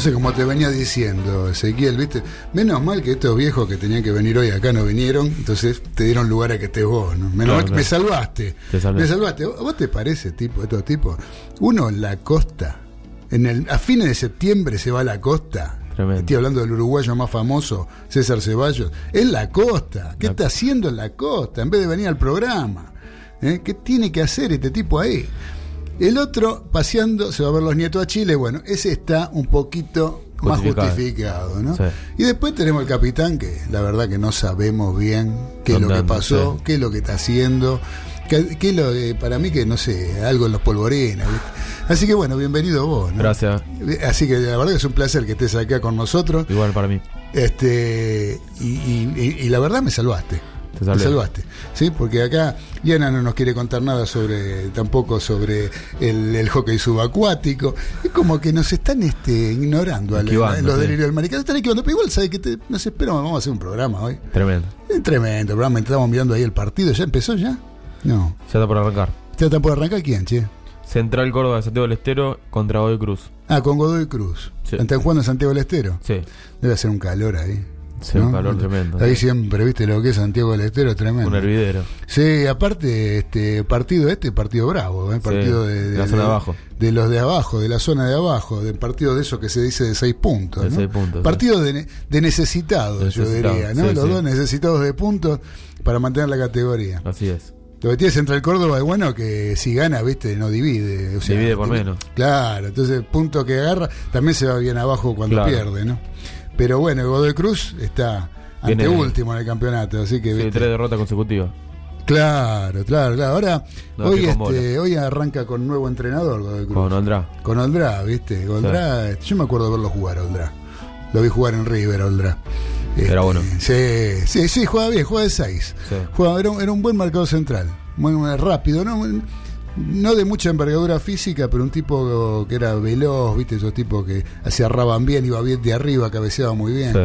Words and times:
Entonces, 0.00 0.14
como 0.14 0.32
te 0.32 0.46
venía 0.46 0.70
diciendo, 0.70 1.50
Ezequiel, 1.50 1.98
¿viste? 1.98 2.22
Menos 2.54 2.82
mal 2.82 3.02
que 3.02 3.10
estos 3.10 3.36
viejos 3.36 3.68
que 3.68 3.76
tenían 3.76 4.02
que 4.02 4.10
venir 4.10 4.38
hoy 4.38 4.48
acá 4.48 4.72
no 4.72 4.82
vinieron, 4.86 5.26
entonces 5.26 5.82
te 5.94 6.04
dieron 6.04 6.26
lugar 6.26 6.52
a 6.52 6.58
que 6.58 6.64
estés 6.64 6.86
vos, 6.86 7.18
¿no? 7.18 7.26
Menos 7.28 7.36
Claro, 7.44 7.54
mal 7.56 7.64
que 7.66 7.74
me 7.74 7.84
salvaste. 7.84 8.56
Te 8.70 8.80
salvé. 8.80 9.02
Me 9.02 9.06
salvaste. 9.06 9.44
¿Vos 9.44 9.60
vos 9.60 9.76
te 9.76 9.88
parece, 9.88 10.32
tipo, 10.32 10.62
estos 10.62 10.86
tipos? 10.86 11.18
Uno 11.60 11.90
en 11.90 12.00
la 12.00 12.16
costa, 12.16 12.80
en 13.30 13.44
el, 13.44 13.68
a 13.68 13.78
fines 13.78 14.08
de 14.08 14.14
septiembre 14.14 14.78
se 14.78 14.90
va 14.90 15.00
a 15.00 15.04
la 15.04 15.20
costa. 15.20 15.78
Tremendo. 15.94 16.20
Estoy 16.20 16.36
hablando 16.36 16.60
del 16.62 16.72
uruguayo 16.72 17.14
más 17.14 17.28
famoso, 17.28 17.86
César 18.08 18.40
Ceballos. 18.40 18.90
En 19.12 19.30
la 19.32 19.50
costa. 19.50 20.16
¿Qué 20.18 20.28
La- 20.28 20.30
está 20.30 20.46
haciendo 20.46 20.88
en 20.88 20.96
la 20.96 21.10
costa? 21.10 21.60
En 21.60 21.68
vez 21.68 21.78
de 21.82 21.86
venir 21.86 22.08
al 22.08 22.16
programa. 22.16 22.90
¿Eh? 23.42 23.60
¿Qué 23.62 23.74
tiene 23.74 24.10
que 24.10 24.22
hacer 24.22 24.50
este 24.50 24.70
tipo 24.70 24.98
ahí? 24.98 25.28
El 26.00 26.18
otro, 26.18 26.64
paseando, 26.72 27.30
se 27.30 27.42
va 27.42 27.50
a 27.50 27.52
ver 27.52 27.62
los 27.62 27.76
nietos 27.76 28.02
a 28.02 28.06
Chile. 28.06 28.34
Bueno, 28.34 28.62
ese 28.66 28.90
está 28.90 29.28
un 29.32 29.46
poquito 29.46 30.24
más 30.42 30.58
Justificado. 30.60 31.62
¿no? 31.62 31.76
Sí. 31.76 31.82
Y 32.18 32.24
después 32.24 32.54
tenemos 32.54 32.82
el 32.82 32.88
capitán, 32.88 33.36
que 33.38 33.60
la 33.70 33.82
verdad 33.82 34.08
que 34.08 34.16
no 34.18 34.32
sabemos 34.32 34.98
bien 34.98 35.36
qué 35.64 35.74
es 35.74 35.80
lo 35.80 35.88
que 35.88 36.02
pasó, 36.02 36.54
sí. 36.56 36.62
qué 36.64 36.74
es 36.74 36.80
lo 36.80 36.90
que 36.90 36.98
está 36.98 37.14
haciendo. 37.14 37.80
qué- 38.30 38.56
qué 38.58 38.70
es 38.70 38.76
lo 38.76 38.92
que- 38.92 39.16
para 39.18 39.38
mí 39.40 39.50
que 39.50 39.66
no 39.66 39.76
sé, 39.76 40.22
algo 40.24 40.46
en 40.46 40.52
los 40.52 40.60
polvorines. 40.60 41.26
Así 41.88 42.06
que 42.06 42.14
bueno, 42.14 42.36
bienvenido 42.36 42.86
vos. 42.86 43.12
¿no? 43.12 43.18
Gracias. 43.18 43.60
Así 44.06 44.28
que 44.28 44.38
la 44.38 44.56
verdad 44.56 44.70
que 44.70 44.76
es 44.76 44.84
un 44.84 44.92
placer 44.92 45.26
que 45.26 45.32
estés 45.32 45.56
acá 45.56 45.80
con 45.80 45.96
nosotros. 45.96 46.46
Igual 46.48 46.70
para 46.72 46.86
mí. 46.86 47.00
Este 47.34 48.40
y, 48.60 48.66
y- 48.68 49.12
y- 49.16 49.46
y 49.46 49.48
la 49.48 49.58
verdad 49.58 49.82
me 49.82 49.90
salvaste. 49.90 50.40
Te 50.78 50.84
salvaste. 50.84 51.42
Sí, 51.74 51.90
porque 51.90 52.22
acá 52.22 52.56
Liana 52.82 53.10
no 53.10 53.20
nos 53.20 53.34
quiere 53.34 53.52
contar 53.54 53.82
nada 53.82 54.06
sobre, 54.06 54.68
tampoco 54.68 55.20
sobre 55.20 55.70
el, 56.00 56.34
el 56.34 56.48
hockey 56.48 56.78
subacuático. 56.78 57.74
Es 58.02 58.10
como 58.10 58.40
que 58.40 58.52
nos 58.52 58.72
están 58.72 59.02
este, 59.02 59.52
ignorando 59.52 60.14
a 60.16 60.22
la- 60.22 60.24
Esquivando, 60.24 60.62
los 60.68 60.74
sí. 60.76 60.80
delirios 60.82 61.06
del 61.06 61.12
maricón. 61.12 61.40
Están 61.40 61.56
esquivando, 61.56 61.82
pero 61.82 61.92
igual 61.96 62.10
sabe 62.10 62.30
que 62.30 62.38
te- 62.38 62.58
nos 62.68 62.86
esperamos, 62.86 63.22
vamos 63.22 63.36
a 63.36 63.38
hacer 63.40 63.52
un 63.52 63.58
programa 63.58 64.00
hoy. 64.00 64.18
Tremendo. 64.32 64.66
Es 64.88 65.02
tremendo, 65.02 65.52
programa, 65.54 65.78
estábamos 65.80 66.08
mirando 66.08 66.34
ahí 66.34 66.42
el 66.42 66.52
partido. 66.52 66.92
¿Ya 66.92 67.04
empezó 67.04 67.34
ya? 67.34 67.58
No. 68.04 68.36
Ya 68.40 68.44
está 68.46 68.66
por 68.66 68.78
arrancar. 68.78 69.10
¿Ya 69.36 69.46
está 69.46 69.60
por 69.60 69.72
arrancar 69.72 70.02
quién, 70.02 70.24
che? 70.24 70.46
Central 70.86 71.30
Córdoba 71.30 71.56
de 71.56 71.62
Santiago 71.62 71.86
del 71.86 71.92
Estero 71.98 72.40
contra 72.50 72.80
Godoy 72.80 72.98
Cruz. 72.98 73.30
Ah, 73.48 73.60
con 73.60 73.76
Godoy 73.78 74.06
Cruz. 74.06 74.52
Sí. 74.64 74.76
¿Están 74.76 75.00
jugando 75.00 75.20
en 75.20 75.24
Santiago 75.26 75.52
del 75.54 75.60
Estero? 75.60 75.98
Sí. 76.02 76.20
Debe 76.60 76.74
hacer 76.74 76.90
un 76.90 76.98
calor 76.98 77.36
ahí. 77.36 77.64
Sí, 78.00 78.18
un 78.18 78.32
calor 78.32 78.56
tremendo. 78.58 78.98
Ahí 79.02 79.14
siempre, 79.16 79.64
viste 79.64 79.86
lo 79.86 80.00
que 80.00 80.10
es 80.10 80.16
Santiago 80.16 80.52
del 80.52 80.62
Estero, 80.62 80.94
tremendo. 80.96 81.28
Un 81.28 81.34
hervidero. 81.34 81.82
Sí, 82.06 82.46
aparte, 82.46 83.18
este 83.18 83.62
partido 83.64 84.08
este, 84.08 84.32
partido 84.32 84.66
bravo, 84.68 85.12
¿eh? 85.12 85.20
partido 85.20 85.66
Sí, 85.66 85.72
de, 85.72 85.90
de 85.90 85.98
la 85.98 86.06
zona 86.06 86.22
de 86.22 86.28
abajo. 86.28 86.56
De 86.78 86.92
los 86.92 87.10
de 87.10 87.18
abajo, 87.18 87.60
de 87.60 87.68
la 87.68 87.78
zona 87.78 88.06
de 88.08 88.14
abajo, 88.14 88.62
del 88.62 88.76
partido 88.78 89.14
de 89.14 89.22
eso 89.22 89.38
que 89.38 89.48
se 89.48 89.62
dice 89.62 89.84
de 89.84 89.94
seis 89.94 90.14
puntos. 90.14 90.62
De 90.64 90.70
¿no? 90.70 90.76
seis 90.76 90.88
puntos, 90.88 91.22
Partido 91.22 91.60
de, 91.60 91.72
ne- 91.74 91.86
de 92.08 92.20
necesitados, 92.20 93.14
yo 93.14 93.28
diría, 93.28 93.74
¿no? 93.74 93.84
los 93.92 94.08
dos 94.08 94.22
necesitados 94.22 94.80
de 94.82 94.94
puntos 94.94 95.40
para 95.84 95.98
mantener 95.98 96.28
la 96.28 96.38
categoría. 96.38 97.02
Así 97.04 97.28
es. 97.28 97.52
Lo 97.82 97.88
que 97.90 97.96
tiene 97.96 98.10
Central 98.10 98.42
Córdoba 98.42 98.76
es 98.76 98.82
bueno 98.82 99.14
que 99.14 99.56
si 99.56 99.74
gana, 99.74 100.02
viste, 100.02 100.36
no 100.36 100.50
divide. 100.50 101.16
O 101.16 101.20
sea, 101.22 101.34
Divide 101.36 101.56
por 101.56 101.66
tiene- 101.68 101.84
menos. 101.84 101.98
Claro, 102.14 102.66
entonces 102.68 103.02
punto 103.10 103.44
que 103.44 103.58
agarra 103.58 103.88
también 104.12 104.34
se 104.34 104.46
va 104.46 104.58
bien 104.58 104.76
abajo 104.76 105.14
cuando 105.14 105.36
Claro. 105.36 105.50
pierde, 105.50 105.84
¿no? 105.86 105.98
Pero 106.60 106.78
bueno, 106.78 107.08
Godoy 107.08 107.32
Cruz 107.34 107.74
está 107.80 108.28
Viene- 108.64 108.84
anteúltimo 108.84 109.32
en 109.32 109.40
el 109.40 109.46
campeonato, 109.46 110.02
así 110.02 110.20
que 110.20 110.30
Sí, 110.30 110.36
viste, 110.36 110.50
tres 110.52 110.68
derrotas 110.68 110.98
consecutivas. 110.98 111.50
Claro, 112.06 112.84
claro, 112.84 113.14
claro. 113.14 113.32
Ahora, 113.34 113.64
No, 113.96 114.06
hoy, 114.06 114.24
este, 114.26 114.78
hoy 114.78 114.94
arranca 114.96 115.46
con 115.46 115.66
nuevo 115.66 115.86
entrenador 115.88 116.42
Godoy 116.42 116.64
Cruz. 116.66 116.74
Con 116.76 116.92
Andrá. 116.92 117.28
Con 117.42 117.58
Oldrá, 117.58 118.02
¿viste? 118.02 118.48
Oldrá, 118.48 119.08
este, 119.10 119.24
yo 119.26 119.36
me 119.36 119.44
acuerdo 119.44 119.66
de 119.66 119.72
verlo 119.72 119.88
jugar, 119.90 120.18
Oldrá. 120.18 120.52
Lo 121.12 121.22
vi 121.22 121.28
jugar 121.28 121.54
en 121.54 121.64
River, 121.66 122.02
Oldrá. 122.02 122.36
Este, 122.96 123.12
Era 123.12 123.20
bueno. 123.22 123.40
Sí, 123.58 124.26
sí, 124.26 124.48
sí, 124.48 124.66
juega 124.66 124.88
bien, 124.88 125.04
juega 125.04 125.24
de 125.24 125.30
6. 125.30 125.74
Sí. 125.88 125.94
era, 126.38 126.50
un- 126.50 126.60
era 126.60 126.72
un 126.72 126.82
buen 126.82 126.96
marcador 126.96 127.26
central. 127.28 127.66
Muy, 127.96 128.12
muy 128.12 128.34
rápido, 128.36 128.84
¿no? 128.84 128.96
No 129.76 130.14
de 130.14 130.24
mucha 130.24 130.50
envergadura 130.50 130.98
física, 131.00 131.48
pero 131.48 131.62
un 131.62 131.70
tipo 131.70 132.44
que 132.48 132.54
era 132.56 132.74
veloz, 132.74 133.36
¿viste? 133.36 133.56
Esos 133.56 133.72
tipos 133.74 134.04
que 134.04 134.24
se 134.48 134.64
arraban 134.64 135.06
bien, 135.06 135.24
iba 135.24 135.40
bien 135.40 135.62
de 135.62 135.72
arriba, 135.72 136.10
cabeceaba 136.10 136.54
muy 136.54 136.72
bien. 136.72 136.92
Sí. 136.92 136.98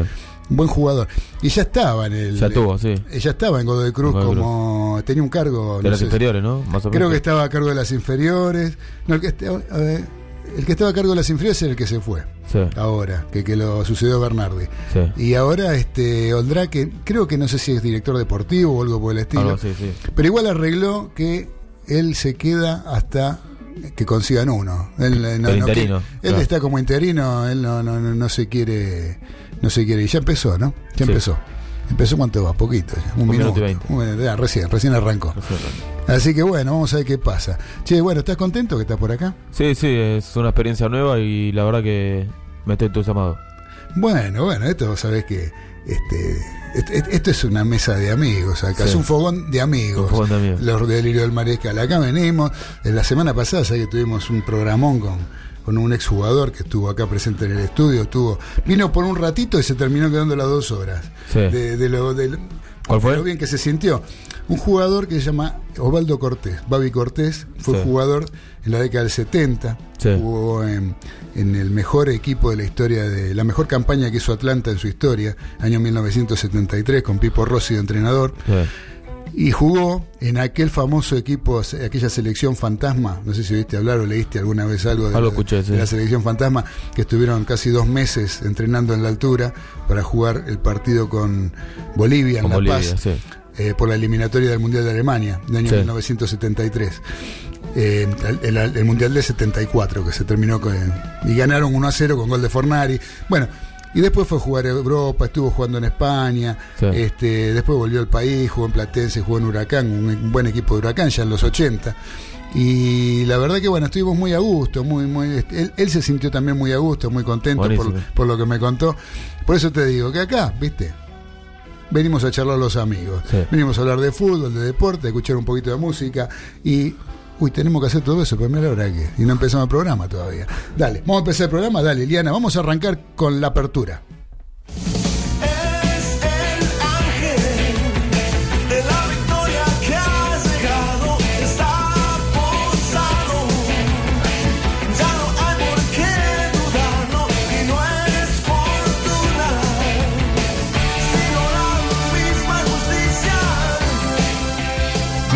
Un 0.50 0.58
buen 0.58 0.70
jugador. 0.70 1.08
Y 1.42 1.50
ya 1.50 1.64
estaba 1.64 2.06
en 2.08 2.14
el. 2.14 2.38
Ya 2.40 2.50
tuvo, 2.50 2.78
sí. 2.78 2.90
eh, 3.12 3.20
Ya 3.20 3.32
estaba 3.32 3.60
en 3.62 3.66
Godoy 3.66 3.92
Cruz 3.92 4.14
Godoy 4.14 4.32
Cruz. 4.34 4.38
como. 4.44 5.02
Tenía 5.06 5.24
un 5.24 5.30
cargo. 5.30 5.78
De 5.78 5.84
no 5.84 5.90
las 5.90 6.00
sé, 6.00 6.06
inferiores, 6.06 6.44
¿no? 6.44 6.62
Más 6.64 6.86
o 6.86 6.90
Creo 6.92 7.02
menos. 7.02 7.12
que 7.12 7.18
estaba 7.18 7.44
a 7.44 7.50
cargo 7.50 7.68
de 7.70 7.76
las 7.76 7.92
inferiores. 7.92 8.78
No, 9.08 9.16
el 9.16 9.22
que, 9.22 9.28
estaba- 9.28 9.62
a 9.72 9.78
ver, 9.78 10.04
el 10.56 10.64
que 10.66 10.72
estaba 10.74 10.92
a 10.92 10.94
cargo 10.94 11.10
de 11.12 11.16
las 11.16 11.30
inferiores 11.32 11.62
es 11.64 11.70
el 11.70 11.76
que 11.76 11.88
se 11.88 12.00
fue. 12.00 12.24
Sí. 12.52 12.60
Ahora, 12.76 13.26
que, 13.32 13.44
que 13.44 13.56
lo 13.56 13.84
sucedió 13.86 14.20
Bernardi. 14.20 14.66
Sí. 14.94 15.00
Y 15.24 15.34
ahora 15.34 15.74
este 15.76 16.32
Oldrá, 16.36 16.68
que 16.70 16.92
creo 17.04 17.28
que 17.28 17.40
no 17.40 17.48
sé 17.48 17.58
si 17.58 17.72
es 17.72 17.82
director 17.82 18.16
deportivo 18.16 18.78
o 18.78 18.84
algo 18.84 19.02
por 19.02 19.14
el 19.14 19.20
estilo. 19.20 19.42
Algo 19.42 19.54
así, 19.56 19.74
sí. 19.76 19.92
Pero 20.16 20.28
igual 20.28 20.46
arregló 20.46 21.12
que 21.16 21.50
él 21.88 22.16
se 22.16 22.36
queda 22.36 22.84
hasta 22.88 23.40
que 23.96 24.06
consigan 24.06 24.50
uno. 24.50 24.90
Él, 25.00 25.24
eh, 25.26 25.38
no- 25.40 25.50
no 25.50 25.56
interino, 25.58 26.00
que- 26.00 26.06
él 26.28 26.34
claro. 26.34 26.42
está 26.42 26.60
como 26.60 26.80
interino, 26.80 27.48
él 27.48 27.62
no, 27.62 27.84
no, 27.84 28.00
no, 28.00 28.16
no 28.16 28.30
se 28.30 28.48
quiere, 28.48 29.20
no 29.62 29.70
se 29.70 29.86
quiere. 29.86 30.04
Y 30.04 30.08
ya 30.08 30.20
empezó, 30.20 30.58
¿no? 30.58 30.74
Ya 30.96 31.06
Sí. 31.06 31.12
empezó. 31.12 31.38
Empezó 31.90 32.18
cuánto 32.18 32.44
va, 32.44 32.54
poquito, 32.54 32.96
un, 33.16 33.24
Un 33.24 33.30
minuto. 33.30 33.54
minuto. 33.62 33.86
Un 33.90 34.00
minuto, 34.00 34.36
recién, 34.38 34.70
recién 34.72 34.94
arrancó. 34.96 35.36
Así 36.08 36.34
que 36.34 36.42
bueno, 36.42 36.72
vamos 36.72 36.92
a 36.94 36.98
ver 36.98 37.06
qué 37.06 37.18
pasa. 37.20 37.60
Che, 37.84 38.02
bueno, 38.02 38.20
¿estás 38.22 38.38
contento 38.38 38.76
que 38.78 38.84
estás 38.84 38.98
por 38.98 39.12
acá? 39.12 39.36
Sí, 39.52 39.76
sí, 39.76 39.88
es 39.90 40.36
una 40.36 40.50
experiencia 40.50 40.90
nueva 40.90 41.20
y 41.20 41.52
la 41.52 41.64
verdad 41.64 41.84
que 41.84 42.28
me 42.66 42.74
estoy 42.74 42.88
entusiasmado. 42.88 43.38
Bueno, 43.98 44.46
bueno, 44.46 44.66
esto 44.66 44.98
sabés 44.98 45.26
que 45.26 45.52
este, 45.86 46.32
est- 46.32 46.42
esto 46.76 47.32
es 47.32 47.44
una 47.44 47.64
mesa 47.64 47.96
de 47.96 48.12
amigos, 48.12 48.64
acá 48.64 48.84
Sí. 48.84 48.90
es 48.90 48.96
un 48.96 49.04
fogón 49.04 49.50
de 49.52 49.62
amigos. 49.62 50.04
Un 50.04 50.10
fogón 50.10 50.30
de 50.30 50.36
amigos. 50.36 50.62
Los 50.62 50.88
delirios 50.88 51.24
del 51.24 51.32
mariscal. 51.32 51.78
Acá 51.80 52.00
venimos, 52.00 52.52
en 52.84 52.96
la 52.96 53.04
semana 53.04 53.34
pasada, 53.34 53.64
sabés 53.64 53.84
que 53.86 53.92
tuvimos 53.92 54.30
un 54.30 54.42
programón 54.44 55.00
con, 55.00 55.18
con 55.64 55.78
un 55.78 55.94
exjugador 55.94 56.52
que 56.52 56.64
estuvo 56.64 56.90
acá 56.90 57.08
presente 57.08 57.46
en 57.46 57.52
el 57.54 57.60
estudio, 57.60 58.04
estuvo, 58.04 58.38
vino 58.66 58.92
por 58.92 59.04
un 59.06 59.16
ratito 59.16 59.60
y 59.60 59.64
se 59.64 59.76
terminó 59.76 60.10
quedando 60.12 60.36
las 60.36 60.48
dos 60.48 60.72
horas. 60.72 61.04
Sí. 61.32 61.40
De, 61.40 61.78
de 61.78 61.90
lo, 61.90 62.14
de 62.14 62.38
¿Cuál 62.88 63.02
fue? 63.02 63.16
lo 63.18 63.24
bien 63.24 63.38
que 63.38 63.48
se 63.48 63.58
sintió. 63.58 64.02
Un 64.48 64.58
jugador 64.58 65.08
que 65.08 65.16
se 65.16 65.22
llama 65.22 65.58
Osvaldo 65.80 66.20
Cortés. 66.20 66.58
Babi 66.70 66.92
Cortés 66.92 67.48
fue 67.58 67.76
Sí. 67.78 67.82
jugador 67.84 68.26
en 68.64 68.72
la 68.72 68.80
década 68.80 69.04
del 69.04 69.12
70. 69.12 69.78
Sí. 69.98 70.10
Jugó 70.20 70.64
en, 70.68 70.96
en 71.36 71.56
el 71.56 71.72
mejor 71.72 72.10
equipo 72.10 72.52
de 72.52 72.58
la 72.58 72.64
historia, 72.64 73.04
de 73.10 73.34
la 73.34 73.44
mejor 73.44 73.68
campaña 73.68 74.12
que 74.12 74.18
hizo 74.18 74.34
Atlanta 74.34 74.70
en 74.70 74.78
su 74.78 74.88
historia, 74.88 75.36
año 75.60 75.80
1973, 75.80 77.02
con 77.02 77.18
Pipo 77.18 77.44
Rossi 77.46 77.74
de 77.74 77.80
entrenador. 77.80 78.36
Sí. 78.46 78.54
Y 79.38 79.52
jugó 79.52 80.06
en 80.22 80.38
aquel 80.38 80.70
famoso 80.70 81.18
equipo, 81.18 81.62
aquella 81.84 82.10
selección 82.10 82.56
fantasma. 82.56 83.20
No 83.26 83.34
sé 83.34 83.44
si 83.44 83.54
oíste 83.54 83.76
hablar 83.76 84.00
o 84.00 84.06
leíste 84.06 84.40
alguna 84.40 84.66
vez 84.66 84.86
algo 84.86 85.10
de, 85.10 85.16
Algo 85.16 85.28
la, 85.28 85.34
escuché, 85.34 85.62
sí. 85.64 85.74
de 85.74 85.78
la 85.80 85.86
selección 85.86 86.24
fantasma, 86.24 86.64
que 86.96 87.02
estuvieron 87.02 87.44
casi 87.44 87.70
dos 87.70 87.86
meses 87.86 88.42
entrenando 88.44 88.94
en 88.94 89.04
la 89.04 89.10
altura 89.10 89.54
para 89.90 90.04
jugar 90.04 90.46
el 90.48 90.58
partido 90.60 91.10
con 91.10 91.52
Bolivia 91.98 92.40
en 92.40 92.50
La 92.50 92.56
Bolivia, 92.56 92.78
Paz 92.92 92.96
sí. 93.02 93.12
eh, 93.58 93.74
por 93.78 93.90
la 93.90 93.96
eliminatoria 93.96 94.50
del 94.52 94.60
Mundial 94.60 94.86
de 94.86 94.92
Alemania, 94.92 95.42
del 95.48 95.58
año 95.58 95.70
Sí. 95.70 95.76
1973. 95.76 97.02
Eh, 97.76 98.08
el, 98.42 98.56
el- 98.58 98.78
el 98.78 98.86
Mundial 98.86 99.14
de 99.14 99.22
74, 99.22 100.06
que 100.06 100.14
se 100.14 100.24
terminó 100.24 100.62
con. 100.62 100.74
Y 101.26 101.36
ganaron 101.36 101.76
1 101.76 101.88
a 101.88 101.92
0 101.92 102.16
con 102.16 102.30
gol 102.30 102.42
de 102.42 102.48
Fornari. 102.48 103.00
Bueno, 103.28 103.48
y 103.96 104.02
después 104.02 104.28
fue 104.28 104.38
a 104.38 104.42
jugar 104.42 104.66
a 104.66 104.70
Europa, 104.70 105.26
estuvo 105.26 105.50
jugando 105.50 105.78
en 105.78 105.86
España. 105.86 106.58
Sí. 106.78 106.86
Este, 106.94 107.54
después 107.54 107.78
volvió 107.78 108.02
al 108.02 108.10
país, 108.10 108.52
jugó 108.52 108.68
en 108.68 108.74
Platense, 108.74 109.22
jugó 109.22 109.38
en 109.38 109.46
Huracán, 109.46 109.90
un, 109.90 110.10
un 110.10 110.32
buen 110.34 110.48
equipo 110.48 110.76
de 110.76 110.80
Huracán 110.80 111.10
ya 111.10 111.24
en 111.24 111.30
los 111.30 111.42
80. 111.44 111.96
Y 112.54 113.26
la 113.26 113.38
verdad 113.38 113.60
que 113.62 113.70
bueno, 113.70 113.86
estuvimos 113.86 114.18
muy 114.18 114.34
a 114.34 114.40
gusto, 114.40 114.84
muy, 114.84 115.06
muy, 115.06 115.44
él, 115.50 115.74
él 115.76 115.90
se 115.90 116.02
sintió 116.02 116.30
también 116.30 116.58
muy 116.58 116.74
a 116.74 116.78
gusto, 116.78 117.10
muy 117.10 117.24
contento 117.24 117.70
por, 117.76 117.94
por 118.14 118.28
lo 118.28 118.38
que 118.38 118.46
me 118.46 118.60
contó. 118.60 118.96
Por 119.46 119.56
eso 119.56 119.72
te 119.72 119.86
digo 119.86 120.12
que 120.12 120.20
acá, 120.20 120.54
viste, 120.60 120.94
venimos 121.90 122.24
a 122.26 122.32
charlar 122.32 122.58
los 122.58 122.76
amigos. 122.76 123.24
Sí. 123.32 123.38
Venimos 123.50 123.78
a 123.78 123.82
hablar 123.82 124.00
de 124.00 124.12
fútbol, 124.12 124.54
de 124.54 124.60
deporte, 124.62 125.08
a 125.08 125.10
escuchar 125.10 125.38
un 125.38 125.46
poquito 125.46 125.70
de 125.70 125.78
música 125.78 126.28
y. 126.64 126.94
Uy, 127.40 127.52
tenemos 127.52 127.82
que 127.82 127.88
hacer 127.88 128.02
todo 128.02 128.22
eso, 128.22 128.38
pero 128.38 128.50
mira 128.50 128.62
la 128.62 128.72
hora 128.72 128.86
que. 128.86 129.10
Y 129.18 129.26
no 129.26 129.34
empezamos 129.34 129.66
el 129.66 129.70
programa 129.70 130.08
todavía. 130.08 130.48
Dale, 130.78 131.02
vamos 131.02 131.18
a 131.18 131.20
empezar 131.20 131.46
el 131.46 131.50
programa. 131.50 131.82
Dale, 131.82 132.06
Liana, 132.06 132.32
vamos 132.32 132.56
a 132.56 132.60
arrancar 132.60 133.00
con 133.16 133.42
la 133.42 133.48
apertura. 133.48 134.02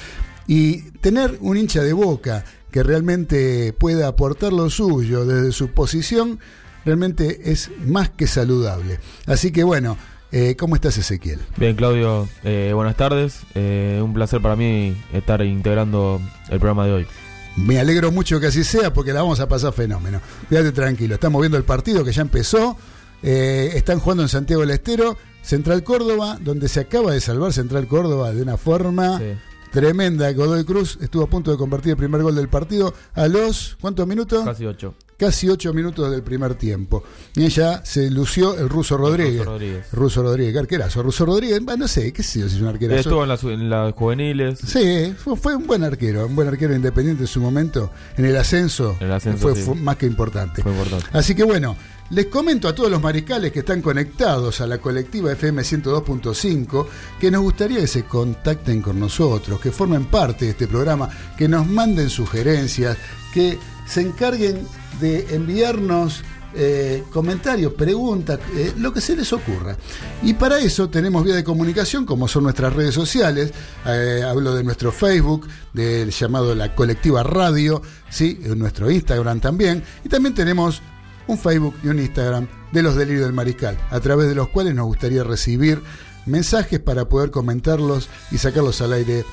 y 0.47 0.91
tener 0.99 1.37
un 1.41 1.57
hincha 1.57 1.81
de 1.81 1.93
boca 1.93 2.45
que 2.71 2.83
realmente 2.83 3.73
pueda 3.73 4.07
aportar 4.07 4.53
lo 4.53 4.69
suyo 4.69 5.25
desde 5.25 5.51
su 5.51 5.69
posición, 5.69 6.39
realmente 6.83 7.51
es 7.51 7.71
más 7.85 8.09
que 8.09 8.27
saludable. 8.27 8.99
Así 9.25 9.51
que 9.51 9.63
bueno, 9.63 9.97
eh, 10.31 10.55
¿cómo 10.57 10.75
estás 10.75 10.97
Ezequiel? 10.97 11.39
Bien, 11.57 11.75
Claudio, 11.75 12.27
buenas 12.43 12.95
tardes. 12.95 13.39
Un 13.55 14.13
placer 14.13 14.41
para 14.41 14.55
mí 14.55 14.95
estar 15.13 15.41
integrando 15.41 16.21
el 16.49 16.59
programa 16.59 16.85
de 16.85 16.91
hoy. 16.91 17.07
Me 17.55 17.79
alegro 17.79 18.11
mucho 18.11 18.39
que 18.39 18.47
así 18.47 18.63
sea 18.63 18.93
porque 18.93 19.13
la 19.13 19.21
vamos 19.21 19.39
a 19.39 19.47
pasar 19.47 19.71
fenómeno. 19.71 20.19
Quédate 20.49 20.73
tranquilo, 20.73 21.15
estamos 21.15 21.41
viendo 21.41 21.57
el 21.57 21.63
partido 21.63 22.03
que 22.03 22.11
ya 22.11 22.21
empezó. 22.21 22.77
Eh, 23.23 23.71
están 23.75 23.99
jugando 23.99 24.23
en 24.23 24.29
Santiago 24.29 24.61
del 24.61 24.71
Estero, 24.71 25.17
Central 25.41 25.83
Córdoba, 25.83 26.37
donde 26.41 26.67
se 26.69 26.79
acaba 26.79 27.11
de 27.11 27.21
salvar 27.21 27.53
Central 27.53 27.87
Córdoba 27.87 28.31
de 28.33 28.41
una 28.41 28.57
forma 28.57 29.19
Sí. 29.19 29.25
tremenda. 29.71 30.31
Godoy 30.33 30.63
Cruz 30.63 30.97
estuvo 31.01 31.23
a 31.23 31.27
punto 31.27 31.51
de 31.51 31.57
convertir 31.57 31.91
el 31.91 31.97
primer 31.97 32.21
gol 32.21 32.35
del 32.35 32.47
partido 32.49 32.93
a 33.13 33.27
los, 33.27 33.77
¿cuántos 33.81 34.07
minutos? 34.07 34.43
Casi 34.45 34.65
ocho. 34.65 34.95
Casi 35.17 35.47
ocho 35.47 35.73
minutos 35.73 36.11
del 36.11 36.23
primer 36.23 36.55
tiempo. 36.55 37.03
Y 37.37 37.45
ella 37.45 37.85
se 37.85 38.09
lució 38.11 38.57
el 38.57 38.67
ruso 38.67 38.97
Rodríguez. 38.97 39.39
Ruso 39.39 39.51
Rodríguez. 39.51 39.85
Ruso 39.93 40.23
Rodríguez, 40.23 40.57
arquerazo. 40.57 41.03
Ruso 41.03 41.25
Rodríguez, 41.25 41.63
bah, 41.63 41.77
no 41.77 41.87
sé, 41.87 42.11
qué 42.11 42.21
sé 42.21 42.39
yo 42.41 42.49
si 42.49 42.55
es 42.57 42.61
un 42.61 42.67
arquerazo. 42.67 42.99
Estuvo 42.99 43.23
en 43.23 43.29
las, 43.29 43.43
en 43.45 43.69
las 43.69 43.93
juveniles. 43.93 44.59
Sí, 44.59 45.13
fue, 45.17 45.37
fue 45.37 45.55
un 45.55 45.67
buen 45.67 45.83
arquero, 45.85 46.25
un 46.25 46.35
buen 46.35 46.49
arquero 46.49 46.75
independiente 46.75 47.23
en 47.23 47.27
su 47.27 47.39
momento. 47.39 47.91
En 48.17 48.25
el 48.25 48.35
ascenso, 48.35 48.97
En 48.99 49.07
el 49.07 49.13
ascenso, 49.13 49.39
fue, 49.41 49.55
sí. 49.55 49.61
fue 49.61 49.75
más 49.75 49.95
que 49.95 50.05
importante. 50.05 50.61
Fue 50.61 50.73
importante. 50.73 51.05
Así 51.13 51.33
que 51.33 51.45
bueno, 51.45 51.77
les 52.09 52.27
comento 52.27 52.67
a 52.67 52.75
todos 52.75 52.91
los 52.91 53.01
mariscales 53.01 53.51
que 53.51 53.59
están 53.59 53.81
conectados 53.81 54.61
a 54.61 54.67
la 54.67 54.77
colectiva 54.77 55.31
FM 55.31 55.61
102.5 55.63 56.85
que 57.19 57.31
nos 57.31 57.41
gustaría 57.41 57.79
que 57.79 57.87
se 57.87 58.05
contacten 58.05 58.81
con 58.81 58.99
nosotros, 58.99 59.59
que 59.59 59.71
formen 59.71 60.05
parte 60.05 60.45
de 60.45 60.51
este 60.51 60.67
programa, 60.67 61.09
que 61.37 61.47
nos 61.47 61.65
manden 61.67 62.09
sugerencias, 62.09 62.97
que 63.33 63.57
se 63.87 64.01
encarguen 64.01 64.67
de 64.99 65.35
enviarnos 65.35 66.23
eh, 66.57 67.03
comentarios, 67.11 67.73
preguntas, 67.73 68.39
eh, 68.55 68.73
lo 68.77 68.93
que 68.93 69.01
se 69.01 69.13
les 69.13 69.33
ocurra. 69.33 69.75
Y 70.23 70.35
para 70.35 70.57
eso 70.59 70.89
tenemos 70.89 71.25
vía 71.25 71.35
de 71.35 71.43
comunicación, 71.43 72.05
como 72.05 72.29
son 72.29 72.43
nuestras 72.43 72.71
redes 72.71 72.95
sociales. 72.95 73.51
Eh, 73.85 74.23
hablo 74.25 74.55
de 74.55 74.63
nuestro 74.63 74.93
Facebook, 74.93 75.49
del 75.73 76.11
llamado 76.11 76.55
La 76.55 76.73
Colectiva 76.73 77.23
Radio, 77.23 77.81
¿sí? 78.09 78.39
nuestro 78.55 78.89
Instagram 78.89 79.41
también. 79.41 79.83
Y 80.05 80.07
también 80.07 80.33
tenemos 80.33 80.81
un 81.27 81.37
Facebook 81.37 81.75
y 81.83 81.87
un 81.87 81.99
Instagram 81.99 82.47
de 82.71 82.83
los 82.83 82.95
Delirios 82.95 83.25
del 83.25 83.33
Mariscal, 83.33 83.77
a 83.89 83.99
través 83.99 84.27
de 84.27 84.35
los 84.35 84.49
cuales 84.49 84.75
nos 84.75 84.85
gustaría 84.85 85.23
recibir 85.23 85.81
mensajes 86.25 86.79
para 86.79 87.05
poder 87.05 87.31
comentarlos 87.31 88.09
y 88.31 88.37
sacarlos 88.37 88.81
al 88.81 88.93
aire 88.93 89.25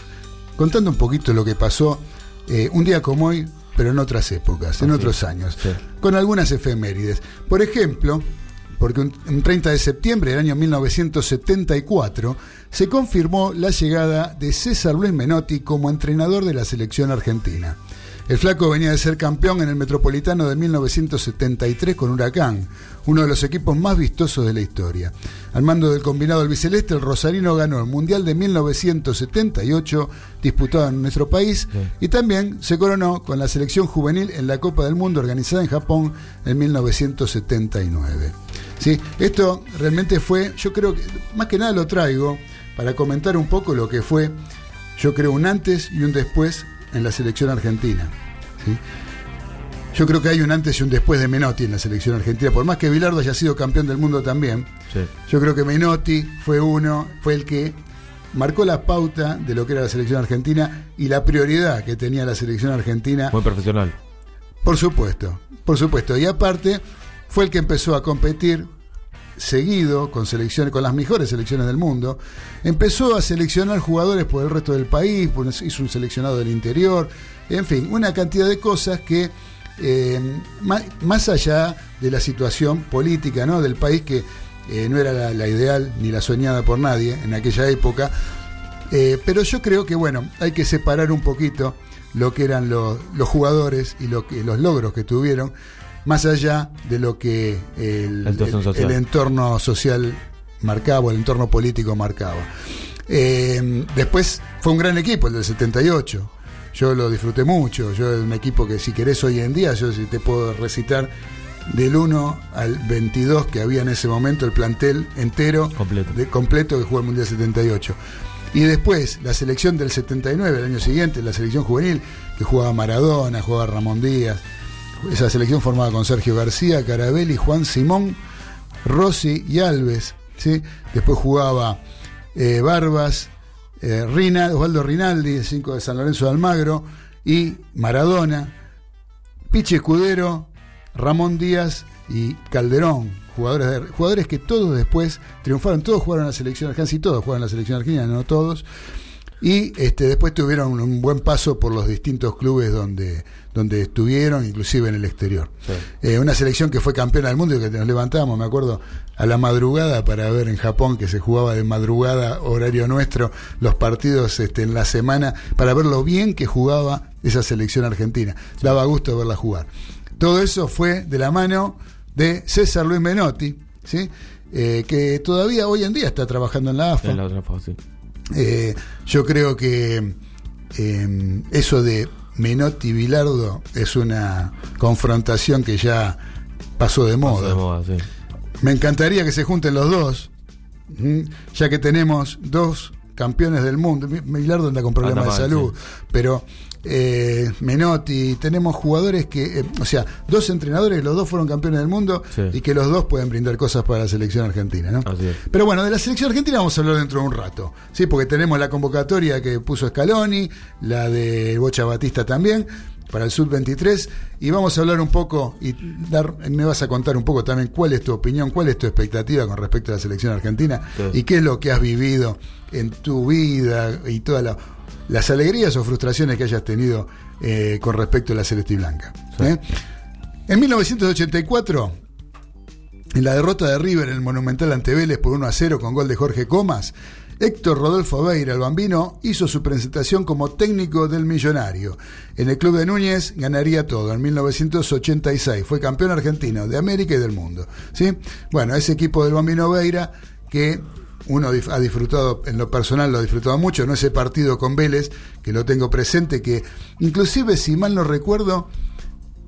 contando 0.56 0.92
un 0.92 0.96
poquito 0.96 1.34
lo 1.34 1.44
que 1.44 1.56
pasó 1.56 2.00
eh, 2.48 2.70
un 2.72 2.84
día 2.84 3.02
como 3.02 3.28
hoy, 3.28 3.48
pero 3.76 3.90
en 3.90 3.98
otras 3.98 4.32
épocas, 4.32 4.82
en 4.84 4.92
otros 4.92 5.24
años, 5.24 5.58
sí. 5.62 5.70
con 6.00 6.14
algunas 6.14 6.52
efemérides. 6.52 7.22
Por 7.50 7.64
ejemplo, 7.64 8.22
porque 8.78 9.02
un, 9.02 9.14
un 9.28 9.42
30 9.42 9.72
de 9.72 9.80
septiembre 9.80 10.32
del 10.32 10.42
año 10.42 10.56
1974 10.56 12.38
se 12.70 12.88
confirmó 12.88 13.52
la 13.52 13.72
llegada 13.72 14.36
de 14.40 14.54
César 14.54 14.94
Luis 14.94 15.14
Menotti 15.14 15.62
como 15.62 15.90
entrenador 15.90 16.46
de 16.46 16.54
la 16.54 16.64
selección 16.64 17.10
argentina. 17.10 17.76
El 18.30 18.38
flaco 18.38 18.70
venía 18.70 18.90
de 18.92 18.98
ser 18.98 19.18
campeón 19.18 19.62
en 19.62 19.68
el 19.70 19.76
Metropolitano 19.76 20.48
de 20.48 20.56
1973 20.56 21.94
con 21.96 22.10
Huracán, 22.10 22.68
uno 23.06 23.22
de 23.22 23.28
los 23.28 23.44
equipos 23.44 23.76
más 23.76 23.98
vistosos 23.98 24.46
de 24.46 24.54
la 24.54 24.62
historia. 24.62 25.12
Al 25.54 25.62
mando 25.64 25.92
del 25.92 26.02
combinado 26.02 26.40
albiceleste, 26.40 26.94
el 26.94 27.02
Rosarino 27.02 27.54
ganó 27.56 27.80
el 27.80 27.86
Mundial 27.86 28.24
de 28.24 28.34
1978, 28.34 30.10
disputado 30.42 30.88
en 30.88 31.02
nuestro 31.02 31.30
país, 31.30 31.68
Sí. 31.70 31.80
y 32.00 32.08
también 32.08 32.64
se 32.64 32.78
coronó 32.78 33.24
con 33.24 33.40
la 33.40 33.50
selección 33.50 33.88
juvenil 33.88 34.32
en 34.32 34.48
la 34.48 34.58
Copa 34.60 34.86
del 34.86 34.96
Mundo 34.96 35.20
organizada 35.20 35.62
en 35.62 35.68
Japón 35.70 36.14
en 36.46 36.58
1979. 36.58 38.32
¿Sí? 38.80 39.00
Esto 39.20 39.64
realmente 39.80 40.22
fue, 40.22 40.54
yo 40.58 40.72
creo 40.72 40.96
que, 40.96 41.02
más 41.36 41.48
que 41.48 41.58
nada 41.58 41.74
lo 41.74 41.88
traigo 41.88 42.38
para 42.78 42.96
comentar 42.96 43.36
un 43.36 43.48
poco 43.48 43.76
lo 43.76 43.90
que 43.90 44.02
fue, 44.02 44.32
yo 44.98 45.14
creo, 45.14 45.32
un 45.34 45.46
antes 45.46 45.92
y 45.92 46.04
un 46.04 46.14
después 46.14 46.66
en 46.94 47.04
la 47.04 47.12
selección 47.12 47.50
argentina. 47.50 48.08
¿sí? 48.66 48.78
Yo 49.96 50.08
creo 50.08 50.22
que 50.22 50.30
hay 50.30 50.42
un 50.42 50.52
antes 50.52 50.80
y 50.80 50.84
un 50.84 50.90
después 50.90 51.20
de 51.20 51.28
Menotti 51.28 51.66
en 51.66 51.72
la 51.72 51.78
selección 51.80 52.16
argentina, 52.16 52.50
por 52.52 52.66
más 52.66 52.78
que 52.78 52.90
Bilardo 52.90 53.20
haya 53.20 53.34
sido 53.34 53.56
campeón 53.56 53.86
del 53.86 53.98
mundo 53.98 54.24
también. 54.24 54.66
Sí. 54.92 55.02
Yo 55.30 55.40
creo 55.40 55.54
que 55.54 55.64
Menotti 55.64 56.24
fue 56.44 56.60
uno, 56.60 57.08
fue 57.22 57.36
el 57.36 57.46
que 57.46 57.74
marcó 58.34 58.66
la 58.66 58.84
pauta 58.88 59.36
de 59.36 59.54
lo 59.54 59.68
que 59.68 59.74
era 59.74 59.84
la 59.84 59.90
selección 59.90 60.20
argentina 60.20 60.86
y 60.98 61.08
la 61.10 61.24
prioridad 61.24 61.84
que 61.84 61.96
tenía 61.96 62.26
la 62.26 62.34
selección 62.34 62.72
argentina 62.72 63.30
Muy 63.32 63.44
profesional. 63.44 63.94
por 64.64 64.78
supuesto, 64.78 65.40
por 65.64 65.78
supuesto. 65.78 66.18
Y 66.18 66.26
aparte, 66.26 66.82
fue 67.28 67.44
el 67.44 67.50
que 67.52 67.60
empezó 67.60 67.96
a 67.96 68.02
competir 68.02 68.66
seguido 69.38 70.12
con 70.12 70.26
selecciones, 70.26 70.72
con 70.72 70.84
las 70.84 70.94
mejores 70.94 71.30
selecciones 71.30 71.68
del 71.68 71.78
mundo. 71.78 72.18
Empezó 72.64 73.16
a 73.16 73.22
seleccionar 73.22 73.80
jugadores 73.80 74.26
por 74.26 74.44
el 74.44 74.50
resto 74.50 74.74
del 74.74 74.86
país, 74.86 75.30
pues 75.34 75.62
hizo 75.62 75.84
un 75.84 75.90
seleccionado 75.90 76.38
del 76.38 76.50
interior, 76.50 77.10
en 77.50 77.66
fin, 77.66 77.88
una 77.92 78.14
cantidad 78.14 78.48
de 78.48 78.60
cosas 78.60 79.02
que 79.02 79.30
eh, 79.80 80.20
más, 80.62 81.30
allá 81.30 81.76
de 82.00 82.12
la 82.12 82.20
situación 82.20 82.84
política 82.84 83.46
¿no? 83.46 83.62
del 83.62 83.76
país 83.76 84.04
que 84.04 84.24
eh, 84.70 84.88
no 84.88 84.98
era 84.98 85.34
la, 85.34 85.48
ideal 85.48 85.92
ni 86.00 86.12
la 86.12 86.22
soñada 86.22 86.62
por 86.64 86.80
nadie 86.80 87.18
en 87.24 87.34
aquella 87.34 87.68
época, 87.68 88.12
eh, 88.92 89.20
pero 89.26 89.42
yo 89.42 89.62
creo 89.62 89.86
que 89.86 89.96
bueno, 89.96 90.30
hay 90.40 90.52
que 90.52 90.64
separar 90.64 91.12
un 91.12 91.22
poquito 91.22 91.76
lo 92.14 92.34
que 92.34 92.44
eran 92.44 92.70
los, 92.70 93.00
los 93.16 93.28
jugadores 93.28 93.96
y 94.00 94.08
lo 94.08 94.28
que, 94.28 94.44
los 94.44 94.60
logros 94.60 94.94
que 94.94 95.04
tuvieron, 95.04 95.52
más 96.06 96.26
allá 96.26 96.70
de 96.90 97.00
lo 97.00 97.18
que 97.18 97.58
el, 97.78 98.28
entorno 98.92 99.60
social 99.60 100.14
marcaba, 100.62 101.12
el 101.12 101.18
entorno 101.18 101.50
político 101.50 101.96
marcaba. 101.96 102.42
Eh, 103.08 103.86
después 103.96 104.42
fue 104.62 104.72
un 104.72 104.78
gran 104.78 104.98
equipo, 104.98 105.28
el 105.28 105.34
del 105.34 105.44
78. 105.44 106.30
Yo 106.74 106.96
lo 106.96 107.10
disfruté 107.10 107.44
mucho. 107.44 107.94
Yo 107.94 108.10
un 108.22 108.34
equipo 108.34 108.68
que 108.68 108.80
si 108.80 108.92
querés 108.94 109.24
hoy 109.24 109.40
en 109.40 109.54
día, 109.54 109.74
yo 109.74 109.92
si 109.92 110.06
te 110.06 110.20
puedo 110.20 110.54
recitar 110.54 111.10
del 111.74 111.96
1 111.96 112.40
al 112.54 112.78
22 112.90 113.48
que 113.48 113.62
había 113.62 113.84
en 113.84 113.90
ese 113.90 114.08
momento 114.08 114.46
el 114.46 114.52
plantel 114.52 115.08
entero 115.16 115.72
Completo. 115.78 116.12
de 116.14 116.28
completo 116.28 116.78
que 116.78 116.84
jugó 116.84 117.00
el 117.00 117.06
Mundial 117.06 117.28
78. 117.28 117.96
Y 118.56 118.62
después, 118.62 119.20
la 119.24 119.34
selección 119.34 119.78
del 119.78 119.90
79, 119.90 120.60
el 120.60 120.66
año 120.66 120.80
siguiente, 120.80 121.24
la 121.24 121.34
selección 121.34 121.64
juvenil, 121.64 122.02
que 122.38 122.44
jugaba 122.44 122.72
Maradona, 122.72 123.42
jugaba 123.42 123.66
Ramón 123.66 124.00
Díaz. 124.00 124.40
Esa 125.12 125.30
selección 125.30 125.62
formada 125.62 125.92
con 125.92 126.06
Sergio 126.06 126.36
García, 126.36 126.86
Carabelli, 126.86 127.36
Juan 127.36 127.66
Simón, 127.66 128.16
Rossi 128.86 129.46
y 129.48 129.60
Alves. 129.60 130.16
¿sí? 130.38 130.62
Después 130.94 131.18
jugaba 131.20 131.80
eh, 132.36 132.62
Barbas, 132.62 133.30
eh, 133.82 134.06
Rina- 134.08 134.54
Osvaldo 134.54 134.82
Rinaldi, 134.82 135.36
el 135.38 135.46
5 135.46 135.76
de 135.76 135.82
San 135.82 135.98
Lorenzo 135.98 136.26
de 136.26 136.32
Almagro, 136.32 136.84
y 137.26 137.58
Maradona, 137.76 138.54
Pichi 139.52 139.76
Escudero, 139.76 140.48
Ramón 140.96 141.38
Díaz 141.38 141.86
y 142.10 142.34
Calderón, 142.50 143.12
jugadores, 143.36 143.92
jugadores 143.92 144.28
que 144.28 144.40
todos 144.40 144.76
después 144.76 145.20
triunfaron, 145.44 145.82
todos 145.84 146.02
jugaron 146.02 146.24
en 146.26 146.28
la 146.32 146.34
selección 146.34 146.70
argentina, 146.70 146.86
casi 146.86 147.00
todos 147.00 147.24
jugaron 147.24 147.42
en 147.42 147.46
la 147.46 147.50
selección 147.50 147.78
argentina, 147.80 148.08
no 148.08 148.24
todos, 148.24 148.66
y 149.42 149.74
este, 149.82 150.06
después 150.08 150.34
tuvieron 150.34 150.80
un 150.80 151.02
buen 151.02 151.20
paso 151.20 151.60
por 151.60 151.74
los 151.74 151.88
distintos 151.88 152.36
clubes 152.38 152.72
donde, 152.72 153.24
donde 153.54 153.82
estuvieron, 153.82 154.46
inclusive 154.46 154.90
en 154.90 154.96
el 154.96 155.06
exterior. 155.06 155.50
Sí. 155.66 155.74
Eh, 156.02 156.20
una 156.20 156.34
selección 156.34 156.70
que 156.70 156.80
fue 156.80 156.94
campeona 156.94 157.28
del 157.28 157.38
mundo 157.38 157.56
y 157.56 157.60
que 157.60 157.70
nos 157.70 157.86
levantábamos, 157.88 158.38
me 158.38 158.46
acuerdo, 158.46 158.82
a 159.16 159.26
la 159.26 159.38
madrugada 159.38 160.04
para 160.06 160.30
ver 160.32 160.48
en 160.48 160.58
Japón 160.58 160.98
que 160.98 161.08
se 161.08 161.20
jugaba 161.20 161.54
de 161.54 161.64
madrugada, 161.64 162.42
horario 162.42 162.88
nuestro, 162.88 163.32
los 163.60 163.76
partidos 163.76 164.40
este, 164.40 164.64
en 164.64 164.74
la 164.74 164.86
semana, 164.86 165.34
para 165.56 165.74
ver 165.74 165.86
lo 165.86 166.04
bien 166.04 166.34
que 166.34 166.46
jugaba 166.46 167.12
esa 167.22 167.44
selección 167.44 167.86
argentina. 167.86 168.36
Daba 168.62 168.86
gusto 168.86 169.18
verla 169.18 169.36
jugar. 169.36 169.68
Todo 170.18 170.42
eso 170.42 170.68
fue 170.68 171.04
de 171.04 171.20
la 171.20 171.32
mano 171.32 171.78
de 172.16 172.44
César 172.46 172.86
Luis 172.86 173.02
Menotti, 173.02 173.58
¿sí? 173.84 174.10
Eh, 174.52 174.84
que 174.88 175.20
todavía 175.20 175.68
hoy 175.68 175.84
en 175.84 175.94
día 175.94 176.08
está 176.08 176.26
trabajando 176.28 176.72
en 176.72 176.78
la 176.78 176.94
AFA. 176.94 177.12
En 177.12 177.18
la 177.18 177.26
otra 177.26 177.42
fase. 177.42 177.76
Eh, 178.36 178.76
yo 179.06 179.26
creo 179.26 179.56
que 179.58 180.14
eh, 180.78 181.44
eso 181.52 181.82
de 181.84 182.08
Menotti 182.38 182.90
y 182.90 182.94
Bilardo 182.94 183.62
es 183.76 183.96
una 183.96 184.54
confrontación 184.78 185.64
que 185.64 185.78
ya 185.78 186.18
pasó 186.78 187.06
de 187.06 187.18
moda. 187.18 187.42
Paso 187.42 187.48
de 187.48 187.56
moda, 187.56 187.84
sí. 187.86 187.98
Me 188.62 188.72
encantaría 188.72 189.24
que 189.24 189.32
se 189.32 189.44
junten 189.44 189.74
los 189.74 189.90
dos, 189.90 190.32
ya 191.54 191.70
que 191.70 191.80
tenemos 191.80 192.40
dos 192.42 192.94
campeones 193.16 193.64
del 193.64 193.78
mundo. 193.78 194.08
Bilardo 194.08 194.70
anda 194.70 194.82
con 194.82 194.94
problemas 194.94 195.26
Anda 195.26 195.36
de 195.36 195.42
salud, 195.42 195.74
sí. 195.74 196.06
pero 196.12 196.44
eh, 196.84 197.50
Menotti, 197.62 198.36
tenemos 198.36 198.76
jugadores 198.76 199.28
que, 199.28 199.60
eh, 199.60 199.66
o 199.80 199.86
sea, 199.86 200.06
dos 200.28 200.50
entrenadores, 200.50 201.04
los 201.04 201.16
dos 201.16 201.30
fueron 201.30 201.48
campeones 201.48 201.80
del 201.80 201.88
mundo 201.88 202.24
Sí. 202.36 202.42
y 202.54 202.62
que 202.62 202.74
los 202.74 202.88
dos 202.90 203.06
pueden 203.06 203.30
brindar 203.30 203.56
cosas 203.58 203.84
para 203.84 204.04
la 204.04 204.08
selección 204.08 204.46
argentina, 204.46 204.92
¿no? 204.92 205.02
Pero 205.52 205.66
bueno, 205.66 205.84
de 205.84 205.90
la 205.92 206.00
selección 206.00 206.30
argentina 206.32 206.58
vamos 206.58 206.78
a 206.78 206.82
hablar 206.82 206.98
dentro 206.98 207.22
de 207.22 207.26
un 207.28 207.32
rato, 207.34 207.74
¿sí? 207.92 208.06
Porque 208.08 208.26
tenemos 208.26 208.60
la 208.60 208.70
convocatoria 208.70 209.42
que 209.42 209.60
puso 209.60 209.88
Scaloni, 209.88 210.50
la 210.82 211.10
de 211.10 211.58
Bocha 211.58 211.86
Batista 211.86 212.26
también, 212.26 212.68
para 213.14 213.24
el 213.26 213.32
Sub-23, 213.32 214.10
y 214.42 214.50
vamos 214.50 214.78
a 214.78 214.82
hablar 214.82 215.00
un 215.00 215.08
poco, 215.08 215.56
y 215.62 215.74
dar, 216.10 216.34
me 216.50 216.66
vas 216.66 216.82
a 216.82 216.88
contar 216.90 217.16
un 217.16 217.24
poco 217.24 217.44
también 217.46 217.70
cuál 217.70 217.94
es 217.94 218.02
tu 218.02 218.12
opinión, 218.12 218.50
cuál 218.50 218.68
es 218.68 218.78
tu 218.78 218.88
expectativa 218.88 219.48
con 219.48 219.56
respecto 219.56 219.92
a 219.92 219.96
la 219.96 220.02
selección 220.02 220.34
argentina, 220.34 220.82
Sí. 220.98 221.04
y 221.20 221.24
qué 221.24 221.38
es 221.38 221.44
lo 221.44 221.60
que 221.60 221.72
has 221.72 221.80
vivido 221.80 222.38
en 222.72 222.90
tu 222.90 223.28
vida, 223.28 224.02
y 224.08 224.20
todas 224.22 224.44
la- 224.44 224.58
las 225.08 225.30
alegrías 225.30 225.76
o 225.78 225.84
frustraciones 225.84 226.38
que 226.38 226.44
hayas 226.44 226.66
tenido 226.66 227.08
eh, 227.42 227.78
con 227.82 227.96
respecto 227.96 228.34
a 228.34 228.36
la 228.38 228.44
Celeste 228.44 228.76
Blanca. 228.78 229.12
Sí. 229.38 229.44
¿eh? 229.46 229.60
En 230.48 230.60
1984, 230.60 231.92
en 233.16 233.24
la 233.24 233.34
derrota 233.36 233.68
de 233.68 233.78
River 233.78 234.10
en 234.10 234.16
el 234.16 234.22
Monumental 234.22 234.72
ante 234.72 234.96
Vélez 234.96 235.20
por 235.20 235.34
1 235.34 235.46
a 235.46 235.52
0 235.52 235.80
con 235.80 235.94
gol 235.94 236.08
de 236.08 236.16
Jorge 236.16 236.48
Comas, 236.48 236.94
Héctor 237.40 237.80
Rodolfo 237.80 238.24
Beira, 238.24 238.54
el 238.54 238.60
bambino, 238.60 239.20
hizo 239.24 239.48
su 239.48 239.62
presentación 239.62 240.24
como 240.24 240.52
técnico 240.52 241.08
del 241.08 241.26
Millonario. 241.26 241.98
En 242.36 242.50
el 242.50 242.58
club 242.58 242.78
de 242.78 242.86
Núñez 242.86 243.34
ganaría 243.36 243.86
todo 243.88 244.14
en 244.14 244.22
1986. 244.22 245.66
Fue 245.66 245.80
campeón 245.80 246.12
argentino 246.12 246.68
de 246.68 246.78
América 246.78 247.16
y 247.16 247.20
del 247.20 247.32
mundo. 247.32 247.68
¿sí? 247.94 248.18
Bueno, 248.52 248.76
ese 248.76 248.94
equipo 248.94 249.24
del 249.24 249.34
bambino 249.34 249.70
Beira 249.70 250.12
que 250.50 250.82
uno 251.28 251.50
ha 251.50 251.80
disfrutado, 251.80 252.42
en 252.46 252.58
lo 252.58 252.70
personal 252.70 253.12
lo 253.12 253.20
ha 253.20 253.22
disfrutado 253.22 253.58
mucho, 253.58 253.86
no 253.86 253.94
ese 253.94 254.12
partido 254.12 254.58
con 254.58 254.76
Vélez, 254.76 255.10
que 255.42 255.54
lo 255.54 255.66
tengo 255.66 255.90
presente, 255.90 256.42
que 256.42 256.64
inclusive 257.00 257.56
si 257.58 257.78
mal 257.78 257.96
no 257.96 258.04
recuerdo, 258.04 258.68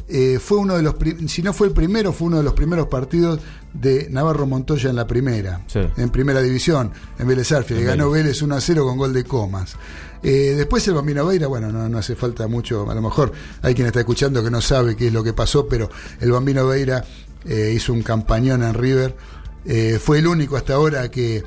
eh, 0.08 0.40
fue 0.40 0.58
uno 0.60 0.76
de 0.76 0.84
los, 0.84 0.96
si 1.28 1.42
no 1.42 1.52
fue 1.54 1.68
el 1.68 1.74
primero, 1.74 2.14
fue 2.14 2.28
uno 2.28 2.38
de 2.38 2.44
los 2.44 2.54
primeros 2.54 2.88
partidos 2.88 3.40
de 3.74 4.08
Navarro 4.10 4.46
Montoya 4.46 4.90
en 4.90 4.96
la 4.96 5.08
primera, 5.08 5.62
Sí. 5.68 5.80
en 5.98 6.10
primera 6.10 6.42
división, 6.42 6.92
en 7.20 7.28
Vélez 7.28 7.52
En 7.52 7.86
ganó 7.86 8.10
Vélez. 8.12 8.26
Vélez 8.26 8.42
1 8.42 8.56
a 8.56 8.62
0 8.62 8.86
con 8.86 8.98
gol 8.98 9.14
de 9.14 9.24
Comas. 9.24 9.76
Eh, 10.24 10.54
después 10.56 10.88
el 10.88 10.94
Bambino 10.96 11.26
Beira, 11.26 11.48
bueno, 11.48 11.72
no, 11.72 11.88
no 11.90 11.98
hace 11.98 12.16
falta 12.16 12.48
mucho, 12.48 12.90
a 12.90 12.96
lo 12.96 13.02
mejor 13.02 13.32
hay 13.62 13.74
quien 13.76 13.88
está 13.88 14.00
escuchando 14.00 14.44
que 14.44 14.50
no 14.52 14.62
sabe 14.62 14.96
qué 14.96 15.08
es 15.08 15.14
lo 15.14 15.24
que 15.24 15.34
pasó, 15.34 15.68
pero 15.68 15.90
el 16.20 16.32
Bambino 16.32 16.66
Beira 16.68 17.04
eh, 17.44 17.74
hizo 17.76 17.92
un 17.94 18.02
campañón 18.02 18.64
en 18.64 18.74
River, 18.74 19.16
fue 20.00 20.20
el 20.20 20.28
único 20.28 20.56
hasta 20.58 20.76
ahora 20.76 21.10
que 21.10 21.44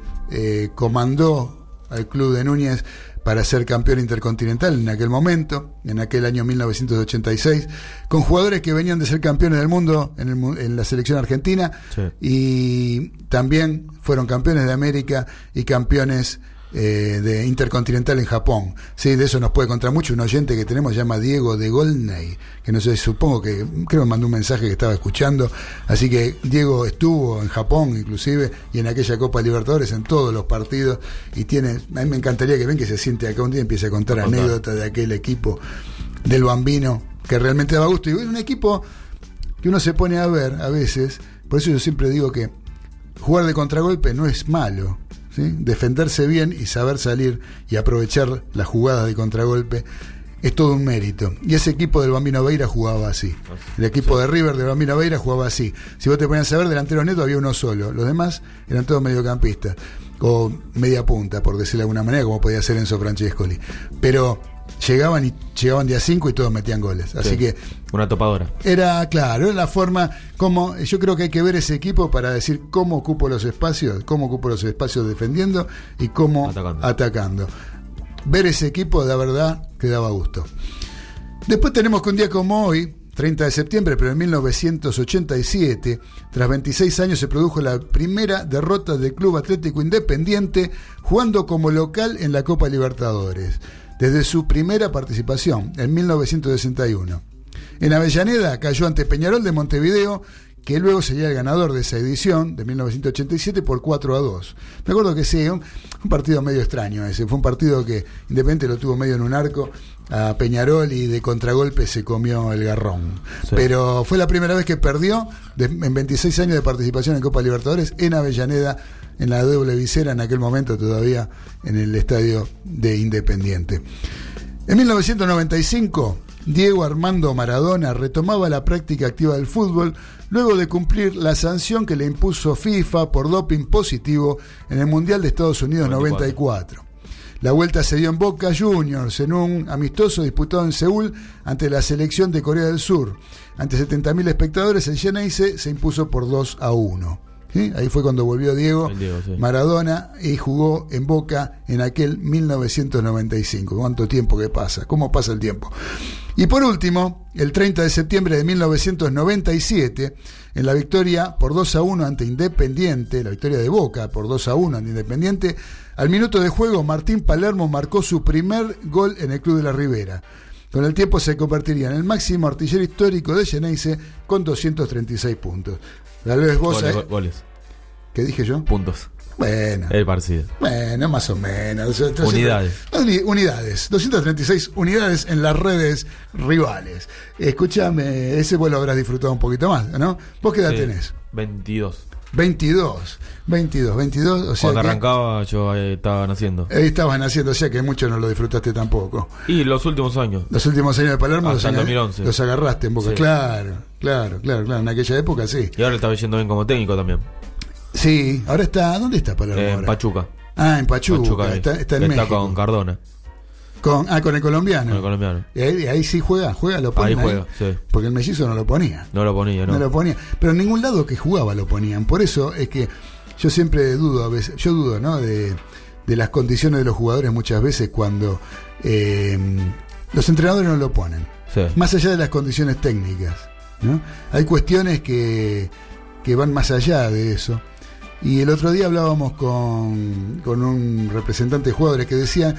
comandó 0.75 1.67
al 1.91 2.07
club 2.09 2.35
de 2.35 2.45
Núñez 2.45 2.85
para 3.29 3.45
ser 3.45 3.67
campeón 3.67 3.99
intercontinental 3.99 4.73
en 4.81 4.89
aquel 4.89 5.11
momento, 5.11 5.75
en 5.85 6.01
aquel 6.01 6.25
año 6.25 6.47
1986, 6.47 7.69
con 8.09 8.23
jugadores 8.23 8.63
que 8.63 8.73
venían 8.73 8.99
de 8.99 9.05
ser 9.05 9.21
campeones 9.21 9.59
del 9.59 9.69
mundo 9.69 10.15
en, 10.17 10.29
el 10.31 10.59
en 10.59 10.77
la 10.77 10.83
selección 10.83 11.19
argentina 11.19 11.71
Sí. 11.95 12.05
y 12.23 13.09
también 13.29 13.87
fueron 14.01 14.27
campeones 14.27 14.65
de 14.65 14.73
América 14.73 15.27
y 15.53 15.65
campeones 15.65 16.41
eh, 16.73 17.21
de 17.23 17.47
Intercontinental 17.47 18.19
en 18.19 18.25
Japón. 18.27 18.75
Sí, 18.95 19.17
de 19.17 19.25
eso 19.25 19.41
nos 19.41 19.53
puede 19.53 19.69
contar 19.69 19.91
mucho. 19.93 20.13
Un 20.15 20.21
oyente 20.21 20.55
que 20.57 20.65
tenemos 20.65 20.95
llama 20.95 21.19
Diego 21.19 21.57
de 21.57 21.71
Golney, 21.71 22.37
que 22.63 22.73
no 22.73 22.81
sé, 22.81 22.97
supongo 22.97 23.41
que 23.41 23.65
creo 23.87 24.03
que 24.03 24.09
mandó 24.09 24.27
un 24.27 24.33
mensaje 24.33 24.67
que 24.67 24.73
estaba 24.73 24.93
escuchando. 24.93 25.51
Así 25.87 26.11
que 26.11 26.37
Diego 26.43 26.85
estuvo 26.85 27.41
en 27.43 27.49
Japón 27.49 27.97
inclusive 27.97 28.51
y 28.73 28.81
en 28.81 28.87
aquella 28.87 29.17
Copa 29.19 29.41
Libertadores 29.41 29.93
en 29.93 30.03
todos 30.03 30.33
los 30.35 30.45
partidos 30.45 30.99
y 31.35 31.45
tiene, 31.45 31.71
a 31.71 32.05
mí 32.05 32.11
me 32.11 32.17
encantaría 32.17 32.59
que 32.59 32.67
ven 32.67 32.77
que 32.77 32.87
se 32.87 32.99
siente 32.99 33.29
acá 33.29 33.43
un 33.43 33.51
día 33.51 33.61
y 33.61 33.63
empiece 33.63 33.87
a 33.87 33.91
contar 33.91 34.19
A 34.21 34.25
contar. 34.25 34.41
anécdotas 34.41 34.75
de 34.77 34.85
aquel 34.85 35.13
equipo 35.13 35.59
del 36.25 36.45
Bambino 36.45 37.03
que 37.27 37.39
realmente 37.39 37.75
daba 37.75 37.87
gusto. 37.87 38.11
Y 38.11 38.13
es 38.13 38.19
un 38.27 38.37
equipo 38.37 38.83
que 39.63 39.69
uno 39.69 39.81
se 39.81 39.95
pone 39.95 40.19
a 40.19 40.27
ver 40.27 40.55
a 40.61 40.69
veces, 40.69 41.19
por 41.49 41.61
eso 41.61 41.71
yo 41.71 41.79
siempre 41.79 42.11
digo 42.11 42.31
que 42.31 42.51
jugar 43.21 43.47
de 43.47 43.55
contragolpe 43.55 44.15
no 44.15 44.27
es 44.27 44.49
malo. 44.49 44.99
¿Sí? 45.39 45.55
Defenderse 45.59 46.27
bien 46.27 46.55
y 46.59 46.67
saber 46.67 46.99
salir 46.99 47.41
y 47.69 47.77
aprovechar 47.77 48.45
las 48.53 48.67
jugadas 48.67 49.07
de 49.07 49.15
contragolpe 49.15 49.85
es 50.43 50.55
todo 50.55 50.75
un 50.75 50.85
mérito. 50.85 51.35
Y 51.43 51.55
ese 51.55 51.71
equipo 51.71 52.01
del 52.01 52.13
Bambino 52.13 52.45
Beira 52.45 52.67
jugaba 52.67 53.09
así. 53.09 53.35
El 53.77 53.85
equipo 53.85 54.19
de 54.19 54.27
River 54.27 54.57
del 54.57 54.67
Bambino 54.67 54.97
Beira 54.97 55.19
jugaba 55.19 55.47
así. 55.47 55.75
Si 55.99 56.09
vos 56.09 56.19
te 56.19 56.29
ponías 56.29 56.53
a 56.53 56.59
ver, 56.59 56.69
delantero 56.69 57.05
neto 57.05 57.23
había 57.23 57.39
uno 57.39 57.53
solo. 57.55 57.93
Los 57.93 58.07
demás 58.07 58.43
eran 58.69 58.85
todos 58.85 59.03
mediocampistas. 59.03 59.75
O 60.21 60.53
media 60.75 61.05
punta, 61.07 61.43
por 61.43 61.57
decirlo 61.57 61.79
de 61.79 61.83
alguna 61.85 62.03
manera, 62.03 62.25
como 62.25 62.41
podía 62.41 62.63
ser 62.63 62.77
Enzo 62.77 62.99
Francescoli. 62.99 63.59
Pero 64.01 64.41
llegaban 64.87 65.25
y 65.27 65.35
llegaban 65.61 65.87
de 65.87 65.97
a 65.97 66.01
cinco 66.01 66.29
y 66.29 66.33
todos 66.33 66.53
metían 66.53 66.81
goles. 66.81 67.15
Así 67.15 67.31
Sí. 67.31 67.37
que 67.37 67.55
Una 67.93 68.09
topadora. 68.09 68.53
era, 68.65 69.09
claro, 69.09 69.53
la 69.53 69.67
forma 69.67 70.11
como 70.37 70.77
yo 70.77 70.99
creo 70.99 71.17
que 71.17 71.25
hay 71.25 71.29
que 71.31 71.43
ver 71.43 71.57
ese 71.57 71.75
equipo 71.75 72.11
para 72.11 72.31
decir 72.31 72.63
cómo 72.71 72.97
ocupo 72.97 73.29
los 73.29 73.45
espacios, 73.45 74.05
cómo 74.05 74.27
ocupo 74.27 74.49
los 74.49 74.63
espacios 74.65 75.07
defendiendo 75.09 75.67
y 75.99 76.09
cómo 76.09 76.51
Atacando. 76.51 76.87
atacando. 76.87 77.47
Ver 78.25 78.47
ese 78.47 78.67
equipo, 78.67 79.05
de 79.05 79.17
verdad, 79.17 79.63
que 79.79 79.89
daba 79.89 80.11
gusto. 80.11 80.45
Después 81.47 81.73
tenemos 81.73 82.03
que 82.03 82.11
un 82.11 82.17
día 82.17 82.29
como 82.29 82.67
hoy, 82.67 82.95
30 83.15 83.45
de 83.47 83.51
septiembre, 83.51 83.97
pero 83.97 84.13
en 84.13 84.19
1987, 84.19 85.99
tras 86.31 86.49
26 86.49 87.01
años 87.01 87.19
se 87.19 87.27
produjo 87.29 87.61
la 87.61 87.79
primera 87.81 88.45
derrota 88.45 88.97
del 88.97 89.15
Club 89.15 89.37
Atlético 89.39 89.81
Independiente 89.83 90.71
jugando 91.03 91.47
como 91.47 91.71
local 91.71 92.17
en 92.21 92.33
la 92.33 92.45
Copa 92.45 92.69
Libertadores, 92.69 93.61
desde 93.99 94.25
su 94.25 94.47
primera 94.47 94.91
participación 94.93 95.73
en 95.77 95.93
1961. 95.95 97.23
En 97.81 97.93
Avellaneda 97.93 98.59
cayó 98.61 98.87
ante 98.87 99.05
Peñarol 99.05 99.43
de 99.45 99.53
Montevideo, 99.53 100.23
que 100.65 100.79
luego 100.81 101.01
sería 101.01 101.29
el 101.29 101.35
ganador 101.35 101.73
de 101.73 101.81
esa 101.81 101.97
edición 101.97 102.55
de 102.57 102.65
1987 102.65 103.63
por 103.63 103.81
4 103.81 104.17
a 104.17 104.19
2. 104.19 104.57
Me 104.87 104.93
acuerdo 104.93 105.15
que 105.15 105.25
sí, 105.25 105.49
un, 105.49 105.63
un 106.05 106.11
partido 106.11 106.43
medio 106.43 106.61
extraño 106.61 107.07
ese. 107.07 107.27
Fue 107.27 107.37
un 107.37 107.43
partido 107.43 107.85
que 107.85 108.05
Independiente 108.29 108.69
lo 108.69 108.77
tuvo 108.77 108.97
medio 108.97 109.15
en 109.15 109.23
un 109.23 109.33
arco 109.33 109.71
a 110.11 110.37
Peñarol 110.37 110.93
y 110.93 111.07
de 111.07 111.21
contragolpe 111.23 111.87
se 111.87 112.05
comió 112.05 112.53
el 112.53 112.65
garrón. 112.65 113.13
Sí. 113.45 113.51
Pero 113.57 114.05
fue 114.05 114.19
la 114.19 114.27
primera 114.27 114.55
vez 114.55 114.65
que 114.67 114.77
perdió 114.77 115.29
de- 115.57 115.67
en 115.67 115.95
26 115.95 116.39
años 116.41 116.55
de 116.55 116.63
participación 116.63 117.17
en 117.17 117.23
Copa 117.23 117.41
Libertadores 117.43 117.95
en 117.99 118.15
Avellaneda, 118.15 118.77
en 119.19 119.31
la 119.31 119.43
doble 119.43 119.75
visera, 119.75 120.13
en 120.13 120.21
aquel 120.21 120.39
momento 120.39 120.79
todavía 120.79 121.29
en 121.65 121.77
el 121.77 121.95
estadio 121.95 122.49
de 122.65 122.97
Independiente. 122.97 123.83
En 124.67 124.77
1995, 124.77 126.19
Diego 126.47 126.85
Armando 126.85 127.35
Maradona 127.35 127.95
retomaba 127.95 128.49
la 128.49 128.65
práctica 128.65 129.07
activa 129.07 129.37
del 129.37 129.47
fútbol 129.47 129.95
luego 130.31 130.57
de 130.57 130.67
cumplir 130.67 131.17
la 131.17 131.35
sanción 131.35 131.87
que 131.87 131.97
le 131.97 132.07
impuso 132.07 132.55
FIFA 132.55 133.13
por 133.13 133.31
doping 133.31 133.67
positivo 133.67 134.39
en 134.71 134.79
el 134.79 134.87
Mundial 134.87 135.23
de 135.23 135.29
Estados 135.29 135.63
Unidos 135.63 135.89
94. 135.89 136.85
La 137.41 137.53
vuelta 137.53 137.83
se 137.85 137.97
dio 137.97 138.11
en 138.11 138.19
Boca 138.19 138.51
Juniors 138.53 139.21
en 139.21 139.33
un 139.33 139.69
amistoso 139.69 140.23
disputado 140.23 140.65
en 140.65 140.73
Seúl 140.73 141.13
ante 141.45 141.71
la 141.71 141.83
selección 141.83 142.33
de 142.33 142.43
Corea 142.43 142.65
del 142.65 142.81
Sur. 142.81 143.17
Ante 143.57 143.79
70.000 143.79 144.29
espectadores, 144.29 144.89
el 144.89 144.97
Geneise 144.97 145.57
se 145.57 145.71
impuso 145.71 146.11
por 146.11 146.29
2 146.29 146.59
a 146.61 146.73
1. 146.73 147.28
¿Sí? 147.53 147.73
Ahí 147.75 147.89
fue 147.89 148.03
cuando 148.03 148.25
volvió 148.25 148.55
Diego, 148.55 148.89
El 148.89 148.99
Diego, 148.99 149.19
sí. 149.25 149.37
Maradona 149.39 150.11
y 150.21 150.37
jugó 150.37 150.87
en 150.91 151.07
Boca 151.07 151.63
en 151.67 151.81
aquel 151.81 152.19
1995. 152.19 153.77
¿Cuánto 153.77 154.07
tiempo 154.07 154.37
que 154.37 154.51
pasa? 154.51 154.85
¿Cómo 154.85 155.11
pasa 155.11 155.33
el 155.33 155.39
tiempo? 155.39 155.73
Y 156.37 156.47
por 156.47 156.63
último, 156.63 157.27
el 157.35 157.51
30 157.51 157.83
de 157.83 157.91
septiembre 157.91 158.37
de 158.37 158.45
1997, 158.45 160.15
en 160.55 160.67
la 160.67 160.73
victoria 160.73 161.37
por 161.37 161.53
2 161.53 161.75
a 161.75 161.83
1 161.83 162.05
ante 162.07 162.25
Independiente, 162.25 163.25
la 163.25 163.31
victoria 163.31 163.59
de 163.59 163.69
Boca 163.69 164.09
por 164.09 164.29
2 164.29 164.47
a 164.49 164.55
1 164.55 164.77
ante 164.77 164.91
Independiente, 164.91 165.57
al 165.97 166.11
minuto 166.11 166.39
de 166.39 166.49
juego 166.49 166.85
Martín 166.85 167.23
Palermo 167.23 167.67
marcó 167.67 168.03
su 168.03 168.23
primer 168.23 168.79
gol 168.85 169.17
en 169.19 169.33
el 169.33 169.41
Club 169.41 169.57
de 169.57 169.63
la 169.65 169.73
Ribera. 169.73 170.23
Con 170.71 170.85
el 170.85 170.93
tiempo 170.95 171.19
se 171.19 171.37
convertiría 171.37 171.89
en 171.89 171.97
el 171.97 172.05
máximo 172.05 172.47
artillero 172.47 172.83
histórico 172.83 173.35
de 173.35 173.47
Geneise 173.47 173.99
con 174.27 174.45
236 174.45 175.37
puntos. 175.37 175.79
Tal 176.25 176.41
vez 176.41 176.59
vos... 176.59 176.75
Goles, 176.83 176.91
eh, 176.91 176.99
go- 176.99 177.07
goles. 177.09 177.43
¿Qué 178.13 178.25
dije 178.25 178.45
yo? 178.45 178.65
Puntos. 178.65 179.09
Bueno. 179.39 179.87
El 179.91 180.05
parecido. 180.05 180.45
Bueno, 180.59 181.09
más 181.09 181.31
o 181.31 181.37
menos. 181.37 182.01
Unidades. 182.01 182.73
Uni- 182.93 183.21
Unidades. 183.25 183.89
236 183.89 184.73
unidades 184.75 185.27
en 185.29 185.43
las 185.43 185.57
redes 185.57 186.07
rivales. 186.35 187.09
Escúchame, 187.39 188.37
ese 188.39 188.57
vos 188.57 188.69
lo 188.71 188.79
habrás 188.79 188.97
disfrutado 188.97 189.33
un 189.33 189.39
poquito 189.39 189.69
más, 189.69 189.87
¿no? 189.91 190.19
¿Vos 190.43 190.53
qué 190.53 190.61
edad 190.61 190.71
Sí, 190.71 190.77
tenés? 190.79 191.15
22. 191.33 191.99
22. 192.33 193.19
22, 193.47 193.97
22. 193.97 194.41
O 194.49 194.55
sea 194.57 194.69
Cuando 194.69 194.83
que 194.83 194.89
arrancaba 194.89 195.43
yo 195.45 195.75
eh, 195.75 195.95
estaba 195.95 196.27
naciendo. 196.27 196.69
ahí 196.71 196.87
estabas 196.87 197.19
naciendo, 197.19 197.53
o 197.53 197.55
sea 197.55 197.71
que 197.71 197.81
mucho 197.83 198.09
no 198.09 198.19
lo 198.19 198.29
disfrutaste 198.29 198.73
tampoco. 198.73 199.29
Y 199.49 199.65
los 199.65 199.85
últimos 199.87 200.17
años. 200.19 200.43
Los 200.51 200.65
últimos 200.67 200.99
años 200.99 201.13
de 201.13 201.19
Palermo 201.19 201.53
los, 201.53 201.63
2011. 201.63 202.25
los 202.25 202.41
agarraste 202.41 202.89
en 202.89 202.95
boca. 202.95 203.09
Sí. 203.11 203.15
Claro, 203.15 203.77
claro, 204.01 204.41
claro, 204.43 204.65
claro. 204.65 204.81
En 204.83 204.89
aquella 204.89 205.19
época 205.19 205.47
sí. 205.47 205.71
Y 205.77 205.83
ahora 205.83 205.95
estaba 205.95 206.15
yendo 206.15 206.37
bien 206.37 206.49
como 206.49 206.67
técnico 206.67 206.95
también. 206.97 207.21
Sí, 207.95 208.43
ahora 208.47 208.65
está. 208.65 208.99
¿Dónde 208.99 209.17
está 209.17 209.35
Palermo? 209.35 209.61
Eh, 209.63 209.69
en 209.71 209.75
ahora? 209.77 209.87
Pachuca. 209.87 210.27
Ah, 210.57 210.79
en 210.79 210.87
Pachuca. 210.87 211.23
Pachuca 211.23 211.45
ahí. 211.45 211.57
está, 211.57 211.73
está 211.73 211.97
en 211.97 212.03
Está 212.05 212.17
México. 212.17 212.39
con 212.41 212.55
Cardona, 212.55 212.99
Con- 213.81 214.07
ah, 214.09 214.21
con 214.21 214.35
el 214.35 214.41
colombiano. 214.43 214.87
con 214.89 214.97
el 214.97 215.03
colombiano. 215.03 215.45
Y 215.55 215.61
ahí, 215.61 215.87
ahí 215.87 216.05
sí 216.05 216.21
juega, 216.21 216.53
juega, 216.55 216.81
lo 216.81 216.93
ponen 216.93 217.19
Ahí 217.19 217.25
juega, 217.25 217.47
sí. 217.59 217.77
Porque 217.91 218.09
el 218.09 218.13
mellizo 218.15 218.47
no 218.49 218.55
lo 218.55 218.67
ponía. 218.67 219.07
No 219.13 219.25
lo 219.25 219.35
ponía, 219.35 219.67
No. 219.67 219.75
¿no? 219.75 219.79
lo 219.79 219.91
ponía. 219.91 220.17
Pero 220.41 220.53
en 220.53 220.59
ningún 220.59 220.83
lado 220.83 221.07
que 221.07 221.17
jugaba 221.17 221.55
lo 221.55 221.67
ponían. 221.67 222.05
Por 222.05 222.23
eso 222.23 222.53
es 222.55 222.69
que 222.69 222.89
yo 223.39 223.51
siempre 223.51 223.93
dudo 223.95 224.25
a 224.25 224.29
veces, 224.29 224.57
yo 224.57 224.73
dudo, 224.73 224.99
¿no? 225.01 225.19
De, 225.19 225.55
de 226.07 226.17
las 226.17 226.31
condiciones 226.31 226.79
de 226.79 226.85
los 226.85 226.97
jugadores 226.97 227.33
muchas 227.33 227.63
veces 227.63 227.91
cuando 227.91 228.41
eh, 228.83 229.39
los 230.13 230.29
entrenadores 230.29 230.69
no 230.69 230.77
lo 230.77 230.93
ponen. 230.93 231.27
Sí. 231.55 231.63
Más 231.77 231.95
allá 231.95 232.11
de 232.11 232.17
las 232.17 232.29
condiciones 232.31 232.81
técnicas. 232.81 233.35
¿no? 233.83 234.01
Hay 234.33 234.45
cuestiones 234.45 235.01
que, 235.03 235.71
que 236.25 236.35
van 236.35 236.53
más 236.53 236.71
allá 236.71 237.11
de 237.11 237.33
eso. 237.33 237.61
Y 238.21 238.41
el 238.41 238.49
otro 238.51 238.73
día 238.73 238.87
hablábamos 238.87 239.33
con, 239.35 240.41
con 240.45 240.63
un 240.65 241.09
representante 241.13 241.71
de 241.71 241.77
jugadores 241.77 242.07
que 242.09 242.17
decía 242.17 242.55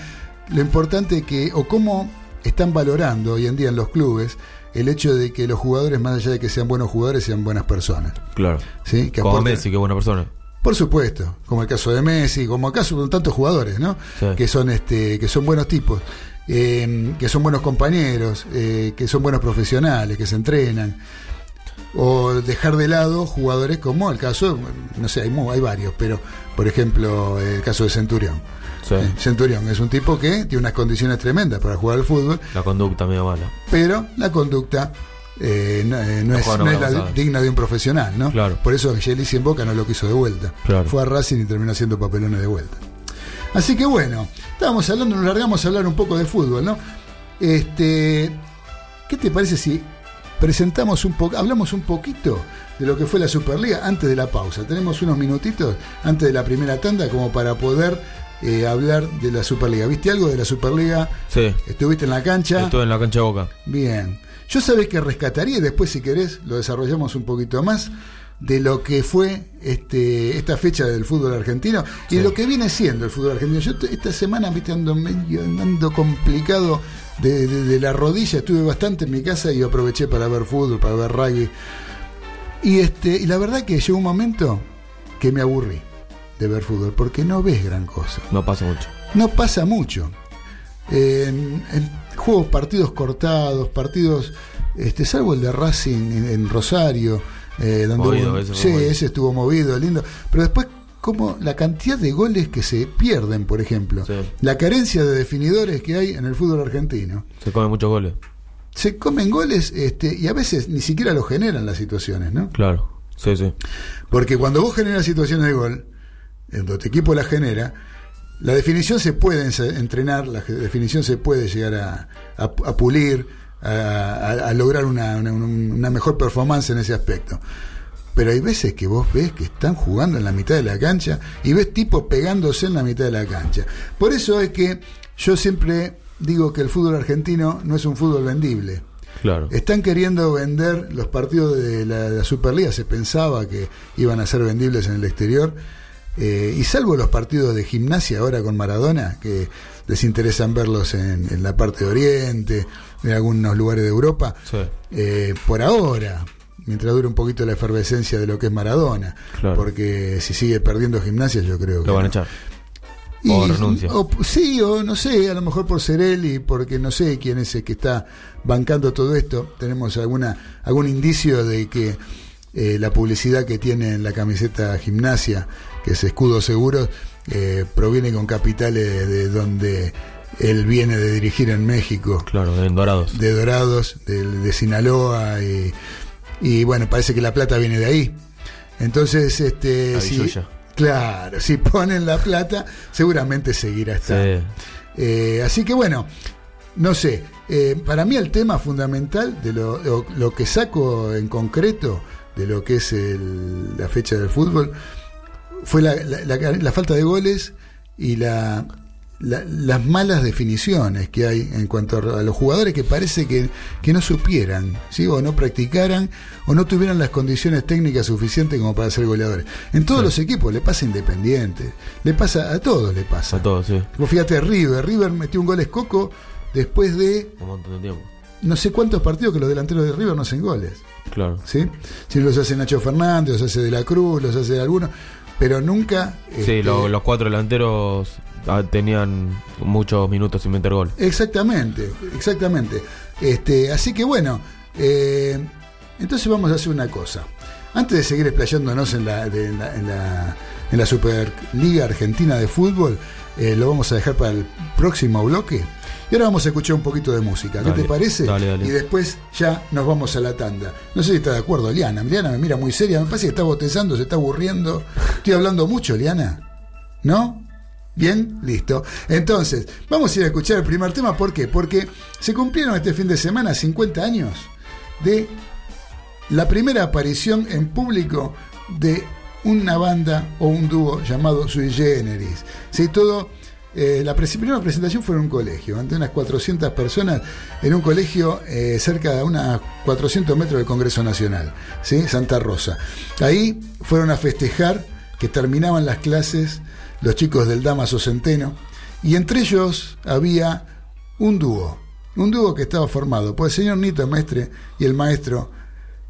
lo 0.51 0.61
importante 0.61 1.23
que, 1.23 1.51
o 1.53 1.67
cómo 1.67 2.09
están 2.43 2.73
valorando 2.73 3.33
hoy 3.33 3.47
en 3.47 3.55
día 3.55 3.69
en 3.69 3.75
los 3.75 3.89
clubes 3.89 4.37
el 4.73 4.87
hecho 4.87 5.15
de 5.15 5.33
que 5.33 5.47
los 5.47 5.59
jugadores, 5.59 5.99
más 5.99 6.17
allá 6.17 6.31
de 6.31 6.39
que 6.39 6.49
sean 6.49 6.67
buenos 6.67 6.89
jugadores, 6.89 7.23
sean 7.23 7.43
buenas 7.43 7.63
personas. 7.63 8.13
Claro. 8.35 8.59
¿sí? 8.83 9.11
Que 9.11 9.21
Como 9.21 9.41
Messi, 9.41 9.71
qué 9.71 9.77
buena 9.77 9.95
persona. 9.95 10.27
Por 10.61 10.75
supuesto, 10.75 11.37
como 11.45 11.61
el 11.61 11.67
caso 11.67 11.91
de 11.91 12.01
Messi, 12.01 12.45
como 12.45 12.67
el 12.67 12.73
caso 12.73 13.01
de 13.01 13.09
tantos 13.09 13.33
jugadores, 13.33 13.79
¿no? 13.79 13.95
Sí. 14.19 14.27
Que 14.35 14.47
son 14.47 14.69
este, 14.69 15.17
que 15.17 15.27
son 15.27 15.45
buenos 15.45 15.67
tipos, 15.67 16.01
eh, 16.47 17.13
que 17.17 17.29
son 17.29 17.43
buenos 17.43 17.61
compañeros, 17.61 18.45
eh, 18.53 18.93
que 18.95 19.07
son 19.07 19.23
buenos 19.23 19.41
profesionales, 19.41 20.17
que 20.17 20.27
se 20.27 20.35
entrenan. 20.35 20.97
O 21.95 22.33
dejar 22.33 22.75
de 22.75 22.87
lado 22.87 23.25
jugadores 23.25 23.79
como 23.79 24.11
el 24.11 24.17
caso, 24.17 24.59
no 24.97 25.07
sé, 25.07 25.21
hay, 25.21 25.35
hay 25.51 25.59
varios, 25.59 25.93
pero 25.97 26.19
por 26.55 26.67
ejemplo 26.67 27.39
el 27.39 27.61
caso 27.61 27.85
de 27.85 27.89
Centurión. 27.89 28.41
Sí. 28.89 28.95
Centurión 29.17 29.67
es 29.69 29.79
un 29.79 29.87
tipo 29.89 30.19
que 30.19 30.45
tiene 30.45 30.57
unas 30.57 30.73
condiciones 30.73 31.19
tremendas 31.19 31.59
para 31.59 31.75
jugar 31.75 31.99
al 31.99 32.03
fútbol, 32.03 32.39
La 32.55 32.63
conducta 32.63 33.05
medio 33.05 33.25
mala. 33.25 33.49
pero 33.69 34.05
la 34.17 34.31
conducta 34.31 34.91
eh, 35.39 35.83
no, 35.85 35.97
eh, 35.97 36.23
no 36.25 36.33
No 36.33 36.37
es, 36.39 36.47
no 36.47 36.65
la 36.65 37.11
digna 37.11 37.39
de 37.41 37.47
un 37.49 37.55
profesional, 37.55 38.13
¿no? 38.17 38.31
Claro. 38.31 38.57
Por 38.63 38.73
eso 38.73 38.89
Angelici 38.89 39.37
en 39.37 39.43
Boca 39.43 39.63
no 39.63 39.73
lo 39.73 39.85
quiso 39.85 40.07
de 40.07 40.13
vuelta. 40.13 40.53
Claro. 40.65 40.89
Fue 40.89 41.01
a 41.01 41.05
Racing 41.05 41.37
y 41.41 41.45
terminó 41.45 41.71
haciendo 41.71 41.97
papelones 41.97 42.41
de 42.41 42.47
vuelta. 42.47 42.75
Así 43.53 43.75
que 43.77 43.85
bueno, 43.85 44.27
estábamos 44.53 44.89
hablando, 44.89 45.15
nos 45.15 45.25
largamos 45.25 45.63
a 45.63 45.67
hablar 45.69 45.87
un 45.87 45.95
poco 45.95 46.17
de 46.17 46.25
fútbol, 46.25 46.65
¿no? 46.65 46.77
Este, 47.39 48.29
¿qué 49.07 49.17
te 49.17 49.31
parece 49.31 49.55
si 49.57 49.81
presentamos 50.39 51.05
un 51.05 51.13
poco, 51.13 51.37
hablamos 51.37 51.73
un 51.73 51.81
poquito 51.81 52.41
de 52.77 52.85
lo 52.85 52.97
que 52.97 53.05
fue 53.05 53.19
la 53.19 53.27
Superliga 53.27 53.81
antes 53.85 54.09
de 54.09 54.15
la 54.15 54.27
pausa? 54.27 54.63
Tenemos 54.67 55.01
unos 55.01 55.17
minutitos 55.17 55.75
antes 56.03 56.27
de 56.27 56.33
la 56.33 56.43
primera 56.43 56.79
tanda 56.81 57.07
como 57.09 57.31
para 57.31 57.55
poder 57.55 57.99
eh, 58.41 58.65
hablar 58.67 59.09
de 59.21 59.31
la 59.31 59.43
Superliga. 59.43 59.87
¿Viste 59.87 60.09
algo 60.11 60.27
de 60.27 60.37
la 60.37 60.45
Superliga? 60.45 61.09
Sí. 61.27 61.53
¿Estuviste 61.67 62.05
en 62.05 62.11
la 62.11 62.23
cancha? 62.23 62.63
Estuve 62.65 62.83
en 62.83 62.89
la 62.89 62.99
cancha 62.99 63.19
de 63.19 63.23
Boca. 63.23 63.47
Bien. 63.65 64.19
Yo 64.49 64.61
sabés 64.61 64.87
que 64.87 64.99
rescataría 64.99 65.57
y 65.57 65.61
después 65.61 65.89
si 65.91 66.01
querés 66.01 66.39
lo 66.45 66.55
desarrollamos 66.57 67.15
un 67.15 67.23
poquito 67.23 67.61
más 67.61 67.91
de 68.39 68.59
lo 68.61 68.81
que 68.83 69.03
fue 69.03 69.43
este, 69.61 70.37
esta 70.37 70.55
fecha 70.57 70.85
del 70.85 71.03
fútbol 71.05 71.33
argentino 71.33 71.83
y 72.09 72.15
de 72.15 72.23
lo 72.23 72.33
que 72.33 72.45
viene 72.45 72.69
siendo 72.69 73.05
el 73.05 73.11
fútbol 73.11 73.31
argentino. 73.33 73.59
Yo 73.59 73.73
esta 73.91 74.11
semana 74.13 74.49
viste 74.49 74.71
ando 74.71 74.95
medio 74.95 75.41
ando 75.43 75.91
complicado 75.91 76.81
de, 77.21 77.45
de- 77.47 77.63
de 77.65 77.79
la 77.81 77.91
rodilla, 77.93 78.39
estuve 78.39 78.61
bastante 78.63 79.03
en 79.05 79.11
mi 79.11 79.21
casa 79.21 79.51
y 79.51 79.61
aproveché 79.61 80.07
para 80.07 80.27
ver 80.29 80.45
fútbol, 80.45 80.79
para 80.79 80.95
ver 80.95 81.11
rugby. 81.11 81.49
Y 82.63 82.79
este, 82.79 83.09
y 83.17 83.25
la 83.25 83.37
verdad 83.37 83.63
que 83.65 83.79
llegó 83.79 83.97
un 83.97 84.03
momento 84.03 84.59
que 85.19 85.31
me 85.31 85.41
aburrí 85.41 85.81
de 86.39 86.47
ver 86.47 86.63
fútbol, 86.63 86.93
porque 86.95 87.23
no 87.25 87.43
ves 87.43 87.63
gran 87.63 87.85
cosa. 87.85 88.21
No 88.31 88.43
pasa 88.45 88.65
mucho. 88.65 88.87
No 89.13 89.27
pasa 89.29 89.65
mucho. 89.65 90.09
En, 90.89 91.63
en 91.73 91.89
juegos, 92.15 92.47
partidos 92.47 92.91
cortados, 92.93 93.67
partidos, 93.69 94.33
este, 94.75 95.05
salvo 95.05 95.33
el 95.33 95.41
de 95.41 95.51
Racing 95.51 96.11
en, 96.11 96.25
en 96.29 96.49
Rosario, 96.49 97.21
eh, 97.59 97.85
donde 97.87 98.03
Movido, 98.07 98.31
hubo- 98.33 98.39
ese 98.39 98.55
sí, 98.55 98.69
movido. 98.69 98.89
ese 98.91 99.05
estuvo 99.07 99.33
movido, 99.33 99.77
lindo. 99.77 100.03
Pero 100.31 100.43
después, 100.43 100.67
como 101.01 101.37
la 101.41 101.55
cantidad 101.55 101.97
de 101.97 102.11
goles 102.11 102.47
que 102.49 102.63
se 102.63 102.87
pierden, 102.87 103.45
por 103.45 103.61
ejemplo, 103.61 104.05
Sí. 104.05 104.13
la 104.41 104.57
carencia 104.57 105.03
de 105.03 105.15
definidores 105.17 105.81
que 105.83 105.95
hay 105.95 106.11
en 106.11 106.25
el 106.25 106.35
fútbol 106.35 106.61
argentino. 106.61 107.25
Se 107.43 107.51
come 107.51 107.67
muchos 107.67 107.89
goles. 107.89 108.13
Se 108.73 108.97
comen 108.97 109.29
goles 109.29 109.71
este, 109.75 110.15
y 110.15 110.27
a 110.27 110.33
veces 110.33 110.69
ni 110.69 110.79
siquiera 110.81 111.13
lo 111.13 111.23
generan 111.23 111.65
las 111.65 111.77
situaciones, 111.77 112.31
¿no? 112.33 112.49
Claro. 112.49 112.97
Sí, 113.15 113.35
sí. 113.35 113.53
Porque 114.09 114.37
cuando 114.37 114.61
vos 114.61 114.73
generas 114.75 115.03
situaciones 115.05 115.45
de 115.47 115.53
gol, 115.53 115.85
cuando 116.51 116.77
tu 116.77 116.87
equipo 116.87 117.13
la 117.15 117.23
genera, 117.23 117.73
la 118.41 118.53
definición 118.53 118.99
se 118.99 119.13
puede 119.13 119.49
entrenar, 119.77 120.27
la 120.27 120.41
definición 120.41 121.03
se 121.03 121.17
puede 121.17 121.47
llegar 121.47 121.75
a, 121.75 122.07
a- 122.37 122.43
a 122.43 122.77
pulir, 122.77 123.27
a, 123.61 123.69
a- 123.71 124.49
a 124.49 124.53
lograr 124.53 124.85
una, 124.85 125.17
una- 125.17 125.33
una 125.33 125.89
mejor 125.89 126.17
performance 126.17 126.69
en 126.69 126.77
ese 126.77 126.93
aspecto. 126.93 127.39
Pero 128.15 128.31
hay 128.31 128.39
veces 128.39 128.73
que 128.73 128.87
vos 128.87 129.07
ves 129.13 129.31
que 129.33 129.45
están 129.45 129.75
jugando 129.75 130.17
en 130.17 130.23
la 130.25 130.31
mitad 130.31 130.55
de 130.55 130.63
la 130.63 130.77
cancha 130.79 131.19
y 131.43 131.53
ves 131.53 131.73
tipos 131.73 132.03
pegándose 132.09 132.65
en 132.65 132.73
la 132.73 132.83
mitad 132.83 133.05
de 133.05 133.11
la 133.11 133.25
cancha. 133.25 133.65
Por 133.97 134.11
eso 134.13 134.41
es 134.41 134.49
que 134.49 134.79
yo 135.17 135.37
siempre 135.37 135.97
digo 136.19 136.51
que 136.51 136.61
el 136.61 136.69
fútbol 136.69 136.95
argentino 136.95 137.61
no 137.63 137.75
es 137.75 137.85
un 137.85 137.95
fútbol 137.95 138.23
vendible. 138.25 138.81
Claro. 139.21 139.49
Están 139.51 139.81
queriendo 139.81 140.31
vender 140.33 140.93
los 140.93 141.07
partidos 141.07 141.57
de 141.61 141.85
la, 141.85 142.09
de 142.09 142.17
la 142.19 142.23
Superliga, 142.23 142.71
se 142.71 142.85
pensaba 142.85 143.45
que 143.47 143.67
iban 143.97 144.19
a 144.21 144.25
ser 144.25 144.43
vendibles 144.43 144.87
en 144.87 144.95
el 144.95 145.03
exterior, 145.03 145.53
eh, 146.19 146.53
y 146.57 146.63
salvo 146.65 146.95
los 146.95 147.07
partidos 147.07 147.55
de 147.55 147.63
gimnasia 147.63 148.19
ahora 148.19 148.43
con 148.43 148.57
Maradona, 148.57 149.19
que 149.21 149.47
les 149.87 150.03
interesan 150.03 150.53
verlos 150.53 150.93
en, 150.93 151.27
en 151.31 151.41
la 151.43 151.55
parte 151.57 151.85
de 151.85 151.89
Oriente, 151.91 152.67
en 153.03 153.11
algunos 153.11 153.55
lugares 153.57 153.83
de 153.83 153.89
Europa, 153.89 154.35
Sí. 154.49 154.57
eh, 154.91 155.33
por 155.47 155.61
ahora, 155.61 156.25
mientras 156.65 156.93
dure 156.93 157.07
un 157.07 157.15
poquito 157.15 157.45
la 157.45 157.53
efervescencia 157.53 158.19
de 158.19 158.27
lo 158.27 158.37
que 158.37 158.47
es 158.47 158.51
Maradona, 158.51 159.15
Claro. 159.39 159.55
porque 159.55 160.19
si 160.21 160.33
sigue 160.33 160.59
perdiendo 160.59 161.01
gimnasia 161.01 161.41
yo 161.41 161.57
creo 161.57 161.81
que... 161.81 161.87
Lo 161.87 161.93
van 161.95 162.01
a 162.05 162.07
no. 162.07 162.09
echar. 162.09 162.27
O 163.27 163.45
renuncia. 163.47 163.89
o- 163.91 164.09
sí, 164.23 164.61
o 164.61 164.81
no 164.81 164.95
sé, 164.95 165.29
a 165.29 165.33
lo 165.33 165.41
mejor 165.41 165.65
por 165.65 165.81
ser 165.81 165.99
él 165.99 166.23
y 166.25 166.39
porque 166.39 166.79
no 166.79 166.89
sé 166.89 167.19
quién 167.19 167.37
es 167.37 167.53
el 167.55 167.65
que 167.65 167.73
está 167.73 168.07
bancando 168.45 168.93
todo 168.93 169.13
esto. 169.13 169.53
Tenemos 169.59 169.97
alguna 169.97 170.59
algún 170.63 170.87
indicio 170.87 171.43
de 171.43 171.67
que 171.67 171.97
eh, 172.53 172.77
la 172.79 172.93
publicidad 172.93 173.43
que 173.45 173.57
tiene 173.57 173.93
en 173.93 174.03
la 174.03 174.13
camiseta 174.13 174.77
gimnasia, 174.77 175.47
que 175.89 175.93
es 175.93 176.03
escudo 176.03 176.39
seguro, 176.39 176.87
eh, 177.31 177.65
proviene 177.73 178.13
con 178.13 178.27
capitales 178.27 179.07
de 179.09 179.27
donde 179.29 179.91
él 180.37 180.65
viene 180.67 180.95
de 180.97 181.13
dirigir 181.13 181.49
en 181.49 181.65
México 181.65 182.23
Claro, 182.29 182.63
en 182.63 182.75
Dorados. 182.75 183.17
de 183.17 183.31
Dorados, 183.31 183.95
de, 184.05 184.23
de 184.23 184.53
Sinaloa, 184.53 185.41
y, 185.41 185.73
y 186.41 186.63
bueno, 186.63 186.87
parece 186.87 187.15
que 187.15 187.21
la 187.21 187.33
plata 187.33 187.57
viene 187.57 187.79
de 187.79 187.85
ahí. 187.85 188.15
Entonces, 188.79 189.39
este, 189.41 189.95
La 189.95 190.01
si, 190.01 190.11
billulla. 190.11 190.47
claro, 190.75 191.39
si 191.39 191.57
ponen 191.57 192.05
la 192.05 192.19
plata, 192.19 192.65
seguramente 192.91 193.55
seguirá 193.55 193.95
estando. 193.95 194.41
Sí. 194.41 194.45
Eh, 194.97 195.41
así 195.43 195.65
que 195.65 195.73
bueno, 195.73 196.05
no 196.75 196.93
sé, 196.93 197.23
eh, 197.49 197.81
para 197.83 198.05
mí 198.05 198.15
el 198.15 198.29
tema 198.29 198.59
fundamental 198.59 199.41
de 199.41 199.53
lo, 199.53 199.79
lo- 199.79 200.05
lo 200.15 200.35
que 200.35 200.45
saco 200.45 201.15
en 201.15 201.27
concreto 201.27 201.99
de 202.35 202.45
lo 202.45 202.63
que 202.63 202.75
es 202.75 202.93
el- 202.93 203.75
la 203.75 203.89
fecha 203.89 204.15
del 204.17 204.29
fútbol 204.29 204.71
fue 205.63 205.81
la, 205.81 205.95
la- 205.95 206.25
la- 206.25 206.51
la 206.51 206.71
falta 206.71 206.93
de 206.93 207.03
goles 207.03 207.53
y 207.97 208.15
la, 208.15 208.65
la- 209.19 209.43
las 209.45 209.85
malas 209.85 210.23
definiciones 210.23 211.09
que 211.09 211.27
hay 211.27 211.41
en 211.53 211.67
cuanto 211.67 211.97
a 211.97 212.23
los 212.23 212.35
jugadores 212.35 212.73
que 212.73 212.83
parece 212.85 213.27
que, 213.27 213.49
que 213.81 213.91
no 213.93 214.01
supieran, 214.01 214.77
¿sí? 214.89 215.05
o 215.07 215.21
no 215.21 215.35
practicaran, 215.35 216.09
o 216.45 216.55
no 216.55 216.65
tuvieran 216.65 216.97
las 216.99 217.09
condiciones 217.09 217.65
técnicas 217.65 218.05
suficientes 218.05 218.57
como 218.59 218.73
para 218.73 218.89
ser 218.89 219.05
goleadores. 219.05 219.45
En 219.73 219.85
todos 219.85 219.99
Sí. 220.01 220.05
los 220.05 220.19
equipos 220.19 220.53
le 220.53 220.61
pasa 220.61 220.85
Independiente, 220.85 221.73
le 222.03 222.13
pasa 222.13 222.53
a 222.53 222.59
todos, 222.59 222.93
le 222.95 223.03
pasa. 223.03 223.37
A 223.37 223.43
todos, 223.43 223.65
sí. 223.67 223.81
Vos 223.97 224.09
fíjate, 224.09 224.39
River, 224.39 224.85
River 224.85 225.11
metió 225.11 225.41
un 225.41 225.45
gol 225.47 225.59
escoco 225.59 226.11
después 226.53 226.97
de 226.97 227.29
Un 227.41 227.47
montón 227.47 227.73
de 227.73 227.79
tiempo. 227.79 228.01
no 228.43 228.55
sé 228.55 228.71
cuántos 228.71 229.01
partidos 229.01 229.33
que 229.33 229.39
los 229.41 229.49
delanteros 229.49 229.83
de 229.85 229.91
River 229.91 230.15
no 230.15 230.21
hacen 230.21 230.41
goles. 230.41 230.71
Claro. 231.11 231.37
¿sí? 231.43 231.67
Si 232.07 232.19
los 232.21 232.37
hace 232.37 232.55
Nacho 232.55 232.79
Fernández, 232.79 233.33
los 233.41 233.51
hace 233.51 233.61
de 233.61 233.71
la 233.71 233.83
Cruz, 233.83 234.21
los 234.21 234.35
hace 234.35 234.53
de 234.53 234.61
alguno, 234.61 234.89
pero 235.39 235.61
nunca. 235.61 236.13
Sí, 236.35 236.41
este, 236.41 236.63
lo- 236.63 236.87
los 236.89 237.01
cuatro 237.01 237.25
delanteros 237.29 238.09
ah, 238.47 238.61
tenían 238.69 239.29
muchos 239.59 240.09
minutos 240.09 240.43
sin 240.43 240.51
meter 240.51 240.73
gol. 240.73 240.91
Exactamente, 240.97 241.89
exactamente. 242.15 242.81
Este, 243.21 243.71
así 243.71 243.93
que 243.93 244.03
bueno, 244.03 244.39
eh, 244.77 245.39
entonces 245.99 246.27
vamos 246.27 246.51
a 246.51 246.55
hacer 246.55 246.69
una 246.69 246.87
cosa. 246.87 247.23
Antes 247.73 247.97
de 247.99 248.03
seguir 248.03 248.27
explayándonos 248.27 248.93
en 248.93 249.05
la, 249.05 249.29
de- 249.29 249.47
en 249.47 249.59
la, 249.59 249.75
en 249.75 249.87
la, 249.87 250.35
en 250.71 250.77
la 250.77 250.85
Superliga 250.85 251.85
Argentina 251.85 252.35
de 252.35 252.47
Fútbol, 252.47 252.97
eh, 253.37 253.55
lo 253.55 253.69
vamos 253.69 253.91
a 253.91 253.95
dejar 253.95 254.15
para 254.15 254.31
el 254.31 254.45
próximo 254.77 255.23
bloque. 255.23 255.63
Y 256.11 256.15
ahora 256.15 256.25
vamos 256.25 256.45
a 256.45 256.49
escuchar 256.49 256.75
un 256.75 256.81
poquito 256.81 257.11
de 257.11 257.21
música. 257.21 257.59
¿Qué 257.59 257.69
Dale, 257.69 257.83
te 257.83 257.87
parece? 257.87 258.23
dale, 258.25 258.47
dale. 258.47 258.65
Y 258.65 258.69
después 258.69 259.17
ya 259.37 259.63
nos 259.71 259.85
vamos 259.85 260.15
a 260.15 260.19
la 260.19 260.33
tanda. 260.35 260.73
No 260.95 261.03
sé 261.03 261.11
si 261.11 261.15
está 261.17 261.33
de 261.33 261.37
acuerdo, 261.39 261.71
Liana. 261.71 262.03
Liana 262.03 262.29
me 262.31 262.39
mira 262.39 262.57
muy 262.57 262.71
seria. 262.71 262.99
Me 262.99 263.05
parece 263.05 263.27
que 263.27 263.29
está 263.31 263.43
botezando, 263.43 263.95
se 263.95 264.03
está 264.03 264.15
aburriendo. 264.15 264.83
Estoy 265.17 265.33
hablando 265.33 265.67
mucho, 265.67 265.95
Liana. 265.95 266.39
¿No? 267.03 267.45
Bien, 267.95 268.39
listo. 268.43 268.83
Entonces, 269.07 269.67
vamos 269.89 270.15
a 270.15 270.19
ir 270.19 270.23
a 270.23 270.27
escuchar 270.27 270.57
el 270.57 270.63
primer 270.63 270.93
tema. 270.93 271.15
¿Por 271.15 271.31
qué? 271.33 271.47
Porque 271.47 271.87
se 272.19 272.33
cumplieron 272.33 272.75
este 272.75 272.93
fin 272.93 273.07
de 273.07 273.17
semana 273.17 273.53
50 273.53 274.01
años 274.03 274.33
de 275.03 275.27
la 276.29 276.47
primera 276.47 276.83
aparición 276.83 277.47
en 277.51 277.69
público 277.69 278.33
de 278.79 279.03
una 279.43 279.77
banda 279.77 280.27
o 280.39 280.47
un 280.47 280.67
dúo 280.69 281.01
llamado 281.03 281.47
Sui 281.47 281.71
Generis. 281.71 282.45
¿Sí? 282.71 282.87
Todo, 282.87 283.29
eh, 283.75 284.01
la 284.03 284.15
primera 284.15 284.59
presentación 284.59 285.03
fue 285.03 285.15
en 285.15 285.21
un 285.21 285.29
colegio, 285.29 285.79
ante 285.79 285.95
unas 285.95 286.09
400 286.09 286.71
personas, 286.73 287.21
en 287.61 287.73
un 287.73 287.81
colegio 287.81 288.41
eh, 288.47 288.77
cerca 288.79 289.13
de 289.13 289.23
unos 289.23 289.61
400 289.85 290.35
metros 290.35 290.57
del 290.57 290.65
Congreso 290.65 291.03
Nacional, 291.03 291.53
¿sí? 291.83 292.07
Santa 292.07 292.39
Rosa. 292.39 292.77
Ahí 293.19 293.59
fueron 293.81 294.09
a 294.09 294.17
festejar 294.17 294.85
que 295.19 295.27
terminaban 295.27 295.85
las 295.85 295.99
clases 295.99 296.61
los 297.01 297.15
chicos 297.15 297.47
del 297.47 297.63
Damaso 297.63 297.99
Centeno, 297.99 298.55
y 299.03 299.15
entre 299.15 299.41
ellos 299.41 299.97
había 300.03 300.65
un 301.19 301.39
dúo, 301.39 301.79
un 302.15 302.31
dúo 302.31 302.55
que 302.55 302.63
estaba 302.63 302.87
formado 302.87 303.35
por 303.35 303.47
el 303.47 303.53
señor 303.53 303.77
Nito 303.77 304.05
Mestre 304.07 304.49
y 304.79 304.85
el 304.85 304.93
maestro 304.93 305.51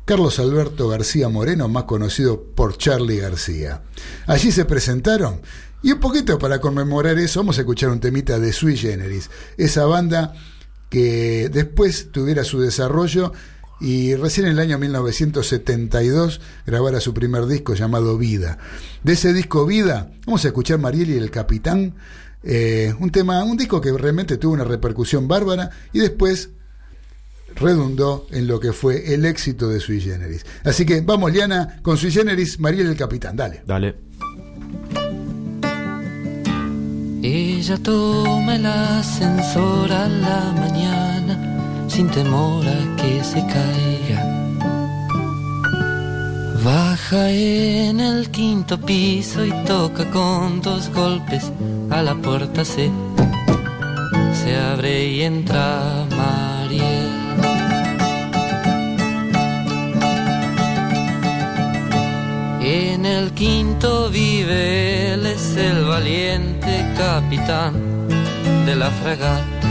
Carlos 0.05 0.39
Alberto 0.39 0.87
García 0.87 1.29
Moreno, 1.29 1.67
más 1.67 1.83
conocido 1.83 2.41
por 2.41 2.77
Charlie 2.77 3.19
García. 3.19 3.83
Allí 4.25 4.51
se 4.51 4.65
presentaron 4.65 5.41
y 5.81 5.91
un 5.91 5.99
poquito 5.99 6.37
para 6.37 6.59
conmemorar 6.59 7.17
eso 7.17 7.39
vamos 7.39 7.57
a 7.57 7.61
escuchar 7.61 7.89
un 7.89 7.99
temita 7.99 8.39
de 8.39 8.53
Sui 8.53 8.75
Generis, 8.77 9.29
esa 9.57 9.85
banda 9.85 10.33
que 10.89 11.49
después 11.49 12.11
tuviera 12.11 12.43
su 12.43 12.59
desarrollo 12.59 13.31
y 13.79 14.15
recién 14.15 14.47
en 14.47 14.53
el 14.53 14.59
año 14.59 14.77
1972 14.77 16.41
grabara 16.65 16.99
su 16.99 17.13
primer 17.13 17.45
disco 17.45 17.75
llamado 17.75 18.17
Vida. 18.17 18.57
De 19.03 19.13
ese 19.13 19.31
disco 19.31 19.65
Vida 19.65 20.11
vamos 20.25 20.43
a 20.43 20.49
escuchar 20.49 20.79
Mariel 20.79 21.11
y 21.11 21.17
el 21.17 21.31
Capitán, 21.31 21.95
eh, 22.43 22.93
un 22.99 23.11
tema, 23.11 23.43
un 23.43 23.57
disco 23.57 23.79
que 23.79 23.91
realmente 23.91 24.37
tuvo 24.37 24.53
una 24.53 24.65
repercusión 24.65 25.27
bárbara 25.27 25.69
y 25.93 25.99
después 25.99 26.49
redundó 27.55 28.27
en 28.31 28.47
lo 28.47 28.59
que 28.59 28.73
fue 28.73 29.13
el 29.13 29.25
éxito 29.25 29.69
de 29.69 29.79
Sui 29.79 30.01
Generis. 30.01 30.45
Así 30.63 30.85
que 30.85 31.01
vamos, 31.01 31.31
Liana, 31.31 31.79
con 31.81 31.97
Sui 31.97 32.11
Generis, 32.11 32.59
Mariel 32.59 32.87
el 32.87 32.97
Capitán, 32.97 33.35
dale. 33.35 33.63
Dale. 33.65 33.95
Ella 37.21 37.77
toma 37.77 38.55
el 38.55 38.65
ascensor 38.65 39.91
a 39.91 40.07
la 40.07 40.53
mañana 40.53 41.85
sin 41.87 42.07
temor 42.09 42.65
a 42.65 42.95
que 42.95 43.23
se 43.23 43.45
caiga. 43.45 44.19
Baja 46.63 47.29
en 47.29 47.99
el 47.99 48.29
quinto 48.31 48.79
piso 48.79 49.45
y 49.45 49.51
toca 49.65 50.09
con 50.11 50.61
dos 50.61 50.89
golpes 50.93 51.51
a 51.89 52.01
la 52.01 52.15
puerta 52.15 52.63
se 52.63 52.89
se 54.33 54.55
abre 54.55 55.07
y 55.07 55.21
entra 55.23 56.05
Mariel. 56.17 57.09
En 62.61 63.05
el 63.05 63.31
quinto 63.31 64.09
vive 64.09 64.88
el 65.59 65.83
valiente 65.83 66.85
capitán 66.97 67.73
de 68.65 68.75
la 68.75 68.89
fragata. 68.89 69.67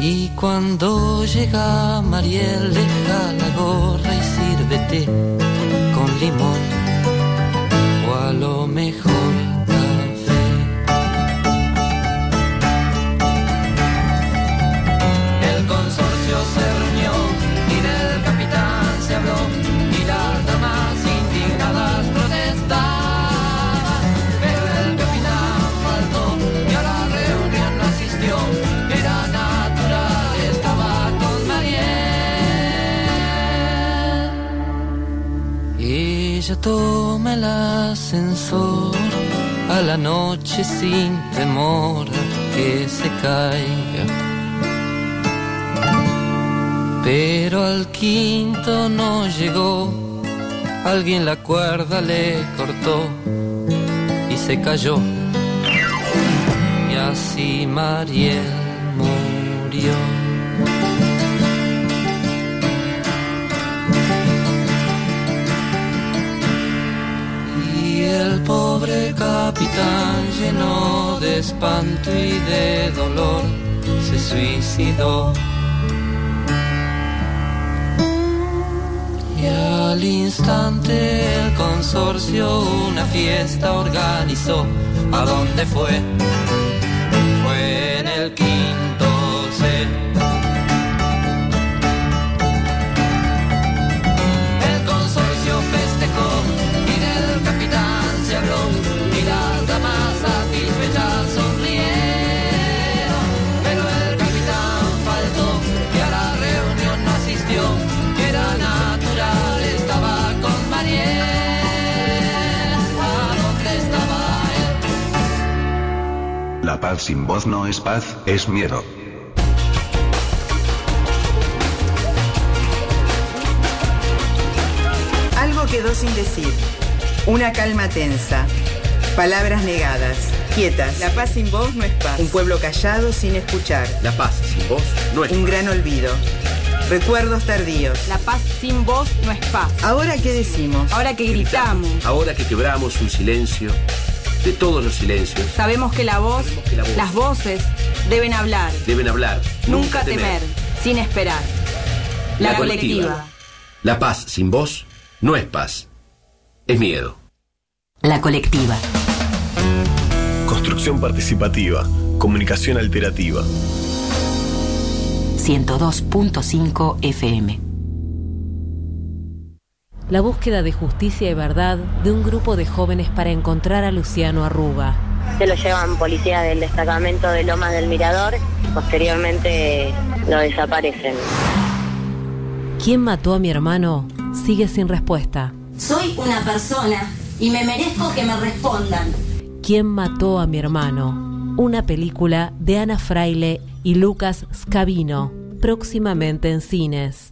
Y 0.00 0.28
cuando 0.30 1.24
llega 1.24 2.00
Mariel, 2.02 2.72
deja 2.72 3.32
la 3.40 3.48
gorra 3.56 4.14
y 4.14 4.22
sírvete 4.36 5.06
con 5.94 6.08
limón 6.20 6.60
o 8.08 8.14
a 8.28 8.32
lo 8.32 8.66
mejor 8.66 9.41
toma 36.62 37.34
el 37.34 37.44
ascensor 37.44 38.94
a 39.68 39.82
la 39.82 39.96
noche 39.96 40.62
sin 40.62 41.10
temor 41.34 42.06
que 42.54 42.88
se 42.88 43.08
caiga. 43.20 44.04
Pero 47.04 47.64
al 47.64 47.88
quinto 47.88 48.88
no 48.88 49.26
llegó, 49.26 49.92
alguien 50.84 51.24
la 51.24 51.36
cuerda 51.36 52.00
le 52.00 52.44
cortó 52.56 53.08
y 54.30 54.36
se 54.36 54.60
cayó. 54.60 54.98
Y 56.92 56.94
así 56.94 57.66
Mariel 57.66 58.46
murió. 58.96 60.11
Capitán 69.62 70.30
lleno 70.38 71.20
de 71.20 71.38
espanto 71.38 72.10
y 72.10 72.32
de 72.50 72.90
dolor 72.92 73.42
se 74.02 74.18
suicidó. 74.18 75.32
Y 79.40 79.46
al 79.46 80.02
instante 80.02 81.44
el 81.44 81.54
consorcio 81.54 82.60
una 82.88 83.04
fiesta 83.06 83.72
organizó. 83.72 84.66
¿A 85.12 85.24
dónde? 85.24 85.66
Fue 85.66 86.00
paz 117.02 117.06
sin 117.06 117.26
voz 117.26 117.46
no 117.46 117.66
es 117.66 117.80
paz, 117.80 118.04
es 118.26 118.48
miedo. 118.48 118.84
Algo 125.36 125.66
quedó 125.66 125.92
sin 125.94 126.14
decir. 126.14 126.52
Una 127.26 127.52
calma 127.52 127.88
tensa. 127.88 128.46
Palabras 129.16 129.64
negadas. 129.64 130.16
Quietas. 130.54 131.00
La 131.00 131.10
paz 131.10 131.30
sin 131.30 131.50
voz 131.50 131.74
no 131.74 131.82
es 131.82 131.92
paz. 131.94 132.20
Un 132.20 132.28
pueblo 132.28 132.60
callado 132.60 133.12
sin 133.12 133.34
escuchar. 133.34 133.88
La 134.02 134.12
paz 134.12 134.40
sin 134.54 134.68
voz 134.68 134.84
no 135.14 135.24
es 135.24 135.32
Un 135.32 135.44
gran 135.44 135.68
olvido. 135.68 136.12
Recuerdos 136.88 137.44
tardíos. 137.44 137.98
La 138.08 138.18
paz 138.18 138.40
sin 138.60 138.84
voz 138.84 139.08
no 139.24 139.32
es 139.32 139.44
paz. 139.46 139.72
Ahora 139.82 140.14
qué 140.18 140.32
decimos. 140.32 140.92
Ahora 140.92 141.16
que 141.16 141.24
gritamos, 141.24 142.04
Ahora 142.04 142.34
que 142.34 142.44
quebramos 142.44 143.00
un 143.00 143.08
silencio, 143.08 143.72
de 144.44 144.52
todos 144.52 144.84
los 144.84 144.94
silencios, 144.94 145.46
sabemos 145.56 145.92
que 145.92 146.04
la 146.04 146.18
voz, 146.18 146.44
Sabemos 146.46 146.64
que 146.70 146.76
la 146.76 146.82
voz- 146.84 146.96
las 146.96 147.14
voces 147.14 147.62
deben 148.08 148.32
hablar, 148.34 148.72
deben 148.86 149.08
hablar. 149.08 149.40
nunca 149.68 150.04
temer, 150.04 150.40
sin 150.82 150.98
esperar. 150.98 151.40
La, 152.38 152.52
La 152.52 152.58
colectiva. 152.58 153.02
colectiva. 153.08 153.26
La 153.84 153.98
paz 153.98 154.24
sin 154.26 154.50
voz 154.50 154.84
no 155.20 155.36
es 155.36 155.44
paz, 155.44 155.88
es 156.66 156.78
miedo. 156.80 157.16
La 158.00 158.20
colectiva. 158.20 158.76
Construcción 160.46 161.00
participativa. 161.00 161.86
Comunicación 162.18 162.78
alterativa. 162.78 163.42
102.5 165.72 166.98
FM. 167.02 167.60
La 170.12 170.20
búsqueda 170.20 170.62
de 170.62 170.72
justicia 170.72 171.30
y 171.30 171.32
verdad 171.32 171.78
de 172.04 172.12
un 172.12 172.22
grupo 172.22 172.54
de 172.54 172.66
jóvenes 172.66 173.08
para 173.08 173.30
encontrar 173.30 173.82
a 173.82 173.90
Luciano 173.90 174.44
Arruga. 174.44 174.94
Se 175.38 175.46
lo 175.46 175.54
llevan 175.54 175.96
policías 175.96 176.42
del 176.42 176.60
destacamento 176.60 177.30
de 177.30 177.44
Lomas 177.44 177.72
del 177.72 177.88
Mirador, 177.88 178.34
posteriormente 178.74 179.90
lo 180.28 180.36
desaparecen. 180.36 181.14
¿Quién 182.84 183.00
mató 183.00 183.32
a 183.32 183.38
mi 183.38 183.48
hermano? 183.48 184.06
Sigue 184.34 184.68
sin 184.68 184.86
respuesta. 184.86 185.54
Soy 185.78 186.14
una 186.18 186.44
persona 186.44 187.10
y 187.40 187.48
me 187.48 187.64
merezco 187.64 188.12
que 188.14 188.22
me 188.24 188.36
respondan. 188.36 189.14
¿Quién 189.62 189.86
mató 189.86 190.40
a 190.40 190.46
mi 190.46 190.58
hermano? 190.58 191.54
Una 191.56 191.86
película 191.86 192.52
de 192.60 192.80
Ana 192.80 192.98
Fraile 192.98 193.62
y 193.82 193.94
Lucas 193.94 194.44
Scavino, 194.52 195.32
próximamente 195.62 196.50
en 196.50 196.60
cines. 196.60 197.31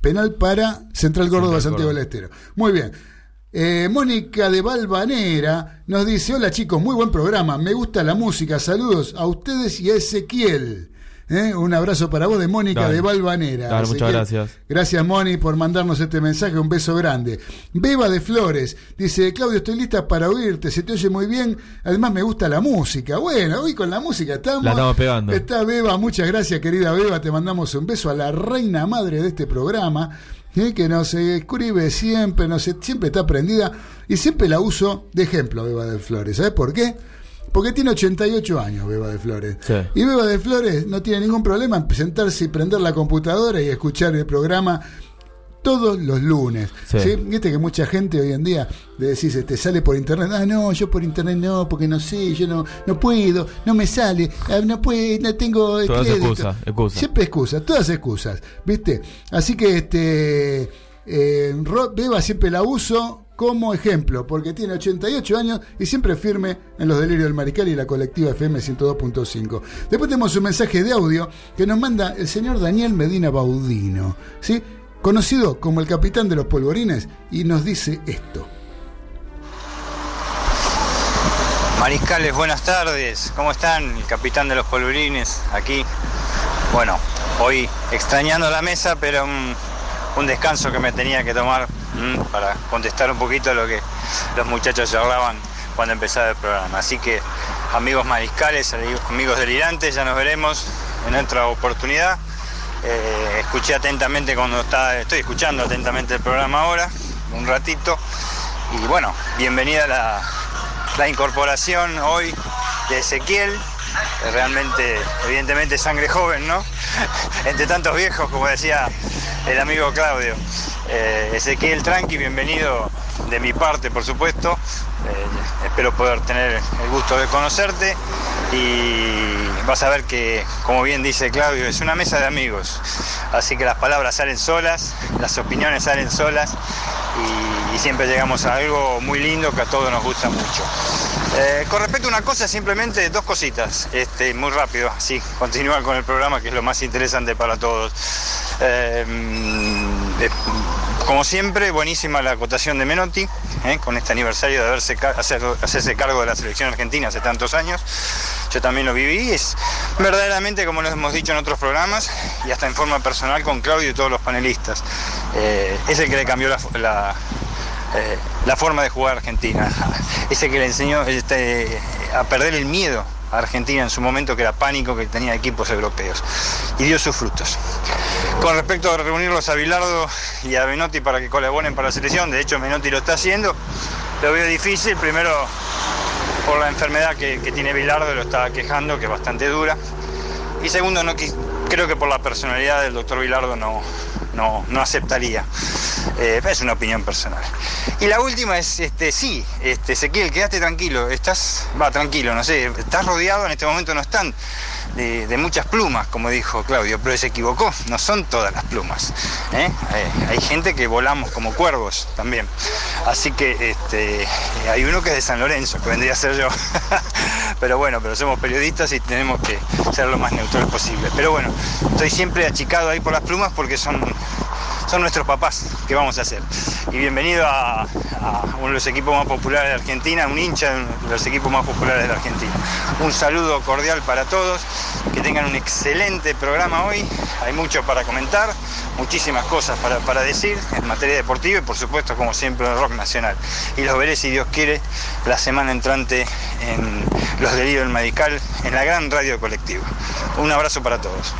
Penal 0.00 0.34
para 0.34 0.88
Central 0.92 1.28
Córdoba, 1.28 1.60
Central 1.60 1.62
Santiago 1.62 1.88
del. 1.88 1.98
Estero. 1.98 2.28
Muy 2.54 2.70
bien. 2.70 2.92
Eh, 3.52 3.88
Mónica 3.90 4.50
de 4.50 4.62
Valvanera 4.62 5.82
nos 5.88 6.06
dice: 6.06 6.34
Hola 6.34 6.52
chicos, 6.52 6.80
muy 6.80 6.94
buen 6.94 7.10
programa. 7.10 7.58
Me 7.58 7.72
gusta 7.72 8.04
la 8.04 8.14
música. 8.14 8.60
Saludos 8.60 9.14
a 9.18 9.26
ustedes 9.26 9.80
y 9.80 9.90
a 9.90 9.96
Ezequiel. 9.96 10.93
¿Eh? 11.28 11.54
Un 11.54 11.72
abrazo 11.72 12.10
para 12.10 12.26
vos 12.26 12.38
de 12.38 12.48
Mónica 12.48 12.82
Dale. 12.82 12.94
de 12.94 13.00
Valvanera. 13.00 13.68
Dale, 13.68 13.86
muchas 13.86 14.12
gracias. 14.12 14.50
Gracias, 14.68 15.06
Moni, 15.06 15.36
por 15.38 15.56
mandarnos 15.56 15.98
este 15.98 16.20
mensaje. 16.20 16.58
Un 16.58 16.68
beso 16.68 16.94
grande. 16.94 17.40
Beba 17.72 18.08
de 18.08 18.20
Flores 18.20 18.76
dice: 18.98 19.32
Claudio, 19.32 19.58
estoy 19.58 19.76
lista 19.76 20.06
para 20.06 20.28
oírte. 20.28 20.70
Se 20.70 20.82
te 20.82 20.92
oye 20.92 21.08
muy 21.08 21.26
bien. 21.26 21.56
Además, 21.84 22.12
me 22.12 22.22
gusta 22.22 22.48
la 22.48 22.60
música. 22.60 23.18
Bueno, 23.18 23.62
hoy 23.62 23.74
con 23.74 23.88
la 23.88 24.00
música 24.00 24.34
estamos. 24.34 24.64
La 24.64 24.70
estamos 24.72 24.96
pegando. 24.96 25.32
Está 25.32 25.64
Beba. 25.64 25.96
Muchas 25.96 26.26
gracias, 26.26 26.60
querida 26.60 26.92
Beba. 26.92 27.20
Te 27.20 27.30
mandamos 27.30 27.74
un 27.74 27.86
beso 27.86 28.10
a 28.10 28.14
la 28.14 28.30
reina 28.30 28.86
madre 28.86 29.22
de 29.22 29.28
este 29.28 29.46
programa. 29.46 30.10
¿eh? 30.56 30.74
Que 30.74 30.88
nos 30.88 31.14
escribe 31.14 31.90
siempre, 31.90 32.48
nos, 32.48 32.62
siempre 32.80 33.08
está 33.08 33.26
prendida 33.26 33.72
y 34.08 34.16
siempre 34.16 34.48
la 34.48 34.60
uso 34.60 35.08
de 35.12 35.22
ejemplo, 35.22 35.64
Beba 35.64 35.86
de 35.86 35.98
Flores. 35.98 36.36
¿Sabes 36.36 36.52
por 36.52 36.72
qué? 36.72 36.94
Porque 37.54 37.70
tiene 37.70 37.90
88 37.90 38.58
años, 38.58 38.88
Beba 38.88 39.06
de 39.06 39.16
Flores. 39.16 39.58
Sí. 39.60 39.74
Y 39.94 40.04
Beba 40.04 40.26
de 40.26 40.40
Flores 40.40 40.88
no 40.88 41.00
tiene 41.00 41.20
ningún 41.20 41.40
problema 41.40 41.76
en 41.76 41.88
sentarse 41.94 42.46
y 42.46 42.48
prender 42.48 42.80
la 42.80 42.92
computadora 42.92 43.62
y 43.62 43.68
escuchar 43.68 44.16
el 44.16 44.26
programa 44.26 44.80
todos 45.62 45.96
los 46.00 46.20
lunes. 46.20 46.68
Sí. 46.84 46.98
¿sí? 46.98 47.14
Viste 47.14 47.52
que 47.52 47.58
mucha 47.58 47.86
gente 47.86 48.20
hoy 48.20 48.32
en 48.32 48.42
día 48.42 48.66
le 48.98 49.06
decís, 49.06 49.36
este, 49.36 49.56
sale 49.56 49.82
por 49.82 49.94
internet, 49.94 50.30
ah, 50.32 50.44
no, 50.44 50.72
yo 50.72 50.90
por 50.90 51.04
internet 51.04 51.36
no, 51.36 51.68
porque 51.68 51.86
no 51.86 52.00
sé, 52.00 52.34
yo 52.34 52.48
no, 52.48 52.64
no 52.88 52.98
puedo, 52.98 53.46
no 53.64 53.72
me 53.72 53.86
sale, 53.86 54.28
ah, 54.48 54.58
no 54.64 54.82
puedo, 54.82 55.20
no 55.20 55.36
tengo 55.36 55.86
Todas 55.86 56.08
crédito". 56.08 56.26
excusas, 56.26 56.56
excusas. 56.66 56.98
Siempre 56.98 57.22
excusas, 57.22 57.64
todas 57.64 57.88
excusas, 57.88 58.42
¿viste? 58.64 59.00
Así 59.30 59.56
que 59.56 59.76
este 59.76 60.70
eh, 61.06 61.54
Beba 61.94 62.20
siempre 62.20 62.50
la 62.50 62.64
uso 62.64 63.23
como 63.36 63.74
ejemplo, 63.74 64.26
porque 64.26 64.52
tiene 64.52 64.74
88 64.74 65.36
años 65.36 65.60
y 65.78 65.86
siempre 65.86 66.16
firme 66.16 66.56
en 66.78 66.88
los 66.88 67.00
delirios 67.00 67.24
del 67.24 67.34
Mariscal 67.34 67.68
y 67.68 67.74
la 67.74 67.86
colectiva 67.86 68.30
FM 68.30 68.58
102.5. 68.60 69.62
Después 69.90 70.08
tenemos 70.08 70.36
un 70.36 70.44
mensaje 70.44 70.82
de 70.82 70.92
audio 70.92 71.28
que 71.56 71.66
nos 71.66 71.78
manda 71.78 72.14
el 72.16 72.28
señor 72.28 72.60
Daniel 72.60 72.92
Medina 72.92 73.30
Baudino, 73.30 74.16
¿sí? 74.40 74.62
conocido 75.02 75.60
como 75.60 75.80
el 75.80 75.86
capitán 75.86 76.28
de 76.28 76.36
los 76.36 76.46
polvorines, 76.46 77.08
y 77.30 77.44
nos 77.44 77.64
dice 77.64 78.00
esto. 78.06 78.48
Mariscales, 81.78 82.34
buenas 82.34 82.62
tardes. 82.62 83.30
¿Cómo 83.36 83.50
están? 83.50 83.94
El 83.96 84.06
capitán 84.06 84.48
de 84.48 84.54
los 84.54 84.64
polvorines 84.64 85.42
aquí. 85.52 85.84
Bueno, 86.72 86.98
hoy 87.40 87.68
extrañando 87.92 88.50
la 88.50 88.62
mesa, 88.62 88.96
pero 88.96 89.24
un, 89.24 89.54
un 90.16 90.26
descanso 90.26 90.70
que 90.70 90.78
me 90.78 90.92
tenía 90.92 91.24
que 91.24 91.34
tomar 91.34 91.66
mm, 91.94 92.20
para 92.30 92.54
contestar 92.70 93.10
un 93.10 93.18
poquito 93.18 93.52
lo 93.54 93.66
que 93.66 93.80
los 94.36 94.46
muchachos 94.46 94.90
charlaban 94.90 95.36
cuando 95.74 95.92
empezaba 95.92 96.30
el 96.30 96.36
programa. 96.36 96.78
Así 96.78 96.98
que, 96.98 97.20
amigos 97.74 98.04
mariscales, 98.06 98.74
amigos 99.08 99.38
delirantes, 99.38 99.94
ya 99.94 100.04
nos 100.04 100.16
veremos 100.16 100.66
en 101.08 101.16
otra 101.16 101.46
oportunidad. 101.46 102.18
Eh, 102.84 103.40
escuché 103.40 103.74
atentamente 103.74 104.34
cuando 104.34 104.60
estaba, 104.60 104.96
estoy 104.96 105.20
escuchando 105.20 105.64
atentamente 105.64 106.14
el 106.14 106.20
programa 106.20 106.62
ahora, 106.62 106.88
un 107.32 107.46
ratito. 107.46 107.98
Y 108.72 108.86
bueno, 108.86 109.14
bienvenida 109.38 109.86
la, 109.86 110.20
la 110.96 111.08
incorporación 111.08 111.98
hoy 111.98 112.34
de 112.88 112.98
Ezequiel, 112.98 113.58
realmente, 114.32 114.96
evidentemente 115.26 115.78
sangre 115.78 116.08
joven, 116.08 116.46
¿no? 116.46 116.64
Entre 117.44 117.66
tantos 117.66 117.96
viejos, 117.96 118.28
como 118.30 118.46
decía 118.46 118.88
el 119.46 119.60
amigo 119.60 119.92
Claudio. 119.92 120.34
Eh, 120.88 121.32
Ezequiel 121.34 121.82
Tranqui, 121.82 122.16
bienvenido 122.18 122.90
de 123.30 123.40
mi 123.40 123.52
parte, 123.52 123.90
por 123.90 124.04
supuesto. 124.04 124.52
Eh, 124.52 125.66
espero 125.66 125.92
poder 125.92 126.20
tener 126.20 126.60
el 126.82 126.90
gusto 126.90 127.16
de 127.18 127.26
conocerte 127.26 127.96
y 128.52 129.64
vas 129.66 129.82
a 129.82 129.88
ver 129.88 130.04
que, 130.04 130.44
como 130.64 130.82
bien 130.82 131.02
dice 131.02 131.30
Claudio, 131.30 131.66
es 131.66 131.80
una 131.80 131.94
mesa 131.94 132.18
de 132.18 132.26
amigos. 132.26 132.80
Así 133.32 133.56
que 133.56 133.64
las 133.64 133.76
palabras 133.76 134.14
salen 134.14 134.38
solas, 134.38 134.94
las 135.20 135.36
opiniones 135.38 135.84
salen 135.84 136.10
solas 136.10 136.54
y, 137.74 137.78
siempre 137.78 138.06
llegamos 138.06 138.46
a 138.46 138.54
algo 138.54 139.00
muy 139.00 139.18
lindo 139.18 139.50
que 139.50 139.60
a 139.60 139.64
todos 139.66 139.90
nos 139.90 140.02
gusta 140.02 140.30
mucho. 140.30 140.64
Eh, 141.36 141.66
con 141.68 141.80
respecto 141.82 142.06
a 142.06 142.10
una 142.10 142.22
cosa, 142.22 142.46
simplemente 142.46 143.10
dos 143.10 143.24
cositas, 143.24 143.88
este, 143.92 144.32
muy 144.32 144.50
rápido, 144.52 144.90
así, 144.96 145.20
continuar 145.40 145.82
con 145.82 145.96
el 145.96 146.04
programa 146.04 146.40
que 146.40 146.48
es 146.48 146.54
lo 146.54 146.62
más 146.62 146.80
interesante 146.82 147.34
para 147.34 147.56
todos. 147.56 147.92
Eh, 148.60 149.04
mm, 149.06 150.83
como 151.06 151.24
siempre, 151.24 151.70
buenísima 151.70 152.22
la 152.22 152.32
acotación 152.32 152.78
de 152.78 152.84
Menotti, 152.86 153.28
¿eh? 153.64 153.78
con 153.82 153.96
este 153.96 154.12
aniversario 154.12 154.62
de 154.62 154.68
haberse 154.68 154.94
hacer- 155.16 155.42
hacerse 155.62 155.94
cargo 155.96 156.20
de 156.20 156.26
la 156.26 156.36
selección 156.36 156.68
argentina 156.70 157.08
hace 157.08 157.20
tantos 157.20 157.54
años. 157.54 157.80
Yo 158.50 158.60
también 158.60 158.86
lo 158.86 158.94
viví, 158.94 159.30
es 159.32 159.56
verdaderamente, 159.98 160.64
como 160.64 160.82
lo 160.82 160.88
hemos 160.88 161.12
dicho 161.12 161.32
en 161.32 161.38
otros 161.38 161.58
programas, 161.58 162.10
y 162.46 162.50
hasta 162.52 162.66
en 162.66 162.74
forma 162.74 163.00
personal 163.00 163.42
con 163.42 163.60
Claudio 163.60 163.90
y 163.90 163.94
todos 163.94 164.10
los 164.10 164.20
panelistas. 164.20 164.82
Eh, 165.34 165.76
es 165.88 165.98
el 165.98 166.08
que 166.08 166.16
le 166.16 166.24
cambió 166.24 166.48
la, 166.48 167.14
eh, 167.96 168.18
la 168.46 168.56
forma 168.56 168.82
de 168.82 168.88
jugar 168.88 169.14
a 169.14 169.18
Argentina. 169.18 169.70
Ese 170.30 170.48
que 170.50 170.58
le 170.58 170.66
enseñó 170.66 171.02
este, 171.02 171.80
a 172.14 172.24
perder 172.24 172.54
el 172.54 172.64
miedo 172.64 173.04
Argentina 173.38 173.82
en 173.82 173.90
su 173.90 174.00
momento, 174.00 174.36
que 174.36 174.42
era 174.42 174.52
pánico, 174.52 174.96
que 174.96 175.06
tenía 175.06 175.34
equipos 175.34 175.70
europeos. 175.70 176.22
Y 176.78 176.84
dio 176.84 176.98
sus 176.98 177.14
frutos. 177.16 177.58
Con 178.40 178.54
respecto 178.54 178.92
a 178.92 178.96
reunirlos 178.96 179.48
a 179.48 179.54
Bilardo 179.54 180.08
y 180.42 180.56
a 180.56 180.66
Menotti 180.66 181.00
para 181.00 181.20
que 181.20 181.28
colaboren 181.30 181.74
para 181.74 181.88
la 181.88 181.92
selección, 181.92 182.30
de 182.30 182.40
hecho 182.40 182.58
Menotti 182.58 182.90
lo 182.90 182.98
está 182.98 183.14
haciendo, 183.14 183.54
lo 184.22 184.32
veo 184.32 184.46
difícil, 184.46 184.96
primero 184.96 185.30
por 186.46 186.58
la 186.58 186.68
enfermedad 186.68 187.16
que, 187.16 187.40
que 187.40 187.52
tiene 187.52 187.72
Bilardo, 187.72 188.14
lo 188.14 188.22
estaba 188.22 188.50
quejando, 188.50 188.98
que 188.98 189.04
es 189.04 189.10
bastante 189.10 189.48
dura. 189.48 189.76
Y 190.62 190.68
segundo, 190.68 191.02
no, 191.02 191.14
qui- 191.14 191.32
creo 191.68 191.88
que 191.88 191.96
por 191.96 192.08
la 192.08 192.18
personalidad 192.18 192.82
del 192.82 192.94
doctor 192.94 193.20
Bilardo 193.20 193.56
no, 193.56 193.82
no, 194.34 194.64
no 194.68 194.80
aceptaría. 194.80 195.44
Eh, 196.18 196.40
es 196.48 196.60
una 196.60 196.74
opinión 196.74 197.02
personal. 197.02 197.42
Y 198.00 198.06
la 198.06 198.20
última 198.20 198.58
es, 198.58 198.80
este, 198.80 199.10
sí, 199.12 199.44
este, 199.62 199.94
Ezequiel, 199.94 200.30
quédate 200.30 200.58
tranquilo, 200.58 201.08
estás, 201.08 201.66
va, 201.80 201.90
tranquilo, 201.90 202.34
no 202.34 202.44
sé, 202.44 202.66
estás 202.66 203.06
rodeado, 203.06 203.46
en 203.46 203.52
este 203.52 203.66
momento 203.66 203.94
no 203.94 204.00
están 204.00 204.34
de, 204.94 205.36
muchas 205.38 205.66
plumas, 205.66 206.06
como 206.08 206.30
dijo 206.30 206.62
Claudio, 206.62 206.98
pero 207.02 207.16
se 207.16 207.26
equivocó, 207.28 207.72
no 207.88 207.98
son 207.98 208.24
todas 208.24 208.52
las 208.52 208.64
plumas. 208.64 209.12
¿eh? 209.52 209.70
Eh, 209.94 210.12
hay 210.30 210.40
gente 210.40 210.74
que 210.74 210.86
volamos 210.86 211.30
como 211.30 211.52
cuervos 211.52 212.08
también. 212.16 212.46
Así 213.06 213.32
que 213.32 213.70
este, 213.70 214.26
hay 214.70 214.84
uno 214.84 215.02
que 215.02 215.10
es 215.10 215.16
de 215.16 215.20
San 215.22 215.40
Lorenzo, 215.40 215.80
que 215.82 215.90
vendría 215.90 216.12
a 216.12 216.16
ser 216.16 216.36
yo. 216.36 216.48
pero 217.60 217.78
bueno, 217.78 218.00
pero 218.00 218.14
somos 218.16 218.38
periodistas 218.38 218.92
y 218.92 219.00
tenemos 219.00 219.40
que 219.40 219.58
ser 219.92 220.06
lo 220.06 220.18
más 220.18 220.32
neutral 220.32 220.66
posible. 220.68 221.10
Pero 221.16 221.32
bueno, 221.32 221.52
estoy 221.90 222.10
siempre 222.10 222.46
achicado 222.46 222.90
ahí 222.90 223.00
por 223.00 223.12
las 223.12 223.22
plumas 223.22 223.52
porque 223.54 223.76
son 223.76 224.00
son 224.86 225.00
nuestros 225.00 225.26
papás, 225.26 225.66
¿qué 225.88 225.94
vamos 225.94 226.18
a 226.18 226.22
hacer? 226.22 226.42
Y 226.92 226.98
bienvenido 226.98 227.46
a, 227.46 227.86
uno 228.58 228.68
de 228.68 228.72
los 228.74 228.86
equipos 228.86 229.14
más 229.14 229.26
populares 229.26 229.68
de 229.68 229.74
Argentina, 229.74 230.26
un 230.26 230.38
hincha 230.38 230.72
de 230.72 231.10
los 231.10 231.26
equipos 231.26 231.50
más 231.50 231.64
populares 231.64 232.06
de 232.08 232.14
Argentina. 232.14 232.52
Un 233.00 233.12
saludo 233.12 233.60
cordial 233.62 234.00
para 234.02 234.24
todos, 234.24 234.60
que 235.12 235.20
tengan 235.20 235.46
un 235.46 235.54
excelente 235.54 236.34
programa 236.34 236.84
hoy, 236.84 237.04
hay 237.42 237.52
mucho 237.52 237.82
para 237.82 238.04
comentar, 238.04 238.50
muchísimas 238.96 239.44
cosas 239.46 239.78
para, 239.80 239.98
para 239.98 240.22
decir 240.22 240.58
en 240.72 240.86
materia 240.86 241.16
deportiva 241.16 241.58
y 241.58 241.62
por 241.62 241.76
supuesto 241.76 242.14
como 242.16 242.32
siempre 242.32 242.66
el 242.66 242.78
rock 242.78 242.92
nacional. 242.92 243.36
Y 243.76 243.82
los 243.82 243.98
veré 243.98 244.16
si 244.16 244.30
Dios 244.30 244.46
quiere 244.52 244.80
la 245.26 245.38
semana 245.38 245.72
entrante 245.72 246.26
en 246.62 247.04
Los 247.40 247.52
Delirios 247.52 247.84
del 247.84 247.92
Medical, 247.92 248.40
en 248.64 248.74
la 248.74 248.84
gran 248.84 249.10
radio 249.10 249.38
colectiva. 249.40 249.84
Un 250.38 250.52
abrazo 250.52 250.82
para 250.82 251.00
todos. 251.00 251.34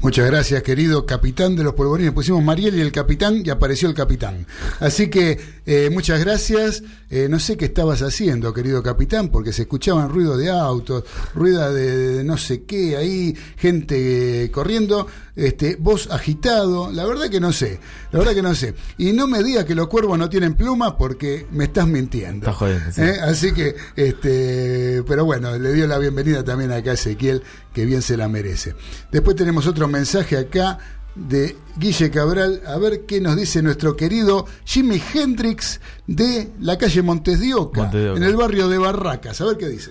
Muchas 0.00 0.26
gracias, 0.26 0.62
querido 0.62 1.06
capitán 1.06 1.56
de 1.56 1.64
los 1.64 1.74
polvorines. 1.74 2.12
Pusimos 2.12 2.40
Mariel 2.42 2.76
y 2.76 2.80
el 2.80 2.92
capitán 2.92 3.42
y 3.44 3.50
apareció 3.50 3.88
el 3.88 3.96
capitán. 3.96 4.46
Así 4.78 5.10
que 5.10 5.40
eh, 5.70 5.90
muchas 5.90 6.18
gracias. 6.20 6.82
Eh, 7.10 7.26
no 7.28 7.38
sé 7.38 7.58
qué 7.58 7.66
estabas 7.66 8.00
haciendo, 8.00 8.54
querido 8.54 8.82
capitán, 8.82 9.28
porque 9.28 9.52
se 9.52 9.62
escuchaban 9.62 10.08
ruido 10.08 10.38
de 10.38 10.48
autos, 10.48 11.04
ruido 11.34 11.70
de, 11.74 12.14
de 12.14 12.24
no 12.24 12.38
sé 12.38 12.62
qué, 12.62 12.96
ahí 12.96 13.36
gente 13.58 14.44
eh, 14.44 14.50
corriendo, 14.50 15.06
este, 15.36 15.76
voz 15.76 16.10
agitado. 16.10 16.90
La 16.90 17.04
verdad 17.04 17.28
que 17.28 17.38
no 17.38 17.52
sé, 17.52 17.80
la 18.12 18.18
verdad 18.18 18.34
que 18.34 18.40
no 18.40 18.54
sé. 18.54 18.74
Y 18.96 19.12
no 19.12 19.26
me 19.26 19.42
digas 19.42 19.66
que 19.66 19.74
los 19.74 19.88
cuervos 19.88 20.18
no 20.18 20.30
tienen 20.30 20.54
pluma 20.54 20.96
porque 20.96 21.46
me 21.50 21.64
estás 21.64 21.86
mintiendo. 21.86 22.46
Estás 22.46 22.56
jodiendo, 22.56 22.90
sí. 22.90 23.02
¿Eh? 23.02 23.20
Así 23.20 23.52
que, 23.52 23.76
este, 23.94 25.02
pero 25.06 25.26
bueno, 25.26 25.58
le 25.58 25.74
dio 25.74 25.86
la 25.86 25.98
bienvenida 25.98 26.42
también 26.42 26.72
acá 26.72 26.92
a 26.92 26.94
Ezequiel, 26.94 27.42
que 27.74 27.84
bien 27.84 28.00
se 28.00 28.16
la 28.16 28.26
merece. 28.26 28.74
Después 29.12 29.36
tenemos 29.36 29.66
otro 29.66 29.86
mensaje 29.86 30.38
acá 30.38 30.78
de 31.18 31.56
Guille 31.76 32.10
Cabral, 32.10 32.62
a 32.66 32.76
ver 32.78 33.04
qué 33.06 33.20
nos 33.20 33.36
dice 33.36 33.60
nuestro 33.62 33.96
querido 33.96 34.46
Jimi 34.64 35.02
Hendrix 35.14 35.80
de 36.06 36.50
la 36.60 36.78
calle 36.78 37.02
Montes 37.02 37.40
de 37.40 37.54
Oca, 37.54 37.82
Montes 37.82 38.00
de 38.00 38.10
Oca. 38.10 38.18
en 38.18 38.24
el 38.24 38.36
barrio 38.36 38.68
de 38.68 38.78
Barracas. 38.78 39.40
A 39.40 39.44
ver 39.44 39.56
qué 39.58 39.68
dice. 39.68 39.90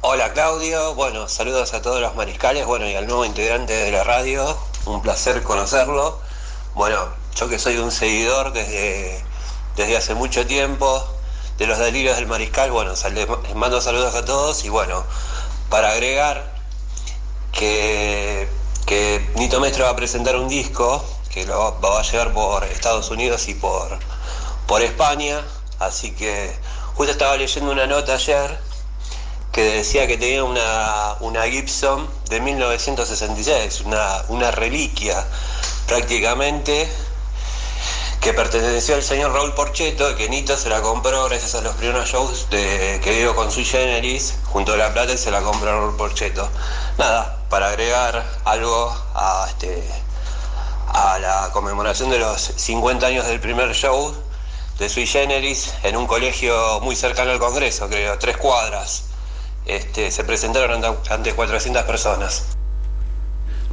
Hola 0.00 0.32
Claudio, 0.32 0.94
bueno, 0.94 1.28
saludos 1.28 1.74
a 1.74 1.82
todos 1.82 2.00
los 2.00 2.14
mariscales, 2.14 2.66
bueno, 2.66 2.88
y 2.88 2.94
al 2.94 3.06
nuevo 3.06 3.24
integrante 3.24 3.72
de 3.72 3.90
la 3.90 4.04
radio, 4.04 4.56
un 4.86 5.02
placer 5.02 5.42
conocerlo. 5.42 6.20
Bueno, 6.74 6.96
yo 7.36 7.48
que 7.48 7.58
soy 7.58 7.76
un 7.78 7.90
seguidor 7.90 8.52
desde, 8.52 9.22
desde 9.76 9.96
hace 9.96 10.14
mucho 10.14 10.46
tiempo 10.46 11.04
de 11.58 11.66
los 11.66 11.78
delirios 11.78 12.16
del 12.16 12.26
mariscal, 12.28 12.70
bueno, 12.70 12.94
sal- 12.94 13.14
les 13.14 13.54
mando 13.56 13.80
saludos 13.80 14.14
a 14.14 14.24
todos 14.24 14.64
y 14.64 14.68
bueno, 14.68 15.02
para 15.68 15.90
agregar 15.90 16.54
que, 17.52 18.48
que 18.88 19.20
Nito 19.34 19.60
Mestre 19.60 19.84
va 19.84 19.90
a 19.90 19.96
presentar 19.96 20.34
un 20.36 20.48
disco 20.48 21.04
que 21.28 21.44
lo 21.44 21.78
va, 21.78 22.00
a 22.00 22.02
llevar 22.02 22.32
por 22.32 22.64
Estados 22.64 23.10
Unidos 23.10 23.46
y 23.48 23.54
por, 23.54 23.98
por 24.66 24.80
España, 24.80 25.44
así 25.78 26.12
que 26.12 26.56
justo 26.94 27.12
estaba 27.12 27.36
leyendo 27.36 27.70
una 27.70 27.86
nota 27.86 28.14
ayer 28.14 28.58
que 29.52 29.62
decía 29.62 30.06
que 30.06 30.16
tenía 30.16 30.42
una, 30.42 31.16
una 31.20 31.42
Gibson 31.42 32.08
de 32.30 32.40
1966, 32.40 33.82
una, 33.82 34.24
una 34.28 34.50
reliquia 34.52 35.22
prácticamente 35.86 36.88
que 38.20 38.32
perteneció 38.32 38.96
al 38.96 39.02
señor 39.02 39.32
Raúl 39.32 39.54
Porcheto, 39.54 40.16
que 40.16 40.28
Nito 40.28 40.56
se 40.56 40.68
la 40.68 40.82
compró 40.82 41.24
gracias 41.26 41.54
a 41.54 41.60
los 41.60 41.74
primeros 41.76 42.08
shows 42.08 42.46
que 42.50 43.16
dio 43.16 43.34
con 43.36 43.50
Sui 43.50 43.64
Generis 43.64 44.34
junto 44.46 44.72
a 44.72 44.76
La 44.76 44.92
Plata 44.92 45.12
y 45.12 45.18
se 45.18 45.30
la 45.30 45.40
compró 45.40 45.80
Raúl 45.80 45.96
Porcheto. 45.96 46.48
Nada, 46.98 47.38
para 47.48 47.68
agregar 47.68 48.24
algo 48.44 48.92
a, 49.14 49.46
este, 49.48 49.82
a 50.88 51.18
la 51.20 51.50
conmemoración 51.52 52.10
de 52.10 52.18
los 52.18 52.40
50 52.40 53.06
años 53.06 53.26
del 53.26 53.40
primer 53.40 53.72
show 53.74 54.14
de 54.78 54.88
Sui 54.88 55.06
Generis 55.06 55.74
en 55.84 55.96
un 55.96 56.06
colegio 56.06 56.80
muy 56.80 56.96
cercano 56.96 57.30
al 57.30 57.38
Congreso, 57.38 57.88
creo, 57.88 58.18
tres 58.18 58.36
cuadras. 58.36 59.04
Este, 59.64 60.10
se 60.10 60.24
presentaron 60.24 60.82
ante 61.10 61.34
400 61.34 61.84
personas. 61.84 62.57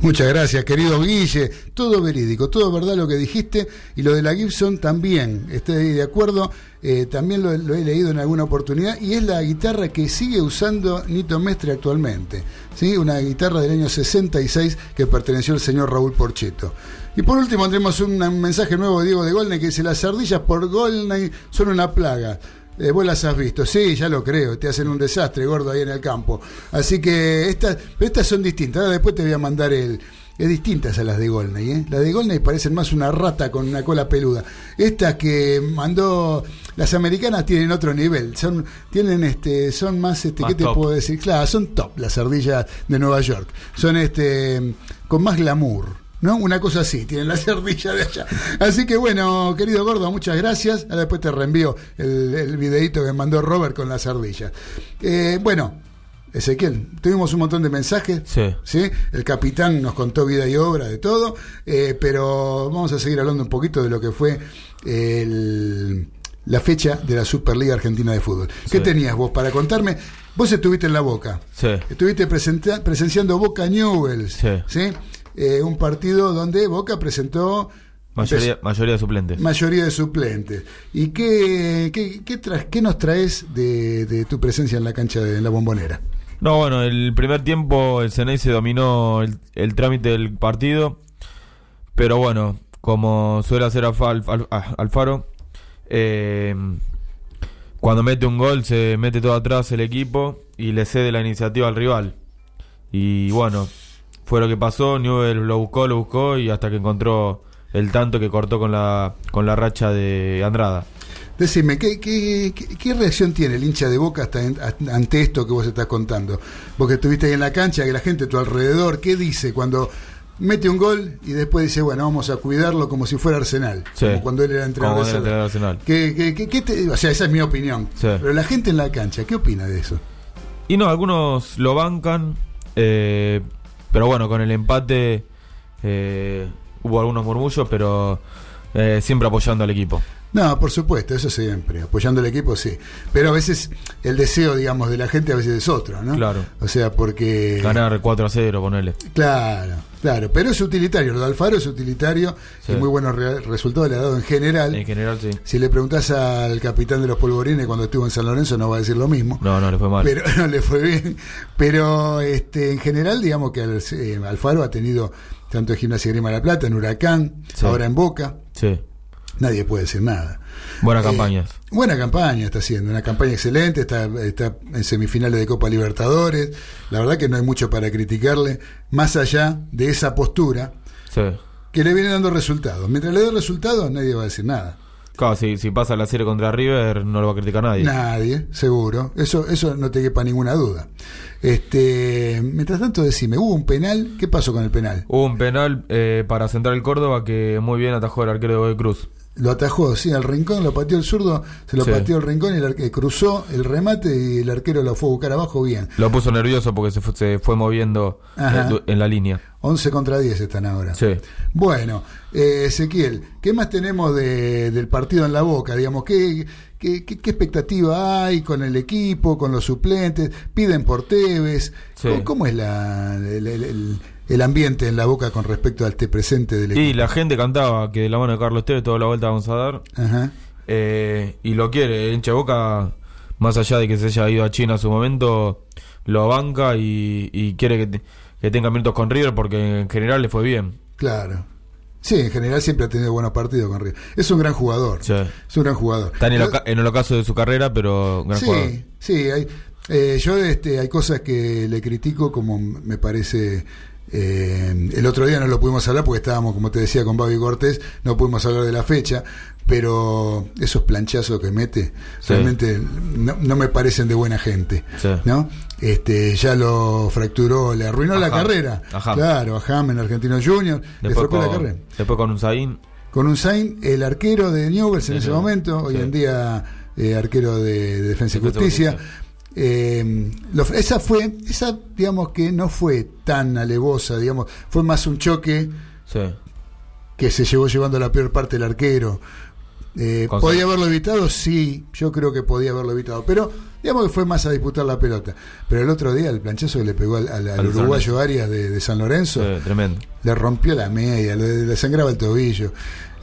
Muchas 0.06 0.28
gracias, 0.28 0.64
querido 0.66 1.02
Guille. 1.02 1.50
Todo 1.74 2.00
verídico, 2.00 2.48
todo 2.48 2.72
verdad 2.72 2.96
lo 2.96 3.08
que 3.08 3.16
dijiste. 3.16 3.68
Y 3.96 4.04
lo 4.04 4.14
de 4.14 4.22
la 4.22 4.36
Gibson 4.36 4.78
también, 4.78 5.48
estoy 5.52 5.94
de 5.94 6.04
acuerdo. 6.04 6.52
Eh, 6.84 7.08
también 7.08 7.42
lo, 7.42 7.52
he 7.52 7.84
leído 7.84 8.12
en 8.12 8.20
alguna 8.20 8.44
oportunidad. 8.44 9.02
Y 9.02 9.16
es 9.16 9.24
la 9.24 9.42
guitarra 9.42 9.88
que 9.88 10.08
sigue 10.08 10.40
usando 10.40 11.04
Nito 11.08 11.40
Mestre 11.40 11.72
actualmente. 11.72 12.44
¿sí? 12.76 12.96
Una 12.96 13.18
guitarra 13.18 13.62
del 13.62 13.72
año 13.72 13.90
66 13.90 14.78
que 14.96 15.08
perteneció 15.08 15.56
al 15.56 15.60
señor 15.60 15.92
Raúl 15.92 16.14
Porcheto. 16.14 16.76
Y 17.16 17.24
por 17.24 17.40
último 17.40 17.66
tenemos 17.66 18.00
un, 18.00 18.22
un 18.22 18.40
mensaje 18.40 18.78
nuevo 18.78 19.00
de 19.00 19.08
Diego 19.08 19.26
de 19.26 19.32
Golney 19.32 19.60
que 19.60 19.68
dice: 19.68 19.82
Las 19.82 20.04
ardillas 20.04 20.42
por 20.42 20.68
Golney 20.68 21.32
son 21.50 21.70
una 21.70 21.92
plaga. 21.92 22.40
Eh, 22.78 22.92
vos 22.92 23.06
las 23.06 23.24
has 23.24 23.38
visto, 23.38 23.66
sí, 23.66 23.96
ya 23.96 24.10
lo 24.10 24.24
creo, 24.24 24.60
te 24.60 24.68
hacen 24.68 24.88
un 24.90 24.98
desastre 24.98 25.46
gordo 25.46 25.72
ahí 25.72 25.82
en 25.82 25.90
el 25.90 26.02
campo. 26.02 26.42
Así 26.72 27.00
que 27.00 27.48
estas, 27.50 27.78
pero 27.98 28.08
estas 28.08 28.28
son 28.28 28.44
distintas. 28.44 28.82
Ahora 28.82 28.94
después 28.94 29.16
te 29.16 29.24
voy 29.24 29.34
a 29.34 29.38
mandar 29.38 29.74
el. 29.74 30.00
Es 30.38 30.50
distintas 30.50 31.00
a 31.00 31.06
las 31.06 31.18
de 31.18 31.30
Golney, 31.30 31.72
¿eh? 31.72 31.86
Las 31.90 32.02
de 32.02 32.12
Golney 32.12 32.40
parecen 32.40 32.74
más 32.74 32.92
una 32.92 33.10
rata 33.10 33.50
con 33.50 33.70
una 33.70 33.84
cola 33.86 34.10
peluda. 34.10 34.44
Estas 34.78 35.16
que 35.16 35.62
mandó. 35.62 36.44
Las 36.76 36.94
americanas 36.94 37.46
tienen 37.46 37.72
otro 37.72 37.94
nivel. 37.94 38.36
Son, 38.36 38.66
tienen 38.92 39.24
este, 39.24 39.72
son 39.72 39.98
más, 39.98 40.26
este, 40.26 40.42
Más 40.42 40.54
¿qué 40.54 40.66
te 40.66 40.74
puedo 40.74 40.92
decir? 40.92 41.20
Claro, 41.20 41.48
son 41.48 41.68
top 41.68 41.98
las 42.00 42.18
ardillas 42.18 42.66
de 42.86 43.00
Nueva 43.00 43.22
York. 43.22 43.48
Son 43.78 43.96
este 43.96 44.76
con 45.08 45.24
más 45.24 45.38
glamour. 45.38 46.05
¿No? 46.26 46.36
Una 46.38 46.60
cosa 46.60 46.80
así, 46.82 47.06
tienen 47.06 47.28
la 47.28 47.38
cerdilla 47.38 47.94
de 47.94 48.02
allá. 48.02 48.26
Así 48.60 48.86
que 48.86 48.98
bueno, 48.98 49.54
querido 49.56 49.86
gordo, 49.86 50.10
muchas 50.12 50.36
gracias. 50.38 50.84
Ahora 50.90 50.98
después 51.02 51.22
te 51.22 51.32
reenvío 51.32 51.76
el, 51.98 52.34
el 52.34 52.58
videito 52.58 53.06
que 53.06 53.14
mandó 53.14 53.42
Robert 53.42 53.76
con 53.76 53.88
las 53.90 54.08
ardillas. 54.08 54.52
Eh, 55.02 55.40
bueno, 55.42 55.76
Ezequiel, 56.34 56.88
tuvimos 57.00 57.32
un 57.34 57.40
montón 57.40 57.62
de 57.64 57.70
mensajes. 57.70 58.22
Sí. 58.26 58.92
El 59.14 59.24
capitán 59.24 59.82
nos 59.82 59.94
contó 59.94 60.26
vida 60.26 60.48
y 60.48 60.58
obra 60.58 60.86
de 60.88 60.98
todo. 60.98 61.36
eh, 61.66 61.98
pero 62.00 62.70
vamos 62.72 62.92
a 62.92 63.00
seguir 63.00 63.20
hablando 63.20 63.44
un 63.44 63.50
poquito 63.50 63.82
de 63.84 63.90
lo 63.90 64.02
que 64.02 64.12
fue 64.12 64.40
el- 64.86 66.08
la 66.48 66.60
fecha 66.60 66.96
de 66.98 67.16
la 67.16 67.26
Superliga 67.26 67.74
Argentina 67.74 68.12
de 68.12 68.20
Fútbol. 68.20 68.48
¿Qué 68.70 68.78
Sí. 68.78 68.84
tenías 68.84 69.16
vos 69.16 69.32
para 69.32 69.50
contarme? 69.52 69.98
Vos 70.36 70.52
estuviste 70.52 70.86
en 70.88 70.94
la 70.94 71.02
Boca. 71.02 71.40
Sí. 71.56 71.70
Estuviste 71.90 72.28
presenta- 72.28 72.84
presenciando 72.84 73.40
Boca 73.40 73.68
Newells. 73.68 74.34
Sí. 74.68 74.92
Eh, 75.38 75.62
un 75.62 75.78
partido 75.78 76.34
donde 76.34 76.68
Boca 76.68 76.98
presentó 77.00 77.70
Mayoría, 78.14 78.58
mayoría 78.62 78.94
de 78.94 79.00
suplentes. 79.00 79.40
mayoría 79.42 79.84
de 79.84 79.92
suplentes. 79.92 80.64
¿Y 80.94 81.10
qué, 81.10 81.92
qué, 81.94 82.22
qué, 82.24 82.42
tra- 82.42 82.66
qué 82.70 82.82
nos 82.82 82.98
traes 82.98 83.46
de, 83.54 84.06
de 84.06 84.24
tu 84.24 84.40
presencia 84.40 84.78
en 84.78 84.86
la 84.86 84.94
cancha 84.94 85.20
de 85.20 85.38
en 85.38 85.44
la 85.44 85.50
bombonera? 85.50 86.00
No, 86.40 86.58
bueno, 86.58 86.82
el 86.84 87.14
primer 87.14 87.44
tiempo 87.44 88.02
el 88.02 88.12
Ceney 88.12 88.38
se 88.38 88.52
dominó 88.52 89.22
el, 89.22 89.38
el 89.56 89.76
trámite 89.76 90.10
del 90.10 90.32
partido, 90.38 91.00
pero 91.96 92.18
bueno, 92.18 92.58
como 92.80 93.42
suele 93.44 93.66
hacer 93.66 93.84
Alfa- 93.84 94.12
Alfa- 94.12 94.48
Al- 94.50 94.76
Alfaro, 94.78 95.28
eh, 95.90 96.56
cuando 97.82 98.02
mete 98.04 98.26
un 98.26 98.38
gol 98.38 98.64
se 98.64 98.96
mete 98.98 99.20
todo 99.22 99.34
atrás 99.34 99.72
el 99.74 99.82
equipo 99.82 100.40
y 100.58 100.72
le 100.72 100.86
cede 100.86 101.12
la 101.12 101.20
iniciativa 101.22 101.68
al 101.68 101.76
rival. 101.76 102.16
Y 102.92 103.30
bueno, 103.32 103.68
fue 104.26 104.40
lo 104.40 104.48
que 104.48 104.58
pasó, 104.58 105.00
Newell 105.00 105.38
lo 105.48 105.58
buscó, 105.60 105.88
lo 105.88 105.98
buscó 105.98 106.38
y 106.38 106.50
hasta 106.50 106.70
que 106.70 106.78
encontró 106.78 107.44
el 107.74 107.92
tanto 107.92 108.20
que 108.20 108.30
cortó 108.30 108.60
con 108.60 108.72
la, 108.72 109.16
con 109.32 109.46
la 109.46 109.56
racha 109.56 109.92
de 109.92 110.44
Andrada. 110.46 110.86
Decime, 111.38 111.78
¿qué, 111.78 112.00
qué, 112.00 112.54
qué- 112.56 112.78
qué 112.78 112.94
reacción 112.94 113.34
tiene 113.34 113.56
el 113.56 113.64
hincha 113.66 113.90
de 113.90 113.98
Boca 113.98 114.24
hasta 114.24 114.42
en- 114.42 114.58
a- 114.62 114.96
ante 114.96 115.22
esto 115.22 115.46
que 115.46 115.52
vos 115.52 115.68
estás 115.68 115.86
contando? 115.86 116.40
Vos 116.78 116.88
que 116.88 116.94
estuviste 116.94 117.26
ahí 117.28 117.34
en 117.34 117.42
la 117.42 117.52
cancha, 117.52 117.84
que 117.84 117.92
la 117.92 118.00
gente 118.00 118.24
a 118.24 118.30
tu 118.30 118.38
alrededor, 118.40 119.02
¿qué 119.02 119.18
dice 119.18 119.54
cuando 119.54 119.90
mete 120.40 120.70
un 120.70 120.78
gol 120.78 121.20
y 121.26 121.32
después 121.34 121.64
dice, 121.66 121.82
bueno, 121.82 122.06
vamos 122.06 122.30
a 122.30 122.38
cuidarlo 122.38 122.88
como 122.88 123.06
si 123.06 123.18
fuera 123.18 123.38
Arsenal? 123.38 123.84
Sí. 123.96 124.06
Como 124.06 124.22
cuando 124.22 124.44
él 124.46 124.52
era 124.52 124.64
entrenador. 124.66 125.00
De 125.00 125.02
Arsenal. 125.12 125.18
entrenador 125.24 125.52
de 125.52 125.58
Arsenal. 125.58 125.80
¿Qué, 125.86 126.14
qué- 126.16 126.34
qué- 126.34 126.48
qué 126.48 126.62
te- 126.62 126.90
o 126.90 126.96
sea, 126.96 127.12
esa 127.12 127.26
es 127.26 127.32
mi 127.32 127.42
opinión. 127.42 127.90
Sí. 127.96 128.08
Pero 128.22 128.32
la 128.32 128.44
gente 128.46 128.70
en 128.70 128.78
la 128.78 128.90
cancha, 128.90 129.26
¿qué 129.26 129.36
opina 129.36 129.66
de 129.68 129.80
eso? 129.80 130.00
Y 130.70 130.78
no, 130.78 130.88
algunos 130.88 131.60
lo 131.60 131.76
bancan, 131.76 132.36
eh, 132.78 133.42
pero 133.96 134.08
bueno, 134.08 134.28
con 134.28 134.42
el 134.42 134.52
empate 134.52 135.24
eh, 135.82 136.50
hubo 136.84 137.00
algunos 137.00 137.24
murmullos, 137.24 137.66
pero 137.70 138.20
eh, 138.74 139.00
siempre 139.02 139.26
apoyando 139.26 139.64
al 139.64 139.70
equipo. 139.70 140.02
No, 140.36 140.60
por 140.60 140.70
supuesto, 140.70 141.16
eso 141.16 141.30
siempre, 141.30 141.82
apoyando 141.82 142.20
al 142.20 142.28
equipo 142.28 142.56
sí. 142.58 142.78
Pero 143.14 143.30
a 143.30 143.32
veces 143.32 143.70
el 144.04 144.18
deseo, 144.18 144.56
digamos, 144.56 144.90
de 144.90 144.98
la 144.98 145.08
gente 145.08 145.32
a 145.32 145.36
veces 145.38 145.54
es 145.54 145.70
otro, 145.70 146.02
¿no? 146.04 146.14
Claro. 146.16 146.44
O 146.60 146.68
sea, 146.68 146.92
porque... 146.92 147.62
Ganar 147.64 148.02
4 148.02 148.26
a 148.26 148.30
0, 148.30 148.62
ponele. 148.62 148.94
Claro, 149.14 149.76
claro, 150.02 150.30
pero 150.34 150.50
es 150.50 150.60
utilitario, 150.60 151.14
lo 151.14 151.20
de 151.22 151.26
Alfaro 151.28 151.56
es 151.56 151.66
utilitario 151.66 152.36
Sí. 152.66 152.74
y 152.74 152.76
muy 152.76 152.90
buenos 152.90 153.16
re- 153.16 153.40
resultados 153.40 153.90
le 153.90 153.96
ha 153.96 154.00
dado 154.02 154.18
en 154.18 154.24
general. 154.24 154.76
En 154.76 154.86
general, 154.86 155.18
sí. 155.22 155.30
Si 155.46 155.58
le 155.58 155.70
preguntás 155.70 156.12
al 156.12 156.60
capitán 156.60 157.02
de 157.02 157.08
los 157.08 157.18
polvorines 157.18 157.66
cuando 157.66 157.86
estuvo 157.86 158.04
en 158.04 158.12
San 158.12 158.26
Lorenzo 158.26 158.58
no 158.58 158.68
va 158.70 158.76
a 158.76 158.80
decir 158.80 158.98
lo 158.98 159.08
mismo. 159.08 159.40
No, 159.42 159.62
no, 159.62 159.72
le 159.72 159.78
fue 159.80 159.88
mal. 159.90 160.04
Pero 160.04 160.22
no 160.38 160.48
le 160.48 160.62
fue 160.62 160.82
bien. 160.82 161.16
Pero 161.56 162.20
este, 162.20 162.74
en 162.74 162.80
general, 162.80 163.22
digamos 163.22 163.52
que 163.52 163.62
eh, 163.64 164.20
Alfaro 164.28 164.64
ha 164.64 164.70
tenido 164.70 165.12
tanto 165.50 165.72
en 165.74 165.80
Gimnasia 165.80 166.12
Grima 166.12 166.30
de 166.30 166.36
la 166.36 166.42
Plata, 166.42 166.68
en 166.68 166.74
Huracán, 166.74 167.44
Sí. 167.54 167.66
ahora 167.66 167.86
en 167.86 167.96
Boca. 167.96 168.36
Sí. 168.54 168.78
Nadie 169.40 169.66
puede 169.66 169.84
decir 169.84 170.02
nada. 170.02 170.40
Buenas 170.82 171.04
Eh, 171.04 171.08
campañas. 171.10 171.50
Buena 171.72 171.98
campaña 171.98 172.46
está 172.46 172.60
haciendo, 172.60 172.90
una 172.92 173.02
campaña 173.02 173.34
excelente, 173.34 173.82
está, 173.82 174.06
está 174.24 174.56
en 174.74 174.84
semifinales 174.84 175.40
de 175.40 175.46
Copa 175.46 175.70
Libertadores. 175.70 176.52
La 176.90 177.00
verdad 177.00 177.18
que 177.18 177.28
no 177.28 177.36
hay 177.36 177.44
mucho 177.44 177.70
para 177.70 177.92
criticarle, 177.92 178.60
más 178.92 179.16
allá 179.16 179.60
de 179.72 179.90
esa 179.90 180.16
postura 180.16 180.74
Sí. 181.12 181.22
que 181.72 181.84
le 181.84 181.94
viene 181.94 182.10
dando 182.10 182.30
resultados. 182.30 182.90
Mientras 182.90 183.14
le 183.14 183.20
dé 183.22 183.32
resultados, 183.32 183.92
nadie 183.92 184.14
va 184.16 184.22
a 184.22 184.26
decir 184.26 184.46
nada. 184.46 184.78
Claro, 185.18 185.36
si, 185.38 185.58
si 185.58 185.72
pasa 185.72 185.96
la 185.96 186.06
serie 186.08 186.26
contra 186.26 186.52
River, 186.52 187.06
no 187.06 187.22
lo 187.22 187.28
va 187.28 187.34
a 187.34 187.36
criticar 187.38 187.64
nadie. 187.64 187.84
Nadie, 187.86 188.48
seguro. 188.52 189.14
Eso, 189.16 189.48
eso 189.48 189.76
no 189.76 189.90
te 189.90 190.02
quepa 190.02 190.26
ninguna 190.26 190.54
duda. 190.54 190.88
Este, 191.42 192.42
mientras 192.44 192.80
tanto, 192.82 193.02
decime, 193.04 193.38
¿hubo 193.38 193.54
un 193.54 193.66
penal? 193.66 194.16
¿Qué 194.20 194.28
pasó 194.28 194.52
con 194.52 194.64
el 194.64 194.72
penal? 194.72 195.06
Hubo 195.08 195.26
un 195.26 195.38
penal 195.38 195.86
eh, 195.90 196.26
para 196.28 196.48
Central 196.50 196.82
Córdoba 196.84 197.24
que 197.24 197.60
muy 197.62 197.80
bien 197.80 197.94
atajó 197.94 198.24
el 198.24 198.30
arquero 198.30 198.54
de 198.54 198.60
Godoy 198.60 198.76
Cruz. 198.78 199.10
Lo 199.38 199.52
atajó, 199.52 199.98
sí, 199.98 200.14
al 200.14 200.24
rincón, 200.24 200.64
lo 200.64 200.74
pateó 200.74 200.98
el 200.98 201.04
zurdo, 201.04 201.44
se 201.70 201.76
lo 201.76 201.84
Sí. 201.84 201.92
pateó 201.92 202.18
el 202.18 202.24
rincón 202.24 202.54
y 202.54 202.58
el 202.58 202.64
arque- 202.74 202.90
cruzó 202.90 203.46
el 203.52 203.66
remate 203.66 204.16
y 204.16 204.38
el 204.40 204.50
arquero 204.50 204.82
lo 204.82 204.96
fue 204.96 205.10
a 205.10 205.12
buscar 205.12 205.32
abajo 205.34 205.62
bien. 205.64 205.90
Lo 205.98 206.10
puso 206.10 206.32
nervioso 206.32 206.74
porque 206.74 206.92
se 206.92 207.02
fue, 207.02 207.14
se 207.16 207.40
fue 207.40 207.58
moviendo 207.58 208.22
Ajá. 208.38 208.70
en 208.88 208.98
la 208.98 209.08
línea. 209.10 209.42
11 209.60 209.92
contra 209.92 210.20
10 210.20 210.40
están 210.40 210.66
ahora. 210.66 210.96
Sí. 210.96 211.18
Bueno, 211.54 212.04
eh, 212.32 212.64
Ezequiel, 212.68 213.24
¿qué 213.42 213.52
más 213.52 213.70
tenemos 213.70 214.16
de- 214.16 214.72
del 214.72 214.88
partido 214.88 215.26
en 215.26 215.34
la 215.34 215.42
boca? 215.42 215.76
Digamos, 215.76 216.06
¿qué, 216.06 216.46
qué, 216.78 217.04
qué- 217.04 217.18
qué 217.18 217.30
expectativa 217.32 218.26
hay 218.26 218.42
con 218.42 218.64
el 218.64 218.76
equipo, 218.78 219.38
con 219.38 219.52
los 219.52 219.66
suplentes? 219.66 220.32
¿Piden 220.54 220.86
por 220.86 221.04
Tevez? 221.08 221.74
Sí. 221.96 222.08
¿Cómo, 222.10 222.24
cómo 222.24 222.46
es 222.48 222.54
la, 222.56 223.16
el, 223.16 223.48
el- 223.48 223.64
el- 223.66 224.00
el 224.28 224.42
ambiente 224.42 224.88
en 224.88 224.96
la 224.96 225.06
boca 225.06 225.32
con 225.32 225.44
respecto 225.44 225.86
al 225.86 225.92
este 225.92 226.08
presente 226.08 226.56
del 226.56 226.72
equipo? 226.72 226.86
Y 226.86 226.94
la 226.94 227.08
gente 227.08 227.38
cantaba 227.38 227.92
que 227.92 228.02
de 228.02 228.10
la 228.10 228.18
mano 228.18 228.34
de 228.34 228.40
Carlos 228.40 228.66
Tevez 228.66 228.84
toda 228.84 229.00
la 229.00 229.06
vuelta 229.06 229.28
vamos 229.28 229.48
a 229.50 229.56
dar. 229.56 229.84
Ajá. 229.96 230.32
Eh, 230.68 231.38
y 231.44 231.54
lo 231.54 231.70
quiere, 231.70 232.08
el 232.10 232.16
hincha 232.16 232.32
de 232.32 232.36
Boca, 232.36 232.96
más 233.38 233.58
allá 233.58 233.78
de 233.78 233.88
que 233.88 233.98
se 233.98 234.08
haya 234.08 234.30
ido 234.30 234.44
a 234.44 234.52
China 234.52 234.76
a 234.76 234.78
su 234.78 234.90
momento, 234.90 235.66
lo 236.06 236.28
banca 236.28 236.76
y, 236.76 237.30
y 237.32 237.54
quiere 237.56 237.78
que, 237.78 237.88
te- 237.88 238.02
que 238.42 238.52
tenga 238.52 238.70
minutos 238.72 238.94
con 238.94 239.10
River 239.10 239.36
porque 239.36 239.82
en 239.82 239.90
general 239.90 240.22
le 240.22 240.30
fue 240.30 240.44
bien. 240.44 240.80
Claro. 240.96 241.46
Sí, 242.02 242.20
en 242.20 242.30
general 242.32 242.62
siempre 242.62 242.86
ha 242.86 242.90
tenido 242.90 243.12
buenos 243.14 243.32
partidos 243.32 243.68
con 243.70 243.80
River. 243.80 243.96
Es 244.16 244.30
un 244.30 244.38
gran 244.40 244.54
jugador. 244.54 245.00
Sí. 245.04 245.14
Es 245.14 245.58
un 245.58 245.64
gran 245.64 245.76
jugador. 245.76 246.12
Está 246.14 246.28
en 246.28 246.34
el, 246.34 246.50
en 246.66 246.80
el 246.80 246.86
ocaso 246.88 247.16
de 247.16 247.24
su 247.24 247.34
carrera, 247.34 247.74
pero 247.74 248.24
gran 248.28 248.40
jugador. 248.42 248.70
Sí, 248.70 248.86
sí, 249.00 249.14
hay, 249.32 249.48
eh, 249.90 250.20
yo 250.20 250.38
este, 250.38 250.80
hay 250.80 250.88
cosas 250.88 251.22
que 251.22 251.68
le 251.68 251.82
critico 251.82 252.32
como 252.32 252.60
me 252.60 252.98
parece... 252.98 253.66
eh, 254.12 254.90
el 254.94 255.06
otro 255.06 255.26
día 255.26 255.40
no 255.40 255.48
lo 255.48 255.60
pudimos 255.60 255.88
hablar 255.88 256.04
porque 256.04 256.18
estábamos, 256.18 256.54
como 256.54 256.72
te 256.72 256.80
decía, 256.80 257.04
con 257.04 257.18
Babi 257.18 257.38
Cortés, 257.38 257.82
no 258.04 258.16
pudimos 258.16 258.46
hablar 258.46 258.64
de 258.64 258.72
la 258.72 258.84
fecha, 258.84 259.24
pero 259.66 260.48
esos 260.60 260.84
planchazos 260.84 261.40
que 261.40 261.52
mete 261.52 261.92
Sí. 262.20 262.34
realmente 262.34 262.80
no, 263.16 263.36
no 263.42 263.56
me 263.56 263.68
parecen 263.68 264.08
de 264.08 264.14
buena 264.14 264.38
gente, 264.38 264.84
Sí. 265.02 265.10
¿no? 265.26 265.50
Este, 265.82 266.36
ya 266.36 266.56
lo 266.56 267.10
fracturó, 267.12 267.74
le 267.74 267.88
arruinó 267.88 268.14
A 268.14 268.20
la 268.20 268.28
Ham. 268.28 268.32
carrera. 268.34 268.82
A. 268.94 269.14
Claro, 269.14 269.58
a 269.58 269.64
Ham 269.80 269.92
en 269.92 270.00
Argentino 270.00 270.40
Junior, 270.44 270.80
le 270.80 271.10
Después 271.10 271.12
estropeó 271.12 271.40
la 271.40 271.46
con, 271.48 271.56
carrera 271.58 271.76
después 271.98 272.18
con 272.18 272.32
un 272.32 272.40
Zain. 272.40 272.80
con 273.12 273.36
el 273.84 274.04
arquero 274.04 274.52
de 274.52 274.70
Newell's 274.70 275.10
en 275.10 275.16
Sí, 275.16 275.20
ese 275.20 275.32
momento, 275.32 275.80
hoy 275.84 275.98
en 275.98 276.12
día 276.12 276.64
eh, 276.96 277.16
arquero 277.16 277.58
de, 277.58 278.02
de 278.02 278.08
Defensa 278.10 278.38
y 278.38 278.42
Defensa 278.42 278.60
y 278.60 278.62
Justicia. 278.62 278.92
Justicia. 278.92 279.22
Eh, 279.56 280.32
lo- 280.54 280.64
esa 280.64 281.00
fue, 281.00 281.38
esa 281.48 281.78
digamos 281.96 282.30
que 282.30 282.52
no 282.52 282.68
fue 282.70 283.08
tan 283.24 283.58
alevosa, 283.58 284.18
digamos, 284.18 284.48
fue 284.70 284.84
más 284.84 285.08
un 285.08 285.18
choque 285.18 285.70
Sí. 286.06 286.20
que 287.18 287.32
se 287.32 287.46
llevó 287.46 287.68
llevando 287.68 287.98
la 288.00 288.12
peor 288.12 288.32
parte 288.32 288.58
del 288.58 288.64
arquero. 288.64 289.20
Eh, 289.98 290.28
¿Podía 290.30 290.64
haberlo 290.66 290.88
evitado? 290.88 291.30
Sí, 291.30 291.86
yo 291.94 292.12
creo 292.12 292.34
que 292.34 292.44
podía 292.44 292.72
haberlo 292.72 292.92
evitado, 292.92 293.24
pero 293.26 293.50
digamos 293.82 294.04
que 294.04 294.10
fue 294.10 294.26
más 294.26 294.46
a 294.46 294.52
disputar 294.52 294.84
la 294.86 295.00
pelota. 295.00 295.34
Pero 295.70 295.84
el 295.84 295.90
otro 295.90 296.14
día 296.14 296.30
el 296.30 296.42
planchazo 296.42 296.80
que 296.80 296.86
le 296.86 296.94
pegó 296.94 297.16
al, 297.16 297.30
al- 297.30 297.48
al 297.48 297.60
Al 297.62 297.68
uruguayo 297.68 298.20
Arias 298.20 298.50
de, 298.50 298.70
de 298.72 298.82
San 298.82 298.98
Lorenzo, 298.98 299.42
Sí, 299.42 299.62
tremendo. 299.64 300.00
le 300.24 300.36
rompió 300.36 300.76
la 300.76 300.90
media, 300.90 301.38
le, 301.38 301.66
le 301.66 301.76
sangraba 301.78 302.10
el 302.10 302.18
tobillo. 302.18 302.74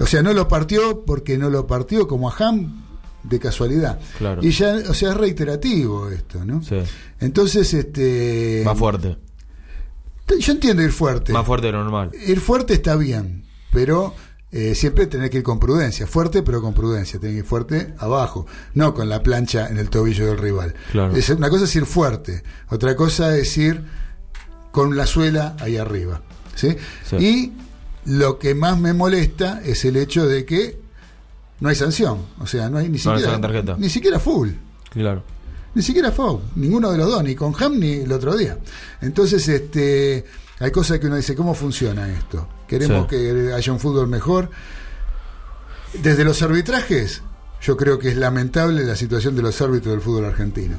O 0.00 0.06
sea, 0.06 0.22
no 0.22 0.32
lo 0.32 0.48
partió 0.48 1.04
porque 1.04 1.36
no 1.36 1.50
lo 1.50 1.66
partió 1.66 2.08
como 2.08 2.30
a 2.30 2.34
Ham 2.38 2.84
de 3.22 3.38
casualidad. 3.38 4.00
Claro. 4.18 4.42
Y 4.42 4.50
ya, 4.50 4.76
o 4.88 4.94
sea, 4.94 5.10
es 5.10 5.16
reiterativo 5.16 6.10
esto, 6.10 6.44
¿no? 6.44 6.62
Sí. 6.62 6.76
Entonces, 7.20 7.72
este. 7.74 8.62
Más 8.64 8.78
fuerte. 8.78 9.16
Yo 10.38 10.52
entiendo 10.52 10.82
ir 10.82 10.92
fuerte. 10.92 11.32
Más 11.32 11.46
fuerte 11.46 11.66
de 11.66 11.72
lo 11.72 11.82
normal. 11.84 12.10
Ir 12.26 12.40
fuerte 12.40 12.74
está 12.74 12.96
bien, 12.96 13.44
pero 13.72 14.14
eh, 14.50 14.74
siempre 14.74 15.06
tener 15.06 15.30
que 15.30 15.38
ir 15.38 15.42
con 15.42 15.58
prudencia. 15.58 16.06
Fuerte, 16.06 16.42
pero 16.42 16.60
con 16.62 16.74
prudencia. 16.74 17.20
Tener 17.20 17.34
que 17.34 17.38
ir 17.40 17.44
fuerte 17.44 17.94
abajo, 17.98 18.46
no 18.74 18.94
con 18.94 19.08
la 19.08 19.22
plancha 19.22 19.68
en 19.68 19.78
el 19.78 19.90
tobillo 19.90 20.26
del 20.26 20.38
rival. 20.38 20.74
Claro. 20.90 21.14
Es, 21.14 21.28
una 21.30 21.50
cosa 21.50 21.64
es 21.64 21.76
ir 21.76 21.86
fuerte, 21.86 22.42
otra 22.68 22.96
cosa 22.96 23.36
es 23.36 23.56
ir 23.58 23.82
con 24.70 24.96
la 24.96 25.06
suela 25.06 25.56
ahí 25.60 25.76
arriba. 25.76 26.22
¿sí? 26.54 26.76
Sí. 27.08 27.16
Y 27.16 27.52
lo 28.04 28.38
que 28.38 28.54
más 28.54 28.78
me 28.78 28.94
molesta 28.94 29.60
es 29.64 29.84
el 29.84 29.96
hecho 29.96 30.26
de 30.26 30.44
que 30.44 30.81
no 31.62 31.68
hay 31.68 31.74
sanción. 31.76 32.18
O 32.40 32.46
sea, 32.46 32.68
no 32.68 32.78
hay 32.78 32.88
ni 32.88 32.98
No 32.98 33.16
siquiera, 33.16 33.40
tarjeta. 33.40 33.76
ni 33.78 33.88
siquiera 33.88 34.18
full. 34.18 34.50
Claro. 34.90 35.22
Ni 35.74 35.80
siquiera 35.80 36.12
foul, 36.12 36.40
ninguno 36.56 36.90
de 36.92 36.98
los 36.98 37.08
dos, 37.10 37.24
ni 37.24 37.34
con 37.34 37.54
Ham 37.58 37.78
ni 37.78 37.92
el 37.92 38.12
otro 38.12 38.36
día. 38.36 38.58
Entonces, 39.00 39.48
este, 39.48 40.22
hay 40.60 40.70
cosas 40.70 40.98
que 40.98 41.06
uno 41.06 41.16
dice, 41.16 41.34
¿cómo 41.34 41.54
funciona 41.54 42.12
esto? 42.12 42.46
Queremos 42.68 43.06
Sí. 43.08 43.16
que 43.16 43.52
haya 43.54 43.72
un 43.72 43.80
fútbol 43.80 44.06
mejor. 44.06 44.50
Desde 46.02 46.24
los 46.24 46.42
arbitrajes, 46.42 47.22
yo 47.62 47.76
creo 47.76 47.98
que 47.98 48.08
es 48.10 48.16
lamentable 48.16 48.84
la 48.84 48.96
situación 48.96 49.34
de 49.36 49.42
los 49.42 49.60
árbitros 49.62 49.92
del 49.94 50.02
fútbol 50.02 50.26
argentino. 50.26 50.76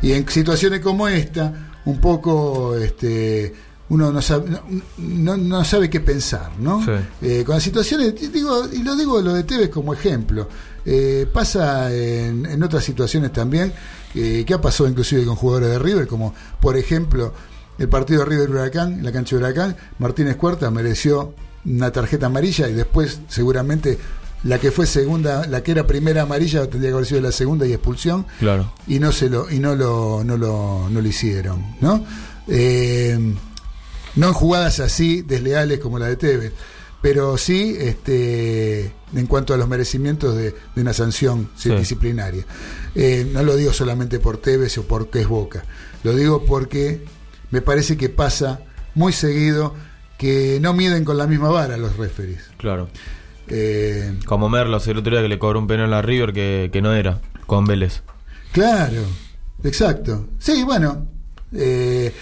Y 0.00 0.12
en 0.12 0.26
situaciones 0.28 0.80
como 0.80 1.06
esta, 1.08 1.72
un 1.84 2.00
poco, 2.00 2.76
este, 2.76 3.54
uno 3.90 4.10
no 4.12 4.22
sabe, 4.22 4.50
no, 4.50 4.60
no- 4.98 5.36
no 5.36 5.64
sabe 5.64 5.90
qué 5.90 6.00
pensar, 6.00 6.50
¿no? 6.58 6.82
Sí. 6.84 6.92
Eh, 7.22 7.42
con 7.44 7.56
las 7.56 7.62
situaciones, 7.62 8.14
digo, 8.32 8.66
y 8.72 8.82
lo 8.82 8.96
digo 8.96 9.20
lo 9.20 9.34
de 9.34 9.44
Tevez 9.44 9.68
como 9.68 9.92
ejemplo, 9.92 10.48
eh, 10.86 11.26
pasa 11.32 11.92
en, 11.94 12.46
en 12.46 12.62
otras 12.62 12.82
situaciones 12.84 13.32
también, 13.32 13.72
eh, 14.14 14.44
que 14.46 14.54
ha 14.54 14.60
pasado 14.60 14.88
inclusive 14.88 15.24
con 15.24 15.36
jugadores 15.36 15.70
de 15.70 15.78
River, 15.78 16.06
como 16.06 16.34
por 16.60 16.76
ejemplo 16.76 17.32
el 17.78 17.88
partido 17.88 18.20
de 18.20 18.26
River 18.26 18.50
Huracán, 18.50 18.94
en 18.94 19.04
la 19.04 19.12
cancha 19.12 19.36
de 19.36 19.42
Huracán, 19.42 19.76
Martínez 19.98 20.36
Cuarta 20.36 20.70
mereció 20.70 21.34
una 21.64 21.90
tarjeta 21.90 22.26
amarilla 22.26 22.68
y 22.68 22.72
después 22.74 23.20
seguramente 23.28 23.98
la 24.44 24.58
que 24.58 24.70
fue 24.70 24.86
segunda, 24.86 25.46
la 25.46 25.62
que 25.62 25.72
era 25.72 25.86
primera 25.86 26.22
amarilla 26.22 26.66
tendría 26.68 26.90
que 26.90 26.94
haber 26.94 27.06
sido 27.06 27.20
la 27.20 27.32
segunda 27.32 27.66
y 27.66 27.72
expulsión 27.72 28.24
Claro. 28.38 28.72
y 28.86 28.98
no 28.98 29.12
se 29.12 29.28
lo 29.28 29.50
y 29.50 29.58
no 29.58 29.74
lo 29.76 30.22
no 30.24 30.36
lo, 30.38 30.88
no 30.90 31.00
lo 31.00 31.08
hicieron 31.08 31.76
no 31.80 32.04
Eh, 32.48 33.18
no 34.16 34.28
en 34.28 34.32
jugadas 34.34 34.80
así 34.80 35.22
desleales 35.22 35.78
como 35.80 35.98
la 35.98 36.06
de 36.06 36.16
Tevez 36.16 36.52
pero 37.02 37.38
sí 37.38 37.76
este, 37.78 38.92
en 39.14 39.26
cuanto 39.26 39.54
a 39.54 39.56
los 39.56 39.66
merecimientos 39.68 40.36
de, 40.36 40.54
de 40.74 40.82
una 40.82 40.92
sanción 40.92 41.48
Sí. 41.56 41.70
disciplinaria. 41.70 42.44
Eh, 42.94 43.26
no 43.32 43.42
lo 43.42 43.56
digo 43.56 43.72
solamente 43.72 44.18
por 44.20 44.36
Tevez 44.36 44.76
o 44.76 44.82
porque 44.86 45.20
es 45.22 45.26
Boca, 45.28 45.64
lo 46.04 46.14
digo 46.14 46.44
porque 46.44 47.02
me 47.50 47.62
parece 47.62 47.96
que 47.96 48.10
pasa 48.10 48.60
muy 48.94 49.14
seguido 49.14 49.74
que 50.18 50.58
no 50.60 50.74
miden 50.74 51.06
con 51.06 51.16
la 51.16 51.26
misma 51.26 51.48
vara 51.48 51.78
los 51.78 51.96
referees. 51.96 52.42
Claro. 52.58 52.90
Eh, 53.48 54.18
Como 54.26 54.50
Merlos 54.50 54.86
el 54.86 54.98
otro 54.98 55.10
día 55.12 55.22
que 55.22 55.28
le 55.28 55.38
cobró 55.38 55.58
un 55.58 55.66
penal 55.66 55.94
a 55.94 56.02
River 56.02 56.34
que, 56.34 56.68
que 56.70 56.82
no 56.82 56.92
era, 56.92 57.20
con 57.46 57.64
Vélez. 57.64 58.02
Claro, 58.52 59.02
exacto. 59.64 60.26
Sí, 60.38 60.64
bueno. 60.64 61.06
eh, 61.54 62.12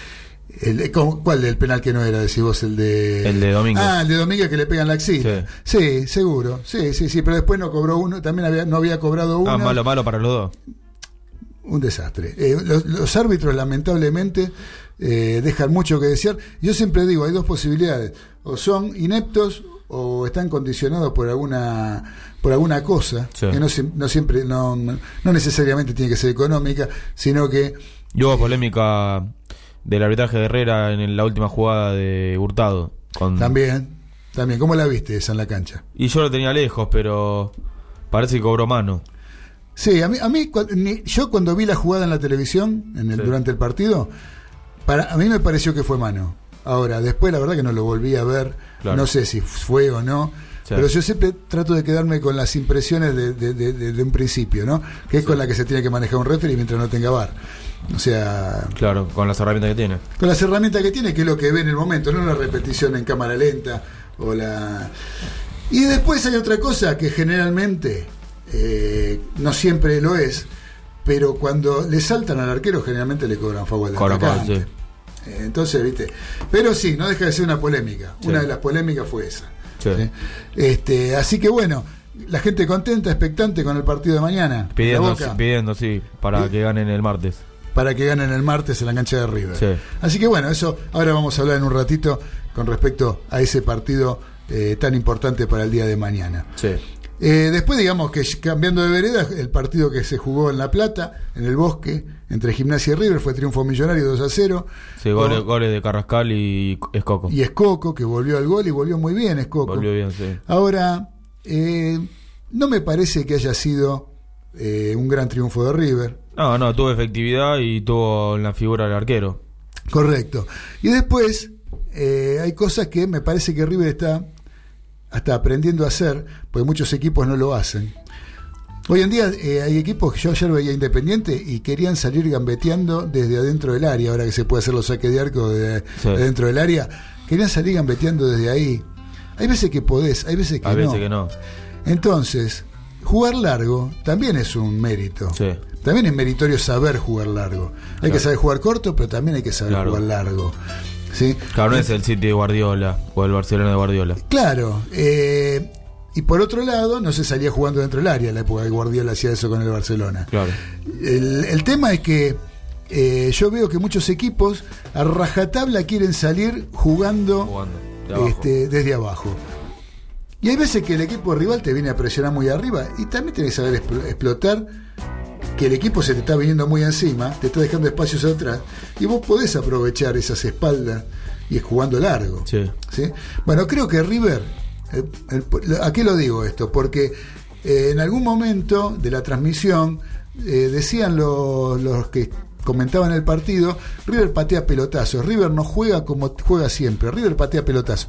el- 0.61 0.91
¿cómo- 0.91 1.23
¿Cuál 1.23 1.41
del 1.41 1.57
penal 1.57 1.81
que 1.81 1.93
no 1.93 2.03
era? 2.03 2.19
Decís 2.19 2.41
vos, 2.41 2.63
el 2.63 2.75
de. 2.75 3.29
El 3.29 3.39
de 3.39 3.51
Domínguez. 3.51 3.83
Ah, 3.85 4.01
el 4.01 4.07
de 4.07 4.15
Domínguez 4.15 4.49
que 4.49 4.57
le 4.57 4.65
pegan 4.65 4.87
la 4.87 4.93
axila. 4.95 5.45
Sí. 5.63 6.07
seguro. 6.07 6.61
Sí, 6.63 6.93
sí, 6.93 7.07
sí. 7.09 7.21
Pero 7.21 7.35
después 7.37 7.59
no 7.59 7.71
cobró 7.71 7.97
uno. 7.97 8.21
También 8.21 8.47
había, 8.47 8.65
no 8.65 8.77
había 8.77 8.99
cobrado 8.99 9.39
uno. 9.39 9.51
Ah, 9.51 9.57
malo, 9.57 9.83
malo 9.83 10.03
para 10.03 10.17
los 10.19 10.31
dos. 10.31 10.51
Un 11.63 11.79
desastre. 11.81 12.33
Eh, 12.37 12.57
los, 12.63 12.85
los 12.85 13.15
árbitros, 13.15 13.53
lamentablemente, 13.53 14.51
eh, 14.97 15.41
dejan 15.43 15.71
mucho 15.71 15.99
que 15.99 16.07
desear. 16.07 16.37
Yo 16.61 16.73
siempre 16.73 17.05
digo: 17.05 17.25
hay 17.25 17.31
dos 17.31 17.45
posibilidades. 17.45 18.13
O 18.43 18.57
son 18.57 18.95
ineptos 18.95 19.63
o 19.89 20.25
están 20.25 20.49
condicionados 20.49 21.13
por 21.13 21.27
alguna 21.29 22.15
por 22.41 22.53
alguna 22.53 22.83
cosa 22.83 23.27
Sí. 23.33 23.47
que 23.51 23.59
no 23.59 24.07
siempre 24.07 24.45
no, 24.45 24.75
no 24.75 25.33
necesariamente 25.33 25.93
tiene 25.95 26.09
que 26.11 26.15
ser 26.15 26.29
económica 26.29 26.87
sino 27.15 27.49
que 27.49 27.73
Y 28.13 28.23
hubo 28.23 28.37
polémica 28.37 29.25
del 29.89 30.03
arbitraje 30.03 30.37
de 30.37 30.45
Herrera 30.45 30.91
en 30.93 31.15
la 31.17 31.25
última 31.25 31.47
jugada 31.49 31.93
de 31.93 32.37
Hurtado. 32.39 32.91
Con... 33.17 33.39
También, 33.39 33.89
también. 34.33 34.59
¿Cómo 34.59 34.75
la 34.75 34.85
viste 34.85 35.15
esa 35.17 35.31
en 35.31 35.37
la 35.39 35.47
cancha? 35.47 35.83
Y 35.95 36.07
yo 36.07 36.21
lo 36.21 36.29
tenía 36.31 36.53
lejos, 36.53 36.87
pero 36.91 37.51
parece 38.09 38.35
que 38.37 38.41
cobró 38.41 38.67
mano. 38.67 39.01
Sí, 39.73 40.01
a 40.01 40.07
mí, 40.09 40.17
a 40.21 40.27
mí 40.29 40.51
yo 41.05 41.31
cuando 41.31 41.55
vi 41.55 41.65
la 41.65 41.75
jugada 41.75 42.03
en 42.03 42.09
la 42.09 42.19
televisión 42.19 42.93
en 42.97 43.11
el, 43.11 43.19
Sí. 43.19 43.25
durante 43.25 43.49
el 43.51 43.57
partido, 43.57 44.09
para 44.85 45.11
a 45.13 45.17
mí 45.17 45.27
me 45.29 45.39
pareció 45.39 45.73
que 45.73 45.83
fue 45.83 45.97
mano. 45.97 46.35
Ahora, 46.65 47.01
después 47.01 47.31
la 47.33 47.39
verdad 47.39 47.55
que 47.55 47.63
no 47.63 47.71
lo 47.71 47.83
volví 47.83 48.15
a 48.15 48.23
ver, 48.23 48.53
Claro. 48.81 48.97
no 48.97 49.07
sé 49.07 49.25
si 49.25 49.39
fue 49.41 49.89
o 49.89 50.01
no, 50.03 50.31
Sí. 50.63 50.75
pero 50.75 50.87
yo 50.87 51.01
siempre 51.01 51.31
trato 51.47 51.73
de 51.73 51.83
quedarme 51.83 52.19
con 52.19 52.35
las 52.35 52.55
impresiones 52.57 53.15
de, 53.15 53.33
de- 53.33 53.53
de- 53.53 53.73
de- 53.73 53.93
de 53.93 54.03
un 54.03 54.11
principio, 54.11 54.65
¿no? 54.65 54.83
Que 55.09 55.19
es 55.19 55.25
con 55.25 55.37
la 55.37 55.47
que 55.47 55.55
se 55.55 55.65
tiene 55.65 55.81
que 55.81 55.89
manejar 55.89 56.17
un 56.19 56.25
referee 56.25 56.55
mientras 56.55 56.77
no 56.79 56.89
tenga 56.89 57.09
VAR. 57.09 57.31
O 57.95 57.99
sea, 57.99 58.67
Claro, 58.75 59.07
con 59.09 59.27
las 59.27 59.39
herramientas 59.39 59.69
que 59.71 59.75
tiene. 59.75 59.97
con 60.19 60.29
las 60.29 60.41
herramientas 60.41 60.81
que 60.81 60.91
tiene, 60.91 61.13
que 61.13 61.21
es 61.21 61.27
lo 61.27 61.37
que 61.37 61.51
ve 61.51 61.61
en 61.61 61.69
el 61.69 61.75
momento, 61.75 62.11
no 62.11 62.23
la 62.25 62.35
repetición 62.35 62.95
en 62.95 63.03
cámara 63.03 63.35
lenta 63.35 63.83
o 64.19 64.33
la... 64.33 64.89
Y 65.71 65.83
después 65.85 66.25
hay 66.25 66.35
otra 66.35 66.59
cosa 66.59 66.97
que 66.97 67.09
generalmente 67.09 68.05
eh, 68.53 69.19
no 69.37 69.53
siempre 69.53 70.01
lo 70.01 70.15
es, 70.15 70.45
pero 71.03 71.35
cuando 71.35 71.87
le 71.87 72.01
saltan 72.01 72.39
al 72.39 72.49
arquero 72.49 72.81
generalmente 72.83 73.27
le 73.27 73.37
cobran 73.37 73.65
favor 73.65 73.91
al 73.95 74.45
sí. 74.45 74.53
Eh, 74.53 74.65
Entonces, 75.41 75.83
viste. 75.83 76.07
Pero 76.51 76.73
sí, 76.73 76.95
no 76.97 77.07
deja 77.07 77.25
de 77.25 77.31
ser 77.31 77.45
una 77.45 77.59
polémica. 77.59 78.15
Sí. 78.21 78.27
Una 78.29 78.41
de 78.41 78.47
las 78.47 78.57
polémicas 78.59 79.07
fue 79.07 79.27
esa. 79.27 79.45
Sí. 79.79 79.89
¿sí? 79.95 80.09
Este, 80.55 81.15
así 81.15 81.39
que 81.39 81.49
bueno, 81.49 81.83
la 82.27 82.39
gente 82.39 82.65
contenta, 82.67 83.09
expectante 83.11 83.63
con 83.63 83.77
el 83.77 83.83
partido 83.83 84.15
de 84.15 84.21
mañana. 84.21 84.69
Pidiendo, 84.75 85.15
pidiendo 85.37 85.75
sí, 85.75 86.01
para 86.19 86.43
Sí. 86.45 86.49
que 86.49 86.61
ganen 86.61 86.89
el 86.89 87.01
martes. 87.01 87.37
Para 87.73 87.95
que 87.95 88.05
ganen 88.05 88.31
el 88.31 88.43
martes 88.43 88.81
en 88.81 88.87
la 88.87 88.93
cancha 88.93 89.17
de 89.17 89.27
River. 89.27 89.55
Sí. 89.55 89.81
Así 90.01 90.19
que 90.19 90.27
bueno, 90.27 90.49
eso 90.49 90.77
ahora 90.91 91.13
vamos 91.13 91.37
a 91.37 91.41
hablar 91.41 91.57
en 91.57 91.63
un 91.63 91.73
ratito 91.73 92.19
con 92.53 92.67
respecto 92.67 93.21
a 93.29 93.41
ese 93.41 93.61
partido 93.61 94.19
eh, 94.49 94.77
tan 94.79 94.95
importante 94.95 95.47
para 95.47 95.63
el 95.63 95.71
día 95.71 95.85
de 95.85 95.95
mañana. 95.95 96.45
Sí. 96.55 96.75
Eh, 97.21 97.49
después, 97.51 97.77
digamos 97.77 98.11
que 98.11 98.23
cambiando 98.39 98.81
de 98.81 98.89
vereda, 98.89 99.27
el 99.37 99.49
partido 99.49 99.91
que 99.91 100.03
se 100.03 100.17
jugó 100.17 100.49
en 100.49 100.57
La 100.57 100.71
Plata, 100.71 101.17
en 101.35 101.45
el 101.45 101.55
Bosque, 101.57 102.05
entre 102.29 102.53
Gimnasia 102.53 102.93
y 102.93 102.95
River, 102.95 103.19
fue 103.19 103.33
triunfo 103.33 103.65
millonario 103.65 104.05
2 104.05 104.21
a 104.21 104.29
0. 104.29 104.65
Sí, 105.01 105.11
goles, 105.11 105.71
de 105.71 105.81
Carrascal 105.81 106.31
y 106.31 106.79
Escoco. 106.93 107.29
Y 107.29 107.41
Escoco, 107.41 107.93
que 107.93 108.05
volvió 108.05 108.37
al 108.37 108.47
gol 108.47 108.67
y 108.67 108.71
volvió 108.71 108.97
muy 108.97 109.13
bien 109.13 109.37
Escoco. 109.39 109.75
Volvió 109.75 109.91
bien, 109.91 110.11
sí. 110.11 110.37
Ahora, 110.47 111.09
eh, 111.43 111.99
no 112.51 112.67
me 112.69 112.79
parece 112.79 113.25
que 113.25 113.33
haya 113.33 113.53
sido 113.53 114.13
eh, 114.53 114.95
un 114.95 115.07
gran 115.09 115.27
triunfo 115.27 115.65
de 115.65 115.73
River. 115.73 116.18
No, 116.39 116.57
no, 116.57 116.73
tuvo 116.73 116.89
efectividad 116.91 117.57
y 117.59 117.81
tuvo 117.81 118.37
la 118.37 118.53
figura 118.53 118.85
del 118.85 118.93
arquero. 118.93 119.41
Correcto. 119.91 120.47
Y 120.81 120.87
después 120.87 121.51
eh, 121.93 122.39
hay 122.41 122.53
cosas 122.53 122.87
que 122.87 123.07
me 123.07 123.19
parece 123.21 123.53
que 123.53 123.65
River 123.65 123.89
está 123.89 124.25
hasta 125.11 125.35
aprendiendo 125.35 125.83
a 125.83 125.89
hacer, 125.89 126.25
porque 126.49 126.65
muchos 126.65 126.93
equipos 126.93 127.27
no 127.27 127.35
lo 127.35 127.53
hacen. 127.53 127.93
Hoy 128.87 129.01
en 129.01 129.09
día 129.09 129.29
eh, 129.43 129.61
hay 129.61 129.77
equipos 129.77 130.13
que 130.13 130.19
yo 130.21 130.31
ayer 130.31 130.49
veía 130.51 130.71
Independiente 130.71 131.35
y 131.35 131.59
querían 131.59 131.95
salir 131.97 132.29
gambeteando 132.29 133.01
desde 133.03 133.37
adentro 133.37 133.73
del 133.73 133.83
área, 133.83 134.11
ahora 134.11 134.23
que 134.25 134.31
se 134.31 134.45
puede 134.45 134.61
hacer 134.61 134.73
los 134.73 134.85
saques 134.87 135.11
de 135.11 135.19
arco 135.19 135.49
de, 135.49 135.83
Sí. 136.01 136.09
de 136.09 136.17
dentro 136.23 136.47
del 136.47 136.57
área, 136.57 136.87
querían 137.27 137.49
salir 137.49 137.75
gambeteando 137.75 138.25
desde 138.27 138.49
ahí. 138.49 138.81
Hay 139.37 139.47
veces 139.47 139.69
que 139.69 139.81
podés, 139.81 140.25
hay 140.25 140.37
veces 140.37 140.61
que 140.61 140.67
A 140.67 140.71
no. 140.71 140.77
veces 140.77 140.93
que 140.99 141.09
no. 141.09 141.27
Entonces, 141.85 142.63
jugar 143.03 143.35
largo 143.35 143.91
también 144.03 144.37
es 144.37 144.55
un 144.55 144.79
mérito. 144.79 145.29
Sí. 145.33 145.49
También 145.89 146.05
es 146.05 146.13
meritorio 146.13 146.57
saber 146.59 146.97
jugar 146.97 147.27
largo. 147.27 147.71
Hay 148.01 148.11
que 148.11 148.19
saber 148.19 148.37
jugar 148.37 148.59
corto, 148.59 148.95
pero 148.95 149.09
también 149.09 149.35
hay 149.37 149.43
que 149.43 149.51
saber 149.51 149.73
Claro. 149.73 149.89
jugar 149.91 150.03
largo. 150.03 150.51
¿Sí? 151.13 151.35
Claro, 151.53 151.71
no 151.71 151.77
es 151.77 151.89
el 151.89 152.03
City 152.03 152.27
de 152.27 152.33
Guardiola 152.33 152.99
o 153.15 153.25
el 153.25 153.31
Barcelona 153.31 153.71
de 153.71 153.75
Guardiola. 153.75 154.15
Claro. 154.29 154.83
eh, 154.91 155.71
y 156.15 156.21
por 156.23 156.41
otro 156.41 156.63
lado, 156.63 156.99
no 156.99 157.11
se 157.13 157.23
salía 157.23 157.49
jugando 157.51 157.79
dentro 157.81 157.97
del 157.99 158.07
área. 158.07 158.29
En 158.29 158.35
la 158.35 158.41
época 158.41 158.63
que 158.63 158.69
Guardiola 158.69 159.13
hacía 159.13 159.31
eso 159.31 159.49
con 159.49 159.61
el 159.61 159.69
Barcelona. 159.69 160.25
Claro. 160.29 160.51
El, 161.01 161.45
el 161.45 161.63
tema 161.63 161.93
es 161.93 161.99
que 162.01 162.35
eh, 162.89 163.31
yo 163.33 163.49
veo 163.51 163.69
que 163.69 163.77
muchos 163.79 164.09
equipos 164.09 164.63
a 164.93 165.03
rajatabla 165.03 165.83
quieren 165.83 166.13
salir 166.13 166.67
jugando, 166.73 167.45
Jugando. 167.45 167.77
de 168.07 168.13
abajo. 168.15 168.27
este, 168.29 168.67
desde 168.67 168.93
abajo. 168.93 169.35
Y 170.41 170.49
hay 170.49 170.55
veces 170.55 170.83
que 170.83 170.95
el 170.95 171.01
equipo 171.01 171.35
rival 171.35 171.61
te 171.61 171.73
viene 171.73 171.89
a 171.89 171.95
presionar 171.95 172.31
muy 172.33 172.49
arriba 172.49 172.87
y 172.97 173.05
también 173.05 173.35
tenés 173.35 173.51
que 173.51 173.55
saber 173.57 173.81
expl- 173.83 174.05
explotar 174.05 174.65
que 175.57 175.65
el 175.65 175.73
equipo 175.73 176.01
se 176.01 176.13
te 176.13 176.19
está 176.19 176.35
viniendo 176.37 176.67
muy 176.67 176.83
encima, 176.83 177.31
te 177.39 177.47
está 177.47 177.59
dejando 177.59 177.87
espacios 177.87 178.23
atrás 178.25 178.59
y 178.99 179.05
vos 179.05 179.25
podés 179.25 179.55
aprovechar 179.55 180.15
esas 180.17 180.43
espaldas 180.45 181.03
y 181.49 181.57
es 181.57 181.63
jugando 181.63 181.99
largo. 181.99 182.43
Sí. 182.45 182.69
¿sí? 182.91 183.11
Bueno, 183.45 183.67
creo 183.67 183.87
que 183.87 184.01
River, 184.03 184.41
eh, 184.93 185.03
el- 185.31 185.81
¿a 185.81 185.91
qué 185.91 186.03
lo 186.03 186.15
digo 186.15 186.45
esto? 186.45 186.71
Porque 186.71 187.11
eh, 187.63 187.89
en 187.91 187.99
algún 187.99 188.23
momento 188.23 188.95
de 188.97 189.11
la 189.11 189.21
transmisión 189.21 189.99
eh, 190.45 190.69
decían 190.71 191.15
los, 191.17 191.81
los 191.81 192.07
que 192.07 192.29
comentaban 192.63 193.11
el 193.11 193.23
partido, 193.23 193.77
River 194.05 194.31
patea 194.31 194.65
pelotazos, 194.65 195.25
River 195.25 195.51
no 195.51 195.63
juega 195.65 196.05
como 196.05 196.33
juega 196.45 196.69
siempre, 196.69 197.11
River 197.11 197.35
patea 197.35 197.65
pelotazos. 197.65 198.07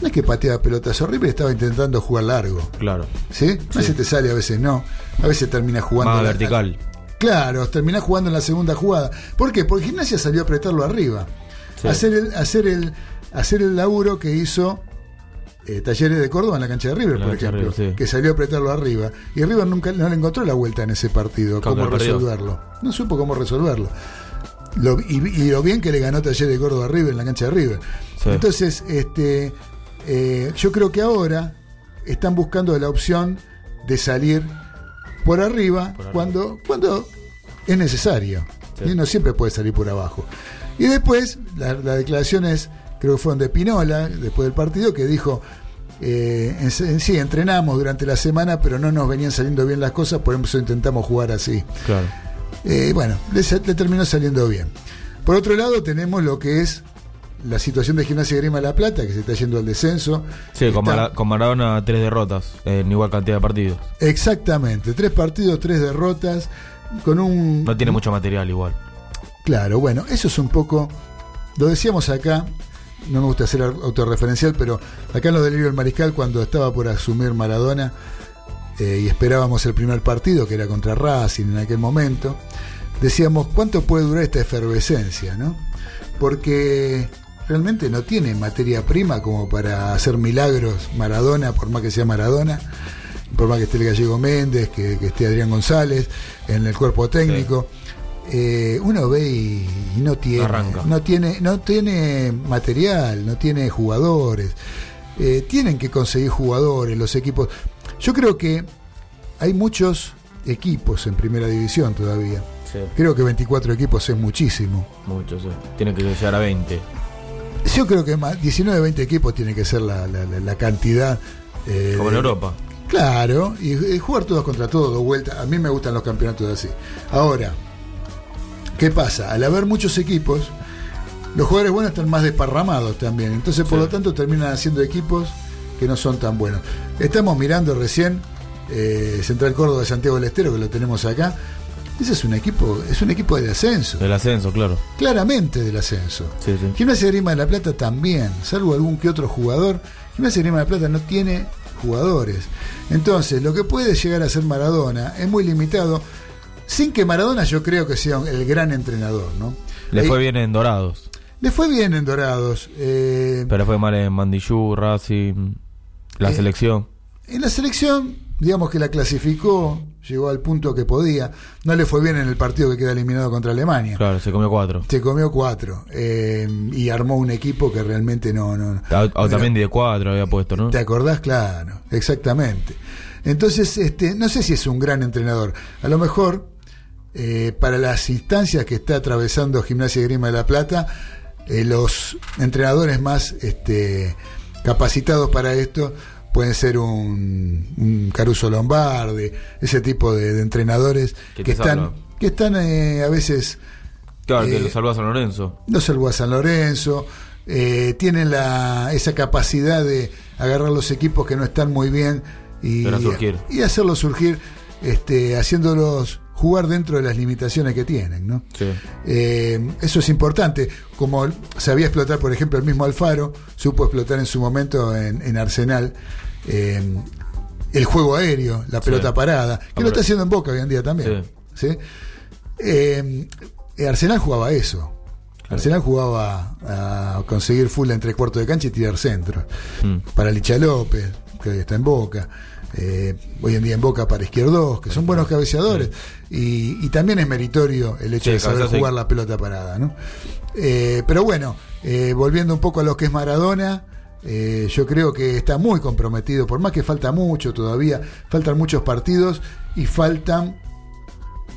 No 0.00 0.06
es 0.06 0.12
que 0.12 0.22
patea 0.22 0.62
pelotazos, 0.62 1.08
River 1.10 1.28
estaba 1.30 1.52
intentando 1.52 2.00
jugar 2.00 2.24
largo. 2.24 2.70
Claro. 2.78 3.06
¿Sí? 3.30 3.58
A 3.74 3.78
veces 3.78 3.96
te 3.96 4.04
sale, 4.04 4.30
a 4.30 4.34
veces 4.34 4.58
no. 4.60 4.82
A 5.22 5.26
veces 5.26 5.50
termina 5.50 5.80
jugando. 5.80 6.14
Más 6.14 6.22
la- 6.22 6.28
vertical. 6.30 6.78
Claro, 7.18 7.68
terminás 7.68 8.02
jugando 8.02 8.30
en 8.30 8.34
la 8.34 8.40
segunda 8.40 8.74
jugada. 8.74 9.10
¿Por 9.36 9.52
qué? 9.52 9.66
Porque 9.66 9.86
Gimnasia 9.86 10.16
salió 10.16 10.40
a 10.40 10.44
apretarlo 10.44 10.84
arriba. 10.84 11.26
Sí. 11.82 11.88
Hacer, 11.88 12.14
el, 12.14 12.34
hacer, 12.34 12.66
el, 12.66 12.94
hacer 13.32 13.60
el 13.60 13.76
laburo 13.76 14.18
que 14.18 14.30
hizo 14.34 14.80
eh, 15.66 15.82
Talleres 15.82 16.18
de 16.18 16.30
Córdoba 16.30 16.56
en 16.56 16.62
la 16.62 16.68
cancha 16.68 16.88
de 16.88 16.94
River, 16.94 17.20
por 17.20 17.34
ejemplo, 17.34 17.70
River, 17.70 17.74
sí. 17.90 17.94
que 17.94 18.06
salió 18.06 18.30
a 18.30 18.32
apretarlo 18.32 18.70
arriba. 18.70 19.10
Y 19.34 19.44
River 19.44 19.66
nunca 19.66 19.92
no 19.92 20.08
le 20.08 20.14
encontró 20.14 20.44
la 20.46 20.54
vuelta 20.54 20.82
en 20.84 20.90
ese 20.90 21.10
partido, 21.10 21.60
cómo 21.60 21.86
resolverlo. 21.88 22.58
No 22.80 22.90
supo 22.90 23.18
cómo 23.18 23.34
resolverlo. 23.34 23.90
Lo- 24.76 24.98
y, 25.00 25.16
y 25.42 25.50
lo 25.50 25.62
bien 25.62 25.82
que 25.82 25.92
le 25.92 25.98
ganó 25.98 26.22
Talleres 26.22 26.48
de 26.54 26.58
Córdoba 26.58 26.86
a 26.86 26.88
River 26.88 27.10
en 27.10 27.16
la 27.18 27.24
cancha 27.26 27.46
de 27.46 27.50
River. 27.50 27.80
Sí. 28.22 28.30
Entonces, 28.30 28.82
este, 28.88 29.52
eh, 30.06 30.52
yo 30.56 30.72
creo 30.72 30.90
que 30.92 31.00
ahora 31.02 31.54
están 32.06 32.34
buscando 32.34 32.78
la 32.78 32.88
opción 32.88 33.38
de 33.86 33.96
salir 33.96 34.42
por 35.24 35.40
arriba, 35.40 35.92
Por 35.96 36.06
arriba. 36.06 36.12
Cuando, 36.12 36.60
cuando 36.66 37.08
es 37.66 37.76
necesario. 37.78 38.44
Sí. 38.78 38.90
Y 38.90 38.94
no 38.94 39.04
siempre 39.06 39.32
puede 39.32 39.50
salir 39.52 39.72
por 39.72 39.88
abajo. 39.88 40.24
Y 40.78 40.84
después, 40.86 41.38
la- 41.56 41.74
las 41.74 41.98
declaraciones, 41.98 42.70
creo 43.00 43.16
que 43.16 43.22
fueron 43.22 43.38
de 43.38 43.48
Pinola, 43.50 44.08
después 44.08 44.46
del 44.46 44.54
partido, 44.54 44.94
que 44.94 45.06
dijo, 45.06 45.42
eh, 46.00 46.56
en- 46.58 46.88
en- 46.88 47.00
sí, 47.00 47.18
entrenamos 47.18 47.76
durante 47.76 48.06
la 48.06 48.16
semana, 48.16 48.60
pero 48.62 48.78
no 48.78 48.90
nos 48.90 49.06
venían 49.08 49.30
saliendo 49.32 49.66
bien 49.66 49.80
las 49.80 49.92
cosas, 49.92 50.20
por 50.20 50.34
eso 50.34 50.58
intentamos 50.58 51.04
jugar 51.04 51.30
así. 51.32 51.62
Claro. 51.84 52.06
Eh, 52.64 52.92
bueno, 52.94 53.16
le, 53.34 53.42
le 53.42 53.74
terminó 53.74 54.04
saliendo 54.06 54.48
bien. 54.48 54.68
Por 55.24 55.36
otro 55.36 55.54
lado, 55.54 55.82
tenemos 55.82 56.22
lo 56.24 56.38
que 56.38 56.62
es 56.62 56.82
la 57.48 57.58
situación 57.58 57.96
de 57.96 58.04
Gimnasia 58.04 58.36
Grima 58.36 58.56
de 58.58 58.62
La 58.62 58.74
Plata, 58.74 59.06
que 59.06 59.12
se 59.12 59.20
está 59.20 59.32
yendo 59.34 59.58
al 59.58 59.64
descenso. 59.64 60.24
Sí, 60.52 60.70
con, 60.72 60.84
Está- 60.84 60.96
Mara- 60.96 61.12
con 61.12 61.28
Maradona 61.28 61.82
tres 61.84 62.00
derrotas 62.00 62.52
en 62.64 62.90
igual 62.90 63.10
cantidad 63.10 63.36
de 63.36 63.40
partidos. 63.40 63.78
Exactamente, 64.00 64.92
tres 64.92 65.10
partidos, 65.10 65.58
tres 65.60 65.80
derrotas, 65.80 66.48
con 67.04 67.18
un... 67.20 67.64
No 67.64 67.76
tiene 67.76 67.92
mucho 67.92 68.10
material 68.10 68.48
igual. 68.50 68.74
Claro, 69.44 69.78
bueno, 69.80 70.04
eso 70.10 70.28
es 70.28 70.38
un 70.38 70.48
poco, 70.48 70.88
lo 71.56 71.66
decíamos 71.66 72.08
acá, 72.10 72.44
no 73.08 73.20
me 73.20 73.26
gusta 73.26 73.46
ser 73.46 73.62
autorreferencial, 73.62 74.54
pero 74.56 74.78
acá 75.14 75.28
en 75.28 75.34
los 75.34 75.42
delirios 75.44 75.66
del 75.66 75.74
Mariscal, 75.74 76.12
cuando 76.12 76.42
estaba 76.42 76.72
por 76.72 76.86
asumir 76.88 77.32
Maradona 77.32 77.92
eh, 78.78 79.00
y 79.04 79.08
esperábamos 79.08 79.64
el 79.66 79.72
primer 79.74 80.02
partido, 80.02 80.46
que 80.46 80.54
era 80.54 80.66
contra 80.66 80.94
Racing 80.94 81.46
en 81.46 81.58
aquel 81.58 81.78
momento, 81.78 82.36
decíamos, 83.00 83.46
¿cuánto 83.54 83.80
puede 83.82 84.04
durar 84.04 84.22
esta 84.24 84.40
efervescencia? 84.40 85.36
¿no? 85.36 85.56
Porque 86.18 87.08
realmente 87.50 87.90
no 87.90 88.02
tiene 88.02 88.32
materia 88.36 88.86
prima 88.86 89.20
como 89.20 89.48
para 89.48 89.92
hacer 89.92 90.16
milagros 90.16 90.88
Maradona, 90.96 91.50
por 91.52 91.68
más 91.68 91.82
que 91.82 91.90
sea 91.90 92.04
Maradona, 92.04 92.60
por 93.36 93.48
más 93.48 93.58
que 93.58 93.64
esté 93.64 93.76
el 93.78 93.86
Gallego 93.86 94.18
Méndez, 94.18 94.68
que, 94.68 94.96
que 94.98 95.06
esté 95.06 95.26
Adrián 95.26 95.50
González 95.50 96.08
en 96.46 96.64
el 96.68 96.76
cuerpo 96.76 97.10
técnico. 97.10 97.66
Eh, 98.30 98.78
uno 98.80 99.08
ve 99.08 99.28
y, 99.28 99.68
y 99.96 100.00
no 100.00 100.16
tiene, 100.16 100.44
Arranca. 100.44 100.82
no 100.84 101.02
tiene, 101.02 101.40
no 101.40 101.58
tiene 101.58 102.30
material, 102.30 103.26
no 103.26 103.36
tiene 103.36 103.68
jugadores. 103.68 104.54
Eh, 105.18 105.44
tienen 105.48 105.76
que 105.76 105.90
conseguir 105.90 106.28
jugadores 106.28 106.96
los 106.96 107.16
equipos. 107.16 107.48
Yo 107.98 108.12
creo 108.14 108.38
que 108.38 108.64
hay 109.40 109.54
muchos 109.54 110.12
equipos 110.46 111.04
en 111.08 111.16
primera 111.16 111.48
división 111.48 111.94
todavía. 111.94 112.44
Sí. 112.72 112.78
Creo 112.94 113.12
que 113.16 113.24
24 113.24 113.72
equipos 113.72 114.08
es 114.08 114.16
muchísimo. 114.16 114.86
Mucho, 115.08 115.40
sí. 115.40 115.48
Tiene 115.76 115.92
que 115.92 116.04
llegar 116.04 116.36
a 116.36 116.38
20. 116.38 116.78
Yo 117.74 117.86
creo 117.86 118.04
que 118.04 118.16
más 118.16 118.40
19, 118.40 118.80
20 118.80 119.02
equipos 119.02 119.34
tiene 119.34 119.54
que 119.54 119.64
ser 119.64 119.82
la, 119.82 120.06
la- 120.06 120.24
la- 120.24 120.40
la 120.40 120.54
cantidad. 120.56 121.18
eh, 121.66 121.94
Como 121.96 122.10
en 122.10 122.16
Europa. 122.16 122.52
Claro, 122.88 123.54
y, 123.60 123.72
y 123.94 123.98
jugar 123.98 124.24
todos 124.24 124.42
contra 124.44 124.66
todos, 124.66 124.92
dos 124.92 125.02
vueltas. 125.04 125.38
A 125.38 125.46
mí 125.46 125.58
me 125.58 125.68
gustan 125.68 125.94
los 125.94 126.02
campeonatos 126.02 126.50
así. 126.52 126.68
Ahora, 127.12 127.52
¿qué 128.78 128.90
pasa? 128.90 129.30
Al 129.30 129.44
haber 129.44 129.66
muchos 129.66 129.96
equipos, 129.98 130.48
los 131.36 131.46
jugadores 131.46 131.72
buenos 131.72 131.90
están 131.92 132.08
más 132.10 132.22
desparramados 132.24 132.98
también. 132.98 133.32
Entonces, 133.32 133.64
por 133.64 133.78
Sí. 133.78 133.84
lo 133.84 133.88
tanto, 133.88 134.12
terminan 134.14 134.52
haciendo 134.52 134.82
equipos 134.82 135.28
que 135.78 135.86
no 135.86 135.96
son 135.96 136.18
tan 136.18 136.36
buenos. 136.38 136.60
Estamos 136.98 137.38
mirando 137.38 137.74
recién 137.74 138.20
eh, 138.72 139.20
Central 139.22 139.52
Córdoba 139.54 139.80
de 139.80 139.86
Santiago 139.86 140.16
del 140.16 140.24
Estero, 140.24 140.52
que 140.52 140.58
lo 140.58 140.68
tenemos 140.68 141.04
acá. 141.04 141.36
Ese 142.00 142.12
es 142.14 142.24
un 142.24 142.32
equipo, 142.34 142.82
es 142.90 143.02
un 143.02 143.10
equipo 143.10 143.38
de 143.40 143.50
ascenso. 143.50 143.98
El 144.02 144.10
ascenso, 144.12 144.50
claro. 144.52 144.78
Claramente 144.96 145.62
del 145.62 145.76
ascenso. 145.76 146.24
Sí, 146.38 146.56
sí. 146.58 146.66
Gimnasia 146.76 147.06
de 147.06 147.12
Grima 147.12 147.32
de 147.32 147.36
la 147.36 147.46
Plata 147.46 147.74
también, 147.74 148.30
salvo 148.42 148.72
algún 148.74 148.96
que 148.96 149.08
otro 149.10 149.28
jugador. 149.28 149.80
Gimnasia 150.16 150.42
de 150.42 150.48
Grima 150.48 150.58
de 150.58 150.64
la 150.64 150.68
Plata 150.68 150.88
no 150.88 151.00
tiene 151.00 151.44
jugadores. 151.82 152.44
Entonces, 152.88 153.42
lo 153.42 153.52
que 153.52 153.64
puede 153.64 153.94
llegar 153.94 154.22
a 154.22 154.28
ser 154.30 154.42
Maradona 154.44 155.14
es 155.18 155.28
muy 155.28 155.44
limitado, 155.44 156.02
sin 156.66 156.92
que 156.92 157.04
Maradona 157.04 157.44
yo 157.44 157.62
creo 157.62 157.86
que 157.86 157.96
sea 157.96 158.18
el 158.26 158.44
gran 158.46 158.72
entrenador, 158.72 159.28
¿no? 159.38 159.54
Le 159.90 160.00
Ahí- 160.02 160.06
fue 160.08 160.18
bien 160.20 160.36
en 160.36 160.52
Dorados. 160.52 161.10
Le 161.42 161.50
fue 161.50 161.68
bien 161.68 161.92
en 161.94 162.04
Dorados. 162.04 162.70
eh, 162.78 163.44
Pero 163.48 163.66
fue 163.66 163.78
mal 163.78 163.94
en 163.94 164.12
Mandillú, 164.12 164.74
Racing, 164.74 165.54
la 166.18 166.30
Eh, 166.30 166.34
selección. 166.34 166.86
en 167.28 167.40
la 167.42 167.48
selección, 167.50 168.16
digamos 168.38 168.70
que 168.70 168.78
la 168.78 168.88
clasificó, 168.88 169.82
llegó 170.10 170.28
al 170.28 170.40
punto 170.40 170.74
que 170.74 170.84
podía. 170.84 171.30
No 171.64 171.74
le 171.74 171.86
fue 171.86 172.02
bien 172.02 172.16
en 172.16 172.28
el 172.28 172.36
partido 172.36 172.70
que 172.70 172.76
queda 172.76 172.92
eliminado 172.92 173.30
contra 173.30 173.52
Alemania. 173.52 173.96
Claro, 173.96 174.20
se 174.20 174.30
comió 174.32 174.50
cuatro. 174.50 174.82
Se 174.88 175.00
comió 175.00 175.30
cuatro 175.30 175.84
eh, 175.92 176.46
y 176.72 176.88
armó 176.90 177.16
un 177.16 177.30
equipo 177.30 177.72
que 177.72 177.82
realmente 177.82 178.32
no... 178.32 178.56
no 178.56 178.82
A- 178.90 179.00
a- 179.02 179.08
Pero- 179.08 179.28
también 179.28 179.54
de 179.54 179.66
cuatro 179.68 180.10
había 180.10 180.26
puesto, 180.26 180.56
¿no? 180.56 180.70
¿Te 180.70 180.78
acordás? 180.78 181.20
Claro, 181.20 181.80
exactamente. 181.90 182.74
Entonces, 183.24 183.76
este, 183.78 184.14
no 184.14 184.28
sé 184.28 184.42
si 184.42 184.54
es 184.54 184.66
un 184.66 184.78
gran 184.78 185.02
entrenador. 185.02 185.52
A 185.82 185.88
lo 185.88 185.98
mejor, 185.98 186.48
eh, 187.14 187.52
para 187.58 187.78
las 187.78 188.08
instancias 188.10 188.64
que 188.64 188.76
está 188.76 188.96
atravesando 188.96 189.62
Gimnasia 189.62 190.00
y 190.00 190.04
Grima 190.04 190.28
de 190.28 190.32
la 190.32 190.46
Plata, 190.46 190.86
eh, 191.46 191.64
los 191.64 192.16
entrenadores 192.38 193.00
más 193.00 193.32
este, 193.42 194.14
capacitados 194.64 195.30
para 195.30 195.52
esto 195.54 195.92
pueden 196.32 196.54
ser 196.54 196.78
un, 196.78 197.74
un 197.76 198.10
Caruso 198.12 198.50
Lombardi, 198.50 199.30
ese 199.60 199.80
tipo 199.80 200.14
de, 200.14 200.32
de 200.34 200.42
entrenadores 200.42 201.14
Que 201.34 201.42
que, 201.44 201.52
están, 201.52 201.92
que 202.18 202.26
están 202.28 202.56
eh, 202.56 203.02
a 203.02 203.08
veces 203.08 203.58
Claro, 204.26 204.46
que 204.46 204.56
eh, 204.56 204.60
lo 204.60 204.68
salvó 204.68 204.90
a 204.90 204.94
San 204.94 205.06
Lorenzo. 205.06 205.58
no 205.66 205.80
salvó 205.80 206.08
a 206.08 206.12
San 206.12 206.30
Lorenzo, 206.30 207.06
eh, 207.46 207.94
tienen 207.98 208.30
la, 208.30 208.92
esa 208.92 209.14
capacidad 209.14 209.82
de 209.84 210.12
agarrar 210.38 210.68
los 210.68 210.90
equipos 210.90 211.26
que 211.26 211.36
no 211.36 211.42
están 211.44 211.72
muy 211.72 211.90
bien 211.90 212.22
y, 212.62 212.86
y 213.48 213.62
hacerlos 213.62 213.98
surgir, 213.98 214.38
este, 214.82 215.36
haciéndolos 215.36 216.20
jugar 216.40 216.66
dentro 216.68 216.96
de 216.96 217.02
las 217.02 217.16
limitaciones 217.18 217.74
que 217.74 217.84
tienen. 217.84 218.26
¿no? 218.26 218.42
Sí. 218.56 218.66
Eh, 219.04 219.60
eso 219.82 219.98
es 219.98 220.08
importante. 220.08 220.68
Como 220.96 221.28
sabía 221.58 221.86
explotar, 221.86 222.18
por 222.18 222.32
ejemplo, 222.32 222.58
el 222.58 222.64
mismo 222.64 222.84
Alfaro, 222.84 223.34
supo 223.56 223.84
explotar 223.84 224.18
en 224.18 224.24
su 224.26 224.40
momento 224.40 224.96
en, 224.96 225.20
en 225.20 225.36
Arsenal 225.36 225.92
eh, 226.48 226.82
el 227.74 227.84
juego 227.84 228.16
aéreo, 228.16 228.64
la 228.70 228.80
pelota 228.80 229.08
Sí. 229.08 229.14
parada, 229.14 229.60
que 229.74 229.82
lo 229.82 229.88
está 229.88 230.00
haciendo 230.00 230.22
en 230.24 230.30
Boca 230.30 230.50
hoy 230.50 230.60
en 230.60 230.68
día 230.70 230.82
también. 230.82 231.24
¿sí? 231.54 231.76
Eh, 232.58 233.28
eh, 233.76 233.86
Arsenal 233.88 234.18
jugaba 234.18 234.50
eso. 234.50 234.92
Arsenal 235.50 235.80
jugaba 235.80 236.56
a 236.66 237.22
conseguir 237.26 237.68
full 237.68 237.90
entre 237.90 238.14
cuartos 238.14 238.40
de 238.40 238.46
cancha 238.46 238.68
y 238.68 238.70
tirar 238.70 238.96
centro. 238.96 239.44
Mm. 239.82 239.98
Para 240.14 240.30
Licha 240.30 240.56
López, 240.58 241.10
que 241.42 241.50
hoy 241.50 241.58
está 241.58 241.74
en 241.74 241.84
Boca. 241.84 242.28
Eh, 242.74 243.14
hoy 243.42 243.56
en 243.56 243.62
día 243.64 243.74
en 243.74 243.80
Boca 243.80 244.06
para 244.06 244.22
Izquierdos, 244.24 244.80
que 244.80 244.90
son 244.90 245.06
buenos 245.06 245.26
cabeceadores. 245.26 245.90
Y, 246.30 246.84
y 246.84 246.88
también 246.90 247.18
es 247.18 247.26
meritorio 247.28 247.96
el 248.00 248.14
hecho 248.14 248.24
Sí, 248.26 248.30
de 248.32 248.40
saber 248.40 248.68
sí. 248.68 248.76
jugar 248.78 248.92
la 248.92 249.08
pelota 249.08 249.36
parada. 249.36 249.78
¿no? 249.78 249.94
Eh, 250.54 251.02
pero 251.06 251.24
bueno, 251.24 251.56
eh, 251.82 252.12
volviendo 252.14 252.54
un 252.54 252.60
poco 252.60 252.80
a 252.80 252.82
lo 252.82 252.96
que 252.96 253.06
es 253.06 253.12
Maradona. 253.12 253.84
yo 254.22 254.86
creo 254.86 255.12
que 255.12 255.36
está 255.36 255.58
muy 255.58 255.80
comprometido, 255.80 256.46
por 256.46 256.60
más 256.60 256.72
que 256.72 256.82
falta 256.82 257.10
mucho 257.12 257.52
todavía, 257.52 258.00
faltan 258.28 258.56
muchos 258.58 258.82
partidos 258.82 259.40
y 259.76 259.86
faltan 259.86 260.60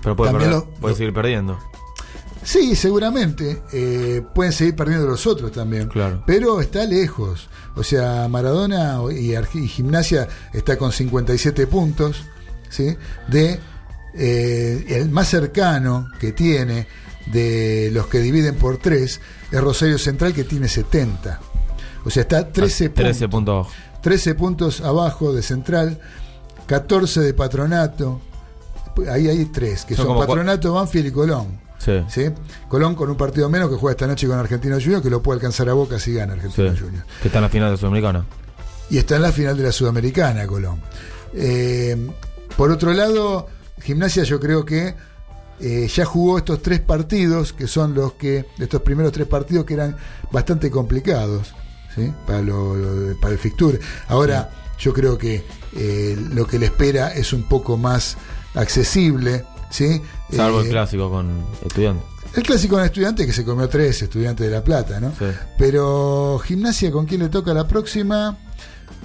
Pero 0.01 0.15
puede, 0.15 0.31
perder- 0.33 0.63
puede 0.79 0.95
seguir 0.95 1.13
perdiendo. 1.13 1.59
Sí, 2.43 2.75
seguramente. 2.75 3.61
pueden 4.35 4.51
seguir 4.51 4.75
perdiendo 4.75 5.07
los 5.07 5.25
otros 5.27 5.51
también. 5.51 5.87
Claro. 5.89 6.23
Pero 6.27 6.59
está 6.61 6.83
lejos. 6.85 7.49
O 7.75 7.83
sea, 7.83 8.27
Maradona 8.27 8.99
y, 9.11 9.35
Gimnasia 9.67 10.27
está 10.53 10.77
con 10.77 10.91
57 10.91 11.67
puntos. 11.67 12.23
¿sí? 12.69 12.95
De 13.27 13.59
eh, 14.15 14.85
el 14.89 15.09
más 15.09 15.29
cercano 15.29 16.09
que 16.19 16.31
tiene 16.31 16.87
de 17.27 17.89
los 17.93 18.07
que 18.07 18.19
dividen 18.19 18.55
por 18.55 18.77
3 18.77 19.21
es 19.51 19.61
Rosario 19.61 19.97
Central 19.97 20.33
que 20.33 20.43
tiene 20.43 20.67
70. 20.67 21.39
O 22.05 22.09
sea, 22.09 22.21
está 22.21 22.51
13 22.51 22.89
puntos. 22.89 23.03
13 23.03 23.29
puntos 23.29 23.53
abajo. 23.53 23.71
13 24.01 24.35
puntos 24.35 24.81
abajo 24.81 25.33
de 25.33 25.41
Central, 25.41 25.99
14 26.67 27.21
de 27.21 27.33
Patronato. 27.33 28.21
Ahí 29.09 29.27
hay 29.27 29.45
tres, 29.45 29.85
que 29.85 29.95
Son 29.95 30.05
son, 30.07 30.19
Patronato, 30.19 30.73
Banfield 30.73 31.07
y 31.07 31.11
Colón. 31.11 31.59
Sí. 31.83 32.03
¿sí? 32.07 32.25
Colón 32.69 32.95
con 32.95 33.09
un 33.09 33.17
partido 33.17 33.49
menos 33.49 33.69
que 33.69 33.75
juega 33.75 33.91
esta 33.91 34.07
noche 34.07 34.27
con 34.27 34.37
Argentino 34.37 34.75
Junior, 34.79 35.01
que 35.01 35.09
lo 35.09 35.21
puede 35.21 35.37
alcanzar 35.37 35.67
a 35.69 35.73
Boca 35.73 35.99
si 35.99 36.13
gana 36.13 36.33
Sí. 36.33 36.39
Argentino 36.39 36.75
Junior. 36.77 37.05
Que 37.21 37.27
está 37.27 37.39
en 37.39 37.43
la 37.43 37.49
final 37.49 37.71
de 37.71 37.77
Sudamericana. 37.77 38.25
Y 38.89 38.97
está 38.97 39.15
en 39.15 39.21
la 39.23 39.31
final 39.31 39.57
de 39.57 39.63
la 39.63 39.71
Sudamericana, 39.71 40.45
Colón. 40.47 40.81
Eh, 41.33 42.09
por 42.55 42.71
otro 42.71 42.93
lado, 42.93 43.47
Gimnasia 43.81 44.23
yo 44.23 44.39
creo 44.39 44.63
que 44.65 44.95
eh, 45.59 45.87
ya 45.93 46.05
jugó 46.05 46.37
estos 46.37 46.61
tres 46.61 46.79
partidos, 46.79 47.53
que 47.53 47.67
son 47.67 47.93
los 47.93 48.13
que, 48.13 48.45
estos 48.59 48.81
primeros 48.81 49.11
tres 49.11 49.27
partidos 49.27 49.65
que 49.65 49.73
eran 49.75 49.95
bastante 50.31 50.69
complicados 50.69 51.53
¿sí? 51.95 52.11
para, 52.27 52.41
lo- 52.41 52.75
lo- 52.75 53.19
para 53.19 53.33
el 53.33 53.39
fixture. 53.39 53.79
Ahora, 54.07 54.49
yo 54.79 54.93
creo 54.93 55.17
que 55.17 55.43
eh, 55.75 56.17
lo 56.33 56.45
que 56.47 56.59
le 56.59 56.65
espera 56.67 57.13
es 57.13 57.33
un 57.33 57.43
poco 57.43 57.77
más 57.77 58.17
accesible. 58.55 59.45
¿sí? 59.69 60.01
Salvo 60.35 60.59
Eh, 60.61 60.63
el 60.65 60.69
clásico 60.69 61.09
con 61.09 61.29
estudiantes. 61.65 62.05
el 62.35 62.43
clásico 62.43 62.79
en 62.79 62.85
estudiante 62.85 63.25
que 63.25 63.33
se 63.33 63.43
comió 63.45 63.67
tres, 63.69 64.01
estudiantes 64.01 64.45
de 64.47 64.51
La 64.53 64.63
Plata, 64.63 64.99
¿no? 64.99 65.11
Sí. 65.17 65.25
Pero 65.57 66.39
Gimnasia, 66.43 66.91
¿con 66.91 67.05
quién 67.05 67.21
le 67.21 67.29
toca 67.29 67.53
la 67.53 67.67
próxima? 67.67 68.37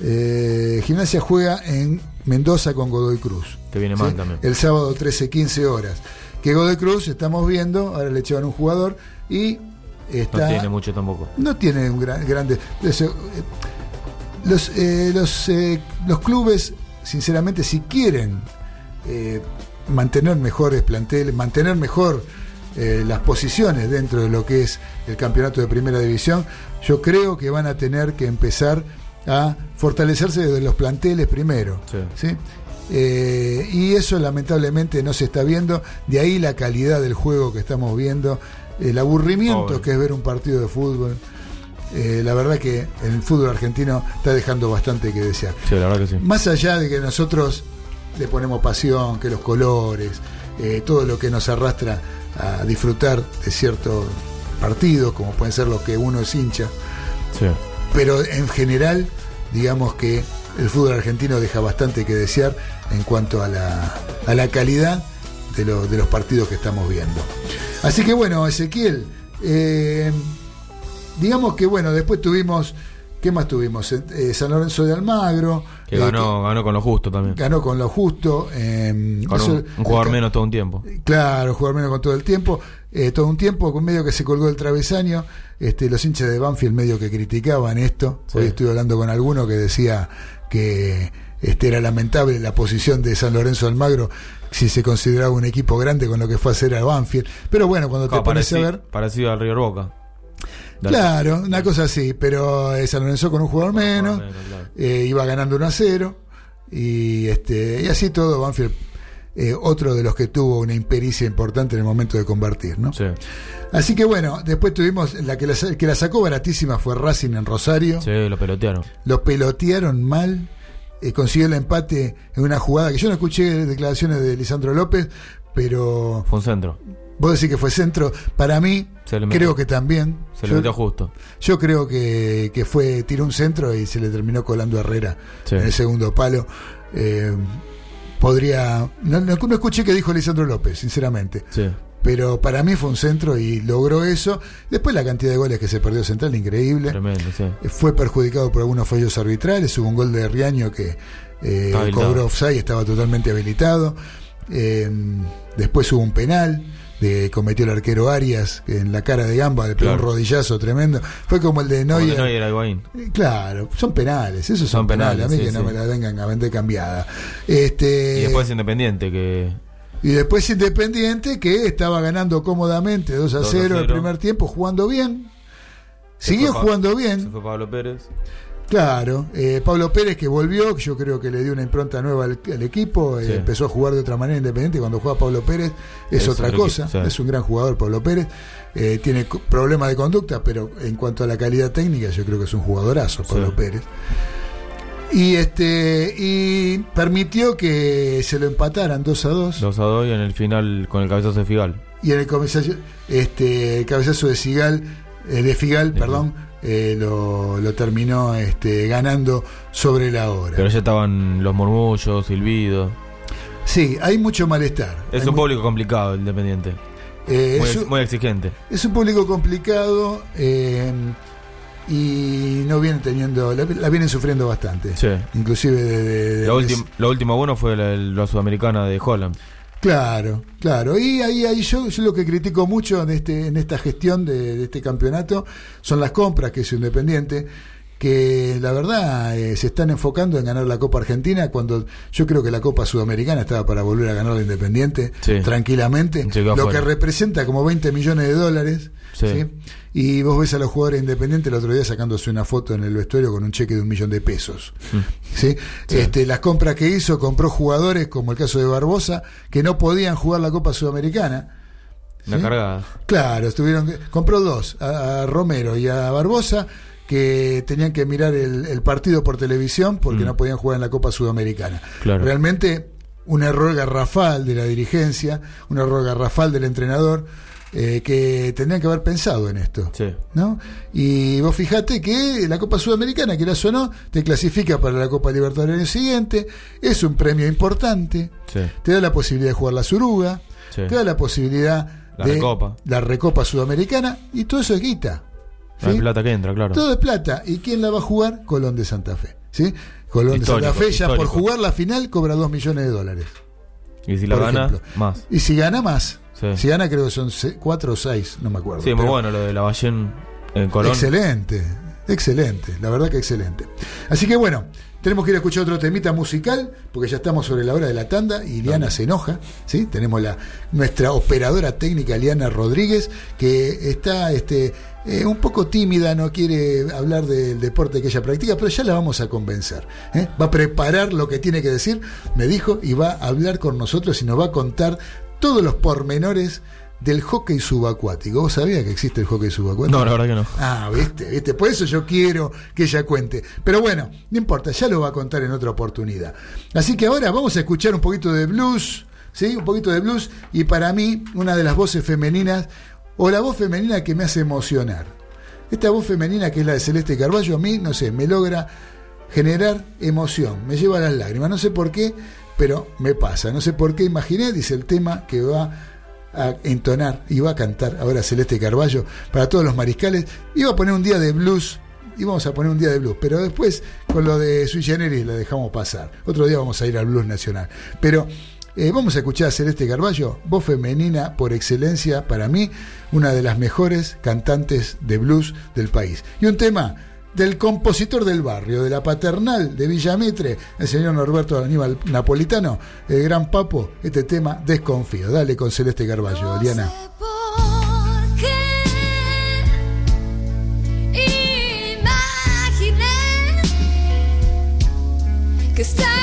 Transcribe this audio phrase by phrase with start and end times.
[0.01, 3.59] Eh, Gimnasia juega en Mendoza con Godoy Cruz.
[3.73, 4.03] Que viene ¿sí?
[4.03, 4.39] mal también.
[4.43, 5.99] El sábado 13-15 horas.
[6.43, 8.97] Que Godoy Cruz, estamos viendo, ahora le echaban un jugador
[9.29, 9.59] y
[10.13, 10.39] está.
[10.39, 11.29] No tiene mucho tampoco.
[11.37, 12.59] no tiene un gran, grande.
[12.83, 13.43] eso, eh,
[14.45, 16.73] Los, eh, los, eh, los clubes,
[17.03, 18.41] sinceramente, si quieren
[19.07, 19.43] eh,
[19.89, 22.25] mantener mejores planteles, mantener mejor
[22.77, 26.45] eh, las posiciones dentro de lo que es el campeonato de primera división,
[26.87, 28.85] yo creo que van a tener que empezar
[29.27, 31.81] a fortalecerse desde los planteles primero.
[31.91, 31.99] Sí.
[32.15, 32.37] ¿sí?
[32.91, 37.59] Eh, y eso lamentablemente no se está viendo, de ahí la calidad del juego que
[37.59, 38.39] estamos viendo,
[38.81, 39.83] el aburrimiento Obvio.
[39.83, 41.17] que es ver un partido de fútbol.
[41.95, 45.55] eh, la verdad que el fútbol argentino está dejando bastante que desear.
[45.69, 46.17] Sí, la verdad que sí.
[46.23, 47.65] Más allá de que nosotros
[48.19, 50.13] le ponemos pasión, que los colores,
[50.59, 52.01] eh, todo lo que nos arrastra
[52.39, 54.07] a disfrutar de ciertos
[54.61, 56.67] partidos, como pueden ser los que uno es hincha,
[57.39, 57.47] Sí.
[57.95, 59.07] pero en general,
[59.53, 60.23] digamos que
[60.59, 62.57] el fútbol argentino deja bastante que desear
[62.91, 63.95] en cuanto a la,
[64.27, 65.03] a la calidad
[65.57, 67.21] de, lo- de los partidos que estamos viendo.
[67.83, 69.07] Así que bueno, Ezequiel,
[69.43, 70.11] eh,
[71.21, 72.75] digamos que bueno, después tuvimos,
[73.21, 73.93] ¿qué más tuvimos?
[73.93, 77.35] Eh, San Lorenzo de Almagro, Que eh, ganó, ganó con lo justo también.
[77.35, 78.49] ganó con lo justo.
[78.53, 80.83] eh, Con eso- un, un jugador menos todo un tiempo.
[81.05, 82.61] Claro, jugar menos con todo el tiempo.
[82.93, 85.25] eh, todo un tiempo con medio que se colgó el travesaño.
[85.61, 88.23] Este, los hinchas de Banfield medio que criticaban esto.
[88.27, 88.39] Sí.
[88.39, 90.09] Hoy estuve hablando con alguno que decía
[90.51, 91.11] que
[91.41, 94.09] este, era lamentable la posición de San Lorenzo Almagro
[94.51, 97.27] si se consideraba un equipo grande con lo que fue a hacer a Banfield.
[97.51, 98.81] Pero bueno, cuando te pones a ver...
[98.83, 99.95] Parecido al River Boca.
[100.83, 104.69] Claro, una cosa así, pero eh, San Lorenzo con un jugador menos, menos, claro.
[104.77, 106.17] eh, iba ganando 1 a 0
[106.71, 108.73] y este y así todo Banfield
[109.35, 112.93] eh, otro de los que tuvo una impericia importante en el momento de convertir, ¿no?
[112.93, 113.05] Sí.
[113.73, 117.47] Así que bueno, después tuvimos la que la, que la sacó baratísima fue Racing en
[117.47, 118.83] Rosario, Sí, lo pelotearon.
[119.05, 120.49] lo pelotearon mal,
[121.03, 125.09] eh, consiguió el empate en una jugada que yo no escuché declaraciones de Lisandro López,
[125.55, 126.79] pero Fue un centro.
[127.19, 129.39] Vos decís que fue centro, para mí Se le metió.
[129.39, 130.17] creo que también.
[130.35, 131.13] Se le Yo- metió justo.
[131.41, 135.17] yo creo que, que fue, tiró un centro y se le terminó colando a Herrera
[135.45, 135.57] Sí.
[135.57, 136.47] en el segundo palo.
[136.95, 137.33] Eh,
[138.21, 138.91] podría.
[139.03, 141.45] No, no- no escuché que dijo Lisandro López, sinceramente.
[141.51, 141.69] Sí.
[142.03, 144.41] Pero para mí fue un centro y logró eso.
[144.71, 146.91] Después la cantidad de goles que se perdió Central, increíble.
[146.91, 147.45] Tremendo, sí.
[147.69, 149.77] Fue perjudicado por algunos fallos arbitrales.
[149.79, 150.97] Hubo un gol de Riaño que
[151.43, 153.97] eh, cobró offside, estaba totalmente habilitado.
[154.51, 154.89] Eh,
[155.57, 156.65] después hubo un penal
[157.01, 160.03] de cometió el arquero Arias en la cara de Gamba le pegó Claro.
[160.03, 161.01] un rodillazo tremendo.
[161.27, 162.11] Fue como el de Como Neuer.
[162.17, 162.83] de Neuer a Higuaín.
[162.99, 165.85] Eh, Claro, son penales, esos son, Son penales, a mí que sí, no me la
[165.85, 167.07] vengan a vender cambiada.
[167.47, 169.53] Este, Y después Independiente, que
[170.03, 173.95] y después Independiente que estaba ganando cómodamente 2 a 2 a 0 el 0.
[173.95, 175.31] primer tiempo, jugando bien.
[176.19, 178.09] se Siguió jugando Se bien, fue Pablo Pérez.
[178.69, 179.27] Claro.
[179.35, 182.63] Eh, Pablo Pérez que volvió, yo creo que le dio una impronta nueva al, al
[182.63, 183.33] equipo, eh, Sí.
[183.33, 184.79] empezó a jugar de otra manera Independiente.
[184.79, 185.73] Cuando juega Pablo Pérez
[186.11, 186.99] es, Es otra cosa, sí.
[186.99, 188.27] es un gran jugador Pablo Pérez.
[188.75, 192.45] Eh, tiene problemas de conducta, pero en cuanto a la calidad técnica, yo creo que
[192.45, 193.53] es un jugadorazo Pablo Sí.
[193.57, 193.83] Pérez.
[195.11, 200.11] Y este y permitió que se lo empataran 2 a 2 2 a 2 y
[200.11, 201.81] en el final con el cabezazo de Figal.
[202.03, 202.73] y en el cabezazo,
[203.09, 204.83] este, el cabezazo de Sigal,
[205.31, 210.57] eh, de Figal, De perdón, eh, lo, lo terminó este, ganando sobre la hora.
[210.57, 212.91] Pero ya estaban los murmullos, silbidos.
[213.65, 214.97] sí, hay mucho malestar.
[215.13, 216.75] Es Hay un público complicado, el Independiente.
[217.29, 218.51] eh, Muy, es, ex- un, muy exigente.
[218.71, 220.93] es un público complicado eh,
[221.89, 224.97] y no vienen teniendo, la, la vienen sufriendo bastante.
[224.97, 225.09] Sí.
[225.35, 229.37] Inclusive de, de- de- lo último bueno fue la, la sudamericana de Holland.
[229.81, 230.99] Claro, claro.
[230.99, 234.57] Y ahí, ahí yo, yo lo que critico mucho en, este, en esta gestión de,
[234.57, 235.45] de este campeonato
[235.81, 237.47] son las compras que hizo Independiente,
[237.99, 242.43] que la verdad eh, se están enfocando en ganar la Copa Argentina cuando yo creo
[242.43, 245.41] que la Copa Sudamericana estaba para volver a ganar la Independiente Sí.
[245.43, 248.91] tranquilamente, lo que representa como 20 millones de dólares.
[249.15, 249.27] Sí.
[249.29, 249.47] ¿sí?
[250.01, 252.95] Y vos ves a los jugadores independientes el otro día sacándose una foto en el
[252.95, 254.73] vestuario con un cheque de un millón de pesos.
[255.35, 255.57] ¿sí?
[255.89, 260.15] Este, las compras que hizo, compró jugadores, como el caso de Barbosa, que no podían
[260.15, 261.57] jugar la Copa Sudamericana.
[262.31, 262.85] Cargada.
[263.07, 266.67] Claro, estuvieron, que- compró dos, a, a Romero y a Barbosa,
[267.07, 270.27] que tenían que mirar el, el partido por televisión porque Mm.
[270.27, 271.81] no podían jugar en la Copa Sudamericana.
[272.03, 272.23] Claro.
[272.25, 272.91] Realmente
[273.25, 275.41] un error garrafal de la dirigencia,
[275.71, 277.27] un error garrafal del entrenador,
[277.73, 279.91] eh, que tendrían que haber pensado en esto.
[279.95, 280.15] Sí.
[280.35, 280.59] ¿no?
[280.93, 285.31] Y vos fijate que la Copa Sudamericana, quieras o no, te clasifica para la Copa
[285.33, 286.47] Libertadores el año siguiente,
[286.81, 288.61] es un premio importante, Sí.
[288.83, 290.41] te da la posibilidad de jugar la Suruga,
[290.71, 290.83] Sí.
[290.89, 292.77] te da la posibilidad La de Recopa.
[292.85, 295.23] la Recopa Sudamericana, y todo eso es guita.
[295.81, 295.99] La ¿sí?
[295.99, 296.75] plata que entra, claro.
[296.75, 297.43] Todo es plata.
[297.47, 298.43] ¿Y quién la va a jugar?
[298.45, 299.37] Colón de Santa Fe.
[299.53, 299.73] ¿sí?
[300.09, 303.27] Colón Histórico, de Santa Fe ya por jugar la final cobra 2 millones de dólares.
[304.07, 304.81] Y si la gana, ejemplo.
[304.97, 305.25] más.
[305.31, 306.19] Y si gana más.
[306.41, 306.47] Sí.
[306.57, 308.83] Si gana creo que son 4 o 6, no me acuerdo.
[308.83, 310.13] Sí, muy bueno lo de la Ballén
[310.55, 310.93] en Colón.
[310.93, 311.65] Excelente,
[312.07, 313.67] excelente, la verdad que excelente.
[314.09, 314.65] Así que bueno,
[315.01, 317.95] tenemos que ir a escuchar otro temita musical, porque ya estamos sobre la hora de
[317.95, 319.87] la tanda y Liana se enoja, ¿sí?
[319.87, 320.37] Tenemos la,
[320.73, 323.09] nuestra operadora técnica Liana Rodríguez,
[323.39, 324.75] que está este,
[325.07, 328.95] eh, un poco tímida, no quiere hablar del deporte que ella practica, pero ya la
[328.95, 329.87] vamos a convencer.
[330.15, 330.27] ¿eh?
[330.41, 332.01] Va a preparar lo que tiene que decir,
[332.35, 334.99] me dijo, y va a hablar con nosotros y nos va a contar
[335.41, 336.63] todos los pormenores
[337.01, 338.43] del hockey subacuático.
[338.43, 339.99] ¿Vos sabías que existe el hockey subacuático?
[339.99, 340.47] No, la verdad que no.
[340.59, 341.55] Ah, viste, viste.
[341.55, 343.43] Por eso yo quiero que ella cuente.
[343.63, 346.35] Pero bueno, no importa, ya lo va a contar en otra oportunidad.
[346.75, 349.57] Así que ahora vamos a escuchar un poquito de blues, ¿sí?
[349.57, 350.31] Un poquito de blues.
[350.53, 352.69] Y para mí, una de las voces femeninas,
[353.17, 355.07] o la voz femenina que me hace emocionar.
[355.71, 358.69] Esta voz femenina que es la de Celeste Carballo, a mí, no sé, me logra
[359.31, 361.51] generar emoción, me lleva a las lágrimas.
[361.51, 362.15] No sé por qué,
[362.59, 363.51] pero me pasa.
[363.53, 365.71] No sé por qué imaginé, dice el tema que va
[366.35, 370.27] a entonar y va a cantar ahora Celeste Carballo para todos los mariscales.
[370.55, 371.79] Iba a poner un día de blues,
[372.19, 373.83] íbamos a poner un día de blues, pero después
[374.13, 376.11] con lo de Sui Generis la dejamos pasar.
[376.27, 377.69] Otro día vamos a ir al blues nacional.
[378.01, 378.27] Pero
[378.77, 382.71] eh, vamos a escuchar a Celeste Carballo, voz femenina por excelencia, para mí,
[383.13, 386.25] una de las mejores cantantes de blues del país.
[386.41, 386.97] Y un tema
[387.39, 393.23] del compositor del barrio, de la paternal de Villamitre, el señor Norberto Aníbal Napolitano, el
[393.23, 395.31] gran papo, este tema Desconfío.
[395.31, 396.93] Dale con Celeste Carballo, Diana.
[402.73, 403.05] Imaginé
[405.77, 406.18] que estábamos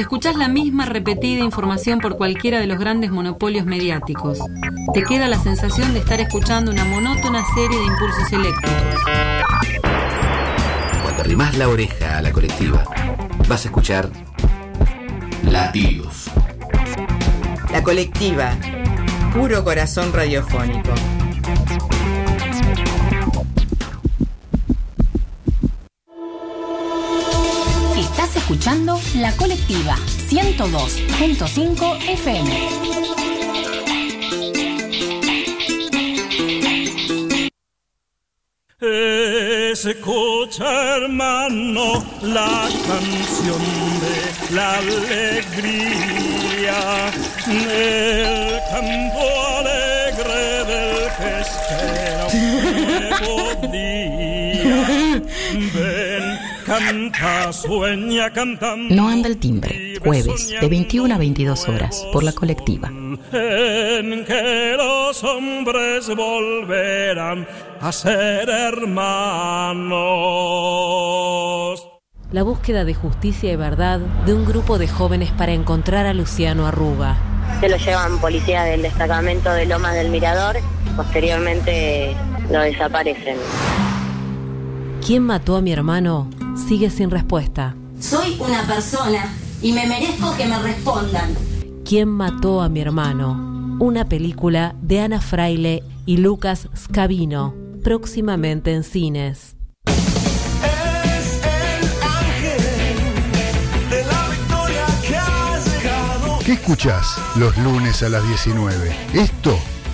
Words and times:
Cuando 0.00 0.16
escuchás 0.16 0.36
la 0.36 0.48
misma 0.48 0.86
repetida 0.86 1.44
información 1.44 1.98
por 1.98 2.16
cualquiera 2.16 2.58
de 2.58 2.66
los 2.66 2.78
grandes 2.78 3.10
monopolios 3.10 3.66
mediáticos, 3.66 4.38
te 4.94 5.02
queda 5.02 5.28
la 5.28 5.38
sensación 5.38 5.92
de 5.92 5.98
estar 5.98 6.18
escuchando 6.22 6.72
una 6.72 6.86
monótona 6.86 7.44
serie 7.54 7.78
de 7.78 7.84
impulsos 7.84 8.32
eléctricos. 8.32 8.94
Cuando 11.02 11.20
arrimás 11.20 11.58
la 11.58 11.68
oreja 11.68 12.16
a 12.16 12.22
la 12.22 12.32
colectiva, 12.32 12.82
vas 13.46 13.66
a 13.66 13.68
escuchar 13.68 14.08
latidos. 15.42 16.30
La 17.70 17.82
colectiva, 17.82 18.56
puro 19.34 19.62
corazón 19.64 20.14
radiofónico. 20.14 20.94
La 29.20 29.36
Colectiva 29.36 29.96
102.5 30.30 31.98
FM. 32.08 32.50
Escucha, 39.72 40.96
hermano, 40.96 42.02
la 42.22 42.66
canción 42.86 43.60
de 44.00 44.54
la 44.54 44.78
alegría, 44.78 46.78
el 47.46 48.58
campo 48.70 49.22
alegre 49.58 50.64
del 50.64 50.96
que 51.18 51.30
espera 51.42 52.26
un 52.32 52.40
nuevo 53.20 53.36
día. 53.70 54.80
canta, 56.78 57.52
sueña 57.52 58.30
cantando. 58.30 58.94
No 58.94 59.08
anda 59.08 59.28
el 59.28 59.38
timbre. 59.38 59.94
Jueves, 60.04 60.54
de 60.60 60.68
21 60.68 61.12
a 61.12 61.18
22 61.18 61.68
horas, 61.68 62.06
por 62.12 62.22
la 62.22 62.32
colectiva. 62.32 62.88
en 62.88 64.24
que 64.24 64.74
los 64.76 65.24
hombres 65.24 66.06
volverán 66.14 67.46
a 67.80 67.90
ser 67.90 68.48
hermanos. 68.48 69.90
La 72.30 72.44
búsqueda 72.44 72.84
de 72.84 72.94
justicia 72.94 73.52
y 73.52 73.56
verdad 73.56 73.98
de 73.98 74.34
un 74.34 74.44
grupo 74.44 74.78
de 74.78 74.86
jóvenes 74.86 75.32
para 75.32 75.52
encontrar 75.52 76.06
a 76.06 76.14
Luciano 76.14 76.68
Arruga. 76.68 77.18
Se 77.60 77.68
lo 77.68 77.76
llevan 77.76 78.20
policías 78.20 78.66
del 78.66 78.82
destacamento 78.82 79.52
de 79.52 79.66
Lomas 79.66 79.94
del 79.94 80.10
Mirador, 80.10 80.56
posteriormente 80.96 82.14
lo 82.48 82.60
desaparecen. 82.60 83.36
¿Quién 85.04 85.24
mató 85.24 85.56
a 85.56 85.62
mi 85.62 85.72
hermano? 85.72 86.28
Sigue 86.68 86.90
sin 86.90 87.10
respuesta. 87.10 87.74
Soy 87.98 88.36
una 88.38 88.62
persona 88.66 89.34
y 89.62 89.72
me 89.72 89.86
merezco 89.86 90.36
que 90.36 90.46
me 90.46 90.58
respondan. 90.58 91.34
¿Quién 91.84 92.08
mató 92.08 92.60
a 92.60 92.68
mi 92.68 92.80
hermano? 92.80 93.78
Una 93.80 94.04
película 94.04 94.74
de 94.82 95.00
Ana 95.00 95.20
Fraile 95.20 95.82
y 96.04 96.18
Lucas 96.18 96.68
Scavino, 96.76 97.54
próximamente 97.82 98.72
en 98.74 98.84
cines. 98.84 99.56
Es 99.86 101.40
el 101.44 102.02
ángel 102.02 102.60
de 103.90 104.04
la 104.04 104.28
victoria 104.28 104.86
que 105.08 105.16
ha 105.16 105.58
llegado. 105.58 106.38
¿Qué 106.44 106.52
escuchás 106.52 107.16
los 107.36 107.56
lunes 107.58 108.02
a 108.02 108.10
las 108.10 108.26
19? 108.28 108.94
Esto 109.14 109.58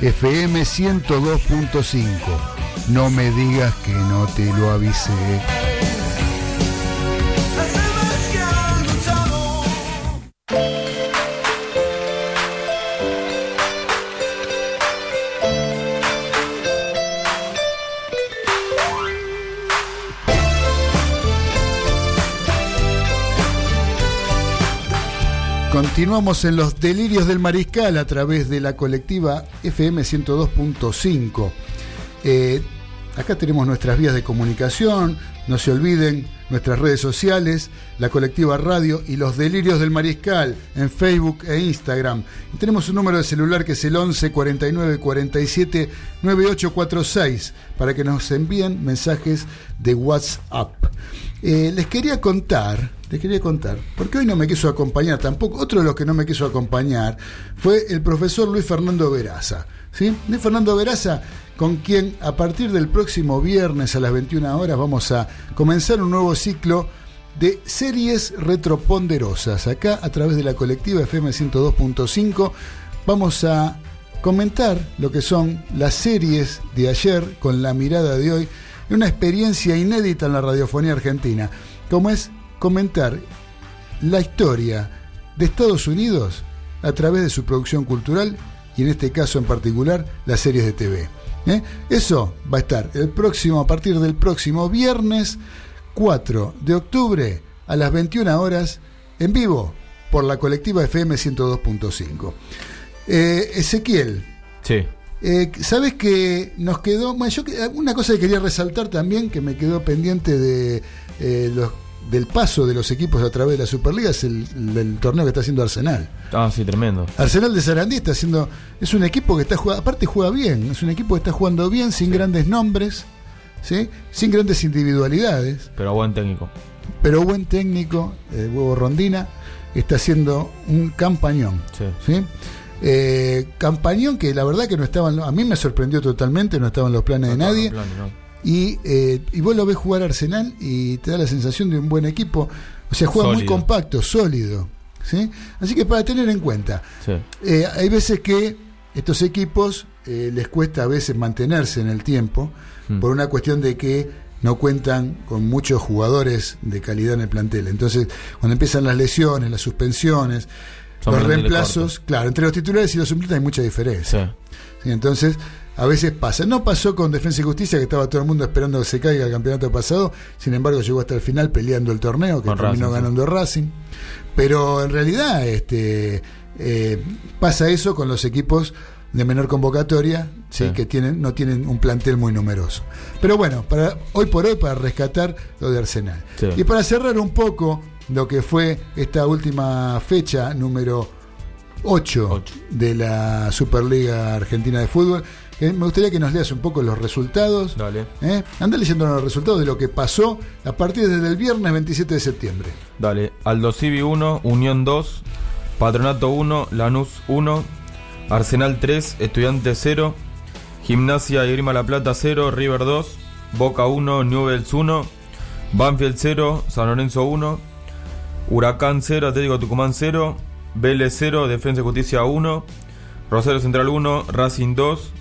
FM 0.00 0.60
102.5. 0.60 2.06
No 2.88 3.10
me 3.10 3.30
digas 3.32 3.74
que 3.84 3.92
no 3.92 4.26
te 4.28 4.44
lo 4.52 4.70
avisé. 4.70 5.12
Continuamos 25.80 26.44
en 26.44 26.56
los 26.56 26.80
delirios 26.80 27.28
del 27.28 27.38
mariscal 27.38 27.98
a 27.98 28.04
través 28.04 28.48
de 28.48 28.60
la 28.60 28.76
colectiva 28.76 29.44
FM 29.62 30.02
102.5. 30.02 31.52
Eh, 32.24 32.60
acá 33.16 33.38
tenemos 33.38 33.64
nuestras 33.64 33.96
vías 33.96 34.12
de 34.12 34.24
comunicación, 34.24 35.16
no 35.48 35.58
se 35.58 35.72
olviden 35.72 36.26
nuestras 36.50 36.78
redes 36.78 37.00
sociales, 37.00 37.70
la 37.98 38.08
colectiva 38.08 38.56
radio 38.58 39.02
y 39.06 39.16
los 39.16 39.36
delirios 39.36 39.80
del 39.80 39.90
mariscal 39.90 40.54
en 40.76 40.90
Facebook 40.90 41.44
e 41.46 41.58
Instagram. 41.58 42.22
Tenemos 42.58 42.88
un 42.88 42.96
número 42.96 43.16
de 43.18 43.24
celular 43.24 43.64
que 43.64 43.72
es 43.72 43.84
el 43.84 43.96
11 43.96 44.30
49 44.30 44.98
47 44.98 45.88
9846 46.22 47.54
para 47.76 47.94
que 47.94 48.04
nos 48.04 48.30
envíen 48.30 48.84
mensajes 48.84 49.46
de 49.78 49.94
WhatsApp. 49.94 50.74
Eh, 51.42 51.72
les 51.74 51.86
quería 51.86 52.20
contar, 52.20 52.90
les 53.10 53.20
quería 53.20 53.40
contar, 53.40 53.78
porque 53.96 54.18
hoy 54.18 54.26
no 54.26 54.36
me 54.36 54.46
quiso 54.46 54.68
acompañar 54.68 55.18
tampoco. 55.18 55.58
Otro 55.58 55.80
de 55.80 55.86
los 55.86 55.94
que 55.94 56.04
no 56.04 56.14
me 56.14 56.26
quiso 56.26 56.46
acompañar 56.46 57.16
fue 57.56 57.86
el 57.88 58.02
profesor 58.02 58.48
Luis 58.48 58.64
Fernando 58.64 59.10
Veraza. 59.10 59.66
¿sí? 59.92 60.14
Luis 60.28 60.42
Fernando 60.42 60.76
Veraza, 60.76 61.22
con 61.58 61.78
quien 61.78 62.16
a 62.20 62.36
partir 62.36 62.70
del 62.70 62.88
próximo 62.88 63.40
viernes 63.40 63.96
a 63.96 64.00
las 64.00 64.12
21 64.12 64.56
horas 64.56 64.78
vamos 64.78 65.10
a 65.10 65.26
comenzar 65.56 66.00
un 66.00 66.12
nuevo 66.12 66.36
ciclo 66.36 66.88
de 67.40 67.60
series 67.64 68.32
retroponderosas. 68.38 69.66
Acá 69.66 69.98
a 70.00 70.08
través 70.10 70.36
de 70.36 70.44
la 70.44 70.54
colectiva 70.54 71.02
FM 71.02 71.30
102.5 71.30 72.52
vamos 73.06 73.42
a 73.42 73.76
comentar 74.20 74.78
lo 74.98 75.10
que 75.10 75.20
son 75.20 75.64
las 75.76 75.94
series 75.94 76.60
de 76.76 76.90
ayer 76.90 77.36
con 77.40 77.60
la 77.60 77.74
mirada 77.74 78.16
de 78.16 78.32
hoy 78.32 78.48
una 78.88 79.08
experiencia 79.08 79.76
inédita 79.76 80.26
en 80.26 80.34
la 80.34 80.40
radiofonía 80.40 80.92
argentina, 80.92 81.50
como 81.90 82.08
es 82.10 82.30
comentar 82.60 83.18
la 84.00 84.20
historia 84.20 84.90
de 85.36 85.44
Estados 85.44 85.88
Unidos 85.88 86.44
a 86.82 86.92
través 86.92 87.22
de 87.22 87.30
su 87.30 87.44
producción 87.44 87.84
cultural 87.84 88.36
y 88.76 88.82
en 88.82 88.88
este 88.90 89.10
caso 89.10 89.40
en 89.40 89.44
particular 89.44 90.06
las 90.24 90.38
series 90.38 90.64
de 90.64 90.72
TV. 90.72 91.17
¿Eh? 91.48 91.62
Eso 91.90 92.34
va 92.52 92.58
a 92.58 92.60
estar 92.60 92.90
el 92.94 93.08
próximo, 93.08 93.60
a 93.60 93.66
partir 93.66 93.98
del 93.98 94.14
próximo 94.14 94.68
viernes 94.68 95.38
4 95.94 96.54
de 96.60 96.74
octubre 96.74 97.42
a 97.66 97.76
las 97.76 97.92
21 97.92 98.40
horas 98.40 98.80
en 99.18 99.32
vivo 99.32 99.72
por 100.10 100.24
la 100.24 100.38
colectiva 100.38 100.84
FM 100.84 101.16
102.5. 101.16 102.32
Eh, 103.06 103.50
Ezequiel, 103.54 104.24
Sí. 104.62 104.84
eh, 105.22 105.50
Sabes 105.60 105.94
que 105.94 106.52
nos 106.58 106.80
quedó. 106.80 107.14
Bueno, 107.14 107.32
yo 107.32 107.42
una 107.74 107.94
cosa 107.94 108.12
que 108.14 108.20
quería 108.20 108.38
resaltar 108.40 108.88
también, 108.88 109.30
que 109.30 109.40
me 109.40 109.56
quedó 109.56 109.82
pendiente 109.82 110.38
de 110.38 110.82
eh, 111.20 111.50
los, 111.54 111.72
del 112.10 112.26
paso 112.26 112.66
de 112.66 112.74
los 112.74 112.90
equipos 112.90 113.22
a 113.22 113.30
través 113.30 113.52
de 113.58 113.64
la 113.64 113.66
Superliga, 113.66 114.10
es 114.10 114.24
el, 114.24 114.46
el 114.76 114.96
torneo 114.98 115.24
que 115.24 115.28
está 115.28 115.40
haciendo 115.40 115.62
Arsenal. 115.62 116.08
Ah, 116.32 116.50
sí, 116.54 116.64
tremendo. 116.64 117.06
Arsenal 117.16 117.54
de 117.54 117.60
Sarandí 117.60 117.96
está 117.96 118.12
haciendo. 118.12 118.48
Es 118.80 118.94
un 118.94 119.04
equipo 119.04 119.36
que 119.36 119.42
está 119.42 119.56
jugando. 119.56 119.82
Aparte, 119.82 120.06
juega 120.06 120.30
bien. 120.30 120.70
Es 120.70 120.82
un 120.82 120.90
equipo 120.90 121.14
que 121.14 121.18
está 121.18 121.32
jugando 121.32 121.68
bien, 121.70 121.92
sin 121.92 122.10
grandes 122.10 122.46
nombres, 122.46 123.04
¿sí? 123.62 123.88
sin 124.10 124.30
grandes 124.30 124.64
individualidades, 124.64 125.70
Pero 125.76 125.94
buen 125.94 126.14
técnico. 126.14 126.48
pero 127.02 127.22
buen 127.22 127.44
técnico, 127.46 128.14
eh, 128.32 128.48
Huevo 128.52 128.74
Rondina, 128.74 129.28
está 129.74 129.96
haciendo 129.96 130.50
un 130.66 130.90
campañón. 130.90 131.60
Sí. 131.76 131.84
¿sí? 132.06 132.24
Eh, 132.80 133.48
campañón 133.58 134.18
que 134.18 134.32
la 134.34 134.44
verdad 134.44 134.66
que 134.68 134.76
no 134.76 134.84
estaban, 134.84 135.20
a 135.20 135.30
mí 135.32 135.44
me 135.44 135.56
sorprendió 135.56 136.00
totalmente, 136.00 136.58
no 136.60 136.68
estaban 136.68 136.92
los 136.92 137.02
planes 137.02 137.30
de 137.30 137.36
nadie. 137.36 137.70
Plan, 137.70 137.86
¿no? 137.98 138.27
Y, 138.44 138.78
eh, 138.84 139.20
y 139.32 139.40
vos 139.40 139.54
lo 139.56 139.66
ves 139.66 139.76
jugar 139.76 140.02
Arsenal 140.02 140.54
y 140.60 140.98
te 140.98 141.10
da 141.10 141.18
la 141.18 141.26
sensación 141.26 141.70
de 141.70 141.78
un 141.78 141.88
buen 141.88 142.04
equipo. 142.04 142.48
O 142.90 142.94
sea, 142.94 143.08
juega 143.08 143.32
muy 143.32 143.44
compacto, 143.44 144.00
sólido. 144.02 144.68
¿sí? 145.02 145.30
Así 145.60 145.74
que 145.74 145.84
para 145.86 146.04
tener 146.04 146.28
en 146.28 146.38
cuenta, 146.40 146.82
Sí. 147.04 147.12
eh, 147.44 147.64
hay 147.74 147.88
veces 147.88 148.20
que 148.20 148.56
estos 148.94 149.22
equipos 149.22 149.86
eh, 150.06 150.30
les 150.32 150.48
cuesta 150.48 150.84
a 150.84 150.86
veces 150.86 151.14
mantenerse 151.16 151.80
en 151.80 151.88
el 151.88 152.02
tiempo 152.02 152.50
Mm. 152.88 153.00
por 153.00 153.10
una 153.10 153.26
cuestión 153.26 153.60
de 153.60 153.76
que 153.76 154.10
no 154.40 154.54
cuentan 154.54 155.18
con 155.26 155.46
muchos 155.46 155.82
jugadores 155.82 156.56
de 156.62 156.80
calidad 156.80 157.14
en 157.14 157.20
el 157.22 157.28
plantel. 157.28 157.66
Entonces, 157.68 158.06
cuando 158.40 158.54
empiezan 158.54 158.84
las 158.84 158.96
lesiones, 158.96 159.50
las 159.50 159.60
suspensiones, 159.60 160.48
Son 161.04 161.14
los 161.14 161.22
reemplazos, 161.24 162.00
claro, 162.00 162.28
entre 162.28 162.44
los 162.44 162.52
titulares 162.52 162.94
y 162.94 162.98
los 162.98 163.08
suplentes 163.08 163.36
hay 163.36 163.42
mucha 163.42 163.60
diferencia. 163.62 164.34
Sí. 164.50 164.56
Sí, 164.84 164.90
entonces, 164.90 165.36
a 165.78 165.86
veces 165.86 166.10
pasa. 166.10 166.44
No 166.44 166.64
pasó 166.64 166.94
con 166.96 167.12
Defensa 167.12 167.40
y 167.40 167.44
Justicia, 167.44 167.78
que 167.78 167.84
estaba 167.84 168.08
todo 168.08 168.20
el 168.22 168.26
mundo 168.26 168.42
esperando 168.44 168.80
que 168.80 168.84
se 168.84 168.98
caiga 168.98 169.24
el 169.26 169.30
campeonato 169.30 169.70
pasado. 169.70 170.12
Sin 170.36 170.52
embargo, 170.52 170.80
llegó 170.82 171.00
hasta 171.00 171.14
el 171.14 171.20
final 171.20 171.50
peleando 171.52 171.92
el 171.92 172.00
torneo, 172.00 172.42
que 172.42 172.48
Con 172.48 172.58
terminó 172.58 172.86
Racing, 172.86 172.88
sí. 172.88 172.94
ganando 173.02 173.26
Racing. 173.26 173.66
Pero 174.34 174.82
en 174.82 174.90
realidad, 174.90 175.46
este 175.46 176.22
eh, 176.58 177.02
pasa 177.38 177.70
eso 177.70 177.94
con 177.94 178.08
los 178.08 178.24
equipos 178.24 178.74
de 179.12 179.24
menor 179.24 179.46
convocatoria, 179.46 180.28
¿sí? 180.50 180.66
Sí. 180.66 180.72
que 180.72 180.84
tienen, 180.84 181.22
no 181.22 181.32
tienen 181.32 181.66
un 181.68 181.78
plantel 181.78 182.16
muy 182.16 182.32
numeroso. 182.32 182.82
Pero 183.20 183.36
bueno, 183.36 183.62
para 183.62 183.96
hoy 184.14 184.26
por 184.26 184.46
hoy, 184.46 184.56
para 184.56 184.74
rescatar 184.74 185.36
lo 185.60 185.70
de 185.70 185.78
Arsenal. 185.78 186.22
Sí. 186.40 186.48
Y 186.56 186.64
para 186.64 186.82
cerrar 186.82 187.16
un 187.18 187.30
poco 187.30 187.80
lo 188.08 188.26
que 188.26 188.42
fue 188.42 188.80
esta 188.96 189.26
última 189.28 190.00
fecha 190.00 190.52
número 190.54 191.08
8 191.84 192.28
Ocho. 192.30 192.42
de 192.70 192.94
la 192.94 193.52
Superliga 193.52 194.34
Argentina 194.34 194.80
de 194.80 194.88
Fútbol, 194.88 195.22
que 195.58 195.72
me 195.72 195.84
gustaría 195.84 196.10
que 196.10 196.20
nos 196.20 196.32
leas 196.32 196.50
un 196.52 196.58
poco 196.58 196.82
los 196.82 196.98
resultados. 196.98 197.76
Dale. 197.76 198.06
¿eh? 198.22 198.44
Anda 198.60 198.78
leyendo 198.78 199.06
los 199.06 199.22
resultados 199.22 199.58
de 199.58 199.66
lo 199.66 199.76
que 199.76 199.88
pasó 199.88 200.38
a 200.64 200.72
partir 200.72 201.08
desde 201.08 201.26
el 201.26 201.36
viernes 201.36 201.72
27 201.72 202.14
de 202.14 202.20
septiembre. 202.20 202.68
Dale. 202.98 203.32
Aldo 203.44 203.72
Civi 203.72 204.02
1, 204.02 204.42
Unión 204.44 204.84
2, 204.84 205.22
Patronato 205.78 206.28
1, 206.28 206.68
Lanús 206.70 207.08
1, 207.26 207.64
Arsenal 208.30 208.78
3, 208.78 209.16
Estudiantes 209.18 209.78
0, 209.82 210.14
Gimnasia 210.84 211.44
y 211.44 211.52
Grima 211.52 211.72
La 211.72 211.84
Plata 211.84 212.14
0, 212.14 212.52
River 212.52 212.80
2, 212.80 213.18
Boca 213.54 213.86
1, 213.86 214.24
Newells 214.24 214.72
1, 214.72 215.06
Banfield 215.72 216.16
0, 216.16 216.64
San 216.68 216.86
Lorenzo 216.86 217.24
1, 217.24 217.58
Huracán 218.50 219.02
0, 219.02 219.28
Atlético 219.28 219.58
Tucumán 219.58 219.92
0, 219.92 220.36
Vélez 220.76 221.16
0, 221.18 221.48
Defensa 221.48 221.80
y 221.80 221.84
Justicia 221.84 222.22
1, 222.22 222.64
Rosario 223.28 223.58
Central 223.60 223.88
1, 223.88 224.26
Racing 224.28 224.76
2 224.76 225.12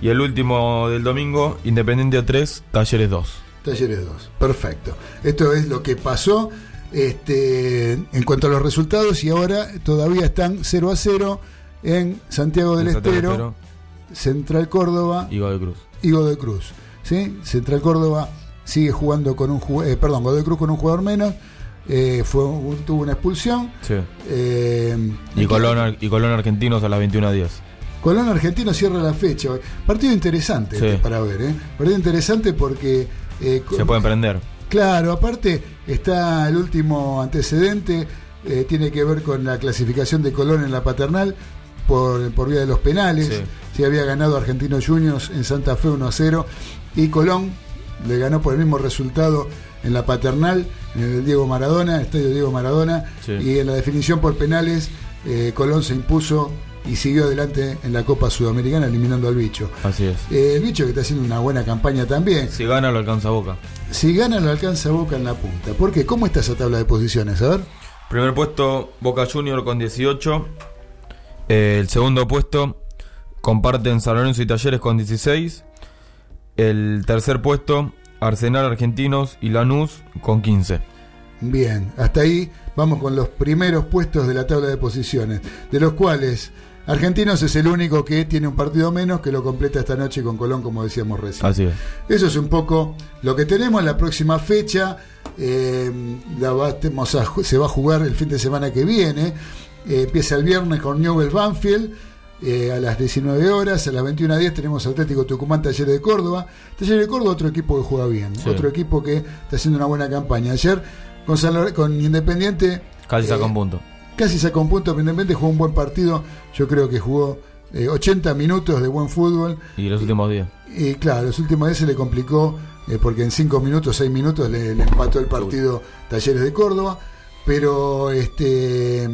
y 0.00 0.08
el 0.08 0.20
último 0.20 0.88
del 0.88 1.02
domingo, 1.02 1.58
Independiente 1.64 2.22
3, 2.22 2.64
Talleres 2.70 3.10
2. 3.10 3.34
Talleres 3.64 4.04
2. 4.04 4.30
Perfecto. 4.38 4.96
Esto 5.24 5.52
es 5.52 5.66
lo 5.68 5.82
que 5.82 5.96
pasó 5.96 6.50
este, 6.92 7.92
en 7.92 8.22
cuanto 8.24 8.46
a 8.46 8.50
los 8.50 8.62
resultados 8.62 9.22
y 9.24 9.30
ahora 9.30 9.66
todavía 9.84 10.26
están 10.26 10.58
0 10.62 10.90
a 10.90 10.96
0 10.96 11.40
en 11.82 12.20
Santiago 12.28 12.76
del 12.76 12.88
En 12.88 12.92
Santiago 12.94 13.16
Estero, 13.16 13.32
Estero. 13.32 13.54
Central 14.12 14.68
Córdoba 14.68 15.28
y 15.30 15.38
Godoy 15.40 15.58
Cruz. 15.58 15.78
y 16.02 16.10
Godoy 16.10 16.36
Cruz. 16.36 16.70
¿sí? 17.02 17.38
Central 17.42 17.80
Córdoba 17.80 18.28
sigue 18.64 18.92
jugando 18.92 19.34
con 19.36 19.50
un 19.50 19.58
jugador, 19.60 19.98
perdón, 19.98 20.22
Godoy 20.24 20.42
Cruz 20.44 20.58
con 20.58 20.70
un 20.70 20.76
jugador 20.76 21.02
menos. 21.02 21.34
eh, 21.88 22.22
fue, 22.24 22.42
tuvo 22.86 23.02
una 23.02 23.12
expulsión. 23.12 23.70
Sí. 23.82 23.94
eh, 24.28 24.96
Y 25.36 25.46
Colón, 25.46 25.96
y 26.00 26.08
Colón 26.08 26.32
Argentinos 26.32 26.82
a 26.82 26.88
las 26.88 26.98
21 26.98 27.26
a 27.28 27.32
10. 27.32 27.62
Colón 28.06 28.28
Argentino 28.28 28.72
cierra 28.72 29.02
la 29.02 29.12
fecha. 29.12 29.48
Partido 29.84 30.12
interesante 30.12 30.78
Sí. 30.78 30.86
este 30.86 30.98
para 30.98 31.18
ver, 31.22 31.42
¿eh? 31.42 31.54
Partido 31.76 31.96
interesante 31.98 32.52
porque. 32.52 33.08
eh, 33.40 33.64
Se 33.76 33.84
pueden 33.84 34.00
prender. 34.00 34.38
Claro, 34.68 35.10
aparte 35.10 35.60
está 35.88 36.48
el 36.48 36.56
último 36.56 37.20
antecedente, 37.20 38.06
eh, 38.44 38.64
tiene 38.68 38.92
que 38.92 39.02
ver 39.02 39.24
con 39.24 39.42
la 39.44 39.58
clasificación 39.58 40.22
de 40.22 40.32
Colón 40.32 40.62
en 40.62 40.70
la 40.70 40.84
paternal 40.84 41.34
por, 41.88 42.30
por 42.30 42.48
vía 42.48 42.60
de 42.60 42.66
los 42.66 42.78
penales. 42.78 43.26
Sí. 43.26 43.42
Se 43.76 43.84
había 43.84 44.04
ganado 44.04 44.36
Argentinos 44.36 44.86
Juniors 44.86 45.30
en 45.30 45.42
Santa 45.42 45.74
Fe 45.74 45.88
1 45.88 46.06
a 46.06 46.12
0 46.12 46.46
y 46.94 47.08
Colón 47.08 47.50
le 48.06 48.18
ganó 48.18 48.40
por 48.40 48.52
el 48.52 48.60
mismo 48.60 48.78
resultado 48.78 49.48
en 49.82 49.92
la 49.94 50.06
paternal, 50.06 50.64
en 50.94 51.02
el 51.02 51.24
Diego 51.24 51.48
Maradona, 51.48 52.00
Estadio 52.02 52.30
Diego 52.30 52.52
Maradona, 52.52 53.04
Sí. 53.24 53.32
y 53.32 53.58
en 53.58 53.66
la 53.66 53.72
definición 53.74 54.20
por 54.20 54.36
penales 54.36 54.90
eh, 55.26 55.50
Colón 55.56 55.82
se 55.82 55.92
impuso 55.94 56.52
y 56.86 56.96
siguió 56.96 57.24
adelante 57.24 57.78
en 57.82 57.92
la 57.92 58.04
Copa 58.04 58.30
Sudamericana 58.30 58.86
eliminando 58.86 59.28
al 59.28 59.34
bicho. 59.34 59.70
Así 59.82 60.04
es. 60.04 60.16
Eh, 60.30 60.56
el 60.56 60.62
bicho 60.62 60.84
que 60.84 60.90
está 60.90 61.02
haciendo 61.02 61.24
una 61.24 61.38
buena 61.38 61.64
campaña 61.64 62.06
también. 62.06 62.50
Si 62.50 62.64
gana, 62.64 62.90
lo 62.90 62.98
alcanza 62.98 63.30
Boca. 63.30 63.56
Si 63.90 64.14
gana, 64.14 64.40
lo 64.40 64.50
alcanza 64.50 64.90
Boca 64.90 65.16
en 65.16 65.24
la 65.24 65.34
punta. 65.34 65.72
¿Por 65.72 65.92
qué? 65.92 66.06
¿Cómo 66.06 66.26
está 66.26 66.40
esa 66.40 66.54
tabla 66.54 66.78
de 66.78 66.84
posiciones? 66.84 67.42
A 67.42 67.48
ver. 67.48 67.60
Primer 68.08 68.34
puesto, 68.34 68.92
Boca 69.00 69.26
Junior 69.30 69.64
con 69.64 69.78
18. 69.78 70.46
Eh, 71.48 71.78
el 71.80 71.88
segundo 71.88 72.26
puesto, 72.28 72.82
comparten 73.40 74.00
San 74.00 74.16
Lorenzo 74.16 74.42
y 74.42 74.46
Talleres 74.46 74.80
con 74.80 74.96
16. 74.96 75.64
El 76.56 77.04
tercer 77.06 77.42
puesto, 77.42 77.92
Arsenal 78.20 78.64
Argentinos 78.64 79.38
y 79.40 79.50
Lanús 79.50 80.02
con 80.22 80.42
15. 80.42 80.80
Bien, 81.40 81.92
hasta 81.98 82.22
ahí 82.22 82.50
vamos 82.76 82.98
con 82.98 83.14
los 83.14 83.28
primeros 83.28 83.86
puestos 83.86 84.26
de 84.26 84.34
la 84.34 84.46
tabla 84.46 84.68
de 84.68 84.78
posiciones, 84.78 85.40
de 85.70 85.80
los 85.80 85.92
cuales 85.92 86.50
Argentinos 86.86 87.42
es 87.42 87.56
el 87.56 87.66
único 87.66 88.04
que 88.04 88.24
tiene 88.26 88.46
un 88.46 88.54
partido 88.54 88.92
menos 88.92 89.20
que 89.20 89.32
lo 89.32 89.42
completa 89.42 89.80
esta 89.80 89.96
noche 89.96 90.22
con 90.22 90.36
Colón, 90.36 90.62
como 90.62 90.84
decíamos 90.84 91.18
recién. 91.18 91.44
Así 91.46 91.64
es. 91.64 91.74
Eso 92.08 92.26
es 92.28 92.36
un 92.36 92.48
poco 92.48 92.94
lo 93.22 93.34
que 93.34 93.44
tenemos. 93.44 93.82
La 93.82 93.96
próxima 93.96 94.38
fecha 94.38 94.96
eh, 95.38 95.90
la 96.38 96.52
vamos 96.52 97.14
a 97.16 97.24
se 97.42 97.58
va 97.58 97.66
a 97.66 97.68
jugar 97.68 98.02
el 98.02 98.14
fin 98.14 98.28
de 98.28 98.38
semana 98.38 98.72
que 98.72 98.84
viene. 98.84 99.34
Eh, 99.88 100.02
empieza 100.04 100.36
el 100.36 100.44
viernes 100.44 100.80
con 100.80 101.00
Newell 101.00 101.30
Banfield. 101.30 101.92
eh, 102.42 102.70
a 102.70 102.78
las 102.78 102.98
19 102.98 103.48
horas, 103.50 103.88
a 103.88 103.92
las 103.92 104.04
21.10 104.04 104.52
tenemos 104.52 104.86
Atlético 104.86 105.24
Tucumán 105.24 105.62
Talleres 105.62 105.94
de 105.94 106.00
Córdoba. 106.02 106.46
Talleres 106.78 107.00
de 107.00 107.06
Córdoba, 107.08 107.32
otro 107.32 107.48
equipo 107.48 107.78
que 107.78 107.82
juega 107.88 108.06
bien, 108.06 108.36
Sí. 108.36 108.48
otro 108.50 108.68
equipo 108.68 109.02
que 109.02 109.16
está 109.16 109.56
haciendo 109.56 109.78
una 109.78 109.86
buena 109.86 110.08
campaña. 110.10 110.52
Ayer 110.52 110.82
con, 111.24 111.38
San 111.38 111.54
Lore- 111.54 111.72
con 111.72 111.98
Independiente 112.00 112.82
Casi 113.08 113.26
saca 113.26 113.44
un 113.46 113.54
punto. 113.54 113.80
Casi 114.16 114.38
sacó 114.38 114.60
un 114.60 114.68
punto, 114.68 114.90
Independiente 114.92 115.34
jugó 115.34 115.48
un 115.50 115.58
buen 115.58 115.72
partido. 115.74 116.22
Yo 116.54 116.66
creo 116.68 116.88
que 116.88 116.98
jugó 116.98 117.38
eh, 117.72 117.88
80 117.88 118.34
minutos 118.34 118.80
de 118.82 118.88
buen 118.88 119.08
fútbol. 119.08 119.58
Y 119.76 119.88
los 119.88 120.00
últimos 120.02 120.30
días. 120.30 120.48
Y 120.76 120.94
claro, 120.94 121.26
los 121.26 121.38
últimos 121.38 121.68
días 121.68 121.78
se 121.78 121.86
le 121.86 121.94
complicó 121.94 122.58
eh, 122.88 122.98
porque 123.00 123.22
en 123.22 123.30
5 123.30 123.60
minutos, 123.60 123.96
6 123.96 124.10
minutos 124.10 124.50
le, 124.50 124.74
le 124.74 124.82
empató 124.82 125.18
el 125.18 125.26
partido 125.26 125.82
Talleres 126.08 126.42
de 126.42 126.52
Córdoba. 126.52 126.98
Pero 127.44 128.10
este 128.10 129.08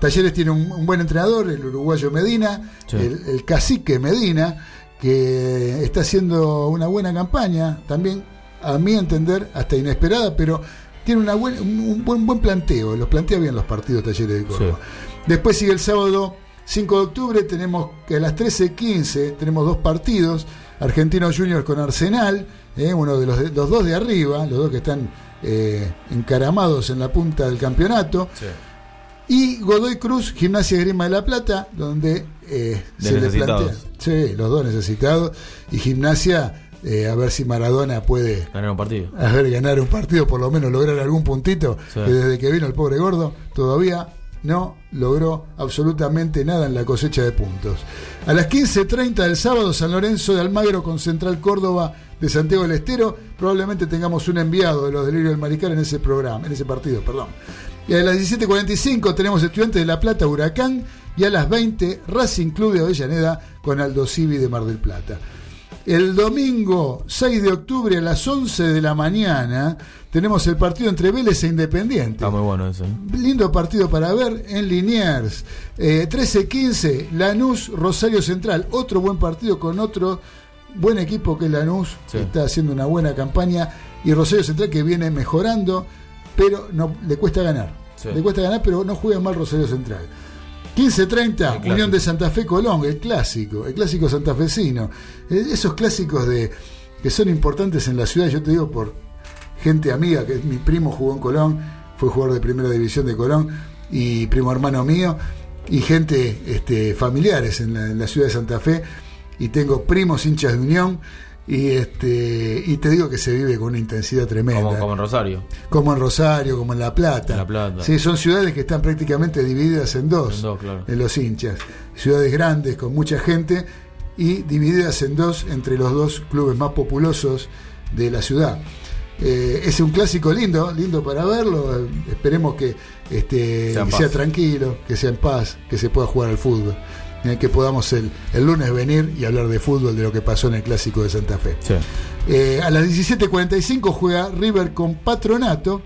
Talleres 0.00 0.32
tiene 0.32 0.50
un, 0.52 0.70
un 0.72 0.86
buen 0.86 1.00
entrenador, 1.00 1.50
el 1.50 1.64
uruguayo 1.64 2.10
Medina, 2.10 2.70
Sí. 2.86 2.96
el, 2.96 3.22
el 3.26 3.44
cacique 3.44 3.98
Medina, 3.98 4.64
que 5.00 5.82
está 5.84 6.00
haciendo 6.00 6.68
una 6.68 6.86
buena 6.86 7.12
campaña, 7.12 7.78
también 7.86 8.22
a 8.62 8.78
mi 8.78 8.94
entender 8.94 9.50
hasta 9.54 9.76
inesperada, 9.76 10.34
pero 10.36 10.60
tiene 11.08 11.22
una 11.22 11.36
buen, 11.36 11.58
un, 11.58 12.04
buen, 12.04 12.26
buen 12.26 12.38
planteo, 12.38 12.94
los 12.94 13.08
plantea 13.08 13.38
bien 13.38 13.54
los 13.54 13.64
partidos 13.64 14.04
Talleres 14.04 14.40
de 14.40 14.44
Córdoba. 14.44 14.78
Después 15.26 15.56
sigue 15.56 15.72
el 15.72 15.78
sábado 15.78 16.36
5 16.66 16.96
de 16.98 17.02
octubre, 17.02 17.42
tenemos 17.44 17.92
que 18.06 18.16
a 18.16 18.20
las 18.20 18.36
13.15 18.36 19.38
tenemos 19.38 19.64
dos 19.64 19.78
partidos, 19.78 20.46
Argentinos 20.78 21.34
Juniors 21.34 21.64
con 21.64 21.80
Arsenal, 21.80 22.46
eh, 22.76 22.92
uno 22.92 23.18
de 23.18 23.24
los, 23.24 23.54
dos 23.54 23.86
de 23.86 23.94
arriba, 23.94 24.44
los 24.44 24.58
dos 24.58 24.70
que 24.70 24.76
están 24.76 25.08
eh, 25.42 25.90
encaramados 26.10 26.90
en 26.90 26.98
la 26.98 27.10
punta 27.10 27.48
del 27.48 27.56
campeonato, 27.56 28.28
y 29.28 29.60
Godoy 29.60 29.96
Cruz, 29.96 30.34
Gimnasia 30.34 30.78
Grima 30.78 31.04
de 31.04 31.10
la 31.10 31.24
Plata, 31.24 31.68
donde 31.72 32.26
eh, 32.50 32.82
se 32.98 33.18
le 33.18 33.30
plantea, 33.30 33.74
sí, 33.96 34.34
los 34.36 34.50
dos 34.50 34.62
necesitados, 34.62 35.34
y 35.72 35.78
Gimnasia, 35.78 36.67
eh, 36.84 37.08
a 37.08 37.14
ver 37.14 37.30
si 37.30 37.44
Maradona 37.44 38.02
puede 38.02 38.48
Ganar 38.52 38.70
un 38.70 38.76
partido. 38.76 39.08
a 39.18 39.32
ver, 39.32 39.50
ganar 39.50 39.80
un 39.80 39.86
partido, 39.88 40.26
por 40.26 40.40
lo 40.40 40.50
menos 40.50 40.70
lograr 40.70 40.98
algún 40.98 41.24
puntito, 41.24 41.76
Sí. 41.92 42.00
que 42.04 42.12
desde 42.12 42.38
que 42.38 42.50
vino 42.50 42.66
el 42.66 42.72
pobre 42.74 42.98
gordo, 42.98 43.34
todavía 43.54 44.08
no 44.44 44.76
logró 44.92 45.46
absolutamente 45.56 46.44
nada 46.44 46.66
en 46.66 46.74
la 46.74 46.84
cosecha 46.84 47.22
de 47.24 47.32
puntos. 47.32 47.80
A 48.26 48.32
las 48.32 48.48
15.30 48.48 49.24
del 49.24 49.36
sábado, 49.36 49.72
San 49.72 49.90
Lorenzo 49.90 50.34
de 50.34 50.40
Almagro 50.40 50.82
con 50.84 50.98
Central 51.00 51.40
Córdoba 51.40 51.92
de 52.20 52.28
Santiago 52.28 52.62
del 52.62 52.72
Estero, 52.72 53.16
probablemente 53.36 53.86
tengamos 53.86 54.28
un 54.28 54.38
enviado 54.38 54.86
de 54.86 54.92
los 54.92 55.06
delirios 55.06 55.30
del 55.30 55.38
Maricar 55.38 55.72
en 55.72 55.78
ese 55.80 55.98
programa, 55.98 56.46
en 56.46 56.52
ese 56.52 56.64
partido, 56.64 57.00
perdón. 57.00 57.26
Y 57.88 57.94
a 57.94 58.02
las 58.02 58.16
17.45 58.16 59.14
tenemos 59.14 59.42
Estudiantes 59.42 59.80
de 59.82 59.86
La 59.86 59.98
Plata, 59.98 60.26
Huracán, 60.26 60.84
y 61.16 61.24
a 61.24 61.30
las 61.30 61.48
20 61.48 62.02
Racing 62.06 62.50
Club 62.50 62.74
de 62.74 62.80
Avellaneda 62.80 63.40
con 63.62 63.80
Aldo 63.80 64.06
Civi 64.06 64.36
de 64.36 64.48
Mar 64.48 64.64
del 64.64 64.78
Plata. 64.78 65.18
El 65.88 66.14
domingo 66.14 67.02
6 67.06 67.42
de 67.42 67.50
octubre 67.50 67.96
a 67.96 68.02
las 68.02 68.28
11 68.28 68.62
de 68.74 68.82
la 68.82 68.94
mañana 68.94 69.78
tenemos 70.10 70.46
el 70.46 70.58
partido 70.58 70.90
entre 70.90 71.10
Vélez 71.10 71.42
e 71.44 71.46
Independiente. 71.46 72.12
Está 72.12 72.28
muy 72.28 72.42
bueno 72.42 72.68
eso. 72.68 72.84
¿eh? 72.84 72.88
Lindo 73.16 73.50
partido 73.50 73.88
para 73.88 74.12
ver 74.12 74.44
en 74.48 74.68
Liniers. 74.68 75.46
Eh, 75.78 76.06
13-15, 76.06 77.12
Lanús, 77.12 77.68
Rosario 77.68 78.20
Central. 78.20 78.68
Otro 78.70 79.00
buen 79.00 79.16
partido 79.16 79.58
con 79.58 79.78
otro 79.78 80.20
buen 80.74 80.98
equipo 80.98 81.38
que 81.38 81.46
es 81.46 81.52
Lanús, 81.52 81.96
que 82.12 82.20
está 82.20 82.42
haciendo 82.42 82.74
una 82.74 82.84
buena 82.84 83.14
campaña. 83.14 83.70
Y 84.04 84.12
Rosario 84.12 84.44
Central 84.44 84.68
que 84.68 84.82
viene 84.82 85.10
mejorando, 85.10 85.86
pero 86.36 86.68
no 86.70 86.96
le 87.06 87.16
cuesta 87.16 87.40
ganar. 87.40 87.72
Sí. 87.96 88.10
Le 88.14 88.20
cuesta 88.20 88.42
ganar, 88.42 88.60
pero 88.62 88.84
no 88.84 88.94
juega 88.94 89.20
mal 89.20 89.34
Rosario 89.34 89.66
Central. 89.66 90.06
15-30, 90.78 91.36
clásico. 91.36 91.72
Unión 91.72 91.90
de 91.90 91.98
Santa 91.98 92.30
Fe 92.30 92.46
Colón, 92.46 92.84
el 92.84 92.98
clásico, 92.98 93.66
el 93.66 93.74
clásico 93.74 94.08
santafesino. 94.08 94.88
Eh, 95.28 95.46
Esos 95.50 95.74
clásicos 95.74 96.28
de 96.28 96.52
que 97.02 97.10
son 97.10 97.28
importantes 97.28 97.88
en 97.88 97.96
la 97.96 98.06
ciudad, 98.06 98.28
yo 98.28 98.42
te 98.42 98.52
digo 98.52 98.70
por 98.70 98.94
gente 99.60 99.90
amiga, 99.90 100.24
que 100.24 100.36
mi 100.36 100.56
primo 100.58 100.92
jugó 100.92 101.14
en 101.14 101.18
Colón, 101.18 101.60
fue 101.96 102.10
jugador 102.10 102.34
de 102.34 102.40
primera 102.40 102.70
división 102.70 103.06
de 103.06 103.16
Colón 103.16 103.48
y 103.90 104.26
primo 104.28 104.52
hermano 104.52 104.84
mío, 104.84 105.16
y 105.68 105.80
gente 105.80 106.42
este, 106.46 106.94
familiares 106.94 107.60
en 107.60 107.74
la, 107.74 107.86
en 107.86 107.98
la 107.98 108.06
ciudad 108.06 108.28
de 108.28 108.32
Santa 108.32 108.60
Fe, 108.60 108.82
y 109.40 109.48
tengo 109.48 109.82
primos 109.82 110.26
hinchas 110.26 110.52
de 110.52 110.58
Unión, 110.60 111.00
y 111.48 111.70
este 111.70 112.62
y 112.66 112.76
te 112.76 112.90
digo 112.90 113.08
que 113.08 113.16
se 113.16 113.32
vive 113.32 113.56
con 113.58 113.68
una 113.68 113.78
intensidad 113.78 114.26
tremenda. 114.26 114.60
Como, 114.62 114.78
como 114.78 114.92
en 114.92 114.98
Rosario. 114.98 115.42
Como 115.70 115.92
en 115.94 115.98
Rosario, 116.00 116.58
como 116.58 116.74
en 116.74 116.78
La 116.78 116.94
Plata. 116.94 117.32
En 117.32 117.38
La 117.38 117.46
Plata. 117.46 117.82
Sí, 117.82 117.98
son 117.98 118.16
ciudades 118.18 118.52
que 118.52 118.60
están 118.60 118.82
prácticamente 118.82 119.42
divididas 119.42 119.94
en 119.94 120.08
dos, 120.08 120.36
En 120.36 120.42
dos, 120.42 120.58
claro. 120.58 120.84
en 120.86 120.98
los 120.98 121.16
hinchas. 121.16 121.58
Ciudades 121.94 122.30
grandes, 122.30 122.76
con 122.76 122.94
mucha 122.94 123.18
gente, 123.18 123.64
y 124.16 124.42
divididas 124.42 125.00
en 125.02 125.16
dos 125.16 125.46
entre 125.48 125.78
los 125.78 125.92
dos 125.92 126.22
clubes 126.30 126.56
más 126.58 126.72
populosos 126.72 127.48
de 127.96 128.10
la 128.10 128.20
ciudad. 128.20 128.60
Eh, 129.20 129.62
es 129.64 129.80
un 129.80 129.90
clásico 129.90 130.32
lindo, 130.32 130.70
lindo 130.72 131.02
para 131.02 131.24
verlo. 131.24 131.76
eh, 131.78 131.88
esperemos 132.10 132.54
que, 132.54 132.76
este, 133.10 133.72
Sea 133.72 133.84
que 133.84 133.92
sea 133.92 134.08
tranquilo, 134.10 134.78
que 134.86 134.96
sea 134.96 135.10
en 135.10 135.16
paz, 135.16 135.56
que 135.68 135.78
se 135.78 135.88
pueda 135.90 136.06
jugar 136.06 136.30
al 136.30 136.38
fútbol. 136.38 136.76
Eh, 137.24 137.36
que 137.38 137.48
podamos 137.48 137.92
el, 137.92 138.10
el 138.32 138.44
lunes 138.46 138.72
venir 138.72 139.14
y 139.18 139.24
hablar 139.24 139.48
de 139.48 139.58
fútbol, 139.58 139.96
de 139.96 140.02
lo 140.02 140.12
que 140.12 140.20
pasó 140.20 140.48
en 140.48 140.54
el 140.54 140.62
Clásico 140.62 141.02
de 141.02 141.10
Santa 141.10 141.38
Fe. 141.38 141.56
Sí. 141.60 141.74
Eh, 142.28 142.60
a 142.62 142.70
las 142.70 142.84
17.45 142.84 143.92
juega 143.92 144.28
River 144.30 144.74
con 144.74 144.96
Patronato 144.96 145.82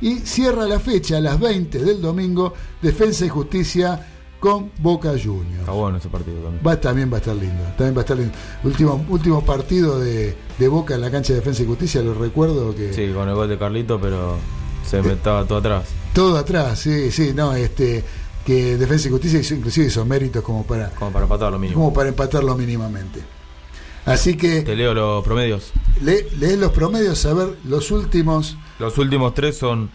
y 0.00 0.16
cierra 0.20 0.66
la 0.66 0.78
fecha 0.78 1.16
a 1.16 1.20
las 1.20 1.40
20 1.40 1.78
del 1.78 2.00
domingo 2.02 2.52
Defensa 2.82 3.24
y 3.24 3.28
Justicia 3.30 4.06
con 4.38 4.70
Boca 4.78 5.10
Juniors. 5.12 5.60
Está 5.60 5.72
bueno 5.72 5.96
ese 5.96 6.08
partido 6.10 6.36
también. 6.42 6.62
Va, 6.64 6.78
también 6.78 7.10
va 7.10 7.16
a 7.16 7.20
estar 7.20 7.34
lindo. 7.34 7.62
También 7.78 7.94
va 7.96 8.00
a 8.00 8.02
estar 8.02 8.16
lindo. 8.18 8.34
Último, 8.64 9.04
último 9.08 9.42
partido 9.44 9.98
de, 9.98 10.36
de 10.58 10.68
Boca 10.68 10.94
en 10.94 11.00
la 11.00 11.10
cancha 11.10 11.32
de 11.32 11.38
Defensa 11.40 11.62
y 11.62 11.66
Justicia, 11.66 12.02
lo 12.02 12.12
recuerdo 12.12 12.74
que 12.76 12.92
Sí, 12.92 13.10
con 13.14 13.26
el 13.28 13.34
gol 13.34 13.48
de 13.48 13.56
Carlito, 13.58 13.98
pero 13.98 14.36
se 14.86 15.00
me 15.00 15.14
estaba 15.14 15.46
todo 15.46 15.58
atrás. 15.58 15.84
todo 16.12 16.36
atrás, 16.36 16.78
sí, 16.78 17.10
sí, 17.10 17.32
no, 17.34 17.54
este 17.54 18.04
que 18.46 18.76
Defensa 18.78 19.08
y 19.08 19.10
Justicia 19.10 19.40
hizo, 19.40 19.54
inclusive 19.54 19.88
hizo 19.88 20.04
méritos 20.06 20.42
como 20.42 20.64
para 20.64 20.90
Como 20.90 21.10
para 21.12 21.24
empatar 21.24 21.52
lo 21.52 21.58
mínimo. 21.58 21.80
como 21.80 21.92
para 21.92 22.08
empatarlo 22.08 22.56
mínimamente. 22.56 23.20
Así 24.06 24.36
que 24.36 24.62
Te 24.62 24.76
leo 24.76 24.94
los 24.94 25.24
promedios. 25.24 25.72
le, 26.00 26.26
lees 26.38 26.56
los 26.58 26.70
promedios 26.72 27.26
a 27.26 27.34
ver 27.34 27.56
los 27.64 27.90
últimos 27.90 28.56
Los 28.78 28.96
últimos 28.98 29.34
tres 29.34 29.58
son 29.58 29.90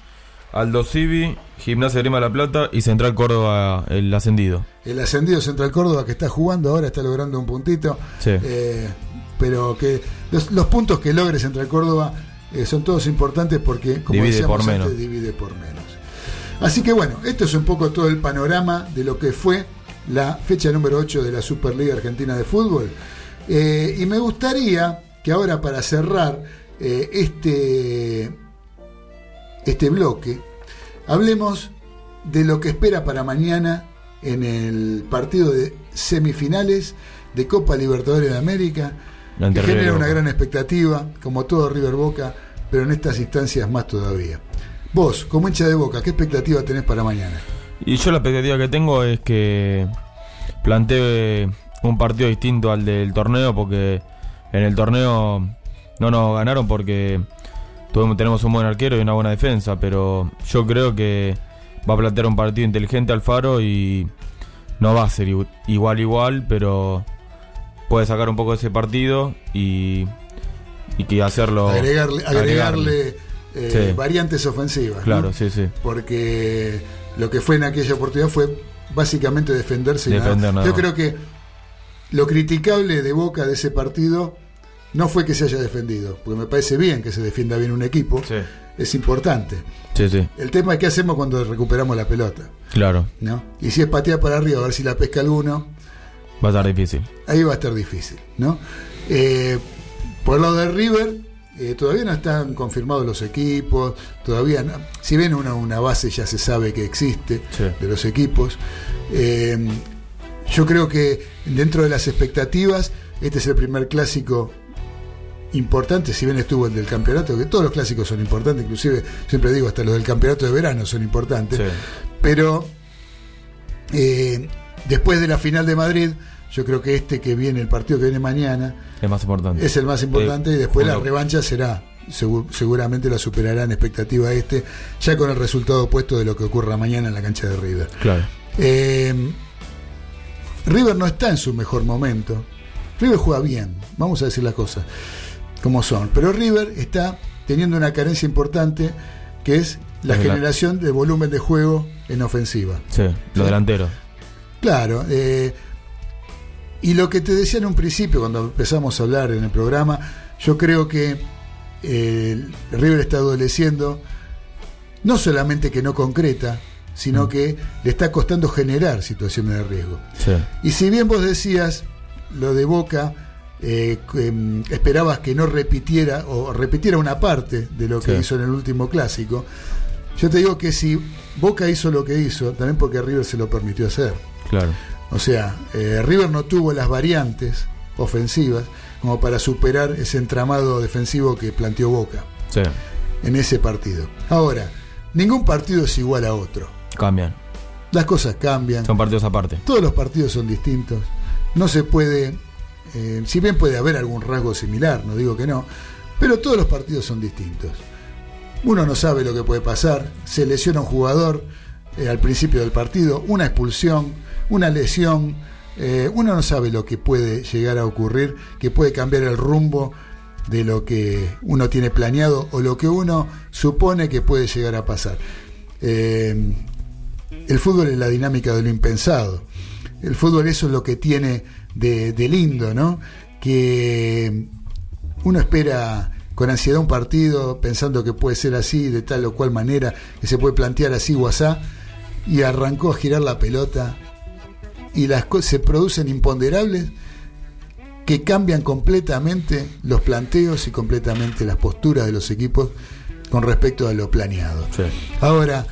Aldo 0.51 0.83
Civi, 0.83 1.37
Gimnasia 1.59 2.01
Grima 2.01 2.19
La 2.19 2.29
Plata 2.29 2.69
y 2.73 2.81
Central 2.81 3.15
Córdoba 3.15 3.85
el 3.87 4.13
ascendido. 4.13 4.65
el 4.83 4.99
ascendido 4.99 5.39
Central 5.39 5.71
Córdoba 5.71 6.05
que 6.05 6.11
está 6.11 6.27
jugando 6.27 6.71
ahora 6.71 6.87
está 6.87 7.01
logrando 7.01 7.39
un 7.39 7.45
puntito. 7.45 7.97
Sí. 8.19 8.31
Eh, 8.43 8.89
pero 9.39 9.77
que 9.77 10.01
los, 10.31 10.51
los 10.51 10.65
puntos 10.65 10.99
que 10.99 11.13
logre 11.13 11.39
Central 11.39 11.69
Córdoba 11.69 12.13
eh, 12.53 12.65
son 12.65 12.83
todos 12.83 13.07
importantes 13.07 13.59
porque, 13.59 14.03
como 14.03 14.17
Divide 14.17 14.33
decíamos 14.33 14.57
por 14.65 14.69
antes, 14.73 14.87
menos. 14.89 14.97
divide 14.97 15.31
por 15.31 15.55
menos. 15.55 15.80
Así 16.61 16.83
que 16.83 16.93
bueno, 16.93 17.15
esto 17.25 17.45
es 17.45 17.53
un 17.55 17.65
poco 17.65 17.89
todo 17.91 18.07
el 18.07 18.17
panorama 18.17 18.87
de 18.93 19.03
lo 19.03 19.17
que 19.17 19.31
fue 19.31 19.65
la 20.09 20.35
fecha 20.35 20.71
número 20.71 20.99
8 20.99 21.23
de 21.23 21.31
la 21.31 21.41
Superliga 21.41 21.95
Argentina 21.95 22.37
de 22.37 22.43
Fútbol. 22.43 22.89
Eh, 23.47 23.97
y 23.97 24.05
me 24.05 24.19
gustaría 24.19 25.03
que 25.23 25.31
ahora 25.31 25.59
para 25.59 25.81
cerrar 25.81 26.43
eh, 26.79 27.09
este, 27.13 28.31
este 29.65 29.89
bloque, 29.89 30.39
hablemos 31.07 31.71
de 32.23 32.43
lo 32.45 32.59
que 32.59 32.69
espera 32.69 33.03
para 33.03 33.23
mañana 33.23 33.85
en 34.21 34.43
el 34.43 35.03
partido 35.09 35.51
de 35.51 35.73
semifinales 35.93 36.93
de 37.33 37.47
Copa 37.47 37.75
Libertadores 37.75 38.29
de 38.29 38.37
América, 38.37 38.93
que 39.39 39.61
genera 39.61 39.93
una 39.93 40.07
gran 40.07 40.27
expectativa, 40.27 41.07
como 41.23 41.45
todo 41.45 41.69
River 41.69 41.95
Boca, 41.95 42.35
pero 42.69 42.83
en 42.83 42.91
estas 42.91 43.19
instancias 43.19 43.67
más 43.69 43.87
todavía. 43.87 44.39
Vos, 44.93 45.25
como 45.25 45.47
hincha 45.47 45.67
de 45.67 45.75
Boca, 45.75 46.01
¿qué 46.01 46.09
expectativa 46.09 46.61
tenés 46.63 46.83
para 46.83 47.03
mañana? 47.03 47.39
Y 47.85 47.95
yo 47.97 48.11
la 48.11 48.17
expectativa 48.17 48.57
que 48.57 48.67
tengo 48.67 49.03
es 49.03 49.19
que 49.21 49.87
plantee 50.63 51.49
un 51.83 51.97
partido 51.97 52.29
distinto 52.29 52.71
al 52.71 52.85
del 52.85 53.13
torneo 53.13 53.55
porque 53.55 54.01
en 54.53 54.63
el 54.63 54.75
torneo 54.75 55.47
no 55.99 56.11
nos 56.11 56.35
ganaron 56.35 56.67
porque 56.67 57.21
tuvimos, 57.91 58.17
tenemos 58.17 58.43
un 58.43 58.53
buen 58.53 58.65
arquero 58.65 58.97
y 58.97 58.99
una 58.99 59.13
buena 59.13 59.29
defensa, 59.31 59.79
pero 59.79 60.29
yo 60.47 60.67
creo 60.67 60.93
que 60.95 61.35
va 61.89 61.93
a 61.95 61.97
plantear 61.97 62.27
un 62.27 62.35
partido 62.35 62.65
inteligente 62.65 63.13
Alfaro 63.13 63.61
y 63.61 64.07
no 64.79 64.93
va 64.93 65.03
a 65.03 65.09
ser 65.09 65.27
igu- 65.29 65.47
igual 65.67 65.99
igual, 65.99 66.45
pero 66.47 67.05
puede 67.89 68.05
sacar 68.05 68.29
un 68.29 68.35
poco 68.35 68.51
de 68.51 68.57
ese 68.57 68.69
partido 68.69 69.33
y, 69.53 70.05
y 70.97 71.03
que 71.05 71.23
hacerlo 71.23 71.69
agregarle, 71.69 72.25
agregarle, 72.25 73.15
eh, 73.55 73.87
Sí. 73.89 73.93
variantes 73.95 74.45
ofensivas. 74.45 74.99
¿no? 74.99 75.03
Claro, 75.03 75.33
sí, 75.33 75.49
sí. 75.49 75.67
Porque 75.83 76.81
lo 77.17 77.29
que 77.29 77.41
fue 77.41 77.55
en 77.57 77.63
aquella 77.63 77.93
oportunidad 77.93 78.29
fue 78.29 78.61
básicamente 78.95 79.53
defenderse. 79.53 80.09
y 80.09 80.13
nada. 80.13 80.25
Defender 80.25 80.53
nada 80.53 80.67
Yo 80.67 80.73
creo 80.73 80.93
que 80.93 81.15
lo 82.11 82.27
criticable 82.27 83.01
de 83.01 83.13
Boca 83.13 83.45
de 83.45 83.53
ese 83.53 83.71
partido 83.71 84.37
no 84.93 85.07
fue 85.07 85.23
que 85.25 85.33
se 85.33 85.45
haya 85.45 85.57
defendido, 85.57 86.17
porque 86.25 86.39
me 86.39 86.45
parece 86.47 86.75
bien 86.77 87.01
que 87.01 87.11
se 87.13 87.21
defienda 87.21 87.55
bien 87.57 87.71
un 87.71 87.81
equipo, 87.81 88.21
Sí. 88.27 88.35
es 88.77 88.93
importante. 88.95 89.55
Sí, 89.93 90.09
sí, 90.09 90.27
El 90.37 90.51
tema 90.51 90.73
es 90.73 90.79
qué 90.79 90.87
hacemos 90.87 91.15
cuando 91.15 91.41
recuperamos 91.43 91.95
la 91.95 92.07
pelota, 92.07 92.49
claro. 92.73 93.07
¿no? 93.21 93.41
Y 93.61 93.71
si 93.71 93.81
es 93.81 93.87
patear 93.87 94.19
para 94.19 94.37
arriba 94.37 94.59
a 94.59 94.63
ver 94.63 94.73
si 94.73 94.83
la 94.83 94.95
pesca 94.97 95.21
alguno, 95.21 95.67
Va 96.43 96.49
a 96.49 96.51
estar 96.51 96.65
difícil. 96.67 97.01
ahí 97.27 97.43
va 97.43 97.51
a 97.51 97.53
estar 97.55 97.73
difícil, 97.73 98.17
¿no? 98.37 98.57
Eh, 99.09 99.57
por 100.25 100.35
el 100.37 100.41
lado 100.41 100.55
de 100.55 100.71
River, 100.71 101.17
eh, 101.61 101.75
todavía 101.75 102.03
no 102.05 102.13
están 102.13 102.53
confirmados 102.53 103.05
los 103.05 103.21
equipos, 103.21 103.93
todavía 104.25 104.63
no- 104.63 104.73
si 105.01 105.15
bien 105.17 105.33
una, 105.33 105.53
una 105.53 105.79
base 105.79 106.09
ya 106.09 106.25
se 106.25 106.37
sabe 106.37 106.73
que 106.73 106.83
existe 106.85 107.41
Sí. 107.55 107.65
de 107.79 107.87
los 107.87 108.03
equipos, 108.05 108.57
eh, 109.11 109.57
yo 110.51 110.65
creo 110.65 110.87
que 110.87 111.25
dentro 111.45 111.83
de 111.83 111.89
las 111.89 112.07
expectativas, 112.07 112.91
este 113.21 113.37
es 113.39 113.47
el 113.47 113.55
primer 113.55 113.87
clásico 113.87 114.51
importante, 115.53 116.13
si 116.13 116.25
bien 116.25 116.37
estuvo 116.37 116.67
el 116.67 116.73
del 116.73 116.85
campeonato, 116.85 117.37
que 117.37 117.45
todos 117.45 117.63
los 117.65 117.73
clásicos 117.73 118.07
son 118.07 118.19
importantes, 118.21 118.63
inclusive 118.63 119.03
siempre 119.27 119.51
digo, 119.53 119.67
hasta 119.67 119.83
los 119.83 119.93
del 119.93 120.03
campeonato 120.03 120.45
de 120.45 120.51
verano 120.51 120.85
son 120.85 121.03
importantes, 121.03 121.59
Sí. 121.59 121.65
pero 122.21 122.65
eh, 123.93 124.47
después 124.87 125.19
de 125.19 125.27
la 125.27 125.37
final 125.37 125.65
de 125.65 125.75
Madrid, 125.75 126.09
yo 126.51 126.65
creo 126.65 126.81
que 126.81 126.95
este 126.95 127.19
que 127.21 127.35
viene, 127.35 127.61
el 127.61 127.67
partido 127.67 127.97
que 127.99 128.05
viene 128.05 128.19
mañana, 128.19 128.75
Es 129.01 129.09
más 129.09 129.21
importante. 129.23 129.65
es 129.65 129.77
el 129.77 129.85
más 129.85 130.03
importante 130.03 130.51
Eh, 130.51 130.53
y 130.53 130.57
después 130.57 130.85
la 130.85 130.97
revancha 130.99 131.41
será, 131.41 131.83
segu- 132.09 132.49
seguramente 132.51 133.09
la 133.09 133.17
superará 133.17 133.63
en 133.63 133.71
expectativa 133.71 134.29
a 134.29 134.33
este, 134.33 134.63
ya 134.99 135.15
con 135.17 135.29
el 135.29 135.35
resultado 135.37 135.83
opuesto 135.85 136.17
de 136.19 136.25
lo 136.25 136.35
que 136.35 136.43
ocurra 136.43 136.75
mañana 136.77 137.07
en 137.07 137.13
la 137.13 137.21
cancha 137.21 137.47
de 137.47 137.57
River. 137.57 137.87
Claro. 138.01 138.23
Eh, 138.57 139.13
River 140.65 140.95
no 140.95 141.05
está 141.07 141.29
en 141.29 141.37
su 141.37 141.53
mejor 141.53 141.83
momento. 141.83 142.43
River 142.99 143.17
juega 143.17 143.41
bien, 143.41 143.75
vamos 143.97 144.21
a 144.21 144.25
decir 144.25 144.43
las 144.43 144.53
cosas 144.53 144.83
como 145.63 145.81
son. 145.83 146.09
Pero 146.13 146.31
River 146.31 146.73
está 146.77 147.17
teniendo 147.47 147.77
una 147.77 147.93
carencia 147.93 148.25
importante 148.25 148.91
que 149.43 149.55
es 149.55 149.79
la 150.03 150.15
Es 150.15 150.19
la- 150.25 150.33
generación 150.33 150.79
de 150.79 150.91
volumen 150.91 151.29
de 151.29 151.39
juego 151.39 151.87
en 152.09 152.21
ofensiva. 152.21 152.79
Sí, 152.89 153.03
los 153.35 153.45
delanteros. 153.45 153.89
Claro, 154.59 155.03
eh, 155.09 155.53
y 156.81 156.93
lo 156.93 157.09
que 157.09 157.21
te 157.21 157.33
decía 157.33 157.59
en 157.59 157.65
un 157.65 157.75
principio 157.75 158.19
cuando 158.21 158.39
empezamos 158.45 158.99
a 158.99 159.03
hablar 159.03 159.31
en 159.31 159.43
el 159.43 159.49
programa, 159.51 159.99
yo 160.39 160.57
creo 160.57 160.87
que 160.87 161.17
eh, 161.83 162.45
River 162.71 162.99
está 162.99 163.17
adoleciendo, 163.17 164.01
no 165.03 165.17
solamente 165.17 165.71
que 165.71 165.81
no 165.81 165.93
concreta, 165.95 166.59
sino 166.93 167.25
Mm. 167.25 167.29
que 167.29 167.57
le 167.83 167.89
está 167.89 168.11
costando 168.11 168.47
generar 168.49 169.01
situaciones 169.01 169.55
de 169.57 169.63
riesgo. 169.63 169.99
Sí. 170.17 170.31
Y 170.63 170.71
si 170.71 170.89
bien 170.89 171.07
vos 171.07 171.21
decías 171.23 171.83
lo 172.39 172.53
de 172.53 172.65
Boca, 172.65 173.13
eh, 173.61 173.97
em, 174.15 174.63
esperabas 174.69 175.19
que 175.19 175.33
no 175.35 175.45
repitiera 175.47 176.25
o 176.27 176.51
repitiera 176.53 176.97
una 176.97 177.19
parte 177.19 177.67
de 177.77 177.87
lo 177.87 177.99
que 177.99 178.13
Sí. 178.13 178.17
hizo 178.21 178.35
en 178.35 178.41
el 178.41 178.49
último 178.49 178.89
clásico, 178.89 179.45
yo 180.17 180.29
te 180.29 180.37
digo 180.39 180.57
que 180.57 180.71
si 180.71 180.99
Boca 181.37 181.67
hizo 181.69 181.89
lo 181.91 182.03
que 182.03 182.17
hizo, 182.19 182.51
también 182.51 182.75
porque 182.77 183.01
River 183.01 183.23
se 183.25 183.37
lo 183.37 183.49
permitió 183.49 183.87
hacer. 183.87 184.13
Claro. 184.49 184.71
O 185.11 185.19
sea, 185.19 185.55
eh, 185.73 186.01
River 186.05 186.29
no 186.29 186.43
tuvo 186.43 186.73
las 186.73 186.87
variantes 186.87 187.65
ofensivas 187.97 188.63
como 189.01 189.19
para 189.19 189.39
superar 189.39 189.91
ese 189.91 190.17
entramado 190.17 190.79
defensivo 190.79 191.35
que 191.35 191.51
planteó 191.51 191.89
Boca 191.89 192.23
Sí. 192.49 192.61
en 193.23 193.35
ese 193.35 193.59
partido. 193.59 194.07
Ahora, 194.29 194.71
ningún 195.13 195.43
partido 195.45 195.85
es 195.85 195.97
igual 195.97 196.25
a 196.25 196.33
otro. 196.33 196.69
Cambian. 196.97 197.33
Las 197.91 198.05
cosas 198.05 198.35
cambian. 198.39 198.85
Son 198.85 198.97
partidos 198.97 199.23
aparte. 199.23 199.57
Todos 199.65 199.81
los 199.81 199.91
partidos 199.93 200.31
son 200.31 200.47
distintos. 200.47 200.99
No 201.55 201.67
se 201.67 201.83
puede, 201.83 202.37
eh, 202.95 203.21
si 203.25 203.39
bien 203.41 203.57
puede 203.57 203.77
haber 203.77 203.97
algún 203.97 204.21
rasgo 204.21 204.53
similar, 204.55 205.03
no 205.05 205.15
digo 205.15 205.35
que 205.35 205.45
no, 205.45 205.65
pero 206.19 206.39
todos 206.39 206.55
los 206.55 206.67
partidos 206.67 207.03
son 207.05 207.19
distintos. 207.19 207.71
Uno 208.63 208.85
no 208.85 208.95
sabe 208.95 209.23
lo 209.25 209.33
que 209.33 209.43
puede 209.43 209.59
pasar, 209.61 210.09
se 210.23 210.45
lesiona 210.45 210.79
un 210.81 210.85
jugador 210.85 211.43
eh, 211.97 212.07
al 212.07 212.19
principio 212.19 212.61
del 212.61 212.71
partido, 212.71 213.23
una 213.27 213.45
expulsión, 213.45 214.13
una 214.51 214.69
lesión, 214.69 215.35
eh, 215.77 216.09
uno 216.13 216.35
no 216.35 216.43
sabe 216.43 216.69
lo 216.69 216.85
que 216.85 216.97
puede 216.97 217.43
llegar 217.43 217.77
a 217.77 217.85
ocurrir, 217.85 218.35
que 218.59 218.69
puede 218.69 218.91
cambiar 218.91 219.23
el 219.23 219.37
rumbo 219.37 219.93
de 220.47 220.65
lo 220.65 220.83
que 220.83 221.29
uno 221.41 221.69
tiene 221.69 221.89
planeado 221.89 222.49
o 222.51 222.59
lo 222.59 222.77
que 222.77 222.87
uno 222.87 223.27
supone 223.49 224.09
que 224.09 224.21
puede 224.21 224.47
llegar 224.47 224.75
a 224.75 224.85
pasar. 224.85 225.17
Eh, 225.81 226.53
el 227.47 227.59
fútbol 227.59 227.87
es 227.87 227.97
la 227.97 228.09
dinámica 228.09 228.53
de 228.53 228.61
lo 228.61 228.69
impensado. 228.69 229.43
El 230.03 230.15
fútbol 230.15 230.47
eso 230.47 230.65
es 230.65 230.73
lo 230.73 230.83
que 230.83 230.97
tiene 230.97 231.43
de, 231.73 232.11
de 232.11 232.27
lindo, 232.27 232.73
¿no? 232.73 232.99
Que 233.39 234.47
uno 235.23 235.39
espera 235.39 236.11
con 236.35 236.49
ansiedad 236.49 236.81
un 236.81 236.87
partido 236.87 237.61
pensando 237.61 238.03
que 238.03 238.13
puede 238.13 238.35
ser 238.35 238.55
así, 238.55 238.89
de 238.89 239.01
tal 239.01 239.23
o 239.23 239.33
cual 239.33 239.51
manera, 239.51 239.93
que 240.19 240.27
se 240.27 240.37
puede 240.37 240.55
plantear 240.55 240.91
así 240.91 241.15
o 241.15 241.27
asá, 241.27 241.61
y 242.27 242.41
arrancó 242.41 242.91
a 242.91 242.95
girar 242.95 243.21
la 243.21 243.39
pelota 243.39 243.95
y 244.93 245.07
las 245.07 245.25
cosas 245.25 245.51
se 245.51 245.59
producen 245.59 246.07
imponderables 246.07 246.89
que 248.05 248.23
cambian 248.23 248.61
completamente 248.61 249.65
los 249.83 250.01
planteos 250.01 250.67
y 250.67 250.71
completamente 250.71 251.45
las 251.45 251.57
posturas 251.57 252.05
de 252.05 252.11
los 252.11 252.29
equipos 252.31 252.69
con 253.29 253.43
respecto 253.43 253.87
a 253.87 253.93
lo 253.93 254.11
planeado. 254.11 254.67
Ahora, 255.21 255.65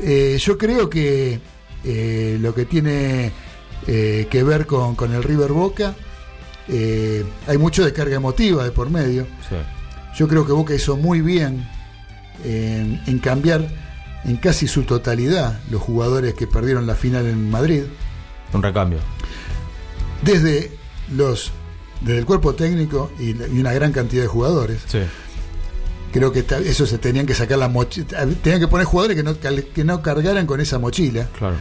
eh, 0.00 0.38
yo 0.40 0.56
creo 0.56 0.88
que 0.88 1.38
eh, 1.84 2.38
lo 2.40 2.54
que 2.54 2.64
tiene 2.64 3.32
eh, 3.86 4.26
que 4.30 4.42
ver 4.42 4.66
con, 4.66 4.94
con 4.94 5.12
el 5.12 5.22
River 5.22 5.52
Boca. 5.52 5.94
Hay 6.68 7.58
mucho 7.58 7.84
de 7.84 7.92
carga 7.92 8.16
emotiva 8.16 8.64
de 8.64 8.70
por 8.70 8.88
medio. 8.88 9.26
Sí. 9.48 9.56
Yo 10.16 10.28
creo 10.28 10.46
que 10.46 10.52
Boca 10.52 10.74
hizo 10.74 10.96
muy 10.96 11.20
bien 11.20 11.68
en, 12.44 13.02
en 13.06 13.18
cambiar 13.18 13.68
en 14.24 14.36
casi 14.36 14.68
su 14.68 14.84
totalidad 14.84 15.60
los 15.70 15.82
jugadores 15.82 16.34
que 16.34 16.46
perdieron 16.46 16.86
la 16.86 16.94
final 16.94 17.26
en 17.26 17.50
Madrid. 17.50 17.82
Un 18.52 18.62
recambio. 18.62 18.98
Desde 20.22 20.70
los 21.14 21.52
desde 22.00 22.18
el 22.18 22.24
cuerpo 22.26 22.54
técnico 22.54 23.10
y, 23.18 23.34
la- 23.34 23.46
y 23.46 23.60
una 23.60 23.72
gran 23.72 23.92
cantidad 23.92 24.22
de 24.22 24.28
jugadores. 24.28 24.80
Sí. 24.88 24.98
Creo 26.12 26.32
que 26.32 26.42
ta- 26.42 26.58
eso 26.58 26.84
se 26.86 26.98
tenían 26.98 27.26
que 27.26 27.34
sacar 27.34 27.58
la 27.58 27.68
mochila. 27.68 28.26
Tenían 28.42 28.60
que 28.60 28.68
poner 28.68 28.86
jugadores 28.86 29.16
que 29.16 29.22
no, 29.22 29.34
que 29.38 29.84
no 29.84 30.02
cargaran 30.02 30.46
con 30.46 30.60
esa 30.60 30.78
mochila. 30.78 31.28
Claro. 31.38 31.56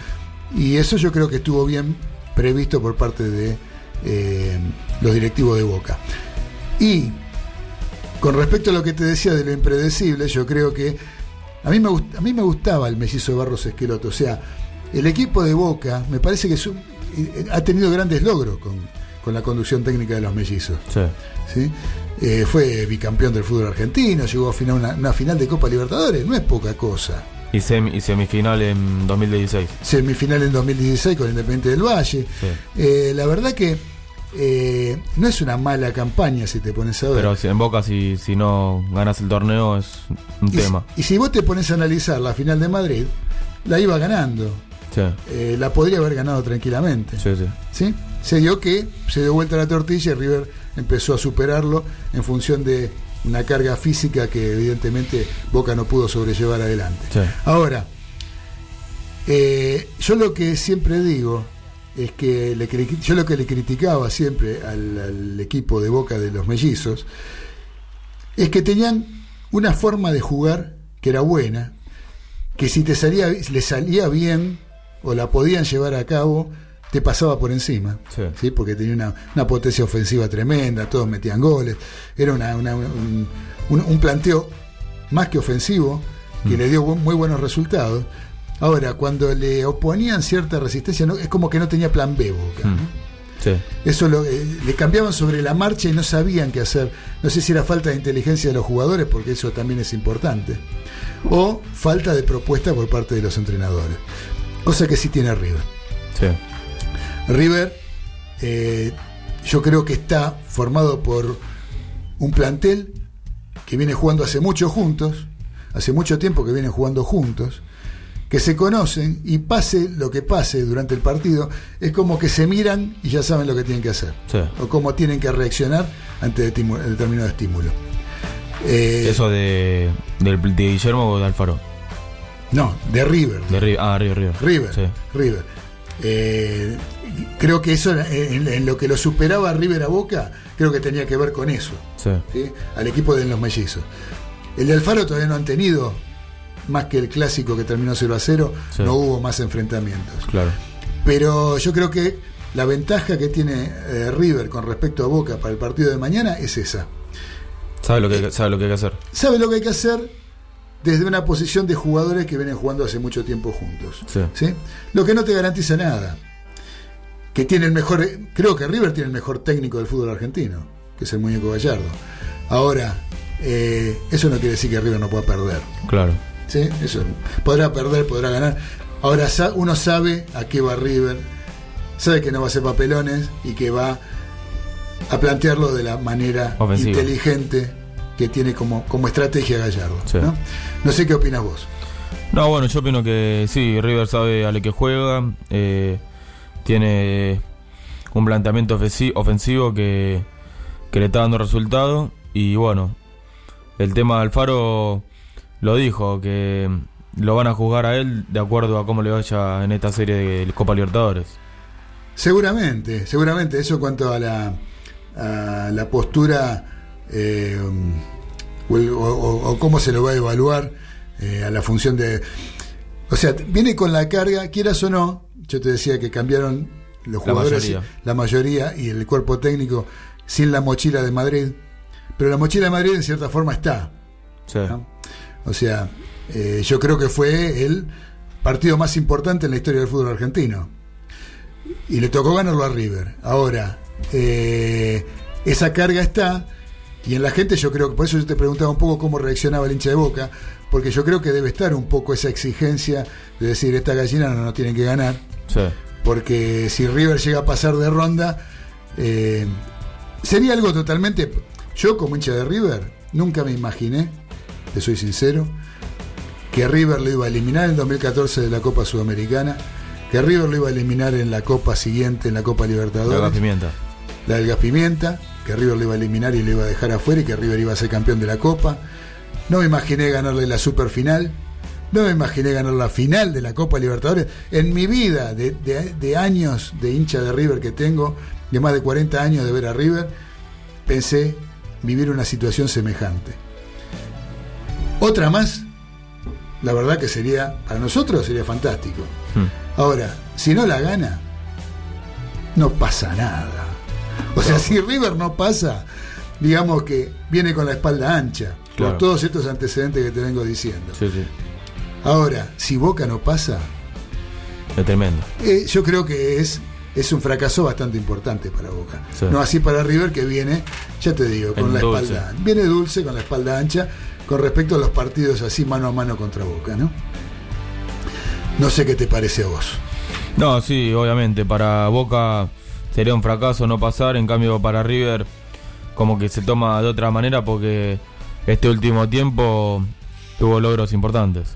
Y 0.55 0.77
eso 0.77 0.97
yo 0.97 1.11
creo 1.11 1.29
que 1.29 1.37
estuvo 1.37 1.65
bien 1.65 1.95
previsto 2.35 2.81
por 2.81 2.95
parte 2.95 3.23
de 3.29 3.55
eh, 4.03 4.59
los 5.01 5.13
directivos 5.13 5.57
de 5.57 5.63
Boca. 5.63 5.97
Y 6.79 7.11
con 8.19 8.35
respecto 8.35 8.71
a 8.71 8.73
lo 8.73 8.83
que 8.83 8.93
te 8.93 9.03
decía 9.03 9.33
de 9.33 9.45
lo 9.45 9.51
impredecible, 9.51 10.27
yo 10.27 10.45
creo 10.45 10.73
que 10.73 10.97
a 11.63 11.69
mí 11.69 11.79
me, 11.79 11.89
a 12.17 12.21
mí 12.21 12.33
me 12.33 12.41
gustaba 12.41 12.87
el 12.89 12.97
mellizo 12.97 13.31
de 13.31 13.37
Barros 13.37 13.65
Esqueloto. 13.67 14.07
O 14.07 14.11
sea, 14.11 14.41
el 14.93 15.07
equipo 15.07 15.43
de 15.43 15.53
Boca 15.53 16.03
me 16.09 16.19
parece 16.19 16.47
que 16.47 16.55
es 16.55 16.67
un- 16.67 16.77
eh, 17.17 17.45
ha 17.51 17.61
tenido 17.61 17.89
grandes 17.91 18.21
logros 18.23 18.57
con, 18.59 18.75
con 19.23 19.33
la 19.33 19.41
conducción 19.41 19.83
técnica 19.83 20.15
de 20.15 20.21
los 20.21 20.33
mellizos. 20.33 20.77
Sí. 20.93 21.01
¿sí? 21.53 21.71
Eh, 22.21 22.45
fue 22.49 22.85
bicampeón 22.85 23.33
del 23.33 23.43
fútbol 23.43 23.67
argentino, 23.67 24.25
llegó 24.25 24.49
a 24.49 24.53
final, 24.53 24.75
una, 24.77 24.89
una 24.95 25.11
final 25.13 25.37
de 25.39 25.47
Copa 25.47 25.67
Libertadores, 25.67 26.25
no 26.25 26.35
es 26.35 26.41
poca 26.41 26.73
cosa. 26.75 27.23
Y, 27.53 27.57
semi- 27.57 27.93
y 27.95 27.99
semifinal 27.99 28.61
en 28.61 29.07
2016. 29.07 29.67
Semifinal 29.81 30.41
en 30.43 30.53
2016 30.53 31.17
con 31.17 31.27
Independiente 31.29 31.69
del 31.69 31.83
Valle. 31.83 32.25
Sí. 32.39 32.47
Eh, 32.77 33.11
la 33.13 33.25
verdad 33.25 33.51
que 33.53 33.75
eh, 34.37 35.01
no 35.17 35.27
es 35.27 35.41
una 35.41 35.57
mala 35.57 35.91
campaña 35.91 36.47
si 36.47 36.59
te 36.61 36.71
pones 36.71 37.01
a 37.03 37.07
ver. 37.07 37.17
Pero 37.17 37.35
si 37.35 37.47
en 37.47 37.57
Boca, 37.57 37.83
si, 37.83 38.15
si 38.15 38.35
no 38.37 38.85
ganas 38.93 39.19
el 39.19 39.27
torneo, 39.27 39.77
es 39.77 39.87
un 40.41 40.47
y, 40.47 40.51
si- 40.51 40.57
tema. 40.57 40.85
y 40.95 41.03
si 41.03 41.17
vos 41.17 41.31
te 41.31 41.43
pones 41.43 41.69
a 41.71 41.73
analizar 41.73 42.21
la 42.21 42.33
final 42.33 42.57
de 42.59 42.69
Madrid, 42.69 43.03
la 43.65 43.79
iba 43.79 43.97
ganando. 43.97 44.49
Sí. 44.93 45.01
Eh, 45.29 45.55
la 45.57 45.71
podría 45.73 45.99
haber 45.99 46.15
ganado 46.15 46.43
tranquilamente. 46.43 47.17
Sí, 47.17 47.35
sí. 47.35 47.45
¿sí? 47.71 47.95
Se 48.21 48.37
dio 48.39 48.59
que 48.59 48.87
se 49.07 49.21
dio 49.21 49.33
vuelta 49.33 49.57
la 49.57 49.67
tortilla 49.67 50.11
y 50.11 50.15
River 50.15 50.51
empezó 50.75 51.13
a 51.13 51.17
superarlo 51.17 51.83
en 52.13 52.23
función 52.23 52.63
de 52.63 52.91
una 53.23 53.43
carga 53.43 53.75
física 53.75 54.27
que 54.27 54.53
evidentemente 54.53 55.25
Boca 55.51 55.75
no 55.75 55.85
pudo 55.85 56.07
sobrellevar 56.07 56.61
adelante. 56.61 57.05
Ahora, 57.45 57.85
eh, 59.27 59.87
yo 59.99 60.15
lo 60.15 60.33
que 60.33 60.55
siempre 60.55 61.01
digo 61.01 61.45
es 61.95 62.11
que 62.11 62.55
le 62.55 62.67
yo 63.01 63.15
lo 63.15 63.25
que 63.25 63.37
le 63.37 63.45
criticaba 63.45 64.09
siempre 64.09 64.61
al, 64.63 64.97
al 64.97 65.39
equipo 65.39 65.81
de 65.81 65.89
Boca 65.89 66.17
de 66.17 66.31
los 66.31 66.47
mellizos 66.47 67.05
es 68.37 68.49
que 68.49 68.61
tenían 68.61 69.05
una 69.51 69.73
forma 69.73 70.11
de 70.11 70.21
jugar 70.21 70.75
que 71.01 71.09
era 71.09 71.21
buena, 71.21 71.73
que 72.55 72.69
si 72.69 72.83
te 72.83 72.95
salía, 72.95 73.27
le 73.27 73.61
salía 73.61 74.07
bien 74.07 74.59
o 75.03 75.13
la 75.13 75.29
podían 75.29 75.63
llevar 75.63 75.93
a 75.95 76.05
cabo, 76.05 76.49
te 76.91 77.01
pasaba 77.01 77.39
por 77.39 77.51
encima. 77.51 77.97
Sí. 78.15 78.23
¿sí? 78.39 78.51
Porque 78.51 78.75
tenía 78.75 78.93
una, 78.93 79.15
una 79.35 79.47
potencia 79.47 79.83
ofensiva 79.83 80.27
tremenda, 80.27 80.89
todos 80.89 81.07
metían 81.07 81.39
goles. 81.39 81.75
Era 82.17 82.33
una- 82.33 82.55
una- 82.55 82.75
un, 82.75 83.27
un- 83.69 83.81
un 83.81 83.99
planteo 83.99 84.49
más 85.11 85.29
que 85.29 85.37
ofensivo 85.37 86.01
que 86.43 86.55
Mm. 86.55 86.59
le 86.59 86.69
dio 86.69 86.83
muy 86.83 87.15
buenos 87.15 87.39
resultados. 87.39 88.03
Ahora, 88.59 88.93
cuando 88.93 89.33
le 89.33 89.65
oponían 89.65 90.21
cierta 90.21 90.59
resistencia, 90.59 91.05
no- 91.05 91.17
es 91.17 91.27
como 91.27 91.49
que 91.49 91.59
no 91.59 91.67
tenía 91.67 91.91
plan 91.91 92.15
B 92.17 92.31
Boca. 92.31 92.67
¿no? 92.67 93.01
Sí. 93.43 93.53
Eso 93.85 94.07
lo, 94.07 94.23
eh, 94.23 94.45
le 94.65 94.75
cambiaban 94.75 95.13
sobre 95.13 95.41
la 95.41 95.55
marcha 95.55 95.89
y 95.89 95.93
no 95.93 96.03
sabían 96.03 96.51
qué 96.51 96.59
hacer. 96.61 96.91
No 97.23 97.29
sé 97.31 97.41
si 97.41 97.51
era 97.53 97.63
falta 97.63 97.89
de 97.89 97.95
inteligencia 97.95 98.51
de 98.51 98.53
los 98.53 98.63
jugadores, 98.65 99.07
porque 99.07 99.31
eso 99.31 99.49
también 99.51 99.79
es 99.79 99.93
importante. 99.93 100.57
O 101.29 101.59
falta 101.73 102.13
de 102.13 102.21
propuesta 102.23 102.71
por 102.73 102.87
parte 102.87 103.15
de 103.15 103.21
los 103.23 103.37
entrenadores. 103.37 103.97
Cosa 104.63 104.87
que 104.87 104.95
sí 104.97 105.09
tiene 105.09 105.33
River. 105.35 105.61
Sí. 106.19 106.27
River, 107.31 107.75
eh, 108.41 108.91
yo 109.45 109.61
creo 109.61 109.85
que 109.85 109.93
está 109.93 110.37
formado 110.47 111.01
por 111.01 111.37
un 112.19 112.31
plantel 112.31 112.93
que 113.65 113.77
viene 113.77 113.93
jugando 113.93 114.23
hace 114.23 114.39
mucho 114.39 114.69
juntos, 114.69 115.27
hace 115.73 115.91
mucho 115.93 116.19
tiempo 116.19 116.45
que 116.45 116.51
vienen 116.53 116.71
jugando 116.71 117.03
juntos, 117.03 117.61
que 118.29 118.39
se 118.39 118.55
conocen 118.55 119.21
y 119.25 119.39
pase 119.39 119.89
lo 119.89 120.09
que 120.11 120.21
pase 120.21 120.61
durante 120.63 120.93
el 120.93 121.01
partido, 121.01 121.49
es 121.79 121.91
como 121.91 122.17
que 122.19 122.29
se 122.29 122.47
miran 122.47 122.95
y 123.03 123.09
ya 123.09 123.23
saben 123.23 123.47
lo 123.47 123.55
que 123.55 123.63
tienen 123.63 123.81
que 123.81 123.89
hacer, 123.89 124.13
Sí. 124.27 124.39
o 124.59 124.67
cómo 124.69 124.93
tienen 124.93 125.19
que 125.19 125.31
reaccionar 125.31 125.85
ante 126.21 126.53
detimu- 126.53 126.77
determinado 126.79 127.27
estímulo. 127.27 127.71
Eh, 128.65 129.07
Eso 129.09 129.27
de, 129.29 129.89
del- 130.19 130.39
de 130.55 130.63
Guillermo 130.71 131.11
o 131.13 131.19
de 131.19 131.25
Alfaro. 131.25 131.59
No, 132.51 132.75
de 132.91 133.05
River. 133.05 133.41
De 133.49 133.59
River. 133.59 133.79
Ah, 133.79 133.97
River, 133.97 134.17
River. 134.17 134.35
River. 134.41 134.73
Sí. 134.73 134.81
River. 135.13 135.43
Eh, 136.03 136.77
creo 137.39 137.61
que 137.61 137.73
eso, 137.73 137.91
en, 137.97 138.47
en 138.47 138.65
lo 138.65 138.75
que 138.77 138.87
lo 138.87 138.97
superaba 138.97 139.53
River 139.53 139.83
a 139.83 139.87
Boca, 139.87 140.31
creo 140.57 140.71
que 140.71 140.79
tenía 140.79 141.05
que 141.05 141.15
ver 141.17 141.31
con 141.31 141.49
eso, 141.49 141.71
Sí. 141.97 142.09
¿sí? 142.33 142.51
al 142.75 142.87
equipo 142.87 143.15
de 143.15 143.25
los 143.25 143.39
mellizos. 143.39 143.83
El 144.57 144.67
de 144.67 144.73
Alfaro 144.73 145.05
todavía 145.05 145.27
no 145.27 145.35
han 145.35 145.45
tenido, 145.45 145.93
más 146.67 146.85
que 146.85 146.97
el 146.97 147.07
clásico 147.09 147.55
que 147.55 147.63
terminó 147.63 147.93
0 147.95 148.15
a 148.15 148.19
0, 148.19 148.53
Sí. 148.75 148.83
no 148.83 148.95
hubo 148.95 149.19
más 149.21 149.39
enfrentamientos. 149.39 150.25
Claro. 150.29 150.51
Pero 151.05 151.57
yo 151.57 151.71
creo 151.73 151.89
que 151.89 152.19
la 152.53 152.65
ventaja 152.65 153.17
que 153.17 153.27
tiene 153.29 153.71
eh, 153.87 154.11
River 154.11 154.49
con 154.49 154.65
respecto 154.65 155.03
a 155.03 155.07
Boca 155.07 155.37
para 155.37 155.51
el 155.53 155.57
partido 155.57 155.89
de 155.91 155.97
mañana 155.97 156.33
es 156.39 156.57
esa. 156.57 156.85
Sabe 157.81 158.01
lo 158.01 158.09
que, 158.09 158.31
sabe 158.31 158.49
lo 158.49 158.57
que 158.57 158.65
hay 158.65 158.69
que 158.69 158.75
hacer. 158.75 158.93
Sabe 159.11 159.39
lo 159.39 159.49
que 159.49 159.55
hay 159.55 159.61
que 159.61 159.69
hacer 159.69 160.11
desde 160.83 161.05
una 161.05 161.25
posición 161.25 161.67
de 161.67 161.75
jugadores 161.75 162.25
que 162.25 162.37
vienen 162.37 162.55
jugando 162.55 162.85
hace 162.85 162.99
mucho 162.99 163.23
tiempo 163.23 163.51
juntos. 163.51 164.03
Sí. 164.07 164.21
¿sí? 164.33 164.53
Lo 164.93 165.05
que 165.05 165.13
no 165.13 165.23
te 165.23 165.33
garantiza 165.33 165.77
nada. 165.77 166.17
Que 167.33 167.45
tiene 167.45 167.65
el 167.65 167.71
mejor, 167.71 168.05
creo 168.33 168.55
que 168.55 168.67
River 168.67 168.91
tiene 168.91 169.07
el 169.07 169.13
mejor 169.13 169.39
técnico 169.39 169.77
del 169.77 169.87
fútbol 169.87 170.09
argentino, 170.09 170.65
que 170.97 171.05
es 171.05 171.13
el 171.13 171.19
muñeco 171.19 171.51
Gallardo. 171.51 171.85
Ahora, 172.49 172.93
eh, 173.41 173.97
eso 174.11 174.27
no 174.29 174.35
quiere 174.35 174.51
decir 174.51 174.69
que 174.69 174.81
River 174.81 174.99
no 174.99 175.09
pueda 175.09 175.23
perder. 175.23 175.61
Claro. 175.87 176.13
¿sí? 176.47 176.67
Eso, 176.83 177.03
podrá 177.45 177.71
perder, 177.71 178.05
podrá 178.05 178.29
ganar. 178.29 178.57
Ahora 179.01 179.27
uno 179.55 179.75
sabe 179.75 180.25
a 180.33 180.45
qué 180.45 180.61
va 180.61 180.75
River, 180.75 181.17
sabe 181.97 182.21
que 182.21 182.31
no 182.31 182.41
va 182.41 182.47
a 182.47 182.49
hacer 182.49 182.61
papelones 182.63 183.29
y 183.43 183.53
que 183.53 183.71
va 183.71 183.97
a 185.09 185.19
plantearlo 185.19 185.73
de 185.73 185.83
la 185.83 185.97
manera 185.97 186.57
inteligente 186.77 187.71
que 188.17 188.29
tiene 188.29 188.53
como, 188.53 188.83
como 188.85 189.07
estrategia 189.07 189.57
Gallardo. 189.57 189.97
Sí. 190.05 190.17
¿no? 190.21 190.33
no 190.83 190.91
sé 190.91 191.05
qué 191.07 191.13
opinas 191.15 191.41
vos. 191.41 191.67
No, 192.31 192.47
bueno, 192.49 192.67
yo 192.67 192.79
opino 192.79 193.03
que 193.03 193.45
sí, 193.49 193.79
River 193.81 194.07
sabe 194.07 194.45
a 194.45 194.51
lo 194.51 194.61
que 194.61 194.71
juega, 194.71 195.23
eh, 195.49 195.99
tiene 196.63 197.41
un 198.13 198.25
planteamiento 198.25 198.79
ofensi- 198.79 199.11
ofensivo 199.15 199.73
que, 199.73 200.21
que 200.91 200.99
le 200.99 201.05
está 201.07 201.19
dando 201.19 201.37
resultado 201.37 202.11
y 202.33 202.55
bueno, 202.55 202.95
el 203.79 203.93
tema 203.93 204.15
de 204.17 204.21
Alfaro 204.23 205.03
lo 205.61 205.75
dijo, 205.75 206.21
que 206.21 206.69
lo 207.17 207.35
van 207.35 207.47
a 207.47 207.53
juzgar 207.53 207.85
a 207.85 207.97
él 207.97 208.25
de 208.29 208.39
acuerdo 208.39 208.79
a 208.79 208.85
cómo 208.85 209.01
le 209.01 209.11
vaya 209.11 209.63
en 209.65 209.71
esta 209.73 209.91
serie 209.91 210.15
de 210.15 210.53
Copa 210.53 210.73
Libertadores. 210.73 211.37
Seguramente, 212.15 213.05
seguramente 213.07 213.59
eso 213.59 213.75
en 213.75 213.79
cuanto 213.79 214.13
a 214.13 214.19
la, 214.19 214.53
a 215.17 215.69
la 215.71 215.89
postura 215.89 216.80
eh, 217.11 217.59
o, 218.69 218.77
el- 218.77 218.89
o- 218.91 219.57
cómo 219.59 219.79
se 219.79 219.91
lo 219.91 220.03
va 220.03 220.11
a 220.11 220.15
evaluar 220.15 220.71
eh, 221.19 221.43
a 221.43 221.51
la 221.51 221.61
función 221.61 221.95
de... 221.97 222.21
O 223.09 223.15
sea, 223.15 223.33
viene 223.33 223.75
con 223.75 223.91
la 223.91 224.07
carga, 224.07 224.47
quieras 224.47 224.81
o 224.83 224.89
no, 224.89 225.27
yo 225.47 225.59
te 225.59 225.69
decía 225.71 225.99
que 225.99 226.09
cambiaron 226.09 226.69
los 227.05 227.25
La 227.25 227.33
jugadores, 227.33 227.63
mayoría. 227.63 227.89
la 228.05 228.13
mayoría 228.13 228.77
y 228.77 228.89
el 228.89 229.05
cuerpo 229.05 229.39
técnico 229.39 229.85
sin 230.25 230.51
la 230.51 230.61
mochila 230.61 231.01
de 231.03 231.11
Madrid, 231.11 231.51
pero 232.17 232.29
la 232.29 232.37
mochila 232.37 232.65
de 232.65 232.71
Madrid 232.71 232.91
en 232.95 233.03
cierta 233.03 233.27
forma 233.27 233.53
está. 233.53 233.91
Sí. 234.45 234.59
¿no? 234.59 234.87
O 235.43 235.53
sea, 235.53 235.89
eh, 236.33 236.61
yo 236.63 236.79
creo 236.79 236.97
que 236.97 237.09
fue 237.09 237.65
el 237.65 237.87
partido 238.43 238.77
más 238.77 238.95
importante 238.95 239.45
en 239.47 239.51
la 239.51 239.57
historia 239.57 239.81
del 239.81 239.89
fútbol 239.89 240.09
argentino. 240.09 240.69
Y 241.89 241.99
le 241.99 242.09
tocó 242.09 242.33
ganarlo 242.35 242.63
a 242.63 242.69
River. 242.69 243.15
Ahora, 243.23 243.79
eh, 244.13 245.05
esa 245.45 245.73
carga 245.73 246.01
está, 246.01 246.47
y 247.05 247.15
en 247.15 247.23
la 247.23 247.31
gente 247.31 247.55
yo 247.55 247.71
creo 247.71 247.89
que, 247.89 247.95
por 247.95 248.05
eso 248.05 248.17
yo 248.17 248.25
te 248.25 248.35
preguntaba 248.35 248.69
un 248.69 248.77
poco 248.77 248.97
cómo 248.97 249.17
reaccionaba 249.17 249.65
el 249.65 249.71
hincha 249.73 249.89
de 249.89 249.95
Boca, 249.95 250.29
porque 250.69 250.91
yo 250.91 251.03
creo 251.03 251.21
que 251.21 251.31
debe 251.31 251.49
estar 251.49 251.73
un 251.73 251.85
poco 251.87 252.13
esa 252.13 252.29
exigencia 252.29 253.05
de 253.39 253.47
decir, 253.47 253.73
esta 253.75 253.93
gallina 253.93 254.29
no 254.29 254.43
nos 254.43 254.53
tienen 254.53 254.75
que 254.75 254.83
ganar, 254.83 255.15
Sí. 255.47 255.61
porque 256.03 256.69
si 256.69 256.87
River 256.87 257.17
llega 257.19 257.39
a 257.39 257.45
pasar 257.45 257.75
de 257.75 257.89
ronda, 257.89 258.37
eh, 258.97 259.45
sería 260.23 260.53
algo 260.53 260.73
totalmente... 260.73 261.31
Yo 261.73 261.95
como 261.97 262.15
hincha 262.17 262.33
de 262.33 262.43
River, 262.43 262.91
nunca 263.13 263.43
me 263.45 263.51
imaginé, 263.53 264.09
te 264.73 264.81
soy 264.81 264.97
sincero, 264.97 265.47
que 266.51 266.67
River 266.67 266.99
lo 267.01 267.09
iba 267.09 267.25
a 267.25 267.27
eliminar 267.29 267.69
en 267.69 267.77
2014 267.77 268.41
de 268.41 268.49
la 268.49 268.59
Copa 268.59 268.83
Sudamericana, 268.83 269.57
que 270.11 270.21
River 270.21 270.49
lo 270.49 270.57
iba 270.57 270.67
a 270.67 270.71
eliminar 270.71 271.13
en 271.13 271.31
la 271.31 271.41
Copa 271.41 271.77
siguiente, 271.77 272.27
en 272.27 272.33
la 272.33 272.43
Copa 272.43 272.67
Libertadores. 272.67 273.17
La 273.19 273.25
gas 273.27 273.33
pimienta. 273.33 273.71
La 274.27 274.35
del 274.35 274.47
Gas 274.47 274.57
Pimienta, 274.57 275.19
que 275.45 275.55
River 275.55 275.77
lo 275.77 275.83
iba 275.83 275.93
a 275.93 275.97
eliminar 275.97 276.35
y 276.35 276.43
lo 276.43 276.51
iba 276.51 276.63
a 276.63 276.67
dejar 276.67 276.91
afuera 276.91 277.21
y 277.21 277.23
que 277.23 277.35
River 277.35 277.59
iba 277.59 277.73
a 277.73 277.75
ser 277.75 277.89
campeón 277.89 278.19
de 278.19 278.27
la 278.27 278.37
Copa. 278.37 278.77
No 279.49 279.59
me 279.59 279.65
imaginé 279.65 280.09
ganarle 280.09 280.45
la 280.47 280.57
superfinal. 280.57 281.31
No 281.91 282.03
me 282.03 282.11
imaginé 282.11 282.51
ganar 282.53 282.73
la 282.73 282.87
final 282.89 283.33
de 283.33 283.41
la 283.41 283.53
Copa 283.53 283.77
Libertadores. 283.79 284.27
En 284.51 284.73
mi 284.73 284.87
vida 284.87 285.33
de, 285.33 285.51
de- 285.51 285.93
de 285.93 286.17
años 286.17 286.73
de 286.79 286.91
hincha 286.93 287.21
de 287.21 287.31
River 287.33 287.59
que 287.59 287.71
tengo, 287.71 288.15
de 288.49 288.59
más 288.61 288.73
de 288.73 288.81
40 288.81 289.21
años 289.21 289.45
de 289.45 289.51
ver 289.51 289.65
a 289.67 289.73
River, 289.73 290.07
pensé 290.87 291.35
vivir 291.83 292.09
una 292.09 292.23
situación 292.23 292.67
semejante. 292.69 293.33
Otra 294.99 295.29
más, 295.29 295.63
la 296.61 296.73
verdad 296.73 296.97
que 296.99 297.07
sería, 297.09 297.55
para 297.67 297.79
nosotros 297.79 298.25
sería 298.25 298.45
fantástico. 298.45 299.01
Ahora, 299.77 300.15
si 300.35 300.53
no 300.53 300.65
la 300.67 300.79
gana, 300.79 301.19
no 302.55 302.69
pasa 302.73 303.13
nada. 303.15 303.65
O 304.35 304.41
sea, 304.41 304.57
si 304.59 304.79
River 304.79 305.15
no 305.15 305.35
pasa, 305.35 305.85
digamos 306.39 306.83
que 306.83 307.11
viene 307.29 307.53
con 307.53 307.65
la 307.65 307.73
espalda 307.73 308.15
ancha, 308.15 308.55
Claro. 308.75 308.93
por 308.93 308.97
todos 308.99 309.23
estos 309.23 309.45
antecedentes 309.47 310.03
que 310.03 310.11
te 310.11 310.21
vengo 310.21 310.43
diciendo. 310.43 310.93
Sí, 310.97 311.09
sí. 311.13 311.23
Ahora, 312.03 312.49
si 312.57 312.77
Boca 312.77 313.05
no 313.05 313.19
pasa, 313.19 313.59
Es 314.77 314.85
tremendo. 314.85 315.21
eh, 315.43 315.65
yo 315.67 315.83
creo 315.83 316.05
que 316.05 316.39
es, 316.39 316.61
es 316.95 317.11
un 317.13 317.21
fracaso 317.21 317.63
bastante 317.65 317.97
importante 317.97 318.49
para 318.49 318.69
Boca. 318.69 319.01
Sí. 319.17 319.25
No 319.29 319.39
así 319.39 319.59
para 319.59 319.83
River 319.83 320.11
que 320.11 320.23
viene, 320.25 320.63
ya 321.01 321.13
te 321.13 321.25
digo, 321.25 321.53
con 321.53 321.73
la 321.73 321.79
dulce. 321.81 322.03
espalda. 322.13 322.33
Viene 322.39 322.63
dulce 322.63 323.03
con 323.03 323.13
la 323.13 323.19
espalda 323.21 323.59
ancha 323.59 323.89
con 324.25 324.41
respecto 324.41 324.75
a 324.75 324.77
los 324.77 324.89
partidos 324.89 325.41
así 325.41 325.65
mano 325.65 325.87
a 325.87 325.91
mano 325.91 326.15
contra 326.15 326.43
Boca, 326.45 326.75
¿no? 326.77 326.89
No 328.59 328.69
sé 328.69 328.85
qué 328.85 328.95
te 328.95 329.07
parece 329.07 329.43
a 329.43 329.47
vos. 329.47 329.73
No, 330.37 330.61
sí, 330.61 330.93
obviamente. 330.93 331.45
Para 331.45 331.87
Boca 331.89 332.49
sería 332.91 333.13
un 333.13 333.23
fracaso 333.23 333.67
no 333.67 333.79
pasar. 333.79 334.17
En 334.17 334.27
cambio, 334.27 334.61
para 334.61 334.83
River, 334.83 335.25
como 335.95 336.17
que 336.17 336.29
se 336.29 336.41
toma 336.41 336.81
de 336.81 336.87
otra 336.87 337.11
manera 337.11 337.43
porque 337.43 337.99
este 338.47 338.69
último 338.69 339.07
tiempo 339.09 339.83
tuvo 340.39 340.59
logros 340.59 340.93
importantes. 340.93 341.55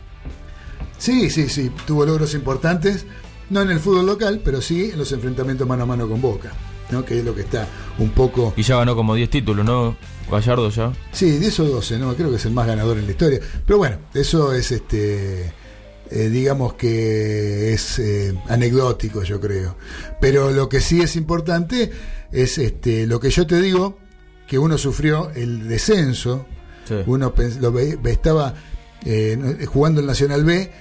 Sí, 0.97 1.29
sí, 1.29 1.49
sí, 1.49 1.71
tuvo 1.85 2.05
logros 2.05 2.33
importantes, 2.33 3.05
no 3.49 3.61
en 3.61 3.69
el 3.69 3.79
fútbol 3.79 4.05
local, 4.05 4.41
pero 4.43 4.61
sí 4.61 4.91
en 4.91 4.97
los 4.97 5.11
enfrentamientos 5.11 5.67
mano 5.67 5.83
a 5.83 5.85
mano 5.85 6.07
con 6.07 6.21
Boca, 6.21 6.51
¿no? 6.89 7.03
Que 7.03 7.19
es 7.19 7.25
lo 7.25 7.35
que 7.35 7.41
está 7.41 7.67
un 7.99 8.09
poco... 8.09 8.53
Y 8.55 8.63
ya 8.63 8.77
ganó 8.77 8.95
como 8.95 9.13
10 9.13 9.29
títulos, 9.29 9.65
¿no? 9.65 9.95
Gallardo 10.29 10.69
ya. 10.69 10.91
Sí, 11.11 11.37
10 11.37 11.59
o 11.59 11.65
12, 11.65 11.99
¿no? 11.99 12.15
Creo 12.15 12.29
que 12.29 12.37
es 12.37 12.45
el 12.45 12.53
más 12.53 12.67
ganador 12.67 12.97
en 12.97 13.05
la 13.05 13.11
historia. 13.11 13.39
Pero 13.65 13.77
bueno, 13.77 13.97
eso 14.13 14.53
es 14.53 14.71
este. 14.71 15.51
Eh, 16.11 16.29
digamos 16.29 16.73
que 16.75 17.73
es 17.73 17.99
eh, 17.99 18.33
anecdótico, 18.47 19.23
yo 19.23 19.39
creo. 19.41 19.75
Pero 20.21 20.51
lo 20.51 20.69
que 20.69 20.79
sí 20.81 21.01
es 21.01 21.15
importante 21.15 21.91
es 22.31 22.57
este 22.57 23.07
lo 23.07 23.19
que 23.19 23.29
yo 23.29 23.45
te 23.47 23.61
digo, 23.61 23.97
que 24.47 24.59
uno 24.59 24.77
sufrió 24.77 25.31
el 25.35 25.67
descenso, 25.67 26.45
Sí. 26.87 26.93
uno 27.07 27.33
lo 27.61 27.71
ve- 27.71 27.97
estaba 28.05 28.53
eh, 29.05 29.65
jugando 29.67 30.01
el 30.01 30.07
Nacional 30.07 30.43
B, 30.43 30.71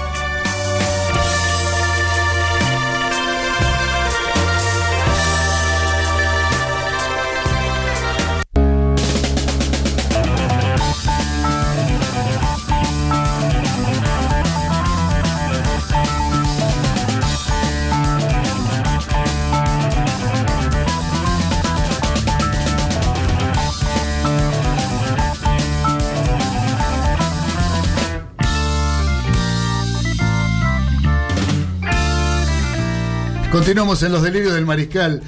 Continuamos 33.71 34.03
en 34.03 34.11
los 34.11 34.21
delirios 34.21 34.53
del 34.53 34.65
mariscal 34.65 35.21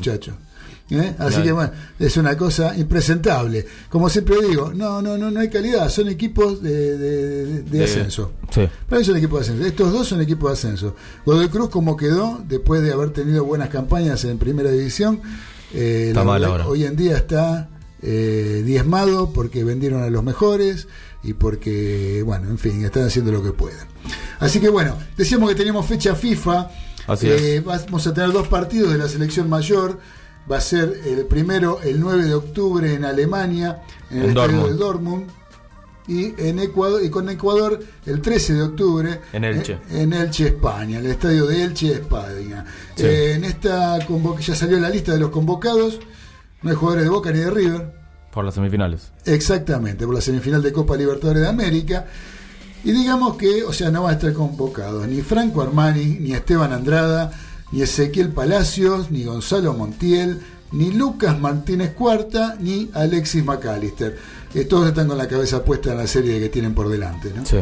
¿Eh? 0.89 1.15
Así 1.19 1.43
que 1.43 1.51
bueno, 1.51 1.73
es 1.99 2.17
una 2.17 2.37
cosa 2.37 2.77
impresentable. 2.77 3.67
Como 3.91 4.09
siempre 4.09 4.37
digo, 4.49 4.73
no, 4.73 5.03
no, 5.03 5.19
no, 5.19 5.31
no 5.33 5.41
hay 5.41 5.51
calidad, 5.51 5.89
son 5.91 6.09
equipos 6.09 6.63
de, 6.63 7.65
ascenso. 7.83 8.33
Sí. 8.51 8.69
Para 8.89 9.03
eso 9.03 9.11
son 9.11 9.19
equipos 9.19 9.41
de 9.41 9.45
ascenso. 9.47 9.67
Estos 9.67 9.93
dos 9.93 10.07
son 10.07 10.21
equipos 10.21 10.49
de 10.51 10.53
ascenso. 10.55 10.95
Godoy 11.25 11.49
Cruz, 11.49 11.71
como 11.71 11.97
quedó, 11.97 12.41
después 12.49 12.83
de 12.83 12.93
haber 12.93 13.11
tenido 13.11 13.45
buenas 13.45 13.69
campañas 13.71 14.25
en 14.25 14.39
primera 14.39 14.71
división, 14.71 15.21
eh, 15.75 16.07
Está 16.09 16.21
la 16.21 16.25
mal 16.25 16.41
verdad, 16.41 16.53
ahora. 16.61 16.69
hoy 16.69 16.85
en 16.85 16.95
día 16.95 17.17
está 17.17 17.69
eh, 18.03 18.63
diezmado 18.65 19.33
porque 19.33 19.65
vendieron 19.65 20.03
a 20.05 20.11
los 20.11 20.23
mejores 20.23 20.87
y 21.25 21.33
porque, 21.33 22.23
bueno, 22.25 22.49
en 22.49 22.59
fin, 22.59 22.85
están 22.85 23.03
haciendo 23.05 23.33
lo 23.33 23.43
que 23.43 23.51
pueden. 23.51 23.87
Así 24.39 24.61
que 24.61 24.69
bueno, 24.69 24.97
decíamos 25.17 25.49
que 25.49 25.57
teníamos 25.57 25.85
fecha 25.87 26.15
FIFA. 26.15 26.71
Así 27.09 27.27
Eh, 27.29 27.63
Vamos 27.65 28.07
a 28.07 28.15
tener 28.15 28.31
dos 28.33 28.47
partidos 28.47 28.93
de 28.93 28.99
la 28.99 29.09
selección 29.09 29.49
mayor. 29.49 29.99
Va 30.51 30.59
a 30.59 30.61
ser 30.61 31.01
el 31.05 31.27
primero 31.27 31.81
el 31.83 31.99
9 32.01 32.25
de 32.25 32.35
octubre 32.35 32.95
en 32.95 33.05
Alemania, 33.05 33.83
en 34.11 34.19
el 34.19 34.25
En 34.25 34.29
estadio 34.31 34.57
Dortmund. 34.59 34.73
de 34.73 34.85
Dortmund. 34.85 35.27
Y, 36.09 36.35
en 36.41 36.61
Ecuador, 36.61 37.03
y 37.03 37.11
con 37.11 37.29
Ecuador 37.29 37.81
el 38.07 38.23
13 38.23 38.55
de 38.55 38.63
octubre 38.63 39.21
En 39.33 39.43
Elche. 39.43 39.79
En, 39.91 40.13
en 40.13 40.13
Elche, 40.13 40.47
España, 40.47 41.01
el 41.01 41.07
estadio 41.07 41.47
de 41.47 41.65
Elche, 41.65 41.95
España. 41.95 42.65
Sí. 42.95 43.05
Eh, 43.07 43.33
en 43.33 43.45
esta 43.45 43.99
ya 44.39 44.55
salió 44.55 44.79
la 44.79 44.89
lista 44.89 45.13
de 45.13 45.19
los 45.19 45.31
convocados. 45.31 45.99
No 46.63 46.71
hay 46.71 46.77
jugadores 46.77 47.05
de 47.05 47.11
Boca 47.11 47.33
ni 47.33 47.41
de 47.41 47.51
River. 47.51 47.93
Por 48.31 48.45
las 48.45 48.55
semifinales. 48.55 49.13
Exactamente, 49.25 50.07
por 50.07 50.15
la 50.15 50.21
semifinal 50.21 50.63
de 50.63 50.73
Copa 50.73 50.97
Libertadores 50.97 51.43
de 51.43 51.49
América. 51.49 52.07
Y 52.85 52.93
digamos 52.93 53.37
que, 53.37 53.65
o 53.65 53.73
sea, 53.73 53.91
no 53.91 54.05
van 54.05 54.13
a 54.13 54.15
estar 54.15 54.33
convocados 54.33 55.09
ni 55.09 55.23
Franco 55.23 55.61
Armani, 55.61 56.19
ni 56.21 56.35
Esteban 56.35 56.73
Andrada, 56.73 57.33
ni 57.73 57.83
Ezequiel 57.83 58.31
Palacios, 58.31 59.11
ni 59.11 59.25
Gonzalo 59.25 59.75
Montiel, 59.75 60.41
ni 60.73 60.93
Lucas 60.93 61.39
Martínez 61.39 61.95
Cuarta, 61.95 62.57
ni 62.61 62.91
Alexis 62.95 63.45
McAllister. 63.45 64.17
Eh, 64.55 64.65
todos 64.65 64.89
están 64.89 65.09
con 65.09 65.19
la 65.19 65.29
cabeza 65.29 65.65
puesta 65.65 65.93
en 65.93 65.99
la 65.99 66.07
serie 66.07 66.41
que 66.41 66.49
tienen 66.49 66.75
por 66.75 66.89
delante. 66.89 67.33
¿no? 67.35 67.45
Sí. 67.45 67.59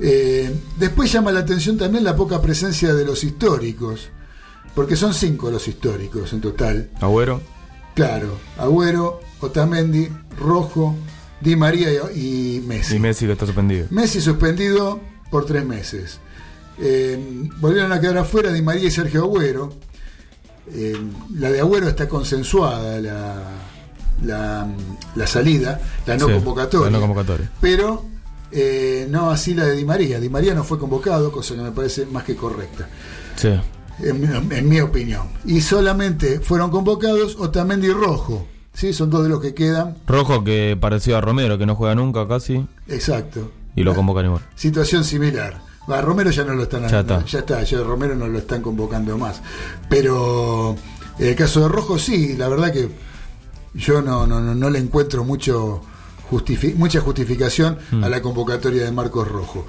Eh, 0.00 0.54
después 0.78 1.12
llama 1.12 1.32
la 1.32 1.40
atención 1.40 1.76
también 1.76 2.04
la 2.04 2.16
poca 2.16 2.40
presencia 2.40 2.94
de 2.94 3.04
los 3.04 3.24
históricos, 3.24 4.08
porque 4.74 4.96
son 4.96 5.14
cinco 5.14 5.50
los 5.50 5.68
históricos 5.68 6.32
en 6.32 6.40
total. 6.40 6.90
Agüero. 7.00 7.40
Claro, 7.94 8.38
Agüero, 8.58 9.20
Otamendi, 9.40 10.08
Rojo, 10.38 10.96
Di 11.42 11.56
María 11.56 11.90
y, 12.14 12.56
y 12.56 12.60
Messi. 12.60 12.96
Y 12.96 12.98
Messi 12.98 13.26
que 13.26 13.32
está 13.32 13.46
suspendido. 13.46 13.86
Messi 13.90 14.20
suspendido 14.20 15.00
por 15.30 15.44
tres 15.44 15.64
meses. 15.66 16.20
Eh, 16.78 17.48
volvieron 17.60 17.92
a 17.92 18.00
quedar 18.00 18.18
afuera 18.18 18.52
Di 18.52 18.62
María 18.62 18.88
y 18.88 18.90
Sergio 18.90 19.24
Agüero. 19.24 19.72
eh, 20.72 20.96
la 21.38 21.50
de 21.50 21.60
Agüero 21.60 21.88
está 21.88 22.08
consensuada, 22.08 23.00
la, 23.00 23.42
la, 24.24 24.66
la 25.14 25.26
salida, 25.26 25.80
la 26.06 26.16
no 26.16 26.26
Sí, 26.28 26.32
convocatoria. 26.34 26.86
la 26.90 26.92
no 26.92 27.00
convocatoria. 27.00 27.50
Pero 27.60 28.04
eh, 28.50 29.06
no 29.10 29.30
así 29.30 29.54
la 29.54 29.64
de 29.66 29.76
Di 29.76 29.84
María. 29.84 30.18
Di 30.20 30.28
María 30.28 30.54
no 30.54 30.64
fue 30.64 30.78
convocado, 30.78 31.30
cosa 31.32 31.54
que 31.54 31.60
me 31.62 31.72
parece 31.72 32.06
más 32.06 32.24
que 32.24 32.36
correcta, 32.36 32.88
Sí. 33.36 33.48
en, 34.00 34.20
mi- 34.20 34.56
en 34.56 34.68
mi 34.68 34.80
opinión. 34.80 35.28
Y 35.44 35.60
solamente 35.60 36.40
fueron 36.40 36.70
convocados 36.70 37.36
Otamendi 37.38 37.88
y 37.88 37.92
Rojo. 37.92 38.46
¿sí? 38.72 38.92
Son 38.94 39.10
dos 39.10 39.22
de 39.24 39.28
los 39.28 39.40
que 39.40 39.52
quedan. 39.54 39.98
Rojo 40.06 40.42
que 40.44 40.76
pareció 40.80 41.18
a 41.18 41.20
Romero, 41.20 41.58
que 41.58 41.66
no 41.66 41.74
juega 41.76 41.94
nunca 41.94 42.26
casi, 42.26 42.66
Exacto. 42.88 43.50
y 43.76 43.82
lo 43.82 43.94
convocan 43.94 44.24
igual. 44.26 44.42
Situación 44.54 45.04
similar. 45.04 45.60
Va, 45.90 46.00
Romero 46.00 46.30
ya 46.30 46.44
no 46.44 46.54
lo 46.54 46.62
están 46.64 46.86
Ya 46.88 47.00
está. 47.00 47.24
ya 47.24 47.38
está, 47.40 47.62
ya 47.62 47.80
Romero 47.82 48.14
no 48.14 48.26
lo 48.28 48.38
están 48.38 48.62
convocando 48.62 49.18
más. 49.18 49.40
Pero 49.88 50.76
en 51.18 51.28
el 51.28 51.34
caso 51.34 51.60
de 51.60 51.68
Rojo 51.68 51.98
sí, 51.98 52.36
la 52.36 52.48
verdad 52.48 52.72
que 52.72 52.88
yo 53.74 54.00
no, 54.02 54.26
no, 54.26 54.40
no, 54.40 54.54
no 54.54 54.70
le 54.70 54.78
encuentro 54.78 55.24
mucho 55.24 55.82
justifi- 56.30 56.74
mucha 56.74 57.00
justificación 57.00 57.78
Mm. 57.90 58.04
a 58.04 58.08
la 58.08 58.22
convocatoria 58.22 58.84
de 58.84 58.92
Marcos 58.92 59.28
Rojo. 59.28 59.66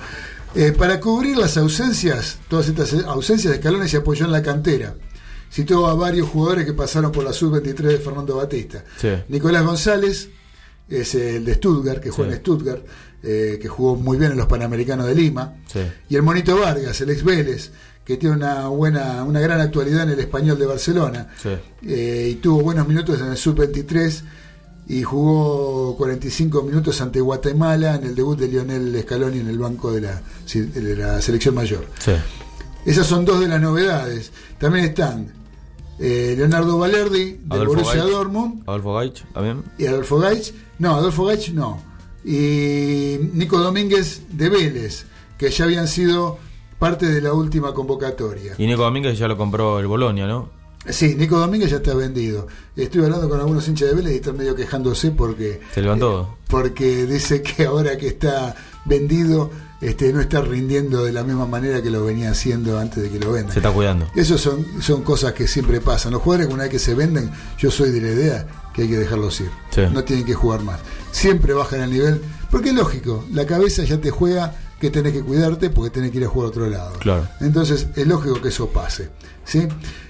Eh, 0.56 0.72
para 0.72 0.99
cubrir 0.99 1.35
las 1.38 1.57
ausencias, 1.57 2.38
todas 2.48 2.68
estas 2.68 2.94
ausencias, 3.06 3.53
Escalone 3.56 3.88
se 3.88 3.98
apoyó 3.98 4.26
en 4.26 4.31
la 4.31 4.44
cantera. 4.44 4.95
Citó 5.52 5.88
a 5.88 5.94
varios 5.95 6.30
jugadores 6.30 6.65
que 6.65 6.73
pasaron 6.73 7.11
por 7.11 7.23
la 7.23 7.34
sub-23 7.34 7.76
de 7.94 7.98
Fernando 7.99 8.38
Batista. 8.38 8.84
Sí. 8.98 9.10
Nicolás 9.30 9.64
González 9.65 10.30
es 10.89 11.15
el 11.15 11.45
de 11.45 11.53
Stuttgart, 11.55 11.99
que 12.01 12.10
juega 12.10 12.31
Sí. 12.31 12.35
en 12.38 12.41
Stuttgart, 12.41 12.81
eh, 13.23 13.57
que 13.61 13.68
jugó 13.68 13.95
muy 13.95 14.18
bien 14.18 14.31
en 14.31 14.38
los 14.38 14.47
Panamericanos 14.47 15.05
de 15.07 15.15
Lima. 15.15 15.55
Sí. 15.72 15.80
Y 16.10 16.15
el 16.15 16.22
Monito 16.23 16.57
Vargas, 16.60 16.99
el 17.01 17.10
ex 17.10 17.23
Vélez, 17.23 17.72
que 18.03 18.18
tiene 18.18 18.35
una 18.35 18.68
buena, 18.68 19.23
una 19.23 19.39
gran 19.39 19.61
actualidad 19.61 20.03
en 20.03 20.10
el 20.10 20.19
español 20.19 20.60
de 20.60 20.65
Barcelona. 20.65 21.30
Sí. 21.41 21.49
Eh, 21.88 22.30
y 22.34 22.35
tuvo 22.35 22.61
buenos 22.61 22.88
minutos 22.88 23.19
en 23.22 23.27
el 23.27 23.38
Sub-23 23.38 24.22
y 24.88 25.01
jugó 25.03 25.95
45 25.95 26.61
minutos 26.64 26.99
ante 26.99 27.22
Guatemala 27.22 27.95
en 27.95 28.03
el 28.03 28.15
debut 28.15 28.38
de 28.38 28.49
Lionel 28.49 28.99
Scaloni 29.03 29.39
en 29.39 29.47
el 29.47 29.57
banco 29.57 29.93
de 29.93 30.01
la, 30.01 30.22
de 30.53 30.95
la 30.97 31.22
selección 31.22 31.55
mayor. 31.55 31.85
Esas 32.85 33.07
son 33.07 33.23
dos 33.23 33.39
de 33.39 33.47
las 33.47 33.61
novedades. 33.61 34.31
También 34.60 34.84
están 34.84 35.31
eh, 35.99 36.34
Leonardo 36.38 36.77
Valerdi, 36.77 37.39
del 37.45 37.68
Borussia 37.68 38.01
Gaich. 38.03 38.11
Dortmund, 38.11 38.64
Adolfo 38.68 38.93
Gaich, 38.95 39.23
también. 39.34 39.64
y 39.77 39.85
Adolfo 39.85 40.19
Gaich, 40.19 40.53
no, 40.79 40.95
Adolfo 40.95 41.25
Gaich 41.25 41.51
no, 41.53 41.81
y 42.25 43.17
Nico 43.33 43.57
Domínguez 43.59 44.23
de 44.29 44.49
Vélez, 44.49 45.05
que 45.37 45.49
ya 45.49 45.65
habían 45.65 45.87
sido 45.87 46.37
parte 46.79 47.05
de 47.05 47.21
la 47.21 47.33
última 47.33 47.73
convocatoria. 47.73 48.53
Y 48.57 48.65
Nico 48.67 48.83
Domínguez 48.83 49.17
ya 49.17 49.27
lo 49.27 49.37
compró 49.37 49.79
el 49.79 49.87
Bolonia, 49.87 50.25
¿no? 50.27 50.49
Sí, 50.89 51.15
Nico 51.15 51.37
Domínguez 51.39 51.71
ya 51.71 51.77
está 51.77 51.93
vendido. 51.95 52.47
Estoy 52.75 53.03
hablando 53.05 53.29
con 53.29 53.39
algunos 53.39 53.65
hinchas 53.67 53.89
de 53.89 53.95
Vélez 53.95 54.13
y 54.13 54.15
están 54.17 54.35
medio 54.37 54.53
quejándose 54.55 55.11
porque 55.11 55.61
Se 55.73 55.81
levantó. 55.81 56.37
porque 56.47 57.05
dice 57.05 57.41
que 57.41 57.65
ahora 57.65 57.97
que 57.97 58.07
está 58.07 58.53
vendido 58.83 59.49
este, 59.79 60.11
no 60.11 60.19
está 60.21 60.41
rindiendo 60.41 61.03
de 61.05 61.11
la 61.13 61.23
misma 61.23 61.45
manera 61.45 61.81
que 61.81 61.89
lo 61.89 62.03
venía 62.05 62.31
haciendo 62.31 62.79
antes 62.79 63.01
de 63.03 63.09
que 63.09 63.19
lo 63.19 63.31
vendan. 63.31 63.53
Se 63.53 63.59
está 63.59 63.71
cuidando. 63.71 64.07
Eso 64.15 64.37
son, 64.37 64.65
son 64.81 65.03
cosas 65.03 65.33
que 65.33 65.47
siempre 65.47 65.79
pasan. 65.81 66.11
Los 66.13 66.21
jugadores, 66.21 66.53
una 66.53 66.63
vez 66.63 66.71
que 66.71 66.79
se 66.79 66.95
venden, 66.95 67.31
yo 67.57 67.71
soy 67.71 67.91
de 67.91 68.01
la 68.01 68.07
idea 68.09 68.47
que 68.73 68.83
hay 68.83 68.87
que 68.89 68.97
dejarlos 68.97 69.39
ir. 69.41 69.49
Sí. 69.71 69.81
No 69.91 70.03
tienen 70.03 70.25
que 70.25 70.33
jugar 70.33 70.61
más. 70.63 70.79
Siempre 71.11 71.53
bajan 71.53 71.81
el 71.81 71.91
nivel. 71.91 72.21
Porque 72.49 72.69
es 72.69 72.75
lógico, 72.75 73.25
la 73.31 73.45
cabeza 73.45 73.83
ya 73.83 73.99
te 73.99 74.11
juega 74.11 74.55
que 74.79 74.89
tenés 74.89 75.13
que 75.13 75.21
cuidarte 75.23 75.69
porque 75.69 75.89
tenés 75.91 76.11
que 76.11 76.17
ir 76.17 76.25
a 76.25 76.27
jugar 76.27 76.47
a 76.47 76.49
otro 76.49 76.69
lado. 76.69 76.93
Claro. 76.99 77.27
Entonces 77.39 77.87
es 77.95 78.05
lógico 78.07 78.41
que 78.41 78.49
eso 78.49 78.67
pase. 78.69 79.09
¿sí? 79.45 79.67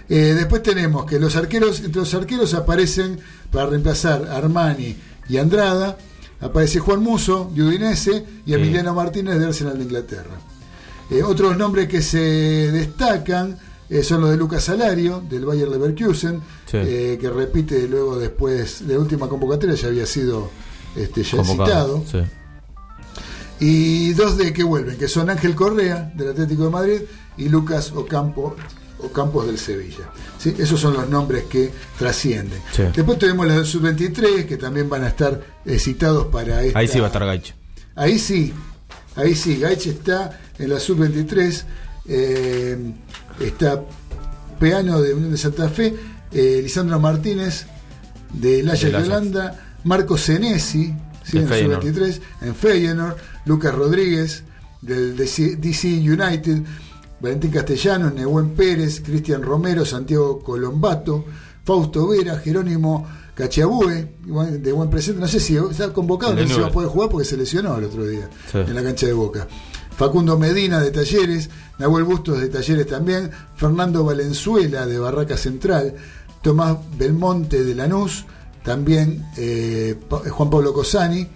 Eh, 0.10 0.34
después 0.36 0.64
tenemos 0.64 1.06
que 1.06 1.20
los 1.20 1.36
arqueros, 1.36 1.80
entre 1.82 2.02
los 2.02 2.14
arqueros 2.14 2.54
aparecen 2.54 3.20
para 3.52 3.68
reemplazar 3.68 4.28
a 4.30 4.38
Armani 4.38 4.96
y 5.30 5.38
Andrada, 5.38 5.98
aparece 6.42 6.80
Juan 6.80 7.02
Muso 7.02 7.50
de 7.54 7.64
Udinese 7.64 8.26
y 8.46 8.50
Sí. 8.50 8.54
Emiliano 8.56 8.94
Martínez 8.94 9.40
de 9.40 9.46
Arsenal 9.46 9.78
de 9.78 9.84
Inglaterra. 9.84 10.36
Eh, 11.10 11.22
otros 11.24 11.56
nombres 11.56 11.88
que 11.88 12.02
se 12.02 12.20
destacan 12.72 13.58
eh, 13.98 14.04
son 14.04 14.22
los 14.22 14.30
de 14.32 14.38
Lucas 14.38 14.64
Salario, 14.64 15.22
del 15.30 15.46
Bayer 15.46 15.68
Leverkusen, 15.68 16.42
Sí. 16.66 16.78
eh, 16.78 17.18
que 17.22 17.30
repite 17.30 17.88
luego 17.88 18.18
después 18.18 18.88
de 18.88 18.94
la 18.96 19.00
última 19.00 19.28
convocatoria, 19.30 19.76
ya 19.76 19.88
había 19.88 20.06
sido 20.06 20.50
este, 20.96 21.24
ya 21.24 21.38
Convocado. 21.38 22.04
citado. 22.06 22.26
Sí. 22.26 22.30
Y 23.60 24.14
dos 24.14 24.38
de 24.38 24.52
que 24.52 24.64
vuelven, 24.64 24.98
que 24.98 25.08
son 25.08 25.30
Ángel 25.30 25.56
Correa, 25.56 26.12
del 26.16 26.30
Atlético 26.32 26.66
de 26.66 26.70
Madrid, 26.70 27.02
y 27.38 27.50
Lucas 27.50 27.92
Ocampo, 27.96 28.56
Ocampos 29.00 29.46
del 29.48 29.58
Sevilla. 29.58 30.10
¿Sí? 30.38 30.54
Esos 30.58 30.80
son 30.80 30.94
los 30.94 31.10
nombres 31.10 31.46
que 31.46 31.72
trascienden. 31.98 32.60
Sí. 32.74 32.84
Después 32.96 33.20
tenemos 33.20 33.46
los 33.48 33.56
del 33.56 33.66
Sub-23, 33.66 34.46
que 34.46 34.58
también 34.58 34.90
van 34.90 35.04
a 35.04 35.08
estar 35.08 35.42
eh, 35.66 35.80
citados 35.80 36.28
para 36.28 36.64
esta... 36.64 36.80
Ahí 36.80 36.88
sí 36.88 37.00
va 37.00 37.06
a 37.06 37.08
estar 37.08 37.26
Gaich. 37.26 37.54
Ahí 37.96 38.18
sí, 38.20 38.54
ahí 39.16 39.36
sí, 39.36 39.58
Gaich 39.60 39.88
está 39.88 40.40
en 40.58 40.70
la 40.70 40.80
sub-23, 40.80 41.64
eh, 42.08 42.94
está 43.40 43.82
Peano 44.60 45.02
de 45.02 45.14
Unión 45.14 45.32
de 45.32 45.38
Santa 45.38 45.70
Fe, 45.70 45.94
eh, 46.32 46.60
Lisandro 46.62 47.00
Martínez 47.00 47.66
del 48.34 48.68
Ajax 48.70 48.82
Del 48.84 48.92
de. 48.92 48.98
Holanda, 48.98 49.60
Marco 49.84 50.18
Senesi, 50.18 50.94
¿sí? 51.24 51.38
De 51.38 51.44
en 51.44 51.48
Feyenoord. 51.48 51.82
sub-23, 51.84 52.20
en 52.42 52.56
Feyenoord, 52.56 53.16
Lucas 53.46 53.76
Rodríguez 53.76 54.44
del 54.82 55.16
DC, 55.16 55.54
United, 56.00 56.62
Valentín 57.20 57.52
Castellano, 57.52 58.10
Nehuen 58.10 58.50
Pérez, 58.52 59.02
Cristian 59.02 59.42
Romero, 59.42 59.86
Santiago 59.86 60.40
Colombato, 60.40 61.26
Fausto 61.64 62.08
Vera, 62.10 62.38
Jerónimo 62.38 63.08
Cachiabue, 63.34 64.10
de 64.60 64.72
buen 64.74 64.90
presente, 64.90 65.20
no 65.22 65.28
sé 65.28 65.40
si 65.40 65.56
está 65.56 65.92
convocado, 65.94 66.34
El 66.34 66.40
de 66.40 66.44
no 66.44 66.50
sé 66.50 66.56
si 66.56 66.62
va 66.62 66.68
a 66.68 66.72
poder 66.72 66.90
jugar 66.90 67.10
porque 67.10 67.26
se 67.26 67.38
lesionó 67.38 67.78
el 67.78 67.86
otro 67.86 68.06
día 68.06 68.30
Sí. 68.52 68.58
en 68.60 68.76
la 68.76 68.84
cancha 68.84 69.08
de 69.08 69.14
Boca. 69.14 69.48
Facundo 69.96 70.38
Medina 70.38 70.80
de 70.80 70.92
Talleres, 70.92 71.50
Nahuel 71.80 72.04
Bustos 72.04 72.40
de 72.40 72.50
Talleres 72.50 72.88
también, 72.88 73.32
Fernando 73.56 74.04
Valenzuela 74.04 74.86
de 74.86 75.00
Barraca 75.00 75.38
Central, 75.38 75.96
Tomás 76.42 76.78
Belmonte 76.98 77.64
de 77.64 77.76
Lanús, 77.76 78.26
también 78.64 79.26
eh, 79.38 79.96
Juan 80.10 80.50
Pablo 80.50 80.74
Cosani, 80.74 81.28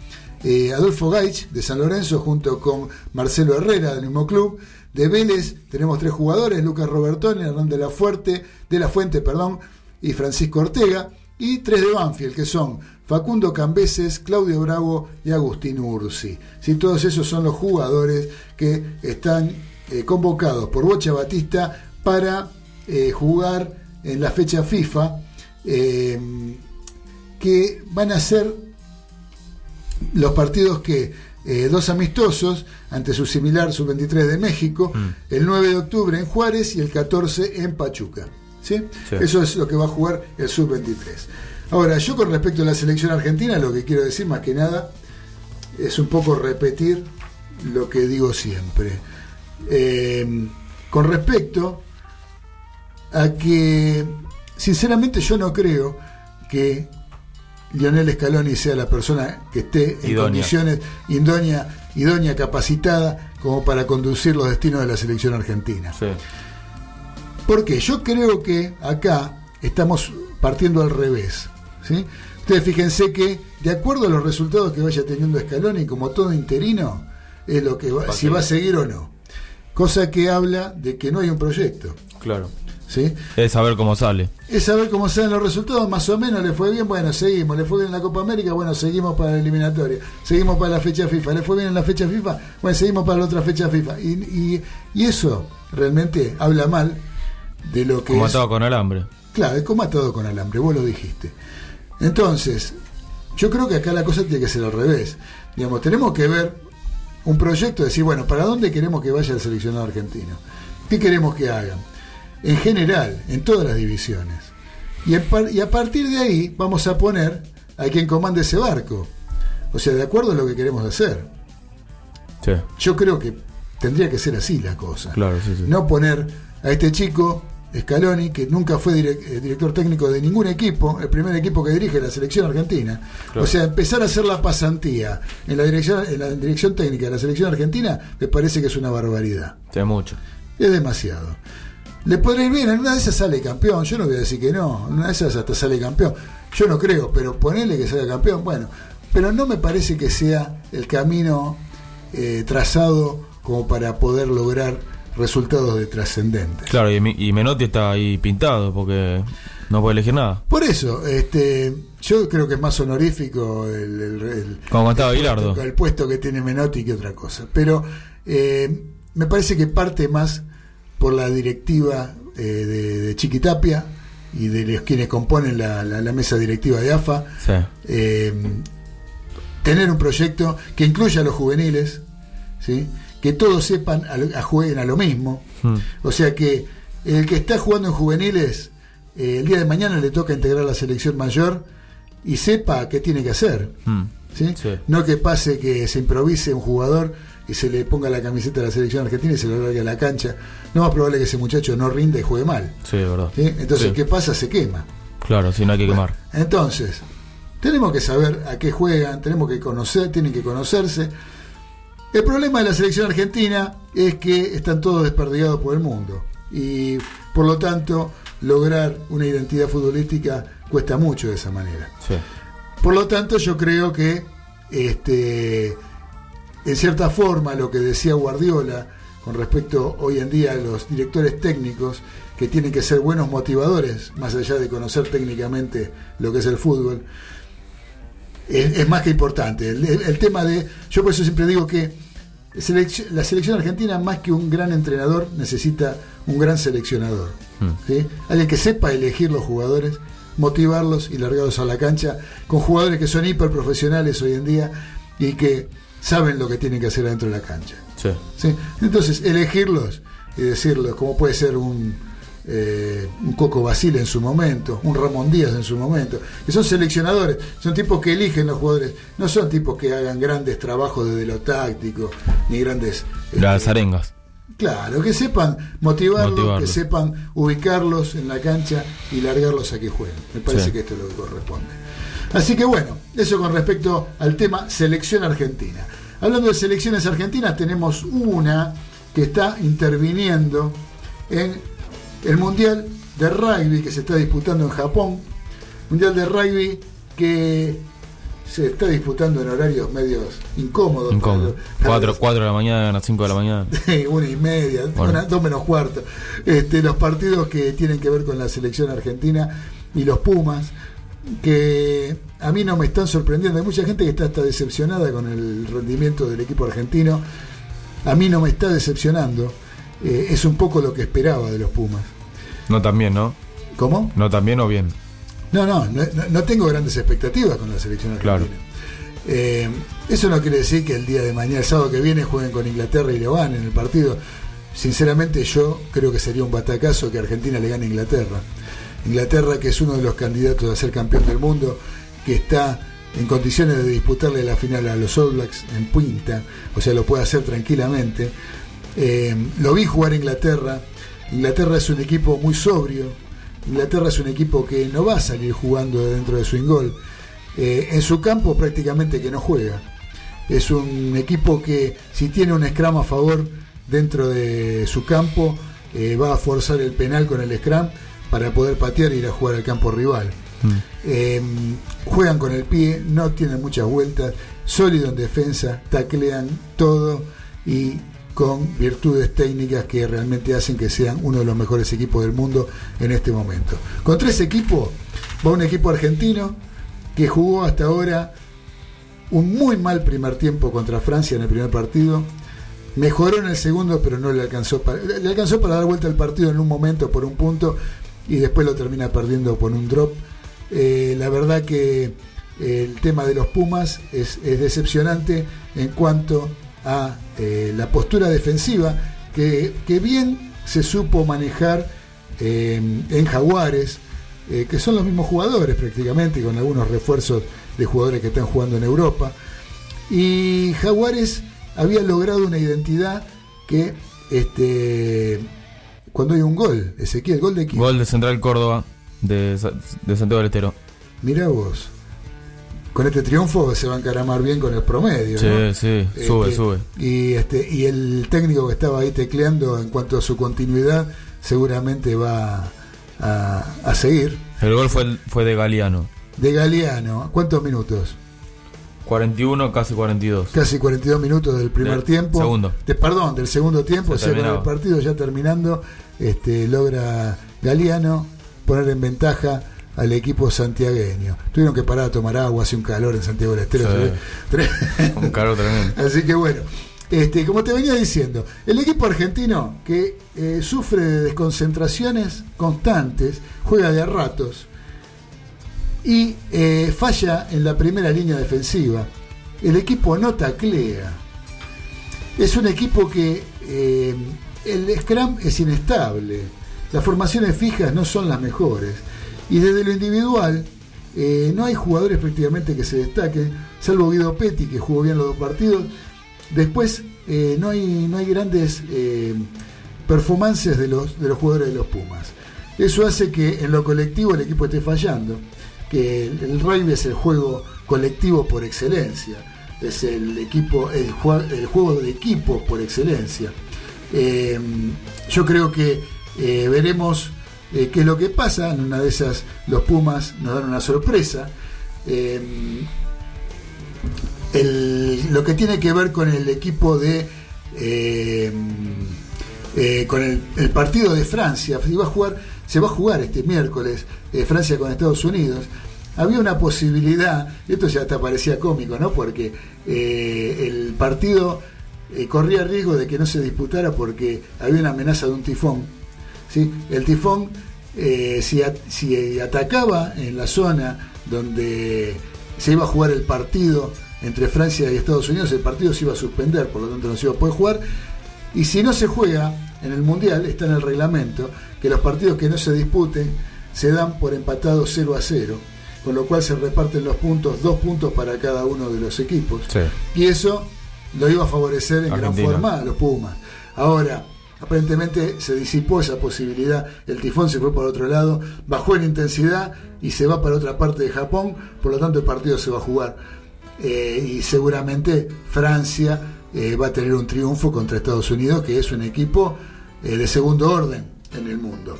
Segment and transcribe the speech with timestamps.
[0.43, 4.57] eh, Adolfo Gaich de San Lorenzo junto con Marcelo Herrera del mismo club.
[4.93, 9.59] De Vélez tenemos tres jugadores, Lucas Robertoni, Hernán de la Fuerte, de la Fuente, perdón,
[10.01, 15.79] y Francisco Ortega, y tres de Banfield, que son Facundo Cambeses, Claudio Bravo y Agustín
[15.79, 16.38] Ursi.
[16.59, 19.51] Sí, todos esos son los jugadores que están
[19.89, 22.51] eh, convocados por Bocha Batista para
[22.88, 25.21] eh, jugar en la fecha FIFA,
[25.65, 26.19] eh,
[27.39, 28.53] que van a ser
[30.13, 31.13] los partidos que
[31.45, 34.91] eh, dos amistosos ante su similar sub-23 de México,
[35.29, 38.27] el 9 de octubre en Juárez y el 14 en Pachuca.
[38.61, 38.84] ¿sí?
[39.09, 39.15] Sí.
[39.21, 40.95] Eso es lo que va a jugar el sub-23.
[41.72, 44.91] Ahora, yo con respecto a la selección argentina, lo que quiero decir más que nada
[45.77, 47.03] es un poco repetir
[47.73, 48.91] lo que digo siempre.
[49.69, 50.48] Eh,
[50.89, 51.84] con respecto
[53.11, 54.06] a que,
[54.56, 55.98] sinceramente, yo no creo
[56.49, 56.88] que
[57.73, 60.23] Lionel Scaloni sea la persona que esté en Idónea.
[60.23, 60.80] condiciones
[61.10, 65.94] idónea, idónea, capacitada como para conducir los destinos de la selección argentina.
[65.94, 66.07] Sí.
[67.45, 70.11] Porque yo creo que acá estamos
[70.41, 71.49] partiendo al revés.
[71.88, 72.05] ¿Sí?
[72.39, 77.05] Ustedes fíjense que, de acuerdo a los resultados que vaya teniendo Scaloni, como todo interino,
[77.45, 78.73] es lo que va, si va a seguir.
[78.76, 79.09] seguir o no.
[79.73, 81.93] Cosa que habla de que no hay un proyecto.
[82.19, 82.49] Claro.
[82.88, 83.14] ¿sí?
[83.35, 84.30] Es saber cómo sale.
[84.47, 87.65] Es saber cómo salen los resultados, más o menos le fue bien, bueno, seguimos, le
[87.65, 91.05] fue bien en la Copa América, bueno, seguimos para la eliminatoria, seguimos para la fecha
[91.07, 93.99] FIFA, le fue bien en la fecha FIFA, bueno, seguimos para la otra fecha FIFA.
[93.99, 96.97] Y, y- y eso realmente habla mal
[97.73, 99.05] de lo que Como es atado con alambre.
[99.34, 101.31] Claro, es como atado con alambre, vos lo dijiste.
[101.99, 102.74] Entonces,
[103.36, 105.18] yo creo que acá la cosa tiene que ser al revés.
[105.56, 106.56] Digamos, tenemos que ver
[107.26, 110.36] un proyecto, decir, bueno, ¿para dónde queremos que vaya el seleccionado argentino?
[110.90, 111.80] ¿Qué queremos que hagan?
[112.44, 114.38] En general, en todas las divisiones.
[115.06, 117.44] Y, a partir de ahí vamos a poner
[117.78, 119.07] a quien comande ese barco.
[119.74, 121.28] O sea, de acuerdo a lo que queremos hacer.
[122.44, 123.38] Sí, Yo creo que
[123.80, 125.11] tendría que ser así la cosa.
[125.11, 125.64] claro, sí, sí.
[125.68, 126.28] No poner
[126.64, 127.44] a este chico,
[127.76, 131.72] Scaloni, que nunca fue direc- eh, director técnico de ningún equipo, el primer equipo que
[131.72, 132.99] dirige la selección argentina.
[133.26, 133.44] Claro.
[133.44, 137.11] O sea, empezar a hacer la pasantía en la dirección, en la dirección técnica de
[137.11, 139.56] la selección argentina me parece que es una barbaridad.
[139.73, 140.15] Sí, mucho.
[140.57, 141.35] Es demasiado.
[142.06, 143.84] Le podrá ir bien, en una de esas sale campeón.
[143.84, 146.14] Yo no voy a decir que no, en una de esas hasta sale campeón.
[146.56, 148.69] Yo no creo, pero ponerle que salga campeón, bueno.
[149.11, 151.57] Pero no me parece que sea el camino
[152.14, 154.80] eh, trazado como para poder lograr
[155.18, 156.69] resultados de trascendentes.
[156.69, 159.23] Claro, y, y Menotti está ahí pintado porque
[159.69, 160.44] no puede elegir nada.
[160.48, 165.61] Por eso, este, yo creo que es más honorífico el, el- el- Como el puesto,
[165.64, 167.45] el puesto que tiene Menotti que otra cosa.
[167.52, 167.84] Pero
[168.26, 168.84] eh,
[169.15, 170.44] me parece que parte más
[170.98, 173.85] por la directiva eh, de, de Chiquitapia
[174.34, 177.26] y de los quienes componen la, la- la mesa directiva de AFA.
[177.45, 177.53] Sí.
[177.88, 178.34] Eh,
[179.64, 182.02] tener un proyecto que incluya a los juveniles,
[182.60, 182.88] ¿sí?
[183.27, 185.43] Que todos sepan, a, a jueguen a lo mismo.
[185.61, 185.75] Mm.
[186.03, 186.65] O sea que
[187.03, 188.71] el que está jugando en juveniles,
[189.17, 191.65] eh, el día de mañana le toca integrar la selección mayor
[192.23, 193.69] y sepa qué tiene que hacer.
[193.83, 194.03] Mm.
[194.33, 194.55] ¿sí?
[194.87, 197.15] No que pase que se improvise un jugador
[197.49, 199.83] y se le ponga la camiseta de la selección argentina y se lo largue a
[199.83, 200.33] la cancha.
[200.73, 202.71] No más probable que ese muchacho no rinda y juegue mal.
[202.89, 203.29] Sí, de verdad.
[203.35, 203.53] ¿sí?
[203.59, 203.91] Entonces.
[203.91, 204.33] ¿qué pasa?
[204.33, 204.85] Se quema.
[205.19, 206.15] Claro, si no hay que quemar.
[206.31, 207.01] Entonces,
[207.59, 211.09] tenemos que saber a qué juegan, tenemos que conocer, tienen que conocerse.
[212.13, 216.97] El problema de la selección argentina es que están todos desperdigados por el mundo y
[217.34, 218.11] por lo tanto
[218.41, 221.89] lograr una identidad futbolística cuesta mucho de esa manera.
[222.05, 222.15] Sí.
[222.81, 224.23] Por lo tanto, yo creo que
[224.71, 225.77] este
[226.65, 228.88] en cierta forma lo que decía Guardiola
[229.23, 232.01] con respecto hoy en día a los directores técnicos
[232.38, 236.57] que tienen que ser buenos motivadores, más allá de conocer técnicamente lo que es el
[236.57, 237.03] fútbol,
[238.49, 239.69] es, es más que importante.
[239.69, 241.91] El, tema de, yo por eso siempre digo que
[242.56, 247.32] selec- la selección argentina más que un gran entrenador necesita un gran seleccionador.
[247.88, 248.06] ¿sí?
[248.30, 249.99] Alguien que sepa elegir los jugadores,
[250.38, 252.18] motivarlos y largarlos a la cancha
[252.48, 254.72] con jugadores que son hiperprofesionales hoy en día
[255.19, 255.68] y que
[255.99, 257.76] saben lo que tienen que hacer adentro de la cancha.
[257.95, 258.10] Sí.
[258.38, 258.56] ¿sí?
[258.82, 260.02] Entonces, elegirlos
[260.38, 261.95] y decirlos, como puede ser un,
[262.48, 266.64] eh, un Coco Basile en su momento, un Ramón Díaz en su momento, que son
[266.64, 271.26] seleccionadores, son tipos que eligen los jugadores, no son tipos que hagan grandes trabajos desde
[271.26, 272.10] lo táctico,
[272.49, 273.06] ni grandes...
[273.34, 274.14] Las arengas.
[274.57, 276.61] Claro, que sepan motivarlos, Motivarlos.
[276.69, 280.15] que sepan ubicarlos en la cancha y largarlos a que jueguen.
[280.34, 280.72] Me parece Sí.
[280.72, 281.68] que esto es lo que corresponde.
[282.34, 285.86] Así que bueno, eso con respecto al tema selección argentina.
[286.22, 288.74] Hablando de selecciones argentinas, tenemos una
[289.14, 290.72] que está interviniendo
[291.30, 291.61] en
[292.26, 292.88] el Mundial
[293.19, 295.19] de Rugby que se está disputando en Japón.
[295.89, 296.80] Mundial de Rugby
[297.15, 297.77] que
[298.49, 300.23] se está disputando en horarios medios
[300.57, 301.14] incómodos.
[301.14, 301.45] Incómodo.
[301.49, 303.68] los- para Cuatro, los- cuatro de la mañana, cinco de la mañana.
[304.10, 305.11] una y media, Bueno.
[305.14, 306.03] una- dos menos cuarto.
[306.45, 309.64] Este, los partidos que tienen que ver con la selección argentina
[309.95, 310.68] y los Pumas,
[311.41, 313.60] que a mí no me están sorprendiendo.
[313.60, 317.19] Hay mucha gente que está hasta decepcionada con el rendimiento del equipo argentino.
[318.06, 319.52] A mí no me está decepcionando.
[320.03, 322.02] Eh, es un poco lo que esperaba de los Pumas.
[322.69, 323.34] No tan bien, ¿no?
[323.76, 324.11] ¿Cómo?
[324.15, 324.88] No tan bien o bien.
[325.52, 328.38] No, no, no, no tengo grandes expectativas con la selección argentina.
[328.38, 328.68] Claro.
[329.28, 329.69] Eh,
[330.10, 332.68] eso no quiere decir que el día de mañana, el sábado que viene, jueguen con
[332.68, 334.18] Inglaterra y le van en el partido.
[334.74, 338.40] Sinceramente, yo creo que sería un batacazo que Argentina le gane a Inglaterra.
[339.06, 341.80] Inglaterra, que es uno de los candidatos a ser campeón del mundo,
[342.26, 342.80] que está
[343.18, 346.44] en condiciones de disputarle la final a los All Blacks en punta,
[346.76, 348.30] o sea, lo puede hacer tranquilamente.
[348.98, 350.82] Eh, lo vi jugar a Inglaterra.
[351.32, 353.06] Inglaterra es un equipo muy sobrio.
[353.68, 356.95] Inglaterra es un equipo que no va a salir jugando de dentro de su ingol.
[357.57, 359.82] Eh, en su campo prácticamente que no juega.
[360.49, 363.48] Es un equipo que si tiene un scrum a favor
[363.88, 365.57] dentro de su campo,
[365.94, 367.90] eh, va a forzar el penal con el scrum
[368.30, 370.30] para poder patear e ir a jugar al campo rival.
[371.06, 371.41] Eh,
[372.06, 374.34] juegan con el pie, no tienen muchas vueltas,
[374.65, 377.24] sólido en defensa, taclean todo
[377.65, 377.99] y
[378.38, 382.68] con virtudes técnicas que realmente hacen que sean uno de los mejores equipos del mundo
[382.99, 383.76] en este momento.
[384.03, 384.89] Con tres equipos,
[385.43, 386.55] va un equipo argentino
[387.15, 388.35] que jugó hasta ahora
[389.31, 392.22] un muy mal primer tiempo contra Francia en el primer partido.
[392.95, 396.14] Mejoró en el segundo, pero no le alcanzó para, le alcanzó para dar vuelta al
[396.14, 397.76] partido en un momento por un punto
[398.30, 400.14] y después lo termina perdiendo por un drop.
[400.69, 402.14] Eh, la verdad que
[402.59, 405.43] el tema de los Pumas es decepcionante
[405.76, 406.47] en cuanto
[406.88, 408.95] a eh, la postura defensiva
[409.35, 411.85] que, que bien se supo manejar
[412.39, 413.99] eh, en Jaguares,
[414.49, 417.43] eh, que son los mismos jugadores prácticamente, con algunos refuerzos
[417.77, 419.34] de jugadores que están jugando en Europa.
[420.09, 421.43] Y Jaguares
[421.76, 423.23] había logrado una identidad
[423.68, 423.93] que
[424.31, 425.41] este
[426.14, 427.81] cuando hay un gol, Ezequiel, gol de quién?
[427.81, 428.85] Gol de Central Córdoba
[429.22, 430.73] de, de Santiago del Estero.
[431.22, 431.89] Mirá vos.
[432.98, 435.38] Con este triunfo se va a encaramar bien con el promedio.
[435.38, 435.72] Sí, ¿no?
[435.72, 436.80] sí, sube, Este, sube.
[436.98, 441.07] Y, este, y el técnico que estaba ahí tecleando en cuanto a su continuidad
[441.40, 442.72] seguramente va
[443.19, 444.40] a, a seguir.
[444.64, 446.07] El gol fue, fue de Galeano.
[446.38, 448.15] De Galeano, ¿cuántos minutos?
[449.06, 450.48] 41, casi 42.
[450.52, 452.40] Casi 42 minutos del primer Del tiempo.
[452.40, 452.74] segundo.
[452.84, 454.18] De, perdón, del segundo tiempo.
[454.18, 455.84] Se o sea, con el partido ya terminando,
[456.18, 458.26] este, logra Galeano
[458.65, 459.61] poner en ventaja
[459.98, 461.38] al equipo santiagueño.
[461.52, 463.90] Tuvieron que parar a tomar agua, hace un calor en Santiago del Estero.
[464.49, 464.57] Sí.
[465.15, 466.06] Un calor tremendo.
[466.06, 466.61] Así que bueno,
[467.10, 473.91] este, como te venía diciendo, el equipo argentino que eh, sufre de desconcentraciones constantes, juega
[473.91, 474.68] de a ratos
[476.03, 479.06] y eh, falla en la primera línea defensiva.
[479.61, 481.11] El equipo no taclea.
[482.38, 484.15] Es un equipo que eh,
[484.64, 486.41] el Scrum es inestable.
[486.91, 488.94] Las formaciones fijas no son las mejores.
[489.49, 490.65] Y desde lo individual,
[491.15, 495.28] eh, no hay jugadores prácticamente que se destaquen, salvo Guido Petti, que jugó bien los
[495.28, 495.86] dos partidos.
[496.53, 499.34] Después, eh, no, hay, no hay grandes eh,
[500.07, 502.34] performances de los, de los jugadores de los Pumas.
[502.78, 505.40] Eso hace que en lo colectivo el equipo esté fallando,
[505.90, 509.38] que el, el es el juego colectivo por excelencia,
[509.82, 511.07] es el equipo, el,
[511.52, 513.52] el juego de equipo por excelencia.
[515.30, 516.03] Yo creo que
[516.38, 517.32] veremos
[517.73, 518.73] eh, qué es lo que pasa.
[518.73, 521.49] En una de esas, los Pumas nos dan una sorpresa.
[524.53, 527.27] Eh, lo que tiene que ver con el equipo de.
[527.76, 528.52] eh,
[529.76, 533.44] eh, con el, partido de Francia, se va a jugar, se va a jugar este
[533.44, 534.06] miércoles
[534.48, 535.65] Francia con Estados Unidos.
[536.15, 539.11] Había una posibilidad, esto ya hasta parecía cómico, ¿no?
[539.11, 539.53] Porque
[539.85, 541.61] el partido
[542.27, 545.84] corría riesgo de que no se disputara porque había una amenaza de un tifón.
[546.49, 546.72] ¿Sí?
[546.90, 547.49] El tifón,
[547.95, 552.15] eh, si, si atacaba en la zona donde
[552.57, 556.14] se iba a jugar el partido entre Francia y Estados Unidos, el partido se iba
[556.14, 557.80] a suspender, por lo tanto no se iba a poder jugar.
[558.56, 559.53] Y si no se juega
[559.84, 561.49] en el Mundial, está en el reglamento,
[561.82, 563.32] que los partidos que no se disputen
[563.74, 565.60] se dan por empatados 0 a 0,
[566.03, 569.61] con lo cual se reparten los puntos, dos puntos para cada uno de los equipos.
[569.68, 569.80] Sí.
[570.15, 570.65] Y eso
[571.19, 573.36] lo iba a favorecer en gran forma a los Pumas.
[573.76, 574.26] Ahora,
[574.59, 579.73] aparentemente se disipó esa posibilidad, el tifón se fue para otro lado, bajó en intensidad
[580.01, 582.77] y se va para otra parte de Japón, por lo tanto el partido se va
[582.77, 583.17] a jugar.
[583.79, 586.19] Eh, y seguramente Francia
[586.53, 589.57] eh, va a tener un triunfo contra Estados Unidos, que es un equipo
[590.03, 591.05] eh, de segundo orden
[591.35, 591.97] en el mundo.